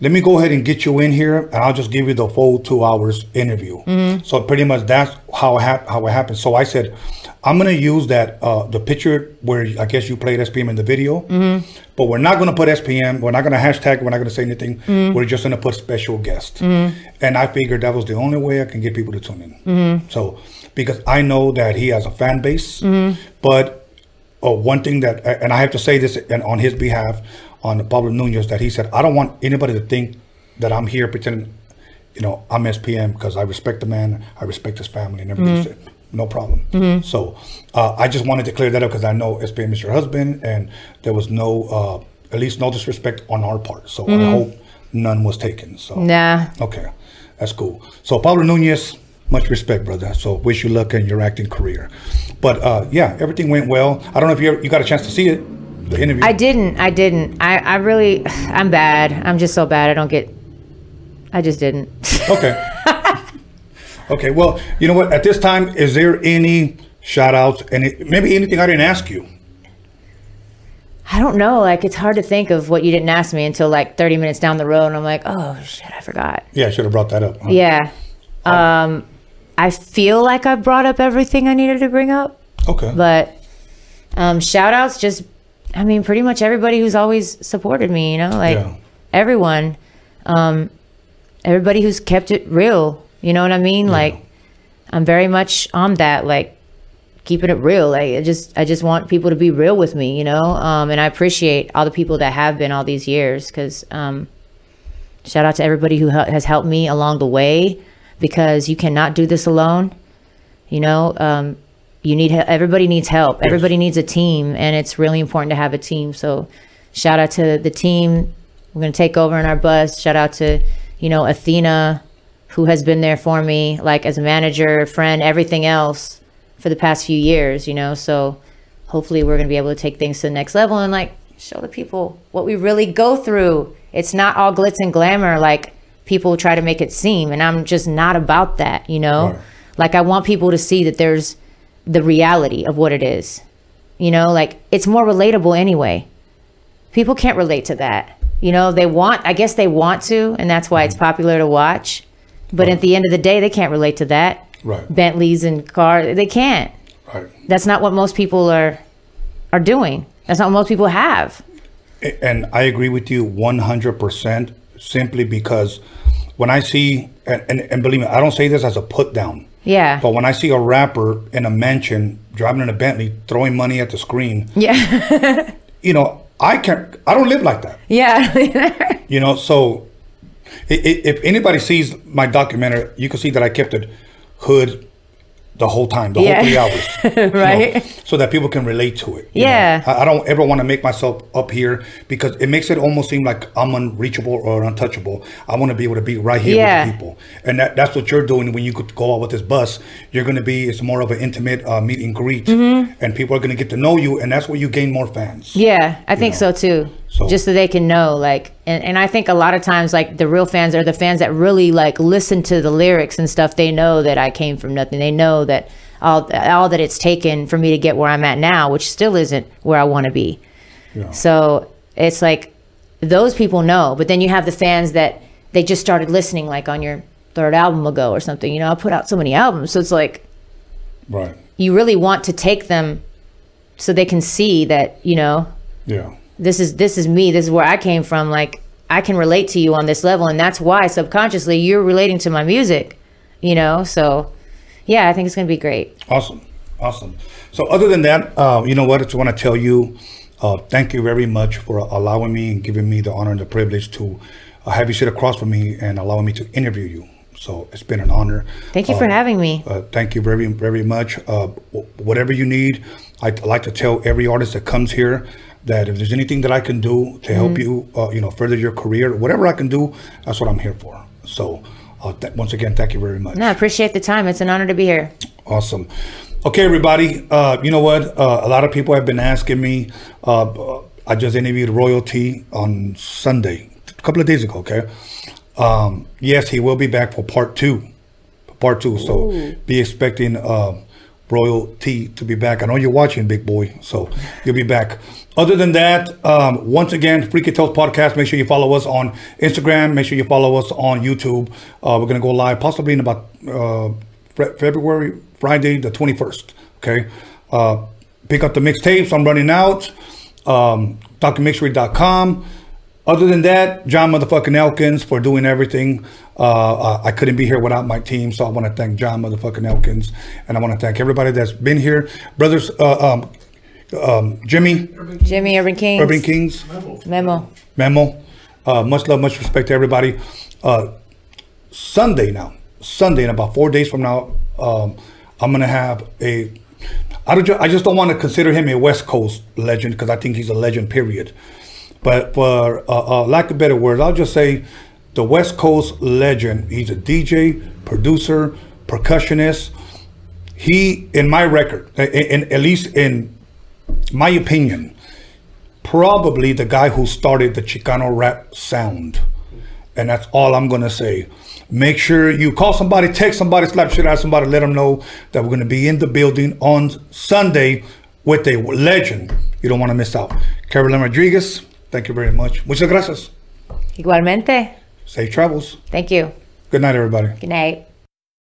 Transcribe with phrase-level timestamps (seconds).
[0.01, 2.27] let me go ahead and get you in here, and I'll just give you the
[2.30, 3.77] full two hours interview.
[3.84, 4.23] Mm-hmm.
[4.23, 6.38] So pretty much that's how it hap- how it happened.
[6.38, 6.95] So I said,
[7.43, 10.84] I'm gonna use that uh, the picture where I guess you played SPM in the
[10.84, 11.65] video, Mm-hmm.
[11.97, 13.19] but we're not gonna put SPM.
[13.19, 14.01] We're not gonna hashtag.
[14.01, 14.80] We're not gonna say anything.
[14.80, 15.13] Mm-hmm.
[15.13, 16.61] We're just gonna put special guest.
[16.61, 19.51] And I figured that was the only way I can get people to tune in.
[19.65, 20.09] Mm-hmm.
[20.09, 20.39] So
[20.76, 22.81] because I know that he has a fan base,
[23.41, 23.88] but
[24.41, 27.19] oh, one thing that, and I have to say this and on his behalf,
[27.64, 30.18] on Pablo Nunez, that he said, I don't want anybody to think
[30.60, 31.53] that I'm here pretending,
[32.15, 35.64] you know, I'm SPM because I respect the man, I respect his family and everything.
[35.64, 35.77] Said,
[36.11, 36.61] No problem.
[37.03, 37.38] So
[37.73, 40.44] uh, I just wanted to clear that up because I know SPM is your husband,
[40.44, 40.69] and
[41.03, 43.90] there was no, uh, at least no disrespect on our part.
[43.90, 44.53] So I hope
[44.91, 45.77] none was taken.
[45.77, 46.48] So Nah.
[46.60, 46.88] Okay,
[47.38, 47.81] that's cool.
[48.03, 48.95] So Pablo Nunez,
[49.30, 50.14] much respect, brother.
[50.15, 51.90] So wish you luck in your acting career.
[52.41, 54.02] But uh, yeah, everything went well.
[54.15, 55.40] I don't know if you ever, you got a chance to see it,
[55.89, 56.23] the interview.
[56.23, 56.79] I didn't.
[56.79, 57.41] I didn't.
[57.41, 59.11] I, I really, I'm bad.
[59.11, 59.89] I'm just so bad.
[59.89, 60.33] I don't get,
[61.33, 61.89] I just didn't.
[62.29, 62.69] Okay.
[64.11, 64.29] okay.
[64.31, 65.11] Well, you know what?
[65.11, 69.27] At this time, is there any shout outs and maybe anything I didn't ask you?
[71.11, 71.59] I don't know.
[71.59, 74.37] Like, it's hard to think of what you didn't ask me until like 30 minutes
[74.39, 74.85] down the road.
[74.87, 76.45] And I'm like, oh, shit, I forgot.
[76.53, 77.39] Yeah, I should have brought that up.
[77.41, 77.49] huh?
[77.49, 77.91] Yeah.
[78.45, 79.05] Um,
[79.57, 82.39] I feel like I brought up everything I needed to bring up.
[82.67, 82.93] Okay.
[82.95, 83.33] But
[84.15, 85.23] um, shout outs, just,
[85.75, 88.73] I mean, pretty much everybody who's always supported me, you know, like Yeah.
[89.13, 89.77] everyone.
[90.25, 90.69] Um,
[91.45, 93.03] everybody who's kept it real.
[93.21, 93.87] You know what I mean?
[93.87, 94.25] Like,
[94.91, 96.55] I'm very much on that, like,
[97.25, 97.89] keeping it real.
[97.89, 100.41] Like, I just, I just want people to be real with me, you know?
[100.43, 104.27] Um, and I appreciate all the people that have been all these years because, um,
[105.25, 107.79] shout out to everybody who has helped me along the way
[108.19, 109.93] because you cannot do this alone.
[110.69, 111.57] You know, um,
[112.01, 113.41] you need everybody needs help.
[113.43, 116.13] Everybody needs a team, and it's really important to have a team.
[116.13, 116.47] So,
[116.93, 118.34] shout out to the team.
[118.73, 119.99] We're gonna take over in our bus.
[119.99, 120.61] Shout out to
[120.99, 122.03] you know Athena,
[122.49, 126.21] who has been there for me, like as a manager, friend, everything else
[126.57, 127.67] for the past few years.
[127.67, 128.41] You know, so
[128.88, 130.77] hopefully we're gonna be able to take things to the next level.
[130.77, 133.76] And like show the people what we really go through.
[133.91, 135.73] It's not all glitz and glamour like
[136.05, 139.31] people try to make it seem, and I'm just not about that, you know?
[139.31, 139.39] Right.
[139.77, 141.38] Like I want people to see that there's
[141.89, 143.41] the reality of what it is.
[143.97, 146.07] You know, like it's more relatable anyway.
[146.93, 148.17] People can't relate to that.
[148.39, 151.03] You know, they want I guess they want to, and that's why it's mm-hmm.
[151.03, 152.03] popular to watch.
[152.53, 154.47] But at the end of the day, they can't relate to that.
[154.63, 154.93] Right.
[154.93, 156.71] Bentleys and cars, they can't
[157.13, 157.27] Right.
[157.47, 158.79] that's not what most people are
[159.51, 161.43] are doing that's not what most people have
[162.21, 165.79] And I agree with you 100% simply because
[166.37, 169.13] when I see, and, and, and believe me, I don't say this as a put
[169.13, 169.99] down, yeah.
[170.02, 173.80] But when I see a rapper in a mansion driving in a Bentley throwing money
[173.80, 175.53] at the screen, yeah.
[175.81, 179.88] you know, I can't, I don't live like that, yeah you know, so
[180.69, 183.90] if anybody sees my documentary, you can see that I kept it
[184.40, 184.88] hood
[185.60, 186.36] the whole time, the Yeah.
[186.36, 186.88] whole three hours.
[187.03, 187.84] you know, Right.
[188.06, 189.30] so that people can relate to it.
[189.34, 189.84] Yeah.
[189.86, 193.10] I, I don't ever want to make myself up here because it makes it almost
[193.10, 195.23] seem like I'm unreachable or untouchable.
[195.48, 196.86] I want to be able to be right here Yeah.
[196.86, 197.18] with the people.
[197.44, 199.80] And that, that's what you're doing when you go out with this bus.
[200.11, 202.48] You're going to be, it's more of an intimate uh, meet and greet.
[202.49, 204.19] And people are going to get to know you.
[204.19, 205.49] And that's where you gain more fans.
[205.49, 205.60] Mm-hmm.
[205.60, 206.40] yeah i think know.
[206.40, 209.53] so too So- just so they can know like and, and i think a lot
[209.56, 212.69] of times like the real fans are the fans that really like listen to the
[212.72, 215.69] lyrics and stuff they know that i came from nothing they know that
[216.02, 219.15] all all that it's taken for me to get where i'm at now which still
[219.15, 220.40] isn't where i want to be
[220.95, 221.11] Yeah.
[221.11, 222.53] So it's like
[223.02, 225.22] those people know, but then you have the fans that
[225.53, 227.02] they just started listening like on your
[227.34, 228.52] third album ago or something.
[228.53, 230.26] You know, I put out so many albums, so it's like
[231.10, 231.36] Right.
[231.57, 233.02] you really want to take them
[233.77, 235.48] so they can see that you know
[235.86, 236.11] Yeah.
[236.39, 238.29] This is this is me, this is where I came from.
[238.29, 242.17] Like I can relate to you on this level, and that's why subconsciously you're relating
[242.19, 242.97] to my music.
[243.41, 244.31] You know, so
[244.85, 245.95] yeah, I think it's gonna be great.
[246.09, 246.41] Awesome,
[246.79, 247.15] awesome.
[247.51, 249.01] So other than that, uh, you know what?
[249.01, 249.97] I just want to tell you,
[250.41, 253.45] uh, thank you very much for allowing me and giving me the honor and the
[253.45, 254.19] privilege to
[254.65, 257.07] uh, have you sit across from me and allowing me to interview you.
[257.37, 258.45] So it's been an honor.
[258.73, 259.63] Thank you for Uh, having me.
[259.65, 261.17] Uh, thank you very, very much.
[261.19, 262.83] Uh, w- whatever you need,
[263.21, 265.25] I like to tell every artist that comes here
[265.65, 267.61] that if there's anything that I can do to help Mm-hmm.
[267.61, 269.94] you, uh, you know, further your career, whatever I can do,
[270.26, 271.03] that's what I'm here for.
[271.26, 271.61] So,
[272.03, 273.36] uh, th- once again, thank you very much.
[273.38, 274.27] No, I appreciate the time.
[274.27, 275.11] It's an honor to be here.
[275.45, 275.88] Awesome.
[276.45, 277.27] Okay, everybody.
[277.30, 278.18] Uh, you know what?
[278.18, 279.90] Uh, a lot of people have been asking me.
[280.23, 284.60] Uh, I just interviewed Royalty on Sunday, a couple of days ago.
[284.60, 284.88] Okay.
[285.57, 287.84] Um, yes, he will be back for part two.
[288.61, 288.98] Part two.
[288.99, 289.31] So
[289.65, 290.80] be expecting uh,
[291.30, 292.64] Royalty to be back.
[292.64, 293.77] I know you're watching, big boy.
[293.81, 294.10] So
[294.45, 294.98] you'll be back.
[295.39, 298.17] Other than that, um, once again, Freaky Tales Podcast.
[298.17, 299.93] Make sure you follow us on Instagram.
[299.93, 301.49] Make sure you follow us on YouTube.
[301.81, 303.87] Uh, we're gonna go live possibly in about uh,
[304.35, 306.51] Fe- February, Friday, the 21st.
[306.79, 307.09] Okay.
[307.53, 307.85] Uh,
[308.27, 309.13] pick up the mixtapes.
[309.13, 309.89] I'm running out.
[310.45, 312.45] Um, DrMixery.com.
[313.07, 316.05] Other than that, John motherfucking Elkins for doing everything.
[316.35, 319.65] Uh, I couldn't be here without my team, so I want to thank John motherfucking
[319.65, 320.11] Elkins,
[320.49, 322.71] and I want to thank everybody that's been here, brothers.
[322.77, 323.29] Uh, um,
[323.93, 324.89] um, Jimmy,
[325.23, 326.01] Jimmy Urban Kings.
[326.01, 327.49] Urban Kings, Memo.
[327.75, 328.21] Memo.
[328.65, 330.19] Uh, much love, much respect to everybody.
[330.61, 330.91] Uh,
[331.71, 334.95] Sunday now, Sunday in about four days from now, um,
[335.39, 336.51] I'm gonna have a.
[337.25, 337.45] I don't.
[337.45, 340.35] ju- I just don't want to consider him a West Coast legend because I think
[340.35, 340.89] he's a legend.
[340.89, 341.31] Period.
[342.01, 344.65] But for uh, uh, lack of better words, I'll just say
[345.15, 346.71] the West Coast legend.
[346.71, 348.55] He's a DJ, producer,
[348.87, 349.71] percussionist.
[350.55, 352.07] He, in my record, in,
[352.43, 353.35] in, at least in
[354.11, 354.95] my opinion,
[355.83, 359.21] probably the guy who started the Chicano rap sound.
[359.95, 361.27] And that's all I'm going to say.
[361.69, 365.43] Make sure you call somebody, text somebody, slap shit out somebody, let them know that
[365.43, 367.83] we're going to be in the building on Sunday
[368.23, 369.33] with a legend.
[369.61, 370.31] You don't want to miss out.
[370.69, 371.61] Carolyn Rodriguez,
[371.91, 372.65] thank you very much.
[372.65, 373.29] Muchas gracias.
[373.97, 374.75] Igualmente.
[375.05, 375.77] Safe travels.
[375.87, 376.31] Thank you.
[376.71, 377.39] Good night, everybody.
[377.39, 377.88] Good night.